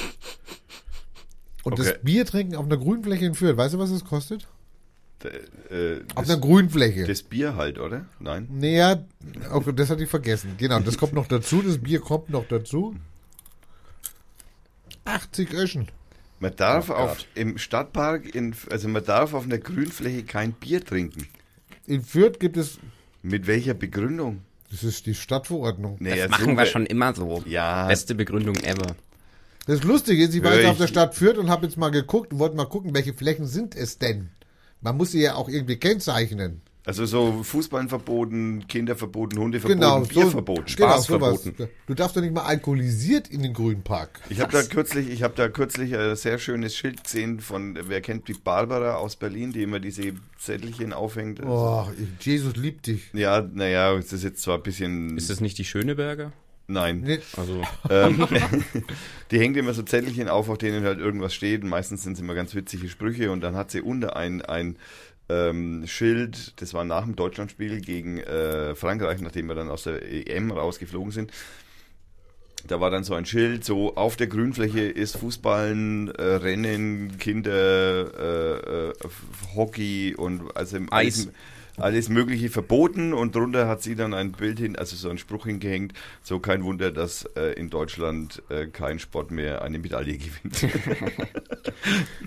Und 1.62 1.74
Okay. 1.74 1.82
das 1.92 1.98
Bier 2.02 2.24
trinken 2.24 2.54
auf 2.56 2.64
einer 2.64 2.76
Grünfläche 2.78 3.26
in 3.26 3.34
Fürth, 3.34 3.56
weißt 3.56 3.74
du, 3.74 3.78
was 3.78 3.90
es 3.90 4.04
kostet? 4.04 4.46
D- 5.22 5.28
Äh, 5.74 6.00
Auf 6.14 6.24
das, 6.24 6.30
einer 6.30 6.40
Grünfläche. 6.40 7.04
das 7.04 7.22
Bier 7.22 7.56
halt, 7.56 7.78
oder? 7.78 8.06
Nein. 8.20 8.48
Naja, 8.50 9.04
auch 9.50 9.64
das 9.72 9.90
hatte 9.90 10.04
ich 10.04 10.08
vergessen. 10.10 10.54
Genau, 10.58 10.78
das 10.80 10.96
kommt 10.96 11.12
noch 11.14 11.26
dazu, 11.26 11.60
das 11.62 11.78
Bier 11.78 12.00
kommt 12.00 12.30
noch 12.30 12.46
dazu. 12.48 12.94
80 15.06 15.52
Öschen. 15.52 15.88
Man 16.40 16.54
darf 16.54 16.90
Oh 16.90 16.94
auf, 16.94 17.24
im 17.34 17.56
Stadtpark, 17.56 18.34
in, 18.34 18.54
also 18.70 18.88
man 18.88 19.04
darf 19.04 19.32
auf 19.32 19.44
einer 19.44 19.58
Grünfläche 19.58 20.22
kein 20.24 20.52
Bier 20.52 20.84
trinken. 20.84 21.26
In 21.86 22.02
Fürth 22.02 22.38
gibt 22.38 22.56
es, 22.56 22.78
Mit 23.22 23.46
welcher 23.46 23.74
Begründung? 23.74 24.42
das 24.70 24.82
ist 24.84 25.06
die 25.06 25.14
Stadtverordnung. 25.14 25.96
Nee, 26.00 26.16
Das 26.16 26.28
machen 26.28 26.56
wir 26.58 26.66
schon 26.66 26.84
immer 26.86 27.14
so. 27.14 27.42
Ja, 27.46 27.86
Beste 27.86 28.14
Begründung 28.14 28.56
ever. 28.56 28.96
Das 29.66 29.82
Lustige 29.82 30.24
ist, 30.24 30.34
ich 30.34 30.42
war 30.44 30.54
jetzt 30.56 30.66
auf 30.68 30.78
der 30.78 30.86
Stadt 30.88 31.14
Fürth 31.14 31.38
und 31.38 31.48
habe 31.50 31.66
jetzt 31.66 31.76
mal 31.76 31.90
geguckt 31.90 32.32
und 32.32 32.38
wollte 32.38 32.56
mal 32.56 32.66
gucken, 32.66 32.94
welche 32.94 33.14
Flächen 33.14 33.46
sind 33.46 33.74
es 33.74 33.98
denn? 33.98 34.30
Man 34.80 34.96
muss 34.96 35.12
sie 35.12 35.22
ja 35.22 35.34
auch 35.36 35.48
irgendwie 35.48 35.76
kennzeichnen. 35.76 36.60
Also 36.86 37.04
so 37.04 37.42
Fußball 37.42 37.88
verboten, 37.88 38.68
Kinder 38.68 38.94
verboten, 38.94 39.38
Hunde 39.40 39.58
verboten, 39.58 39.80
Genau, 39.80 40.00
Bier 40.02 40.22
so, 40.26 40.30
verboten, 40.30 40.64
genau, 40.76 40.88
Spaß 40.92 41.04
sowas. 41.06 41.42
verboten. 41.42 41.68
Du 41.88 41.94
darfst 41.94 42.16
doch 42.16 42.20
nicht 42.22 42.32
mal 42.32 42.44
alkoholisiert 42.44 43.26
in 43.26 43.42
den 43.42 43.52
Grünpark. 43.54 44.20
Ich 44.30 44.40
habe 44.40 44.52
da 44.52 44.62
kürzlich, 44.62 45.10
ich 45.10 45.24
habe 45.24 45.34
da 45.36 45.48
kürzlich 45.48 45.96
ein 45.96 46.14
sehr 46.14 46.38
schönes 46.38 46.76
Schild 46.76 47.02
gesehen 47.02 47.40
von, 47.40 47.76
wer 47.88 48.00
kennt 48.00 48.28
die 48.28 48.34
Barbara 48.34 48.94
aus 48.94 49.16
Berlin, 49.16 49.52
die 49.52 49.62
immer 49.64 49.80
diese 49.80 50.12
Zettelchen 50.38 50.92
aufhängt. 50.92 51.40
Also, 51.40 51.52
Oh, 51.52 51.88
Jesus 52.20 52.54
liebt 52.54 52.86
dich. 52.86 53.10
Ja, 53.12 53.40
naja, 53.42 53.92
es 53.96 54.12
ist 54.12 54.22
jetzt 54.22 54.42
zwar 54.42 54.58
ein 54.58 54.62
bisschen. 54.62 55.16
Ist 55.16 55.28
das 55.28 55.40
nicht 55.40 55.58
die 55.58 55.64
Schöneberger? 55.64 56.30
Nein. 56.68 57.00
Nee, 57.04 57.18
Also, 57.36 57.62
Ähm, 57.90 58.26
die 59.30 59.38
hängt 59.40 59.56
immer 59.56 59.74
so 59.74 59.82
Zettelchen 59.82 60.28
auf, 60.28 60.48
auf 60.48 60.58
denen 60.58 60.84
halt 60.84 60.98
irgendwas 61.00 61.34
steht. 61.34 61.62
Und 61.62 61.68
meistens 61.68 62.02
sind 62.04 62.12
es 62.14 62.20
immer 62.20 62.34
ganz 62.34 62.54
witzige 62.54 62.88
Sprüche. 62.88 63.30
Und 63.32 63.40
dann 63.40 63.56
hat 63.56 63.70
sie 63.70 63.80
unter 63.80 64.16
ein, 64.16 64.42
ein 64.42 64.76
ähm, 65.28 65.86
Schild, 65.86 66.60
das 66.60 66.74
war 66.74 66.84
nach 66.84 67.04
dem 67.04 67.16
Deutschlandspiel 67.16 67.80
gegen 67.80 68.18
äh, 68.18 68.74
Frankreich, 68.74 69.20
nachdem 69.20 69.48
wir 69.48 69.54
dann 69.54 69.68
aus 69.68 69.84
der 69.84 70.02
EM 70.02 70.50
rausgeflogen 70.50 71.12
sind. 71.12 71.32
Da 72.66 72.80
war 72.80 72.90
dann 72.90 73.04
so 73.04 73.14
ein 73.14 73.26
Schild, 73.26 73.64
so 73.64 73.96
auf 73.96 74.16
der 74.16 74.26
Grünfläche 74.26 74.80
ist 74.80 75.16
Fußballen, 75.16 76.10
äh, 76.14 76.22
Rennen, 76.22 77.18
Kinder, 77.18 77.52
äh, 77.52 78.90
äh, 78.90 78.92
Hockey 79.54 80.14
und 80.16 80.56
also 80.56 80.78
Eis. 80.90 80.90
alles, 80.90 81.28
alles 81.76 82.08
Mögliche 82.08 82.50
verboten 82.50 83.12
und 83.12 83.34
drunter 83.34 83.68
hat 83.68 83.82
sie 83.82 83.94
dann 83.94 84.14
ein 84.14 84.32
Bild 84.32 84.58
hin, 84.58 84.76
also 84.76 84.96
so 84.96 85.10
ein 85.10 85.18
Spruch 85.18 85.46
hingehängt, 85.46 85.92
so 86.22 86.38
kein 86.38 86.64
Wunder, 86.64 86.90
dass 86.90 87.24
äh, 87.36 87.52
in 87.52 87.70
Deutschland 87.70 88.42
äh, 88.48 88.66
kein 88.66 88.98
Sport 88.98 89.30
mehr 89.30 89.62
eine 89.62 89.78
Medaille 89.78 90.18
gewinnt. 90.18 90.62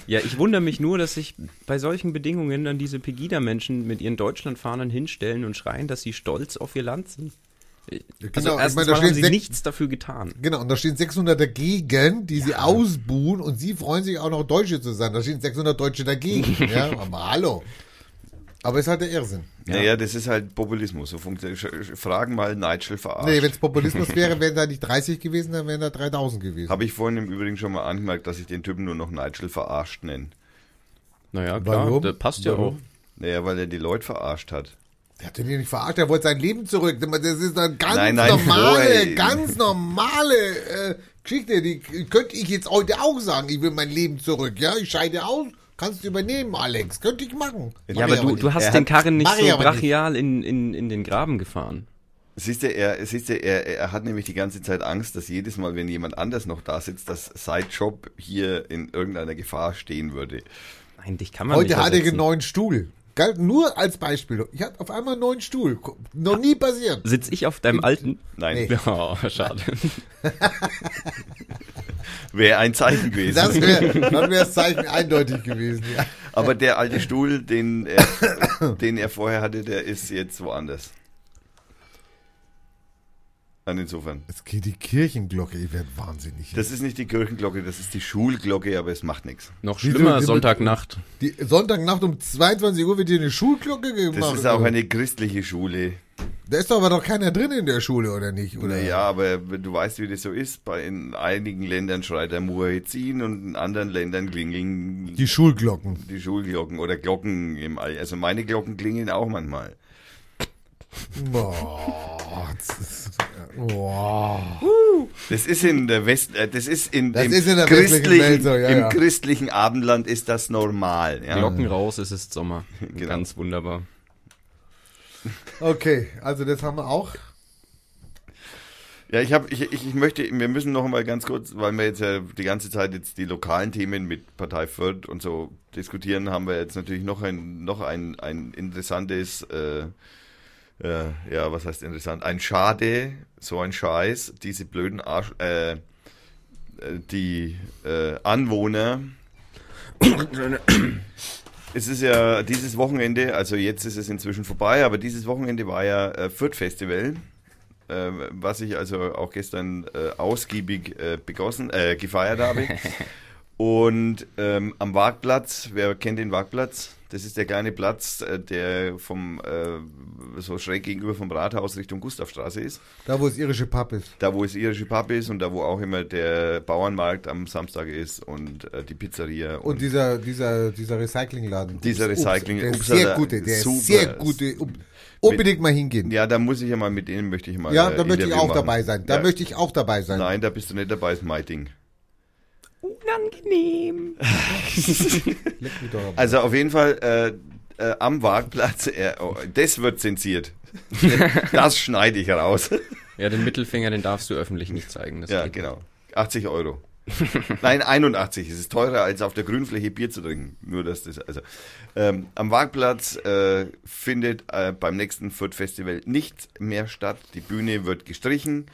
ja, 0.07 0.19
ich 0.19 0.37
wundere 0.37 0.61
mich 0.61 0.79
nur, 0.79 0.97
dass 0.97 1.13
sich 1.13 1.35
bei 1.65 1.79
solchen 1.79 2.13
Bedingungen 2.13 2.63
dann 2.63 2.77
diese 2.77 2.99
Pegida-Menschen 2.99 3.87
mit 3.87 4.01
ihren 4.01 4.17
Deutschlandfahnen 4.17 4.89
hinstellen 4.89 5.45
und 5.45 5.55
schreien, 5.57 5.87
dass 5.87 6.01
sie 6.01 6.13
stolz 6.13 6.57
auf 6.57 6.75
ihr 6.75 6.83
Land 6.83 7.09
sind. 7.09 7.33
Also 7.91 8.03
genau, 8.31 8.55
ich 8.55 8.61
erstens 8.61 8.75
meine, 8.75 8.99
da 8.99 9.01
haben 9.01 9.13
sie 9.13 9.29
nichts 9.29 9.63
dafür 9.63 9.87
getan. 9.87 10.33
Genau, 10.41 10.61
und 10.61 10.69
da 10.69 10.75
stehen 10.75 10.95
600 10.95 11.39
dagegen, 11.39 12.27
die 12.27 12.39
sie 12.41 12.55
ausbuhen 12.55 13.41
und 13.41 13.59
sie 13.59 13.73
freuen 13.73 14.03
sich 14.03 14.19
auch 14.19 14.29
noch 14.29 14.43
Deutsche 14.43 14.79
zu 14.79 14.93
sein. 14.93 15.13
Da 15.13 15.23
stehen 15.23 15.41
600 15.41 15.79
Deutsche 15.79 16.03
dagegen. 16.03 16.55
ja, 16.73 16.91
aber 16.99 17.31
hallo. 17.31 17.63
Aber 18.61 18.79
ist 18.79 18.87
halt 18.87 18.99
der 19.01 19.09
Irrsinn. 19.09 19.45
Naja, 19.67 19.95
das 19.95 20.15
ist 20.15 20.27
halt 20.27 20.53
Populismus. 20.53 21.11
So 21.11 21.17
Fragen 21.17 22.35
mal 22.35 22.55
Nigel 22.55 22.97
verarscht. 22.97 23.27
Nee, 23.29 23.41
wenn 23.41 23.51
es 23.51 23.57
Populismus 23.57 24.13
wäre, 24.15 24.37
wären 24.41 24.55
da 24.55 24.65
nicht 24.65 24.81
30 24.81 25.19
gewesen, 25.21 25.53
dann 25.53 25.65
wären 25.65 25.79
da 25.79 25.89
3000 25.89 26.43
gewesen. 26.43 26.69
Habe 26.69 26.83
ich 26.83 26.91
vorhin 26.91 27.17
im 27.17 27.31
Übrigen 27.31 27.55
schon 27.55 27.71
mal 27.71 27.83
angemerkt, 27.83 28.27
dass 28.27 28.37
ich 28.37 28.47
den 28.47 28.61
Typen 28.63 28.83
nur 28.83 28.95
noch 28.95 29.11
Nigel 29.11 29.47
verarscht 29.47 30.03
nenne. 30.03 30.27
Naja, 31.31 31.59
klar, 31.59 31.85
Warum? 31.85 32.01
das 32.03 32.17
passt 32.17 32.43
ja 32.43 32.51
Warum? 32.57 32.75
auch. 32.75 32.79
Naja, 33.15 33.45
weil 33.45 33.59
er 33.59 33.67
die 33.67 33.77
Leute 33.77 34.05
verarscht 34.05 34.51
hat. 34.51 34.71
Der 35.19 35.27
hat 35.27 35.37
den 35.37 35.47
hier 35.47 35.57
nicht 35.57 35.69
verarscht, 35.69 35.97
er 35.97 36.09
wollte 36.09 36.23
sein 36.23 36.39
Leben 36.39 36.65
zurück. 36.65 36.97
Das 36.99 37.09
ist 37.25 37.57
eine 37.57 37.75
ganz 37.75 37.95
Nein, 37.95 38.15
nein, 38.15 38.29
normale, 38.29 38.75
vorher- 38.75 39.15
ganz 39.15 39.55
normale 39.57 40.35
äh, 40.89 40.95
Geschichte. 41.23 41.61
Die 41.61 41.79
könnte 42.09 42.35
ich 42.35 42.47
jetzt 42.49 42.69
heute 42.69 43.01
auch 43.01 43.19
sagen. 43.19 43.49
Ich 43.49 43.61
will 43.61 43.71
mein 43.71 43.89
Leben 43.89 44.19
zurück. 44.19 44.53
Ja, 44.59 44.75
ich 44.77 44.89
scheide 44.89 45.25
aus. 45.25 45.47
Kannst 45.79 46.03
du 46.03 46.09
übernehmen, 46.09 46.53
Alex. 46.55 46.99
Könnte 46.99 47.23
ich 47.23 47.33
machen. 47.33 47.73
Mach 47.87 47.95
Ja, 47.95 48.03
aber 48.05 48.17
du, 48.17 48.35
du 48.35 48.53
hast 48.53 48.65
Er 48.65 48.71
den 48.71 48.81
hat- 48.81 48.87
Karren 48.87 49.15
nicht 49.15 49.27
so 49.29 49.33
aber 49.33 49.45
nicht. 49.45 49.57
brachial 49.59 50.15
in, 50.17 50.43
in, 50.43 50.73
in 50.73 50.89
den 50.89 51.05
Graben 51.05 51.37
gefahren. 51.37 51.87
Siehst 52.35 52.63
du, 52.63 52.67
er, 52.67 53.05
siehst 53.05 53.29
du, 53.29 53.33
er, 53.33 53.65
er 53.65 53.91
hat 53.93 54.03
nämlich 54.03 54.25
die 54.25 54.33
ganze 54.33 54.61
Zeit 54.61 54.81
Angst, 54.81 55.15
dass 55.15 55.29
jedes 55.29 55.57
Mal, 55.57 55.75
wenn 55.75 55.87
jemand 55.87 56.17
anders 56.17 56.45
noch 56.45 56.61
da 56.61 56.81
sitzt, 56.81 57.07
dass 57.09 57.31
sein 57.33 57.65
Job 57.71 58.11
hier 58.17 58.69
in 58.69 58.89
irgendeiner 58.93 59.35
Gefahr 59.35 59.73
stehen 59.73 60.13
würde. 60.13 60.41
Nein, 60.97 61.17
dich 61.17 61.31
kann 61.31 61.47
man 61.47 61.55
Heute 61.55 61.73
ich 61.73 61.77
ersetzen. 61.79 62.07
einen 62.09 62.17
neuen 62.17 62.41
Stuhl. 62.41 62.89
Geil, 63.19 63.33
Nur 63.37 63.77
als 63.77 63.97
Beispiel. 63.97 64.47
Ich 64.53 64.61
hatte 64.61 64.79
auf 64.79 64.89
einmal 64.89 65.15
einen 65.15 65.19
neuen 65.19 65.41
Stuhl. 65.41 65.77
Noch 66.13 66.39
nie 66.39 66.55
passiert. 66.55 67.01
Sitz 67.03 67.27
ich 67.29 67.45
auf 67.45 67.59
deinem 67.59 67.83
alten? 67.83 68.17
Nein, 68.37 68.67
Nee. 68.69 68.77
Oh, 68.85 69.17
schade. 69.27 69.61
wäre 72.31 72.59
ein 72.59 72.73
Zeichen 72.73 73.11
gewesen. 73.11 73.35
Das 73.35 73.59
wäre 73.59 74.09
dann 74.09 74.31
wäre 74.31 74.45
das 74.45 74.53
Zeichen 74.53 74.87
eindeutig 74.87 75.43
gewesen. 75.43 75.83
Ja. 75.97 76.05
Aber 76.31 76.55
der 76.55 76.77
alte 76.77 77.01
Stuhl, 77.01 77.41
den 77.41 77.87
er, 77.87 78.75
den 78.75 78.97
er 78.97 79.09
vorher 79.09 79.41
hatte, 79.41 79.63
der 79.63 79.83
ist 79.83 80.11
jetzt 80.11 80.39
woanders. 80.39 80.91
Und 83.69 83.77
insofern. 83.77 84.23
Jetzt 84.27 84.45
geht 84.45 84.65
die 84.65 84.71
Kirchenglocke. 84.73 85.57
Ich 85.57 85.71
werde 85.73 85.87
wahnsinnig. 85.95 86.53
Das 86.55 86.71
ist 86.71 86.81
nicht 86.81 86.97
die 86.97 87.05
Kirchenglocke, 87.05 87.61
das 87.63 87.79
ist 87.79 87.93
die 87.93 88.01
Schulglocke, 88.01 88.77
aber 88.77 88.91
es 88.91 89.03
macht 89.03 89.25
nichts. 89.25 89.51
Noch 89.61 89.79
schlimmer, 89.79 90.19
Die- 90.19 90.25
Sonntagnacht. 90.25 90.97
Die 91.21 91.33
Sonntagnacht 91.39 92.03
um 92.03 92.19
22 92.19 92.85
Uhr 92.85 92.97
wird 92.97 93.09
hier 93.09 93.19
eine 93.19 93.31
Schulglocke 93.31 93.93
gemacht. 93.93 94.17
Das 94.21 94.33
ist 94.33 94.45
auch 94.45 94.61
eine 94.63 94.83
christliche 94.85 95.43
Schule. 95.43 95.93
Da 96.49 96.57
ist 96.57 96.69
doch 96.71 96.77
aber 96.77 96.89
doch 96.89 97.03
keiner 97.03 97.31
drin 97.31 97.51
in 97.51 97.65
der 97.65 97.79
Schule, 97.79 98.11
oder 98.11 98.31
nicht? 98.31 98.57
Oder? 98.57 98.69
Naja, 98.75 98.97
aber 98.97 99.37
du 99.37 99.71
weißt, 99.71 99.99
wie 99.99 100.07
das 100.07 100.23
so 100.23 100.31
ist. 100.31 100.65
Bei 100.65 100.83
in 100.83 101.13
einigen 101.15 101.61
Ländern 101.61 102.01
schreit 102.03 102.31
der 102.31 102.41
Muezzin 102.41 103.21
und 103.21 103.45
in 103.49 103.55
anderen 103.55 103.89
Ländern 103.89 104.29
klingeln 104.31 105.15
Die 105.15 105.27
Schulglocken. 105.27 105.97
die 106.09 106.19
Schulglocken 106.19 106.79
oder 106.79 106.97
Glocken 106.97 107.55
im 107.55 107.77
All. 107.77 107.97
Also 107.97 108.15
meine 108.17 108.43
Glocken 108.45 108.75
klingeln 108.77 109.09
auch 109.09 109.27
manchmal. 109.29 109.75
Boah. 111.31 112.53
das 112.57 112.79
ist- 112.79 113.09
Boah. 113.55 114.59
Das 115.29 115.45
ist 115.45 115.63
in 115.63 115.87
der 115.87 116.05
West, 116.05 116.35
äh, 116.35 116.47
das 116.47 116.67
ist 116.67 116.93
in, 116.93 117.13
Das 117.13 117.27
ist 117.27 117.47
in 117.47 117.57
der 117.57 117.69
westlichen 117.69 118.03
christlichen, 118.03 118.19
Welt 118.21 118.43
so, 118.43 118.55
ja, 118.55 118.69
im 118.69 118.79
ja. 118.79 118.89
christlichen 118.89 119.49
Abendland 119.49 120.07
ist 120.07 120.29
das 120.29 120.49
normal. 120.49 121.21
Ja? 121.25 121.37
Glocken 121.37 121.65
raus, 121.67 121.97
es 121.97 122.11
ist 122.11 122.33
Sommer. 122.33 122.65
Genau. 122.79 123.07
Ganz 123.09 123.35
wunderbar. 123.37 123.83
Okay, 125.59 126.07
also 126.21 126.45
das 126.45 126.63
haben 126.63 126.77
wir 126.77 126.87
auch. 126.87 127.15
Ja, 129.11 129.21
ich 129.21 129.33
habe, 129.33 129.49
ich, 129.49 129.61
ich, 129.61 129.87
ich 129.87 129.93
möchte, 129.95 130.23
wir 130.23 130.47
müssen 130.47 130.71
noch 130.71 130.87
mal 130.87 131.03
ganz 131.03 131.25
kurz, 131.25 131.55
weil 131.55 131.71
wir 131.73 131.85
jetzt 131.85 131.99
ja 131.99 132.19
die 132.19 132.43
ganze 132.43 132.69
Zeit 132.69 132.93
jetzt 132.93 133.17
die 133.17 133.25
lokalen 133.25 133.71
Themen 133.71 134.05
mit 134.05 134.37
Partei 134.37 134.67
Fürth 134.67 135.07
und 135.07 135.21
so 135.21 135.51
diskutieren, 135.75 136.29
haben 136.29 136.45
wir 136.47 136.57
jetzt 136.57 136.75
natürlich 136.75 137.03
noch 137.03 137.21
ein, 137.23 137.65
noch 137.65 137.81
ein, 137.81 138.19
ein 138.19 138.53
interessantes, 138.53 139.41
äh, 139.43 139.85
äh, 140.83 141.05
ja, 141.31 141.51
was 141.51 141.65
heißt 141.65 141.83
interessant? 141.83 142.23
Ein 142.23 142.39
Schade, 142.39 143.13
so 143.39 143.59
ein 143.59 143.71
Scheiß, 143.71 144.33
diese 144.41 144.65
blöden 144.65 145.01
Arsch, 145.01 145.31
äh, 145.39 145.73
äh, 145.73 145.77
die 147.11 147.57
äh, 147.85 148.15
Anwohner. 148.23 149.01
Es 151.73 151.87
ist 151.87 152.01
ja 152.01 152.41
dieses 152.41 152.77
Wochenende, 152.77 153.35
also 153.35 153.55
jetzt 153.55 153.85
ist 153.85 153.97
es 153.97 154.09
inzwischen 154.09 154.43
vorbei, 154.43 154.83
aber 154.83 154.97
dieses 154.97 155.25
Wochenende 155.25 155.67
war 155.67 155.83
ja 155.83 156.09
äh, 156.11 156.29
Fürth 156.29 156.55
Festival 156.55 157.15
äh, 157.89 158.11
was 158.31 158.61
ich 158.61 158.77
also 158.77 159.15
auch 159.15 159.31
gestern 159.31 159.85
äh, 159.93 160.11
ausgiebig 160.17 160.99
äh, 160.99 161.17
begossen, 161.23 161.69
äh, 161.71 161.95
gefeiert 161.95 162.39
habe. 162.39 162.67
Und 163.59 164.25
ähm, 164.37 164.73
am 164.79 164.93
Wagplatz, 164.93 165.71
wer 165.73 165.93
kennt 165.93 166.17
den 166.17 166.31
Wagplatz? 166.31 166.95
Das 167.09 167.25
ist 167.25 167.35
der 167.35 167.43
kleine 167.43 167.73
Platz, 167.73 168.21
äh, 168.21 168.39
der 168.39 168.97
vom 168.97 169.41
äh, 169.41 170.39
so 170.39 170.57
schräg 170.57 170.83
gegenüber 170.83 171.13
vom 171.13 171.29
Rathaus 171.29 171.75
Richtung 171.75 171.99
Gustavstraße 171.99 172.61
ist. 172.61 172.79
Da, 173.05 173.19
wo 173.19 173.27
das 173.27 173.37
irische 173.37 173.65
Pub 173.65 173.91
ist. 173.91 174.11
Da, 174.19 174.33
wo 174.33 174.45
es 174.45 174.55
irische 174.55 174.85
Pub 174.85 175.11
ist 175.11 175.29
und 175.29 175.39
da, 175.39 175.51
wo 175.51 175.61
auch 175.61 175.81
immer 175.81 176.05
der 176.05 176.61
Bauernmarkt 176.61 177.27
am 177.27 177.47
Samstag 177.47 177.89
ist 177.89 178.25
und 178.25 178.73
äh, 178.73 178.85
die 178.85 178.93
Pizzeria. 178.93 179.57
Und 179.57 179.81
dieser, 179.81 180.19
dieser, 180.19 180.71
dieser 180.71 180.97
Recyclingladen. 180.97 181.81
Dieser 181.81 182.09
Ups, 182.09 182.25
Recycling- 182.25 182.61
Der 182.61 182.73
sehr 182.75 183.15
gute, 183.15 183.41
der 183.41 183.59
super. 183.59 183.77
ist 183.77 183.87
sehr 183.87 184.13
gute. 184.13 184.55
Um, 184.55 184.71
unbedingt 185.19 185.59
mal 185.59 185.73
hingehen. 185.73 186.11
ja, 186.11 186.27
da 186.27 186.39
muss 186.39 186.61
ich 186.61 186.69
ja 186.69 186.77
mal 186.77 186.91
mit 186.91 187.09
denen 187.09 187.29
möchte 187.29 187.51
ich 187.51 187.57
mal. 187.57 187.73
Ja, 187.73 187.89
äh, 187.89 187.97
da 187.97 188.05
möchte 188.05 188.25
ich 188.25 188.33
auch 188.33 188.47
machen. 188.47 188.55
dabei 188.55 188.83
sein. 188.83 189.03
Da 189.05 189.15
ja. 189.15 189.21
möchte 189.21 189.43
ich 189.43 189.53
auch 189.53 189.71
dabei 189.73 190.01
sein. 190.01 190.19
Nein, 190.19 190.39
da 190.39 190.49
bist 190.49 190.69
du 190.69 190.75
nicht 190.75 190.89
dabei, 190.89 191.11
ist 191.11 191.23
mein 191.23 191.45
Ding. 191.45 191.69
Unangenehm. 192.81 194.15
Also 196.15 196.39
auf 196.39 196.53
jeden 196.53 196.71
Fall 196.71 197.39
äh, 197.79 197.83
äh, 197.83 197.95
am 197.99 198.21
Wagplatz, 198.21 198.87
äh, 198.87 199.15
oh, 199.19 199.35
das 199.53 199.81
wird 199.81 199.99
zensiert. 199.99 200.53
das 201.51 201.77
schneide 201.77 202.19
ich 202.19 202.29
raus. 202.29 202.69
Ja, 203.17 203.29
den 203.29 203.43
Mittelfinger, 203.43 203.89
den 203.89 204.01
darfst 204.01 204.29
du 204.29 204.35
öffentlich 204.35 204.71
nicht 204.71 204.91
zeigen. 204.91 205.21
Das 205.21 205.29
ja, 205.29 205.47
genau. 205.47 205.81
80 206.15 206.47
Euro. 206.47 206.81
Nein, 207.61 207.81
81. 207.81 208.49
Es 208.49 208.59
ist 208.59 208.71
teurer, 208.71 209.01
als 209.01 209.21
auf 209.21 209.33
der 209.33 209.43
Grünfläche 209.43 209.91
Bier 209.91 210.09
zu 210.09 210.21
trinken. 210.21 210.57
Nur 210.61 210.83
dass 210.83 211.03
das, 211.03 211.19
also. 211.19 211.41
Ähm, 211.95 212.27
am 212.35 212.51
Wagplatz 212.51 213.15
äh, 213.17 213.65
findet 213.83 214.43
äh, 214.51 214.71
beim 214.71 214.95
nächsten 214.95 215.31
Fürth 215.31 215.55
Festival 215.55 216.01
nichts 216.05 216.47
mehr 216.59 216.87
statt. 216.87 217.17
Die 217.33 217.41
Bühne 217.41 217.85
wird 217.85 218.05
gestrichen, 218.05 218.67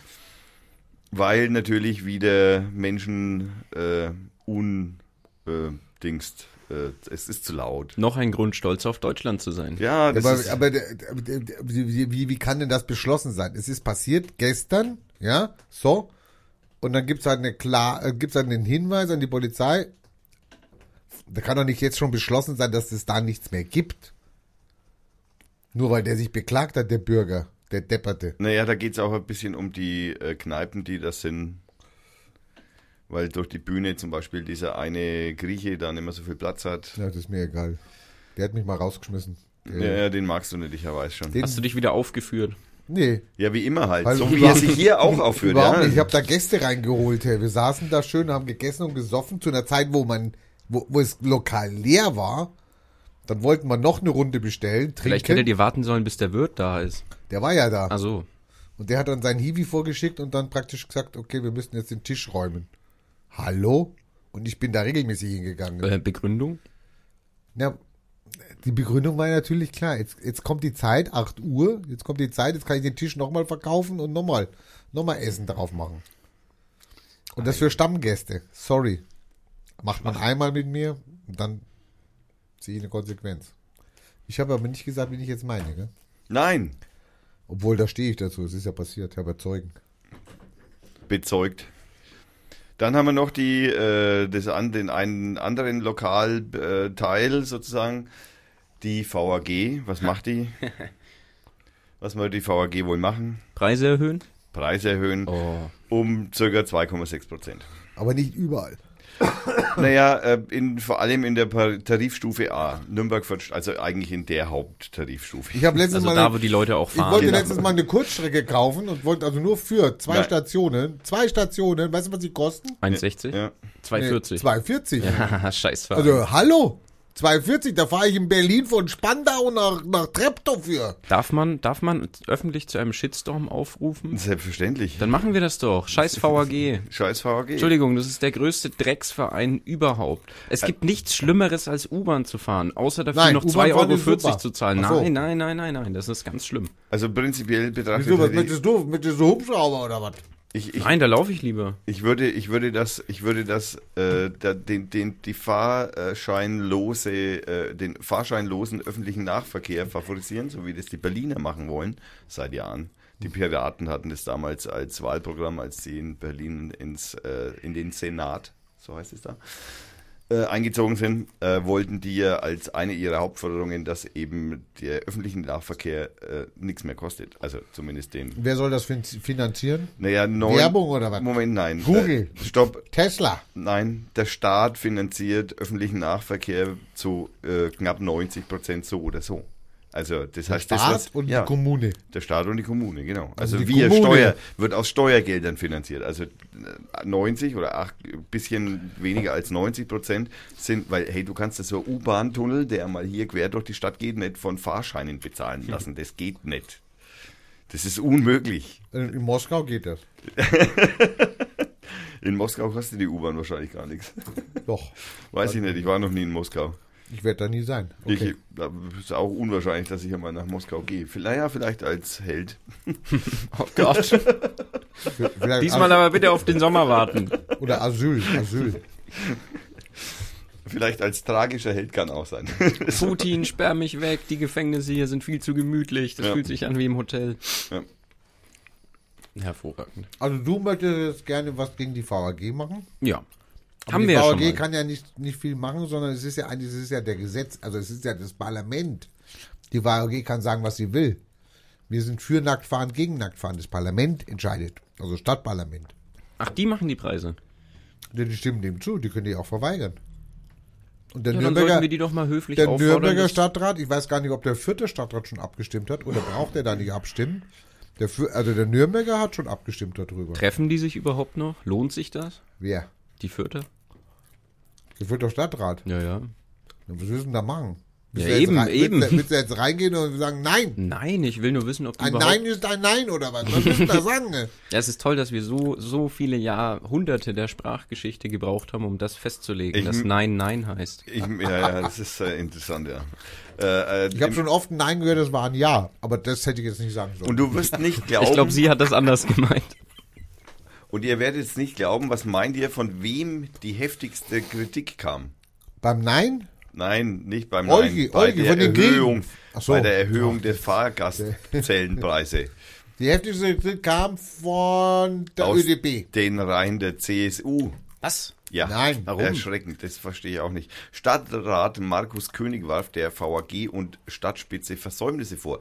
weil 1.18 1.50
natürlich 1.50 2.06
wieder 2.06 2.62
Menschen 2.62 3.52
äh, 3.76 4.10
undingst. 4.46 6.48
Äh, 6.70 6.90
es 7.12 7.30
ist 7.30 7.46
zu 7.46 7.54
laut. 7.54 7.94
Noch 7.98 8.18
ein 8.18 8.32
Grund, 8.32 8.56
stolz 8.56 8.86
auf 8.88 8.98
Deutschland 9.00 9.40
zu 9.42 9.52
sein. 9.52 9.78
Ja, 9.78 10.12
das 10.12 10.26
aber 10.26 10.36
ist, 10.36 10.50
aber 10.50 10.72
der- 10.72 10.96
der- 10.96 11.16
wie, 11.64 12.12
wie, 12.12 12.30
wie 12.30 12.40
kann 12.40 12.60
denn 12.60 12.70
das 12.70 12.88
beschlossen 12.88 13.32
sein? 13.34 13.54
Es 13.56 13.70
ist 13.70 13.84
passiert 13.84 14.38
gestern, 14.40 14.98
ja, 15.20 15.54
so. 15.70 16.10
Und 16.80 16.94
dann 16.94 17.06
gibt's 17.06 17.26
halt, 17.28 17.40
eine 17.40 17.54
klar, 17.54 18.04
äh, 18.04 18.14
gibt's 18.14 18.36
halt 18.36 18.48
einen 18.48 18.66
Hinweis 18.66 19.10
an 19.12 19.20
die 19.20 19.28
Polizei. 19.28 19.88
Da 21.28 21.42
kann 21.42 21.58
doch 21.58 21.66
nicht 21.66 21.82
jetzt 21.82 21.98
schon 21.98 22.12
beschlossen 22.12 22.56
sein, 22.56 22.72
dass 22.72 22.92
es 22.92 23.06
da 23.06 23.22
nichts 23.22 23.52
mehr 23.52 23.64
gibt. 23.64 24.14
Nur 25.74 25.90
weil 25.92 26.04
der 26.04 26.18
sich 26.18 26.32
beklagt 26.32 26.78
hat, 26.78 26.90
der 26.90 26.98
Bürger, 27.00 27.48
der 27.76 27.82
Depperte. 27.82 28.36
Naja, 28.40 28.66
da 28.66 28.76
geht 28.76 28.94
es 28.94 29.00
auch 29.00 29.12
ein 29.14 29.26
bisschen 29.26 29.56
um 29.56 29.72
die 29.72 30.10
äh, 30.12 30.36
Kneipen, 30.36 30.84
die 30.84 31.00
das 31.00 31.22
sind. 31.22 31.60
Weil 33.08 33.30
durch 33.30 33.48
die 33.48 33.60
Bühne 33.60 33.96
zum 33.96 34.10
Beispiel 34.10 34.44
dieser 34.44 34.78
eine 34.78 35.36
Grieche 35.36 35.78
da 35.78 35.92
nicht 35.94 36.04
mehr 36.04 36.12
so 36.14 36.24
viel 36.24 36.36
Platz 36.36 36.66
hat. 36.66 36.98
Ja, 36.98 37.06
das 37.06 37.16
ist 37.16 37.30
mir 37.30 37.44
egal. 37.44 37.78
Der 38.38 38.46
hat 38.46 38.54
mich 38.54 38.66
mal 38.66 38.76
rausgeschmissen. 38.78 39.38
Ja, 39.68 39.80
Der- 39.80 39.98
ja, 39.98 40.10
den 40.10 40.26
magst 40.26 40.52
du 40.52 40.58
nicht, 40.58 40.74
ich 40.74 40.86
weiß 40.86 41.14
schon. 41.14 41.32
Den- 41.32 41.44
Hast 41.44 41.58
du 41.58 41.62
dich 41.62 41.76
wieder 41.76 41.92
aufgeführt? 41.92 42.54
Nee, 42.88 43.22
Ja, 43.38 43.52
wie 43.54 43.66
immer 43.66 43.90
halt. 43.90 44.06
Weil 44.06 44.16
so 44.16 44.30
wie 44.32 44.44
er 44.44 44.56
sich 44.56 44.72
hier 44.76 45.02
auch 45.02 45.18
aufführt. 45.20 45.54
überhaupt 45.54 45.78
Ja. 45.78 45.84
nicht. 45.86 45.94
Ich 45.94 46.00
habe 46.00 46.12
da 46.12 46.22
Gäste 46.22 46.62
reingeholt. 46.62 47.26
Hey. 47.26 47.42
Wir 47.42 47.50
saßen 47.50 47.90
da 47.90 48.02
schön, 48.04 48.30
haben 48.32 48.46
gegessen 48.46 48.84
und 48.84 48.94
gesoffen 48.96 49.42
zu 49.42 49.50
einer 49.50 49.66
Zeit, 49.66 49.88
wo 49.92 50.04
man, 50.04 50.34
wo, 50.70 50.86
wo 50.90 51.00
es 51.00 51.18
lokal 51.22 51.72
leer 51.72 52.16
war. 52.16 52.54
Dann 53.28 53.44
wollten 53.44 53.68
wir 53.68 53.78
noch 53.78 54.02
eine 54.02 54.10
Runde 54.10 54.40
bestellen, 54.40 54.94
Vielleicht 54.96 55.26
trinken. 55.26 55.40
hättet 55.40 55.50
ihr 55.50 55.58
warten 55.58 55.84
sollen, 55.84 56.04
bis 56.04 56.18
der 56.18 56.34
Wirt 56.34 56.60
da 56.60 56.80
ist. 56.82 57.04
Der 57.32 57.42
war 57.42 57.54
ja 57.54 57.70
da. 57.70 57.88
Ach 57.90 57.98
so. 57.98 58.26
Und 58.78 58.90
der 58.90 59.00
hat 59.00 59.08
dann 59.08 59.22
seinen 59.22 59.40
Hiwi 59.40 59.64
vorgeschickt 59.64 60.20
und 60.20 60.34
dann 60.34 60.50
praktisch 60.50 60.88
gesagt, 60.88 61.18
okay, 61.18 61.42
wir 61.44 61.52
müssen 61.52 61.76
jetzt 61.76 61.92
den 61.92 62.04
Tisch 62.04 62.34
räumen. 62.34 62.68
Hallo? 63.32 63.96
Und 64.32 64.48
ich 64.48 64.60
bin 64.60 64.72
da 64.72 64.82
regelmäßig 64.82 65.30
hingegangen. 65.30 65.82
Äh, 65.84 65.98
Begründung? 65.98 66.60
Ja, 67.56 67.78
die 68.66 68.72
Begründung 68.72 69.18
war 69.18 69.28
natürlich 69.28 69.72
klar. 69.72 69.98
Jetzt, 69.98 70.18
jetzt 70.24 70.44
kommt 70.44 70.64
die 70.64 70.74
Zeit, 70.74 71.14
8 71.14 71.40
Uhr, 71.40 71.82
jetzt 71.88 72.04
kommt 72.04 72.20
die 72.20 72.30
Zeit, 72.30 72.56
jetzt 72.56 72.66
kann 72.66 72.78
ich 72.78 72.84
den 72.84 72.96
Tisch 72.96 73.16
nochmal 73.16 73.46
verkaufen 73.46 74.00
und 74.00 74.12
nochmal 74.12 74.50
noch 74.92 75.04
mal 75.04 75.16
Essen 75.16 75.46
drauf 75.46 75.72
machen. 75.72 76.02
Und 77.36 77.48
das 77.48 77.58
für 77.58 77.70
Stammgäste. 77.70 78.42
Sorry. 78.52 79.04
Macht 79.84 80.04
man 80.04 80.16
einmal 80.16 80.52
mit 80.52 80.68
mir, 80.68 80.98
und 81.28 81.40
dann 81.40 81.62
ziehe 82.66 82.78
ich 82.78 82.84
eine 82.84 82.90
Konsequenz. 82.90 83.54
Ich 84.28 84.40
habe 84.40 84.54
aber 84.54 84.68
nicht 84.68 84.84
gesagt, 84.86 85.12
wen 85.12 85.22
ich 85.22 85.28
jetzt 85.28 85.44
meine. 85.44 85.74
Gell? 85.76 85.90
Nein, 86.30 86.72
Obwohl, 87.48 87.78
da 87.78 87.88
stehe 87.88 88.10
ich 88.10 88.16
dazu. 88.16 88.44
Es 88.44 88.54
ist 88.54 88.66
ja 88.66 88.72
passiert. 88.72 89.12
Ich 89.14 89.18
habe 89.18 89.32
ja 89.32 89.38
Zeugen. 89.38 89.72
bezeugt. 91.08 91.66
Dann 92.80 92.96
haben 92.96 93.06
wir 93.06 93.12
noch 93.14 93.30
die, 93.30 93.66
äh, 93.68 94.28
das 94.28 94.48
an, 94.48 94.72
den 94.72 94.90
einen 94.90 95.38
anderen 95.38 95.80
Lokalteil 95.80 96.88
äh, 96.88 96.96
Teil 96.96 97.46
sozusagen, 97.46 98.10
die 98.84 99.06
VAG. 99.06 99.84
Was 99.86 100.02
macht 100.10 100.26
die? 100.26 100.50
Was 102.00 102.16
wird 102.16 102.34
die 102.34 102.46
VAG 102.46 102.84
wohl 102.86 102.98
machen? 102.98 103.40
Preise 103.54 103.88
erhöhen? 103.88 104.22
Preise 104.52 104.90
erhöhen 104.90 105.28
Oh. 105.28 105.70
um 105.90 106.32
ca. 106.32 106.44
2,6 106.44 107.28
Prozent. 107.28 107.66
Aber 107.96 108.14
nicht 108.14 108.36
überall. 108.36 108.76
Naja, 109.78 110.16
äh, 110.20 110.42
in, 110.52 110.80
vor 110.80 111.02
allem 111.02 111.24
in 111.26 111.36
der 111.36 111.50
Tarifstufe 111.84 112.54
A. 112.54 112.80
Nürnberg, 112.88 113.30
wird- 113.30 113.52
also 113.52 113.78
eigentlich 113.78 114.12
in 114.12 114.26
der 114.26 114.50
Haupttarifstufe. 114.50 115.58
Ich 115.58 115.66
habe 115.66 115.78
letztes 115.78 115.96
Also 115.96 116.08
Mal. 116.08 116.16
da, 116.16 116.34
wo 116.34 116.38
die 116.38 116.48
Leute 116.48 116.78
auch 116.78 116.90
ich 116.90 116.96
fahren. 116.96 117.12
wollte 117.12 117.30
letztes 117.30 117.60
Mal 117.60 117.70
eine 117.70 117.84
Kurzstrecke 117.84 118.46
kaufen 118.46 118.88
und 118.88 119.04
wollte 119.04 119.26
also 119.26 119.40
nur 119.40 119.58
für 119.58 119.98
zwei 119.98 120.16
Nein. 120.16 120.24
Stationen. 120.24 121.00
Zwei 121.04 121.28
Stationen. 121.28 121.92
Weißt 121.92 122.08
du, 122.08 122.12
was 122.14 122.20
die 122.20 122.32
kosten? 122.32 122.70
1,60? 122.82 123.36
Ja. 123.36 123.52
2,40. 123.88 124.40
240. 124.40 125.04
Ja, 125.04 125.52
Scheißfahrer. 125.52 126.00
Also, 126.02 126.32
hallo? 126.32 126.80
240, 127.16 127.74
da 127.76 127.88
fahre 127.88 128.10
ich 128.10 128.16
in 128.18 128.28
Berlin 128.28 128.66
von 128.66 128.90
Spandau 128.90 129.50
nach, 129.50 129.86
nach 129.86 130.08
Treptow 130.08 130.66
für. 130.66 130.98
darf, 131.08 131.32
man, 131.32 131.62
darf 131.62 131.82
man 131.82 132.10
öffentlich 132.28 132.68
zu 132.68 132.78
einem 132.78 132.92
Shitstorm 132.92 133.48
aufrufen? 133.48 134.18
Selbstverständlich. 134.18 134.98
Dann 135.00 135.10
machen 135.10 135.34
wir 135.34 135.40
das 135.40 135.58
doch. 135.58 135.88
Scheiß 135.88 136.22
VAG. 136.22 136.82
Scheiß 136.90 137.24
VAG. 137.24 137.52
Entschuldigung, 137.52 137.96
das 137.96 138.08
ist 138.08 138.22
der 138.22 138.32
größte 138.32 138.70
Drecksverein 138.70 139.62
überhaupt. 139.64 140.30
Es 140.50 140.62
gibt 140.64 140.84
nichts 140.84 141.16
Schlimmeres 141.16 141.70
als 141.70 141.90
U-Bahn 141.90 142.26
zu 142.26 142.38
fahren, 142.38 142.76
außer 142.76 143.06
dafür 143.06 143.24
Nein, 143.24 143.34
noch 143.36 143.46
U-Bahn 143.46 143.70
2,40 143.70 143.74
fahren 143.74 143.80
Euro 143.80 143.94
ist 143.94 144.04
super. 144.04 144.38
zu 144.38 144.50
zahlen. 144.50 144.84
So. 144.84 145.02
Nein, 145.02 145.14
nein, 145.14 145.38
nein, 145.38 145.56
nein, 145.56 145.74
nein, 145.74 145.94
das 145.94 146.10
ist 146.10 146.26
ganz 146.26 146.46
schlimm. 146.46 146.68
Also 146.90 147.10
prinzipiell 147.10 147.72
betrachtet. 147.72 148.08
Wieso, 148.08 148.20
was 148.20 148.32
möchtest 148.32 148.66
du? 148.66 148.80
Möchtest 148.80 149.22
du 149.22 149.26
Hubschrauber 149.28 149.86
oder 149.86 150.02
was? 150.02 150.16
Ich, 150.56 150.74
ich, 150.74 150.84
Nein, 150.86 151.00
da 151.00 151.06
laufe 151.06 151.34
ich 151.34 151.42
lieber. 151.42 151.76
ich 151.86 152.02
würde, 152.02 152.30
ich 152.30 152.48
würde 152.48 152.72
das, 152.72 153.04
ich 153.10 153.24
würde 153.24 153.44
das, 153.44 153.76
äh, 153.96 154.32
da, 154.40 154.54
den, 154.54 154.90
den, 154.90 155.22
die 155.22 155.34
Fahrscheinlose, 155.34 157.12
äh, 157.12 157.76
den 157.76 158.02
fahrscheinlosen 158.02 158.82
öffentlichen 158.82 159.26
Nahverkehr 159.26 159.86
favorisieren, 159.86 160.50
so 160.50 160.66
wie 160.66 160.74
das 160.74 160.86
die 160.86 160.96
Berliner 160.96 161.40
machen 161.40 161.68
wollen 161.68 161.98
seit 162.30 162.54
Jahren. 162.54 162.90
Die 163.20 163.28
Piraten 163.28 163.90
hatten 163.90 164.10
das 164.10 164.24
damals 164.24 164.66
als 164.66 165.02
Wahlprogramm, 165.02 165.60
als 165.60 165.84
sie 165.84 166.00
in 166.00 166.16
Berlin 166.16 166.72
ins, 166.72 167.16
äh, 167.16 167.52
in 167.62 167.74
den 167.74 167.92
Senat, 167.92 168.54
so 168.78 168.96
heißt 168.96 169.12
es 169.12 169.22
da, 169.22 169.36
äh, 170.30 170.46
eingezogen 170.46 170.96
sind, 170.96 171.28
äh, 171.40 171.64
wollten 171.66 172.02
die 172.02 172.16
ja 172.18 172.38
als 172.38 172.74
eine 172.74 172.94
ihrer 172.94 173.20
Hauptforderungen, 173.20 173.86
dass 173.86 174.06
eben 174.06 174.66
der 174.82 175.02
öffentliche 175.02 175.40
Nahverkehr 175.40 176.06
äh, 176.24 176.48
nichts 176.56 176.84
mehr 176.84 176.96
kostet. 176.96 177.36
Also 177.42 177.60
zumindest 177.74 178.14
den 178.16 178.32
Wer 178.36 178.56
soll 178.56 178.72
das 178.72 178.86
fin- 178.86 179.04
finanzieren? 179.04 179.88
naja, 180.00 180.26
neun, 180.28 180.58
Werbung 180.58 180.90
oder 180.90 181.12
was? 181.12 181.22
Moment, 181.22 181.54
nein. 181.54 181.84
Google. 181.84 182.30
Äh, 182.36 182.44
stopp. 182.44 182.92
Tesla. 182.92 183.42
Nein, 183.54 184.08
der 184.16 184.26
Staat 184.26 184.78
finanziert 184.78 185.60
öffentlichen 185.60 186.00
Nahverkehr 186.00 186.76
zu 186.96 187.30
äh, 187.44 187.70
knapp 187.70 188.00
90 188.00 188.48
Prozent 188.48 188.86
so 188.86 189.02
oder 189.02 189.22
so. 189.22 189.44
Also 189.96 190.26
das 190.26 190.50
heißt, 190.50 190.70
das 190.70 190.82
Staat 190.82 190.94
was, 190.94 191.08
und 191.12 191.30
ja, 191.30 191.40
die 191.40 191.46
Kommune. 191.48 191.94
der 192.14 192.20
Staat 192.20 192.48
und 192.48 192.58
die 192.58 192.64
Kommune, 192.64 193.06
genau. 193.06 193.32
Also, 193.38 193.58
die 193.58 193.66
wir 193.66 193.88
Kommune. 193.88 194.06
Steuer 194.06 194.36
wird 194.58 194.74
aus 194.74 194.90
Steuergeldern 194.90 195.56
finanziert. 195.56 196.04
Also 196.04 196.26
äh, 196.26 196.30
90 197.06 197.56
oder 197.56 197.78
acht, 197.78 197.96
bisschen 198.30 198.92
weniger 198.98 199.32
als 199.32 199.52
90 199.52 199.88
Prozent 199.88 200.30
sind, 200.58 200.92
weil 200.92 201.10
hey, 201.10 201.24
du 201.24 201.34
kannst 201.34 201.60
das 201.60 201.70
so 201.70 201.80
U-Bahn-Tunnel, 201.80 202.66
der 202.66 202.90
mal 202.90 203.06
hier 203.06 203.26
quer 203.26 203.48
durch 203.48 203.64
die 203.64 203.74
Stadt 203.74 203.98
geht, 203.98 204.18
nicht 204.18 204.38
von 204.38 204.58
Fahrscheinen 204.58 205.20
bezahlen 205.22 205.64
lassen. 205.68 205.96
Das 205.96 206.18
geht 206.18 206.44
nicht. 206.44 206.82
Das 207.70 207.86
ist 207.86 207.98
unmöglich. 207.98 208.82
Äh, 208.94 208.98
In 209.00 209.22
Moskau 209.22 209.64
geht 209.64 209.86
das. 209.86 210.00
In 212.22 212.36
Moskau 212.36 212.70
kostet 212.70 213.00
die 213.00 213.08
U-Bahn 213.08 213.38
wahrscheinlich 213.38 213.72
gar 213.72 213.86
nichts. 213.86 214.14
Doch. 214.66 214.92
Weiß 215.32 215.56
ich 215.56 215.62
nicht, 215.62 215.78
ich 215.78 215.86
war 215.86 216.00
noch 216.00 216.10
nie 216.12 216.24
in 216.24 216.32
Moskau. 216.32 216.74
Ich 217.14 217.24
werde 217.24 217.38
da 217.38 217.48
nie 217.48 217.62
sein. 217.62 217.92
Okay. 218.04 218.32
Ich, 218.32 218.36
da 218.56 218.72
ist 219.00 219.14
auch 219.14 219.30
unwahrscheinlich, 219.30 219.88
dass 219.88 220.04
ich 220.04 220.14
einmal 220.14 220.34
nach 220.34 220.46
Moskau 220.48 220.82
gehe. 220.82 221.06
Vielleicht, 221.08 221.38
ja, 221.38 221.50
vielleicht 221.50 221.84
als 221.84 222.20
Held. 222.22 222.58
Oh 223.60 223.66
Gott. 223.76 224.06
Vielleicht 224.06 225.64
Diesmal 225.64 225.92
As- 225.92 225.98
aber 225.98 226.10
bitte 226.10 226.32
auf 226.32 226.44
den 226.46 226.60
Sommer 226.60 226.90
warten. 226.90 227.30
Oder 227.60 227.82
Asyl. 227.82 228.22
Asyl. 228.38 228.82
Vielleicht 230.68 231.02
als 231.04 231.24
tragischer 231.24 231.74
Held 231.74 231.94
kann 231.94 232.10
auch 232.10 232.26
sein. 232.26 232.48
Putin, 233.00 233.46
sperr 233.46 233.76
mich 233.76 234.02
weg, 234.02 234.22
die 234.30 234.38
Gefängnisse 234.38 234.94
hier 234.94 235.08
sind 235.08 235.24
viel 235.24 235.40
zu 235.42 235.54
gemütlich. 235.54 236.16
Das 236.16 236.26
Ja. 236.26 236.34
fühlt 236.34 236.48
sich 236.48 236.66
an 236.66 236.78
wie 236.78 236.86
im 236.86 236.98
Hotel. 236.98 237.38
Ja. 237.70 237.84
Hervorragend. 239.42 240.08
Also 240.20 240.38
du 240.38 240.60
möchtest 240.60 240.98
jetzt 240.98 241.26
gerne 241.26 241.56
was 241.58 241.76
gegen 241.76 241.94
die 241.94 242.10
VAG 242.10 242.42
machen? 242.54 242.88
Ja. 243.02 243.24
Aber 243.86 243.94
Haben 243.94 244.02
die 244.04 244.08
wir 244.10 244.14
ja 244.16 244.22
VAG 244.22 244.30
schon 244.32 244.40
mal. 244.40 244.54
kann 244.54 244.74
ja 244.74 244.84
nicht, 244.84 245.20
nicht 245.20 245.38
viel 245.38 245.56
machen, 245.56 245.88
sondern 245.88 246.12
es 246.12 246.24
ist 246.24 246.38
ja 246.38 246.48
eigentlich, 246.48 246.70
es 246.70 246.76
ist 246.76 246.90
ja 246.92 247.02
der 247.02 247.16
Gesetz, 247.16 247.60
also 247.62 247.78
es 247.78 247.90
ist 247.90 248.04
ja 248.04 248.14
das 248.14 248.34
Parlament. 248.34 249.10
Die 249.74 249.84
VAG 249.84 250.24
kann 250.26 250.42
sagen, 250.42 250.64
was 250.64 250.78
sie 250.78 250.94
will. 250.94 251.22
Wir 251.88 252.02
sind 252.02 252.22
für 252.22 252.42
Nacktfahren, 252.42 252.94
gegen 252.94 253.18
Nacktfahren. 253.18 253.58
Das 253.58 253.68
Parlament 253.68 254.28
entscheidet. 254.28 254.80
Also 255.00 255.18
Stadtparlament. 255.18 255.94
Ach, 256.40 256.50
die 256.50 256.66
machen 256.66 256.88
die 256.88 256.96
Preise. 256.96 257.36
Die 258.12 258.32
stimmen 258.36 258.62
dem 258.62 258.82
zu, 258.82 258.98
die 258.98 259.10
können 259.10 259.26
die 259.26 259.36
auch 259.36 259.46
verweigern. 259.46 259.94
Und 261.14 261.26
der 261.26 261.34
Ja, 261.34 261.42
dann 261.42 261.54
Nürnberger, 261.54 261.82
wir 261.82 261.90
die 261.90 261.98
doch 261.98 262.12
mal 262.12 262.28
höflich 262.28 262.56
der. 262.56 262.68
Nürnberger 262.68 263.30
Stadtrat, 263.30 263.80
ich 263.80 263.90
weiß 263.90 264.08
gar 264.08 264.20
nicht, 264.20 264.32
ob 264.32 264.44
der 264.44 264.56
vierte 264.56 264.88
Stadtrat 264.88 265.28
schon 265.28 265.40
abgestimmt 265.40 265.90
hat 265.90 266.06
oder 266.06 266.22
braucht 266.22 266.56
er 266.56 266.64
da 266.64 266.76
nicht 266.76 266.92
abstimmen. 266.92 267.44
Der, 268.00 268.10
also 268.34 268.54
der 268.54 268.66
Nürnberger 268.66 269.20
hat 269.20 269.36
schon 269.36 269.48
abgestimmt 269.48 269.98
darüber. 269.98 270.34
Treffen 270.34 270.68
die 270.70 270.78
sich 270.78 270.96
überhaupt 270.96 271.38
noch? 271.38 271.56
Lohnt 271.66 271.94
sich 271.94 272.12
das? 272.12 272.42
Wer? 272.60 272.90
Die 273.22 273.30
vierte? 273.30 273.62
Der 275.00 275.08
vierte 275.08 275.30
Stadtrat. 275.30 275.82
Ja, 275.86 276.02
ja. 276.02 276.22
Was 276.88 277.00
willst 277.00 277.12
du 277.12 277.24
denn 277.26 277.34
da 277.34 277.42
machen? 277.42 277.78
Ja, 278.18 278.22
Willst 278.22 278.28
du 278.30 278.32
jetzt 278.32 278.42
eben, 278.44 278.58
rein- 278.58 278.68
eben. 278.70 279.02
Willst 279.02 279.12
du, 279.12 279.18
willst 279.18 279.32
du 279.32 279.36
jetzt 279.36 279.58
reingehen 279.58 279.94
und 279.96 280.18
sagen, 280.18 280.42
nein? 280.42 280.72
Nein, 280.78 281.22
ich 281.26 281.42
will 281.42 281.52
nur 281.52 281.66
wissen, 281.66 281.86
ob 281.86 281.98
die 281.98 282.06
Ein. 282.06 282.14
Nein 282.14 282.46
ist 282.46 282.64
ein 282.66 282.80
Nein 282.80 283.10
oder 283.10 283.34
was? 283.34 283.46
Was 283.52 283.66
willst 283.66 283.80
du 283.82 283.86
da 283.88 284.02
sagen? 284.02 284.30
ne? 284.30 284.48
Ja, 284.72 284.80
es 284.80 284.88
ist 284.88 285.02
toll, 285.02 285.18
dass 285.18 285.34
wir 285.34 285.44
so, 285.44 285.76
so 285.78 286.08
viele 286.08 286.38
Jahrhunderte 286.38 287.34
der 287.34 287.50
Sprachgeschichte 287.50 288.30
gebraucht 288.30 288.72
haben, 288.72 288.86
um 288.86 288.98
das 288.98 289.16
festzulegen, 289.16 289.80
Ich- 289.82 289.86
dass 289.86 290.04
Nein, 290.06 290.38
Nein 290.38 290.66
heißt. 290.66 291.04
Ich, 291.08 291.24
ja, 291.26 291.50
ja, 291.52 291.82
das 291.82 292.00
ist 292.00 292.22
äh, 292.22 292.38
interessant, 292.38 292.88
ja. 292.88 293.02
Äh, 293.62 294.06
äh, 294.06 294.10
Ich 294.14 294.22
habe 294.22 294.32
schon 294.34 294.48
oft 294.48 294.72
ein 294.72 294.78
Nein 294.78 295.02
gehört, 295.02 295.18
das 295.18 295.34
war 295.34 295.46
ein 295.48 295.56
Ja. 295.56 295.90
Aber 296.00 296.18
das 296.18 296.46
hätte 296.46 296.62
ich 296.62 296.68
jetzt 296.68 296.80
nicht 296.80 296.94
sagen 296.94 297.12
sollen. 297.20 297.32
und 297.32 297.36
du 297.38 297.54
wirst 297.54 297.80
nicht 297.80 298.08
glauben, 298.08 298.28
Ich 298.28 298.32
glaube, 298.34 298.52
sie 298.52 298.70
hat 298.70 298.80
das 298.80 298.94
anders 298.94 299.28
gemeint. 299.36 299.64
Und 300.96 301.04
ihr 301.04 301.20
werdet 301.20 301.42
jetzt 301.44 301.58
nicht 301.58 301.76
glauben, 301.76 302.10
was 302.10 302.24
meint 302.24 302.56
ihr, 302.56 302.70
von 302.70 303.04
wem 303.04 303.50
die 303.64 303.74
heftigste 303.74 304.42
Kritik 304.42 304.98
kam? 304.98 305.32
Beim 305.82 306.00
Nein? 306.00 306.48
Nein, 306.72 307.24
nicht 307.26 307.50
beim 307.50 307.70
Eugi, 307.70 308.04
Nein, 308.04 308.12
bei 308.14 308.20
Eugi, 308.30 308.44
der 308.44 308.58
Erhöhung, 308.58 309.26
so. 309.60 309.74
bei 309.74 309.82
der 309.82 309.98
Erhöhung 309.98 310.42
der 310.42 310.56
Fahrgastzellenpreise. 310.56 312.50
Die 313.00 313.10
heftigste 313.10 313.58
Kritik 313.58 313.84
kam 313.84 314.18
von 314.18 315.26
der 315.36 315.48
Aus 315.48 315.66
ÖDP. 315.66 316.10
den 316.14 316.40
Reihen 316.40 316.80
der 316.80 316.98
CSU. 316.98 317.74
Was? 318.00 318.34
Ja, 318.50 318.68
Nein. 318.68 319.02
warum? 319.04 319.20
Erschreckend, 319.20 319.84
das 319.84 319.98
verstehe 319.98 320.32
ich 320.32 320.40
auch 320.40 320.50
nicht. 320.50 320.72
Stadtrat 320.94 321.78
Markus 321.82 322.30
König 322.30 322.70
warf 322.70 322.90
der 322.90 323.12
VAG 323.12 323.68
und 323.70 324.00
Stadtspitze 324.08 324.78
Versäumnisse 324.78 325.36
vor. 325.36 325.60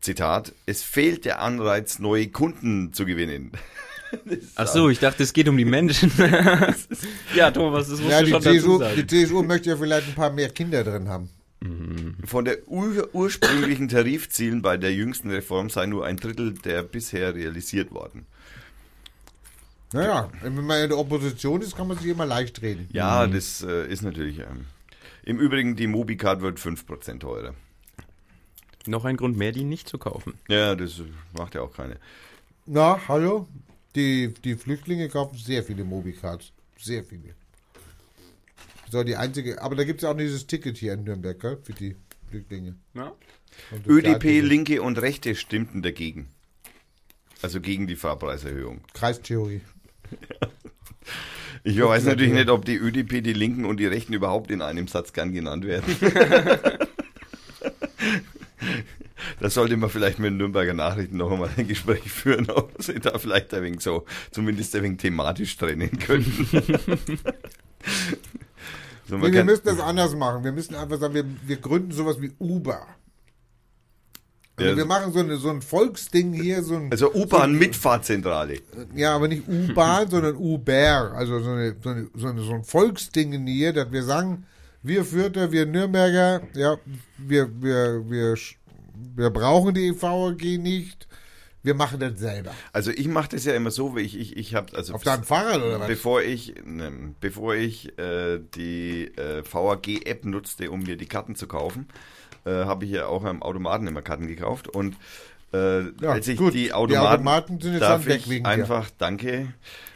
Zitat, 0.00 0.52
es 0.66 0.84
fehlt 0.84 1.24
der 1.24 1.40
Anreiz, 1.40 1.98
neue 1.98 2.28
Kunden 2.28 2.92
zu 2.92 3.06
gewinnen. 3.06 3.50
Ach 4.56 4.66
so, 4.66 4.88
ich 4.88 4.98
dachte, 4.98 5.22
es 5.22 5.32
geht 5.32 5.48
um 5.48 5.56
die 5.56 5.64
Menschen. 5.64 6.10
ja, 7.34 7.50
Thomas, 7.50 7.88
das 7.88 7.98
musst 8.00 8.10
Ja, 8.10 8.20
du 8.20 8.28
schon 8.28 8.42
dazu 8.42 8.56
CSU, 8.56 8.78
sagen. 8.78 8.96
die 8.96 9.06
CSU 9.06 9.42
möchte 9.42 9.70
ja 9.70 9.76
vielleicht 9.76 10.08
ein 10.08 10.14
paar 10.14 10.30
mehr 10.30 10.48
Kinder 10.50 10.84
drin 10.84 11.08
haben. 11.08 11.30
Von 12.24 12.44
der 12.44 12.66
ur 12.66 13.08
ursprünglichen 13.14 13.88
Tarifzielen 13.88 14.62
bei 14.62 14.76
der 14.76 14.92
jüngsten 14.92 15.30
Reform 15.30 15.70
sei 15.70 15.86
nur 15.86 16.04
ein 16.04 16.16
Drittel 16.16 16.54
der 16.54 16.82
bisher 16.82 17.36
realisiert 17.36 17.92
worden. 17.92 18.26
Naja, 19.92 20.28
wenn 20.42 20.54
man 20.66 20.82
in 20.82 20.88
der 20.88 20.98
Opposition 20.98 21.60
ist, 21.62 21.76
kann 21.76 21.86
man 21.86 21.98
sich 21.98 22.06
immer 22.08 22.26
leicht 22.26 22.62
reden. 22.62 22.88
Ja, 22.92 23.26
das 23.28 23.62
äh, 23.62 23.86
ist 23.86 24.02
natürlich. 24.02 24.38
Ähm, 24.40 24.64
Im 25.22 25.38
Übrigen, 25.38 25.76
die 25.76 25.86
Mobicard 25.86 26.40
wird 26.40 26.58
5% 26.58 27.20
teurer. 27.20 27.54
Noch 28.86 29.04
ein 29.04 29.16
Grund 29.16 29.36
mehr, 29.36 29.52
die 29.52 29.62
nicht 29.64 29.88
zu 29.88 29.98
kaufen. 29.98 30.34
Ja, 30.48 30.74
das 30.74 31.00
macht 31.32 31.54
ja 31.54 31.60
auch 31.60 31.72
keine. 31.72 31.96
Na, 32.66 33.00
hallo? 33.06 33.46
Die, 33.94 34.32
die 34.44 34.56
Flüchtlinge 34.56 35.08
kaufen 35.08 35.36
sehr 35.36 35.62
viele 35.62 35.84
Mobicards. 35.84 36.52
Sehr 36.78 37.04
viele. 37.04 37.34
So, 38.90 39.02
die 39.04 39.16
einzige, 39.16 39.62
aber 39.62 39.76
da 39.76 39.84
gibt 39.84 40.00
es 40.00 40.02
ja 40.04 40.10
auch 40.10 40.16
dieses 40.16 40.46
Ticket 40.46 40.76
hier 40.76 40.94
in 40.94 41.04
Nürnberg, 41.04 41.38
gell, 41.38 41.58
für 41.62 41.72
die 41.72 41.96
Flüchtlinge. 42.28 42.74
Ja. 42.94 43.12
ÖDP. 43.86 44.40
Linke 44.40 44.82
und 44.82 45.00
Rechte 45.00 45.34
stimmten 45.34 45.82
dagegen. 45.82 46.28
Also 47.42 47.60
gegen 47.60 47.86
die 47.86 47.96
Fahrpreiserhöhung. 47.96 48.82
Kreistheorie. 48.94 49.60
Ich 51.64 51.80
weiß 51.80 52.04
natürlich 52.04 52.32
nicht, 52.32 52.48
ob 52.48 52.64
die 52.64 52.76
ÖDP, 52.76 53.22
die 53.22 53.32
Linken 53.32 53.64
und 53.64 53.78
die 53.78 53.86
Rechten 53.86 54.12
überhaupt 54.12 54.50
in 54.50 54.62
einem 54.62 54.88
Satz 54.88 55.12
gern 55.12 55.32
genannt 55.32 55.64
werden. 55.64 55.94
Das 59.40 59.54
sollte 59.54 59.76
man 59.76 59.90
vielleicht 59.90 60.18
mit 60.18 60.30
den 60.30 60.36
Nürnberger 60.36 60.74
Nachrichten 60.74 61.16
noch 61.16 61.30
einmal 61.30 61.50
ein 61.56 61.68
Gespräch 61.68 62.10
führen, 62.10 62.50
ob 62.50 62.72
sie 62.82 63.00
da 63.00 63.18
vielleicht 63.18 63.52
ein 63.54 63.62
wenig 63.62 63.80
so, 63.80 64.04
zumindest 64.30 64.74
ein 64.76 64.82
wenig 64.82 64.98
thematisch 64.98 65.56
trennen 65.56 65.98
könnten. 65.98 66.46
so, 69.08 69.18
Nee, 69.18 69.32
wir 69.32 69.44
müssen 69.44 69.64
das 69.64 69.80
anders 69.80 70.14
machen. 70.14 70.44
Wir 70.44 70.52
müssen 70.52 70.74
einfach 70.74 70.98
sagen, 70.98 71.14
wir, 71.14 71.24
wir 71.46 71.56
gründen 71.56 71.92
sowas 71.92 72.20
wie 72.20 72.32
Uber. 72.38 72.86
Also 74.56 74.70
Ja, 74.70 74.76
wir 74.76 74.84
machen 74.84 75.12
so, 75.12 75.20
eine, 75.20 75.36
so 75.36 75.48
ein 75.48 75.62
Volksding 75.62 76.32
hier, 76.34 76.62
so 76.62 76.76
ein, 76.76 76.90
also 76.90 77.12
U-Bahn-Mitfahrzentrale. 77.12 78.60
ja, 78.94 79.14
aber 79.14 79.28
nicht 79.28 79.48
U-Bahn, 79.48 80.10
sondern 80.10 80.36
Uber. 80.36 81.12
Also 81.14 81.40
so, 81.40 81.50
eine, 81.50 81.74
so, 81.82 81.88
eine, 81.88 82.08
so, 82.14 82.26
eine, 82.28 82.42
so 82.42 82.52
ein 82.52 82.64
Volksding 82.64 83.46
hier, 83.46 83.72
dass 83.72 83.90
wir 83.90 84.02
sagen, 84.02 84.46
wir 84.82 85.04
Fürther, 85.04 85.52
wir 85.52 85.64
Nürnberger, 85.64 86.42
ja, 86.54 86.76
wir, 87.16 87.48
wir, 87.62 88.10
wir, 88.10 88.36
wir 89.16 89.30
brauchen 89.30 89.74
die 89.74 89.90
VAG 90.00 90.42
nicht. 90.58 91.08
Wir 91.64 91.74
machen 91.74 92.00
das 92.00 92.18
selber. 92.18 92.52
Also 92.72 92.90
ich 92.90 93.06
mache 93.06 93.28
das 93.30 93.44
ja 93.44 93.54
immer 93.54 93.70
so, 93.70 93.94
wie 93.94 94.00
ich, 94.00 94.18
ich, 94.18 94.36
ich 94.36 94.54
habe, 94.56 94.76
also 94.76 94.94
Auf 94.94 95.04
deinem 95.04 95.22
Fahrrad 95.22 95.62
oder 95.62 95.78
was? 95.78 95.86
Bevor 95.86 96.20
ich, 96.22 96.54
ne, 96.64 97.14
bevor 97.20 97.54
ich 97.54 97.96
äh, 97.98 98.40
die 98.56 99.04
äh, 99.16 99.44
VAG-App 99.48 100.24
nutzte, 100.24 100.70
um 100.72 100.80
mir 100.82 100.96
die 100.96 101.06
Karten 101.06 101.36
zu 101.36 101.46
kaufen, 101.46 101.86
äh, 102.44 102.50
habe 102.50 102.84
ich 102.84 102.90
ja 102.90 103.06
auch 103.06 103.22
am 103.24 103.42
Automaten 103.42 103.86
immer 103.86 104.02
Karten 104.02 104.26
gekauft. 104.26 104.66
Und 104.66 104.96
äh, 105.52 105.82
Ja, 106.00 106.10
als 106.12 106.26
ich 106.26 106.36
gut. 106.36 106.52
die 106.54 106.64
Die 106.64 106.72
Automaten, 106.72 107.06
Automaten 107.06 107.60
sind 107.60 107.74
jetzt 107.74 107.82
darf 107.82 108.06
weg 108.06 108.28
wegen 108.28 108.42
dir. 108.42 108.50
einfach, 108.50 108.90
danke, 108.98 109.54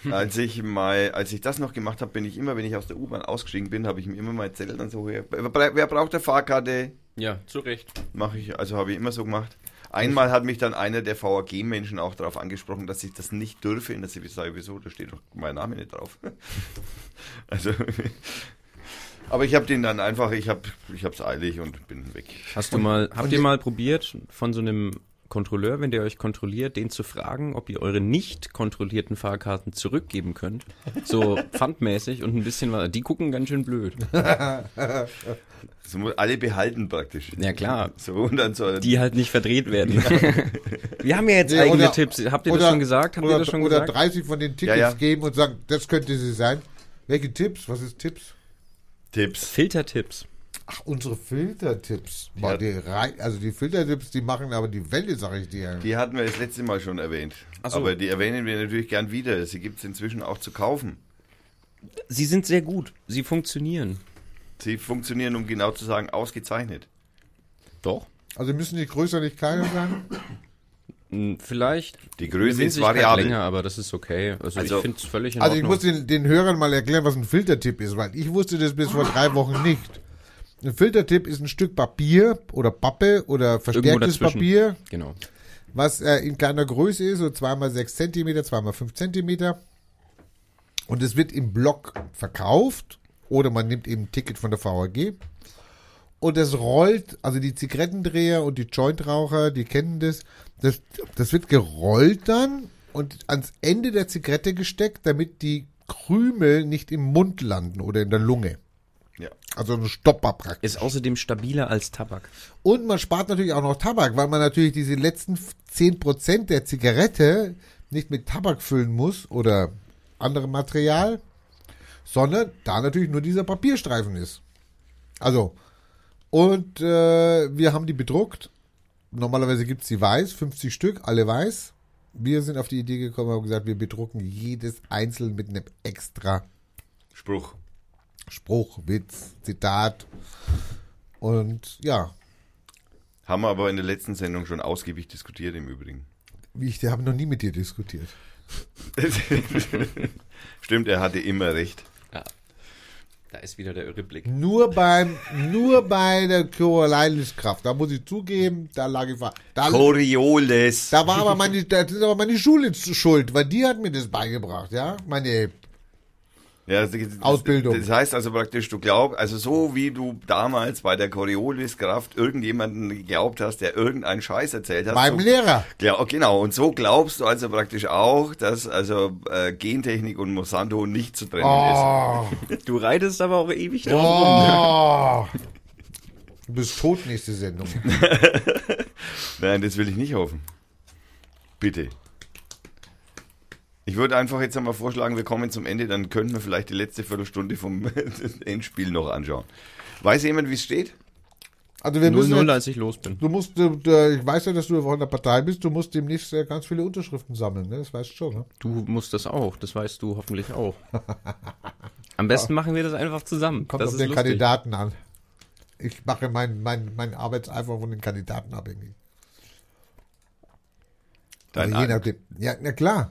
als 0.08 0.36
ich 0.36 0.62
mal, 0.62 1.10
als 1.12 1.32
ich 1.32 1.40
das 1.40 1.58
noch 1.58 1.72
gemacht 1.72 2.00
habe, 2.00 2.12
bin 2.12 2.24
ich 2.24 2.38
immer, 2.38 2.56
wenn 2.56 2.64
ich 2.64 2.76
aus 2.76 2.86
der 2.86 2.96
U-Bahn 2.96 3.22
ausgestiegen 3.22 3.70
bin, 3.70 3.88
habe 3.88 3.98
ich 3.98 4.06
mir 4.06 4.16
immer 4.16 4.32
mal 4.32 4.52
Zettel 4.52 4.76
dann 4.76 4.90
so, 4.90 5.04
wer 5.08 5.22
braucht 5.22 6.14
eine 6.14 6.20
Fahrkarte? 6.22 6.92
Ja, 7.16 7.38
zu 7.47 7.60
Recht. 7.60 7.88
Mache 8.12 8.38
ich, 8.38 8.59
also 8.59 8.76
habe 8.76 8.93
ich 8.93 8.98
immer 8.98 9.12
so 9.12 9.24
gemacht. 9.24 9.56
Einmal 9.90 10.30
hat 10.30 10.44
mich 10.44 10.59
dann 10.59 10.74
einer 10.74 11.01
der 11.01 11.20
VAG-Menschen 11.20 11.98
auch 11.98 12.14
darauf 12.14 12.36
angesprochen, 12.36 12.86
dass 12.86 13.02
ich 13.02 13.14
das 13.14 13.32
nicht 13.32 13.64
dürfe. 13.64 13.94
Und 13.94 14.02
dass 14.02 14.14
ich 14.14 14.32
sage, 14.32 14.55
wieso, 14.55 14.78
da 14.78 14.90
steht 14.90 15.12
doch 15.12 15.22
mein 15.32 15.55
Name 15.55 15.76
nicht 15.76 15.93
drauf. 15.93 16.18
also, 17.48 17.70
aber 19.30 19.44
ich 19.44 19.55
habe 19.55 19.64
den 19.64 19.82
dann 19.82 19.98
einfach, 20.01 20.32
ich 20.32 20.48
habe 20.51 20.62
ich 20.93 21.02
es 21.02 21.20
eilig 21.22 21.60
und 21.60 21.88
bin 21.88 22.14
weg. 22.14 22.26
Hast 22.55 22.74
du 22.74 22.78
mal, 22.78 23.09
habt 23.16 23.32
ihr 23.32 23.40
mal 23.40 23.56
probiert, 23.56 24.18
von 24.28 24.52
so 24.52 24.60
einem 24.60 24.90
Kontrolleur, 25.28 25.80
wenn 25.80 25.90
der 25.90 26.02
euch 26.02 26.18
kontrolliert, 26.18 26.76
den 26.76 26.90
zu 26.90 27.02
fragen, 27.02 27.54
ob 27.54 27.68
ihr 27.68 27.82
eure 27.82 28.00
nicht 28.00 28.52
kontrollierten 28.52 29.16
Fahrkarten 29.16 29.72
zurückgeben 29.72 30.34
könnt? 30.34 30.64
So 31.04 31.36
pfandmäßig 31.52 32.22
und 32.22 32.36
ein 32.36 32.44
bisschen 32.44 32.72
was. 32.72 32.90
Die 32.90 33.00
gucken 33.00 33.32
ganz 33.32 33.48
schön 33.48 33.64
blöd. 33.64 33.94
So 35.88 35.98
muss 35.98 36.18
alle 36.18 36.36
behalten 36.36 36.88
praktisch. 36.88 37.30
Ja, 37.38 37.52
klar. 37.52 37.92
So 37.96 38.14
und 38.14 38.36
dann 38.36 38.54
so. 38.54 38.78
Die 38.80 38.98
halt 38.98 39.14
nicht 39.14 39.30
verdreht 39.30 39.70
werden. 39.70 39.94
Wir 41.02 41.16
haben 41.16 41.28
ja 41.28 41.36
jetzt 41.36 41.52
Nee, 41.52 41.60
eigene 41.60 41.84
oder- 41.84 41.92
Tipps. 41.92 42.20
Habt 42.28 42.46
ihr 42.48 42.52
oder- 42.52 42.62
das 42.62 42.70
schon 42.70 42.78
gesagt? 42.80 43.16
Habt 43.16 43.24
oder, 43.24 43.36
ihr 43.36 43.38
das 43.38 43.48
schon 43.48 43.62
oder 43.62 43.80
gesagt? 43.82 43.94
30 43.96 44.24
von 44.24 44.40
den 44.40 44.56
Tickets 44.56 44.78
Ja, 44.78 44.88
ja. 44.90 44.92
geben 44.94 45.22
und 45.22 45.34
sagen, 45.36 45.56
das 45.68 45.86
könnte 45.86 46.16
sie 46.18 46.32
sein. 46.32 46.60
Welche 47.06 47.32
Tipps? 47.32 47.68
Was 47.68 47.82
ist 47.82 48.00
Tipps? 48.00 48.34
Tipps. 49.12 49.46
Filtertipps. 49.46 50.26
Ach, 50.68 50.80
unsere 50.84 51.14
Filtertipps. 51.16 52.30
Boah, 52.34 52.59
die 52.59 52.70
Rei- 52.72 53.14
also 53.20 53.38
die 53.38 53.52
Filtertipps, 53.52 54.10
die 54.10 54.20
machen 54.20 54.52
aber 54.52 54.66
die 54.66 54.90
Welle, 54.90 55.14
sag 55.16 55.34
ich 55.40 55.48
dir. 55.48 55.76
Die 55.82 55.97
hatten 55.97 56.16
wir 56.16 56.24
das 56.24 56.38
letzte 56.38 56.64
Mal 56.64 56.80
schon 56.80 56.98
erwähnt. 56.98 57.34
Ach 57.62 57.70
so. 57.70 57.76
Aber 57.78 57.94
die 57.94 58.09
erwähnen 58.09 58.44
wir 58.47 58.56
natürlich 58.60 58.88
gern 58.88 59.12
wieder. 59.12 59.47
Sie 59.47 59.60
gibt 59.60 59.78
es 59.78 59.84
inzwischen 59.84 60.22
auch 60.22 60.38
zu 60.38 60.51
kaufen. 60.51 60.97
Sie 62.09 62.24
sind 62.24 62.47
sehr 62.47 62.62
gut. 62.62 62.93
Sie 63.06 63.22
funktionieren. 63.22 63.98
Sie 64.60 64.76
funktionieren, 64.76 65.36
um 65.36 65.47
genau 65.47 65.70
zu 65.70 65.84
sagen, 65.84 66.10
ausgezeichnet. 66.10 66.88
Doch. 67.82 68.06
Also 68.34 68.52
müssen 68.52 68.76
die 68.76 68.86
größer, 68.86 69.20
nicht 69.20 69.38
kleiner 69.38 69.66
sein? 69.72 70.02
Hm, 71.10 71.38
Vielleicht. 71.38 71.97
Die 72.18 72.28
Größe 72.28 72.64
ist 72.64 72.80
variabel. 72.80 73.24
länger, 73.24 73.40
aber 73.43 73.62
das 73.62 73.78
ist 73.78 73.94
okay. 73.94 74.32
Also, 74.40 74.59
Also- 74.59 74.76
ich 74.76 74.82
finde 74.82 74.97
es 74.98 75.05
völlig 75.05 75.36
in 75.36 75.43
Also 75.43 75.55
ich 75.56 75.62
Ordnung. 75.62 75.76
muss 75.76 75.82
den, 75.98 76.06
den 76.09 76.26
Hörern 76.26 76.59
mal 76.59 76.72
erklären, 76.72 77.05
was 77.05 77.14
ein 77.14 77.22
Filtertipp 77.24 77.80
ist, 77.80 77.97
weil 77.97 78.16
ich 78.16 78.28
wusste 78.32 78.59
das 78.59 78.74
bis 78.74 78.90
vor 78.90 79.05
drei 79.05 79.32
Wochen 79.34 79.62
nicht. 79.62 80.01
Ein 80.64 80.74
Filtertipp 80.74 81.26
ist 81.26 81.40
ein 81.40 81.48
Stück 81.48 81.76
Papier 81.76 82.38
oder 82.52 82.70
Pappe 82.70 83.24
oder 83.26 83.60
verstärktes. 83.60 84.18
Papier, 84.18 84.76
Genau. 84.90 85.14
was 85.74 86.00
äh, 86.00 86.16
in 86.18 86.38
kleiner 86.38 86.64
Größe 86.64 87.04
ist, 87.04 87.18
so 87.18 87.26
2x6 87.26 87.86
Zentimeter, 87.94 88.40
2x5 88.40 88.94
Zentimeter. 88.94 89.60
Und 90.86 91.02
es 91.02 91.16
wird 91.16 91.32
im 91.32 91.52
Block 91.52 91.92
verkauft 92.12 92.98
oder 93.28 93.50
man 93.50 93.68
nimmt 93.68 93.86
eben 93.86 94.02
ein 94.04 94.12
Ticket 94.12 94.38
von 94.38 94.50
der 94.50 94.64
VAG. 94.64 95.14
Und 96.20 96.36
das 96.38 96.58
rollt, 96.58 97.18
also 97.22 97.38
die 97.38 97.54
Zigarettendreher 97.54 98.42
und 98.42 98.56
die 98.56 98.62
Jointraucher, 98.72 99.50
die 99.50 99.64
kennen 99.64 100.00
das, 100.00 100.20
das, 100.62 100.80
das 101.16 101.32
wird 101.32 101.48
gerollt 101.48 102.28
dann 102.28 102.70
und 102.94 103.18
ans 103.26 103.52
Ende 103.60 103.92
der 103.92 104.08
Zigarette 104.08 104.54
gesteckt, 104.54 105.00
damit 105.04 105.42
die 105.42 105.66
Krümel 105.86 106.64
nicht 106.64 106.90
im 106.90 107.02
Mund 107.02 107.42
landen 107.42 107.82
oder 107.82 108.00
in 108.00 108.10
der 108.10 108.18
Lunge. 108.18 108.58
Also 109.56 109.72
ein 109.74 109.88
Stopper 109.88 110.34
praktisch. 110.34 110.70
Ist 110.70 110.80
außerdem 110.80 111.16
stabiler 111.16 111.70
als 111.70 111.90
Tabak. 111.90 112.28
Und 112.62 112.86
man 112.86 112.98
spart 112.98 113.30
natürlich 113.30 113.54
auch 113.54 113.62
noch 113.62 113.76
Tabak, 113.76 114.14
weil 114.14 114.28
man 114.28 114.38
natürlich 114.38 114.72
diese 114.72 114.94
letzten 114.94 115.38
10% 115.74 116.44
der 116.44 116.66
Zigarette 116.66 117.56
nicht 117.90 118.10
mit 118.10 118.28
Tabak 118.28 118.60
füllen 118.60 118.94
muss 118.94 119.30
oder 119.30 119.72
anderem 120.18 120.50
Material, 120.50 121.20
sondern 122.04 122.50
da 122.64 122.82
natürlich 122.82 123.08
nur 123.08 123.22
dieser 123.22 123.44
Papierstreifen 123.44 124.14
ist. 124.16 124.42
Also, 125.20 125.54
und 126.28 126.82
äh, 126.82 127.56
wir 127.56 127.72
haben 127.72 127.86
die 127.86 127.94
bedruckt. 127.94 128.50
Normalerweise 129.10 129.64
gibt 129.64 129.82
es 129.82 129.88
die 129.88 130.00
weiß, 130.00 130.32
50 130.32 130.72
Stück, 130.72 131.00
alle 131.04 131.26
weiß. 131.26 131.72
Wir 132.12 132.42
sind 132.42 132.58
auf 132.58 132.68
die 132.68 132.78
Idee 132.78 132.98
gekommen 132.98 133.30
und 133.30 133.36
haben 133.36 133.42
gesagt, 133.44 133.66
wir 133.66 133.78
bedrucken 133.78 134.20
jedes 134.20 134.82
einzeln 134.90 135.34
mit 135.34 135.48
einem 135.48 135.64
extra 135.82 136.42
Spruch. 137.14 137.54
Spruch, 138.28 138.80
Witz, 138.86 139.34
Zitat. 139.42 140.06
Und 141.20 141.78
ja, 141.82 142.10
Haben 143.24 143.42
wir 143.42 143.48
aber 143.48 143.70
in 143.70 143.76
der 143.76 143.84
letzten 143.84 144.14
Sendung 144.14 144.46
schon 144.46 144.60
ausgiebig 144.60 145.08
diskutiert 145.08 145.54
im 145.56 145.68
Übrigen. 145.68 146.06
wie 146.54 146.68
ich 146.68 146.84
habe 146.84 147.02
noch 147.02 147.12
nie 147.14 147.26
mit 147.26 147.42
dir 147.42 147.52
diskutiert. 147.52 148.08
Stimmt, 150.60 150.88
er 150.88 151.00
hatte 151.00 151.18
immer 151.18 151.54
recht. 151.54 151.82
Da 153.32 153.38
ist 153.42 153.58
wieder 153.58 153.74
der 153.74 153.84
irre 153.86 154.04
Blick. 154.04 154.26
Nur 154.26 154.70
beim, 154.70 155.16
nur 155.50 155.82
bei 155.82 156.26
der 156.28 156.44
Corioliskraft, 156.46 157.66
da 157.66 157.74
muss 157.74 157.90
ich 157.90 158.04
zugeben, 158.06 158.70
da 158.74 158.86
lag 158.86 159.08
ich, 159.08 159.18
da, 159.52 159.68
Coriolis. 159.68 160.90
da 160.90 161.04
war 161.06 161.18
aber 161.18 161.34
meine, 161.34 161.64
da 161.64 161.80
ist 161.82 162.00
aber 162.00 162.14
meine 162.14 162.38
Schule 162.38 162.70
zu 162.70 162.94
schuld, 162.94 163.34
weil 163.34 163.44
die 163.44 163.66
hat 163.66 163.80
mir 163.82 163.90
das 163.90 164.06
beigebracht, 164.06 164.70
ja, 164.70 164.96
meine 165.06 165.50
Ja, 166.68 166.84
das, 166.84 166.93
Ausbildung. 167.20 167.78
Das 167.78 167.88
heißt 167.88 168.12
also 168.12 168.32
praktisch, 168.32 168.68
du 168.68 168.80
glaubst, 168.80 169.16
also 169.18 169.38
so 169.38 169.76
wie 169.76 169.93
du 169.93 170.18
damals 170.26 170.80
bei 170.80 170.97
der 170.97 171.09
Corioliskraft 171.09 172.16
irgendjemanden 172.16 172.88
geglaubt 172.88 173.40
hast, 173.40 173.59
der 173.59 173.76
irgendeinen 173.76 174.20
Scheiß 174.20 174.52
erzählt 174.52 174.88
hat. 174.88 174.97
Beim 174.97 175.16
so, 175.18 175.24
Lehrer. 175.24 175.64
Ja, 175.80 176.02
genau. 176.05 176.40
Und 176.40 176.55
so 176.55 176.72
glaubst 176.72 177.20
du 177.20 177.24
also 177.24 177.48
praktisch 177.51 177.86
auch, 177.86 178.34
dass 178.34 178.66
also 178.66 179.16
äh, 179.30 179.52
Gentechnik 179.52 180.18
und 180.18 180.34
Monsanto 180.34 180.86
nicht 180.86 181.16
zu 181.16 181.26
trennen 181.26 181.44
Oh, 181.47 182.26
Du 182.64 182.78
reitest 182.78 183.22
aber 183.22 183.36
auch 183.36 183.52
ewig 183.52 183.84
drauf 183.84 184.02
rum. 184.02 185.28
oh. 185.38 185.38
Du 186.48 186.52
bist 186.55 186.80
tot 186.80 187.06
nächste 187.06 187.32
Sendung. 187.32 187.66
ist. 187.66 187.76
Nein, 189.40 189.60
das 189.62 189.76
will 189.76 189.88
ich 189.88 189.97
nicht 189.97 190.14
hoffen. 190.14 190.40
Bitte. 191.60 191.90
Ich 193.88 193.94
würde 193.94 194.16
einfach 194.16 194.40
jetzt 194.40 194.56
einmal 194.56 194.74
vorschlagen, 194.74 195.16
wir 195.16 195.22
kommen 195.22 195.50
zum 195.50 195.64
Ende, 195.64 195.86
dann 195.86 196.10
könnten 196.10 196.34
wir 196.34 196.40
vielleicht 196.40 196.70
die 196.70 196.74
letzte 196.74 197.04
Viertelstunde 197.04 197.56
vom 197.56 197.88
Endspiel 198.44 198.90
noch 198.90 199.08
anschauen. 199.08 199.44
Weiß 200.02 200.24
jemand, 200.24 200.50
wie 200.50 200.54
es 200.54 200.64
steht? 200.64 200.92
Also 201.82 202.00
wir 202.00 202.10
müssen 202.10 202.32
0-0, 202.34 202.40
jetzt, 202.40 202.50
als 202.50 202.66
ich 202.66 202.74
los 202.74 202.98
bin. 202.98 203.16
du 203.16 203.28
musst, 203.28 203.56
du, 203.56 203.76
du, 203.76 204.16
ich 204.16 204.26
weiß 204.26 204.46
ja, 204.46 204.52
dass 204.52 204.66
du 204.66 204.82
von 204.82 204.98
der 204.98 205.06
Partei 205.06 205.40
bist, 205.42 205.62
du 205.62 205.70
musst 205.70 205.94
demnächst 205.94 206.32
äh, 206.32 206.44
ganz 206.44 206.66
viele 206.66 206.82
Unterschriften 206.82 207.36
sammeln, 207.36 207.68
ne? 207.68 207.78
Das 207.78 207.94
weißt 207.94 208.10
du 208.10 208.14
schon, 208.14 208.34
ne? 208.34 208.44
Du 208.58 208.68
musst 208.88 209.12
das 209.12 209.28
auch, 209.28 209.56
das 209.56 209.72
weißt 209.76 210.02
du 210.02 210.16
hoffentlich 210.16 210.52
auch. 210.52 210.74
Am 212.16 212.26
besten 212.26 212.54
machen 212.54 212.74
wir 212.74 212.82
das 212.82 212.94
einfach 212.94 213.22
zusammen. 213.22 213.68
Kommt 213.68 213.82
das 213.82 213.90
auf 213.90 213.94
ist 213.94 214.00
den 214.00 214.08
lustig. 214.08 214.24
Kandidaten 214.24 214.74
an. 214.74 214.92
Ich 215.78 216.04
mache 216.04 216.28
mein, 216.28 216.60
mein, 216.60 216.92
mein 216.96 217.14
Arbeitseifer 217.14 217.78
von 217.78 217.90
den 217.90 218.00
Kandidaten 218.00 218.52
abhängig. 218.52 218.94
Dein 221.52 221.72
also 221.72 221.86
je 221.86 221.94
nachdem. 221.94 222.16
Ja, 222.38 222.54
na 222.60 222.72
klar. 222.72 223.10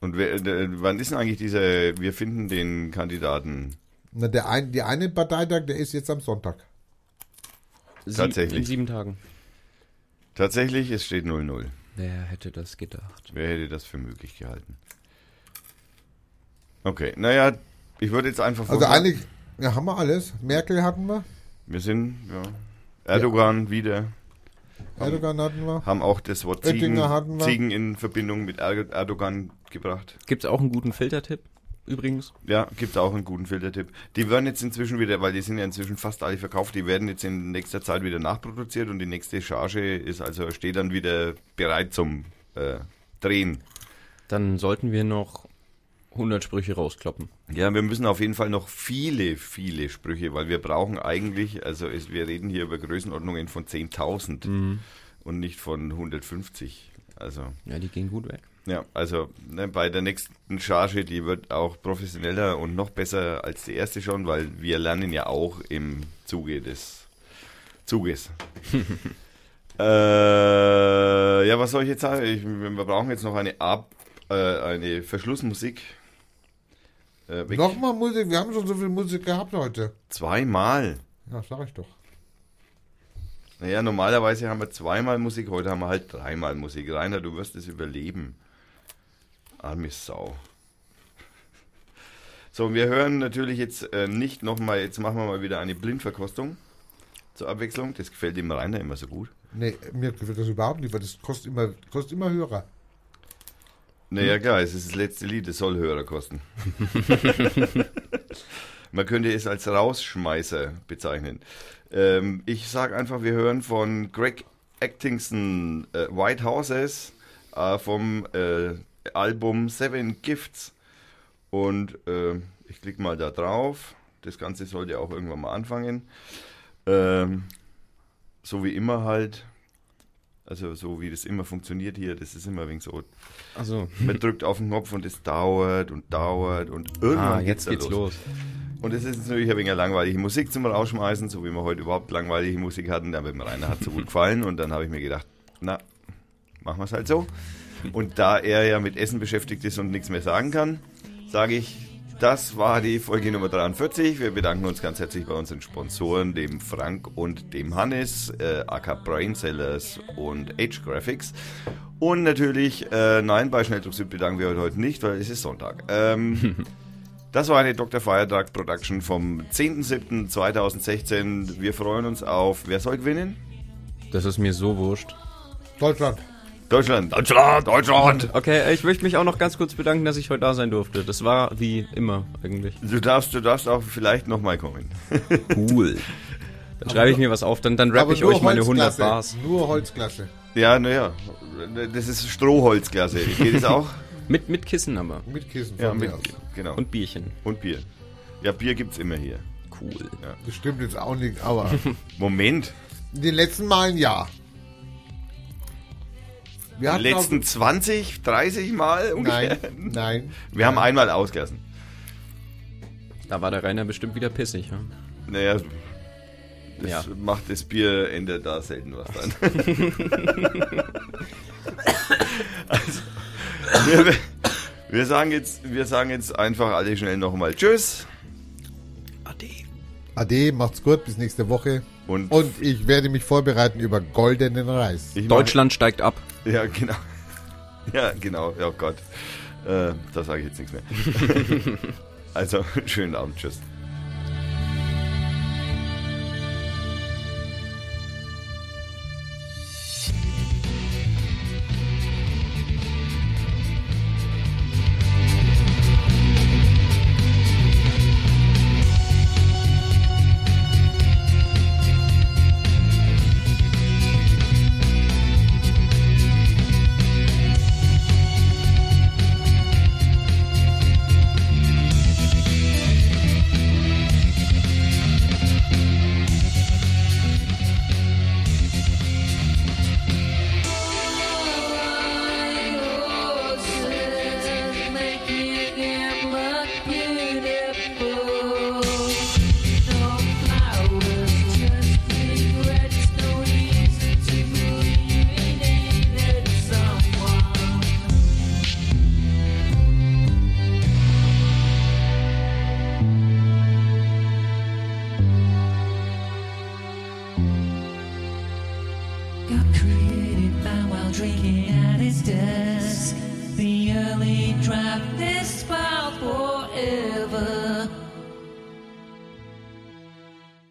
Und 0.00 0.16
wer, 0.16 0.38
der, 0.40 0.80
wann 0.82 0.98
ist 0.98 1.10
denn 1.10 1.18
eigentlich 1.18 1.38
dieser, 1.38 1.60
wir 1.98 2.12
finden 2.12 2.48
den 2.48 2.90
Kandidaten? 2.90 3.74
Na, 4.12 4.28
der 4.28 4.48
ein, 4.48 4.72
die 4.72 4.82
eine 4.82 5.08
Parteitag, 5.08 5.66
der 5.66 5.76
ist 5.76 5.92
jetzt 5.92 6.10
am 6.10 6.20
Sonntag. 6.20 6.56
Sie- 8.04 8.14
Tatsächlich. 8.16 8.58
In 8.60 8.64
sieben 8.64 8.86
Tagen. 8.86 9.16
Tatsächlich, 10.34 10.90
es 10.90 11.04
steht 11.04 11.24
0-0. 11.24 11.66
Wer 11.96 12.12
hätte 12.24 12.50
das 12.50 12.76
gedacht? 12.76 13.30
Wer 13.32 13.48
hätte 13.48 13.68
das 13.68 13.84
für 13.84 13.96
möglich 13.98 14.38
gehalten? 14.38 14.76
Okay, 16.84 17.12
naja, 17.16 17.56
ich 17.98 18.10
würde 18.12 18.28
jetzt 18.28 18.40
einfach 18.40 18.68
Also 18.68 18.84
eigentlich, 18.86 19.18
ja, 19.58 19.74
haben 19.74 19.86
wir 19.86 19.96
alles. 19.96 20.34
Merkel 20.42 20.82
hatten 20.82 21.06
wir, 21.06 21.24
Wir 21.66 21.80
sind, 21.80 22.16
ja. 22.30 22.42
Erdogan 23.04 23.70
wieder, 23.70 24.04
Erdogan 24.98 25.40
hatten 25.40 25.64
wir. 25.66 25.84
haben 25.84 26.02
auch 26.02 26.20
das 26.20 26.44
Wort 26.44 26.64
Ziegen. 26.64 26.98
Ziegen 27.40 27.70
in 27.70 27.96
Verbindung 27.96 28.44
mit 28.44 28.58
Er- 28.58 28.90
Erdogan 28.90 29.50
gebracht. 29.70 30.16
Gibt 30.26 30.44
es 30.44 30.50
auch 30.50 30.60
einen 30.60 30.72
guten 30.72 30.92
Filtertipp 30.92 31.40
übrigens? 31.86 32.32
Ja, 32.46 32.66
gibt 32.76 32.96
auch 32.98 33.14
einen 33.14 33.24
guten 33.24 33.46
Filtertipp. 33.46 33.88
Die 34.16 34.28
werden 34.30 34.46
jetzt 34.46 34.62
inzwischen 34.62 34.98
wieder, 34.98 35.20
weil 35.20 35.32
die 35.32 35.42
sind 35.42 35.58
ja 35.58 35.64
inzwischen 35.64 35.96
fast 35.96 36.22
alle 36.22 36.36
verkauft, 36.38 36.74
die 36.74 36.86
werden 36.86 37.08
jetzt 37.08 37.24
in 37.24 37.52
nächster 37.52 37.80
Zeit 37.80 38.02
wieder 38.02 38.18
nachproduziert 38.18 38.88
und 38.88 38.98
die 38.98 39.06
nächste 39.06 39.40
Charge 39.42 39.94
ist 39.96 40.20
also, 40.20 40.50
steht 40.50 40.76
dann 40.76 40.90
wieder 40.92 41.34
bereit 41.56 41.92
zum 41.94 42.24
äh, 42.54 42.78
Drehen. 43.20 43.58
Dann 44.28 44.58
sollten 44.58 44.90
wir 44.92 45.04
noch 45.04 45.45
100 46.16 46.42
Sprüche 46.44 46.74
rauskloppen. 46.74 47.28
Ja, 47.52 47.72
wir 47.72 47.82
müssen 47.82 48.04
auf 48.06 48.20
jeden 48.20 48.34
Fall 48.34 48.50
noch 48.50 48.68
viele, 48.68 49.36
viele 49.36 49.88
Sprüche, 49.88 50.34
weil 50.34 50.48
wir 50.48 50.58
brauchen 50.60 50.98
eigentlich, 50.98 51.64
also 51.64 51.86
es, 51.88 52.10
wir 52.10 52.26
reden 52.28 52.50
hier 52.50 52.64
über 52.64 52.78
Größenordnungen 52.78 53.48
von 53.48 53.64
10.000 53.66 54.78
und 55.24 55.40
nicht 55.40 55.58
von 55.60 55.92
150. 55.92 56.90
Also, 57.16 57.42
Ja, 57.64 57.78
die 57.78 57.88
gehen 57.88 58.10
gut 58.10 58.28
weg. 58.28 58.40
ja, 58.66 58.84
also 58.92 59.30
ne, 59.48 59.68
bei 59.68 59.88
der 59.88 60.02
nächsten 60.02 60.58
Charge, 60.58 61.04
die 61.04 61.24
wird 61.24 61.50
auch 61.50 61.80
professioneller 61.80 62.58
und 62.58 62.74
noch 62.76 62.90
besser 62.90 63.42
als 63.44 63.64
die 63.64 63.72
erste 63.74 64.02
schon, 64.02 64.26
weil 64.26 64.48
wir 64.60 64.78
lernen 64.78 65.12
ja 65.12 65.26
auch 65.26 65.60
im 65.68 66.02
Zuge 66.26 66.60
des 66.60 67.06
Zuges. 67.86 68.28
äh, 69.78 71.48
ja, 71.48 71.58
was 71.58 71.70
soll 71.70 71.82
ich 71.84 71.88
jetzt 71.90 72.00
sagen? 72.02 72.24
Ich, 72.24 72.44
wir 72.44 72.84
brauchen 72.84 73.10
jetzt 73.10 73.24
noch 73.24 73.34
eine 73.34 73.60
Ab, 73.60 73.90
äh, 74.28 74.34
eine 74.34 75.02
Verschlussmusik. 75.02 75.80
Äh. 77.28 77.44
Nochmal 77.56 77.92
Musik, 77.92 78.30
wir 78.30 78.38
haben 78.38 78.52
schon 78.52 78.66
so 78.66 78.74
viel 78.74 78.88
Musik 78.88 79.24
gehabt 79.24 79.52
heute. 79.52 79.92
Zweimal. 80.08 80.98
Ja, 81.30 81.42
sag 81.42 81.66
ich 81.66 81.74
doch. 81.74 81.86
Naja, 83.58 83.82
normalerweise 83.82 84.48
haben 84.48 84.60
wir 84.60 84.70
zweimal 84.70 85.18
Musik, 85.18 85.48
heute 85.50 85.70
haben 85.70 85.80
wir 85.80 85.88
halt 85.88 86.12
dreimal 86.12 86.54
Musik. 86.54 86.92
Rainer, 86.92 87.20
du 87.20 87.34
wirst 87.36 87.56
es 87.56 87.66
überleben. 87.66 88.36
Arme 89.58 89.90
Sau. 89.90 90.36
So, 92.52 92.74
wir 92.74 92.86
hören 92.86 93.18
natürlich 93.18 93.58
jetzt 93.58 93.92
äh, 93.92 94.08
nicht 94.08 94.42
nochmal, 94.42 94.80
jetzt 94.80 94.98
machen 94.98 95.16
wir 95.16 95.26
mal 95.26 95.42
wieder 95.42 95.58
eine 95.58 95.74
Blindverkostung 95.74 96.56
zur 97.34 97.48
Abwechslung. 97.48 97.94
Das 97.94 98.10
gefällt 98.10 98.36
dem 98.36 98.50
Rainer 98.50 98.80
immer 98.80 98.96
so 98.96 99.06
gut. 99.06 99.30
Nee, 99.52 99.76
mir 99.92 100.12
gefällt 100.12 100.38
das 100.38 100.48
überhaupt 100.48 100.80
nicht, 100.80 100.92
weil 100.92 101.00
das 101.00 101.18
kostet 101.20 101.48
immer, 101.48 101.70
kostet 101.90 102.12
immer 102.12 102.30
höher. 102.30 102.64
Naja, 104.10 104.38
klar, 104.38 104.60
es 104.60 104.74
ist 104.74 104.88
das 104.88 104.94
letzte 104.94 105.26
Lied, 105.26 105.48
es 105.48 105.58
soll 105.58 105.76
Hörer 105.76 106.04
kosten. 106.04 106.40
Man 108.92 109.04
könnte 109.04 109.32
es 109.32 109.46
als 109.46 109.66
Rausschmeißer 109.66 110.72
bezeichnen. 110.86 111.40
Ähm, 111.90 112.42
ich 112.46 112.68
sage 112.68 112.96
einfach, 112.96 113.22
wir 113.22 113.32
hören 113.32 113.62
von 113.62 114.12
Greg 114.12 114.44
Atkinson 114.80 115.86
äh, 115.92 116.06
White 116.10 116.44
Houses 116.44 117.12
äh, 117.54 117.78
vom 117.78 118.26
äh, 118.32 118.74
Album 119.12 119.68
Seven 119.68 120.22
Gifts. 120.22 120.72
Und 121.50 121.98
äh, 122.06 122.36
ich 122.68 122.80
klicke 122.80 123.02
mal 123.02 123.16
da 123.16 123.30
drauf. 123.30 123.94
Das 124.22 124.38
Ganze 124.38 124.66
sollte 124.66 124.98
auch 124.98 125.10
irgendwann 125.10 125.40
mal 125.40 125.52
anfangen. 125.52 126.08
Ähm, 126.86 127.44
so 128.42 128.64
wie 128.64 128.74
immer 128.74 129.02
halt. 129.04 129.44
Also 130.46 130.74
so 130.74 131.00
wie 131.00 131.10
das 131.10 131.24
immer 131.24 131.44
funktioniert 131.44 131.96
hier, 131.96 132.14
das 132.14 132.36
ist 132.36 132.46
immer 132.46 132.68
wenig 132.68 132.84
so 132.84 133.02
Also, 133.56 133.88
man 133.98 134.18
drückt 134.20 134.44
auf 134.44 134.58
den 134.58 134.68
Knopf 134.68 134.92
und 134.92 135.04
es 135.04 135.22
dauert 135.22 135.90
und 135.90 136.04
dauert 136.12 136.70
und 136.70 137.02
irgendwann 137.02 137.38
ah, 137.38 137.40
jetzt 137.40 137.66
da 137.66 137.72
geht's 137.72 137.88
los. 137.88 138.14
Und 138.80 138.92
es 138.94 139.04
ist 139.04 139.26
natürlich 139.26 139.50
ein 139.50 139.56
wenig 139.56 139.74
langweilige 139.74 140.18
Musik 140.18 140.52
zum 140.52 140.64
Rausschmeißen, 140.64 141.28
so 141.28 141.44
wie 141.44 141.50
wir 141.50 141.62
heute 141.62 141.80
überhaupt 141.80 142.12
langweilige 142.12 142.58
Musik 142.58 142.88
hatten. 142.90 143.14
Aber 143.16 143.32
dem 143.32 143.40
Rainer 143.40 143.68
hat 143.68 143.82
so 143.82 143.90
gut 143.90 144.06
gefallen 144.06 144.44
und 144.44 144.58
dann 144.58 144.72
habe 144.72 144.84
ich 144.84 144.90
mir 144.90 145.00
gedacht, 145.00 145.26
na, 145.60 145.78
machen 146.62 146.78
wir 146.78 146.84
es 146.84 146.92
halt 146.92 147.08
so. 147.08 147.26
Und 147.92 148.18
da 148.18 148.38
er 148.38 148.64
ja 148.64 148.78
mit 148.78 148.96
Essen 148.96 149.18
beschäftigt 149.18 149.64
ist 149.64 149.78
und 149.78 149.90
nichts 149.90 150.10
mehr 150.10 150.22
sagen 150.22 150.52
kann, 150.52 150.78
sage 151.28 151.56
ich, 151.56 151.95
das 152.20 152.56
war 152.56 152.80
die 152.80 152.98
Folge 152.98 153.30
Nummer 153.30 153.48
43. 153.48 154.20
Wir 154.20 154.30
bedanken 154.30 154.64
uns 154.64 154.80
ganz 154.80 154.98
herzlich 154.98 155.26
bei 155.26 155.34
unseren 155.34 155.60
Sponsoren, 155.60 156.34
dem 156.34 156.60
Frank 156.60 157.08
und 157.14 157.52
dem 157.52 157.74
Hannes, 157.74 158.30
äh, 158.38 158.64
AK 158.66 159.04
Brainsellers 159.04 160.00
und 160.16 160.54
Age 160.60 160.82
Graphics. 160.82 161.34
Und 161.98 162.22
natürlich, 162.22 162.90
äh, 162.90 163.22
nein, 163.22 163.50
bei 163.50 163.64
Schnelldruck 163.64 163.94
Süd 163.94 164.10
bedanken 164.10 164.38
wir 164.38 164.56
heute 164.56 164.80
nicht, 164.80 165.02
weil 165.02 165.20
es 165.20 165.30
ist 165.30 165.42
Sonntag. 165.42 165.84
Ähm, 165.88 166.56
das 167.32 167.48
war 167.48 167.58
eine 167.58 167.74
Dr. 167.74 168.00
Feiertag 168.00 168.52
Production 168.52 169.02
vom 169.02 169.42
10.07.2016. 169.52 171.60
Wir 171.60 171.74
freuen 171.74 172.06
uns 172.06 172.22
auf, 172.22 172.64
wer 172.66 172.80
soll 172.80 172.98
gewinnen? 172.98 173.36
Das 174.12 174.24
ist 174.24 174.38
mir 174.38 174.52
so 174.52 174.76
wurscht. 174.76 175.14
Deutschland. 175.78 176.18
Deutschland, 176.68 177.12
Deutschland, 177.12 177.66
Deutschland. 177.66 178.28
Okay, 178.32 178.72
ich 178.74 178.82
möchte 178.82 179.04
mich 179.04 179.16
auch 179.16 179.24
noch 179.24 179.38
ganz 179.38 179.56
kurz 179.56 179.74
bedanken, 179.74 180.04
dass 180.04 180.16
ich 180.16 180.30
heute 180.30 180.40
da 180.40 180.54
sein 180.54 180.70
durfte. 180.70 181.04
Das 181.04 181.22
war 181.22 181.50
wie 181.58 181.86
immer 181.94 182.26
eigentlich. 182.42 182.74
Du 182.82 183.00
darfst, 183.00 183.32
du 183.34 183.40
darfst 183.40 183.68
auch 183.68 183.82
vielleicht 183.82 184.26
nochmal 184.26 184.58
kommen. 184.58 184.88
Cool. 185.56 185.96
Dann 186.80 186.90
schreibe 186.90 187.10
ich 187.10 187.16
mir 187.16 187.30
was 187.30 187.42
auf, 187.42 187.60
dann, 187.62 187.76
dann 187.76 187.90
rappe 187.90 188.12
ich 188.12 188.22
euch 188.24 188.42
meine 188.42 188.60
100 188.60 188.84
Holzklasse. 188.86 188.98
Bars. 189.00 189.36
Nur 189.42 189.66
Holzklasse. 189.68 190.28
Ja, 190.54 190.78
naja, 190.78 191.12
das 191.94 192.08
ist 192.08 192.28
Strohholzklasse. 192.28 193.18
Geht 193.38 193.54
es 193.54 193.64
auch? 193.64 193.86
Mit, 194.28 194.48
mit 194.48 194.66
Kissen 194.66 194.98
aber. 194.98 195.20
Mit 195.32 195.48
Kissen 195.50 195.76
von 195.76 195.84
Ja, 195.86 195.94
mir 195.94 196.00
mit, 196.00 196.12
aus. 196.12 196.20
genau. 196.56 196.72
Und, 196.72 196.78
Und 196.78 196.90
Bierchen. 196.90 197.30
Bier. 197.62 197.78
Ja, 198.42 198.50
Bier 198.50 198.74
gibt's 198.74 198.98
immer 198.98 199.14
hier. 199.16 199.38
Cool. 199.80 199.94
Das 200.44 200.54
stimmt 200.54 200.80
jetzt 200.80 200.98
auch 200.98 201.14
nicht, 201.14 201.40
aber 201.44 201.70
Moment, 202.18 202.72
in 203.14 203.22
den 203.22 203.34
letzten 203.36 203.66
Malen 203.66 203.96
ja. 203.96 204.26
Wir 206.78 206.90
die 206.90 206.94
hatten 206.94 207.02
letzten 207.02 207.42
20, 207.42 208.22
30 208.22 208.72
Mal 208.72 209.12
ungefähr? 209.14 209.58
Nein, 209.76 209.90
nein. 209.92 210.32
Wir 210.52 210.66
haben 210.66 210.78
einmal 210.78 211.08
ausgelassen. 211.10 211.58
Da 213.28 213.40
war 213.40 213.50
der 213.50 213.62
Rainer 213.62 213.84
bestimmt 213.84 214.14
wieder 214.14 214.28
pissig. 214.28 214.68
Ja? 214.70 214.78
Naja, 215.26 215.56
das 216.80 216.90
Ja. 216.90 217.04
macht 217.16 217.48
das 217.48 217.64
Bier, 217.64 218.10
ändert 218.10 218.44
da 218.46 218.60
selten 218.60 218.94
was 218.96 219.08
dann. 219.08 219.32
also, 222.68 223.00
wir, 223.86 224.14
wir, 224.90 225.06
sagen 225.06 225.32
jetzt, 225.32 225.60
wir 225.72 225.86
sagen 225.86 226.10
jetzt 226.10 226.38
einfach 226.38 226.72
alle 226.72 226.96
schnell 226.96 227.16
nochmal 227.16 227.54
Tschüss. 227.54 228.06
Ade, 230.14 230.50
macht's 230.52 230.82
gut, 230.82 231.04
bis 231.04 231.18
nächste 231.18 231.46
Woche. 231.50 231.82
Und, 232.06 232.30
Und 232.30 232.62
ich 232.62 232.86
werde 232.86 233.08
mich 233.08 233.24
vorbereiten 233.24 233.80
über 233.80 234.00
goldenen 234.00 234.68
Reis. 234.68 235.10
ich 235.14 235.28
Deutschland 235.28 235.72
steigt 235.72 236.00
ab. 236.00 236.14
Ja, 236.44 236.66
genau. 236.66 236.94
Ja, 237.92 238.12
genau. 238.18 238.52
Ja, 238.58 238.66
oh 238.66 238.74
Gott. 238.76 238.96
Äh, 239.64 239.92
da 240.12 240.24
sage 240.24 240.40
ich 240.40 240.46
jetzt 240.48 240.58
nichts 240.58 240.72
mehr. 240.72 240.82
Also, 242.34 242.64
schönen 242.84 243.14
Abend, 243.14 243.36
tschüss. 243.36 243.60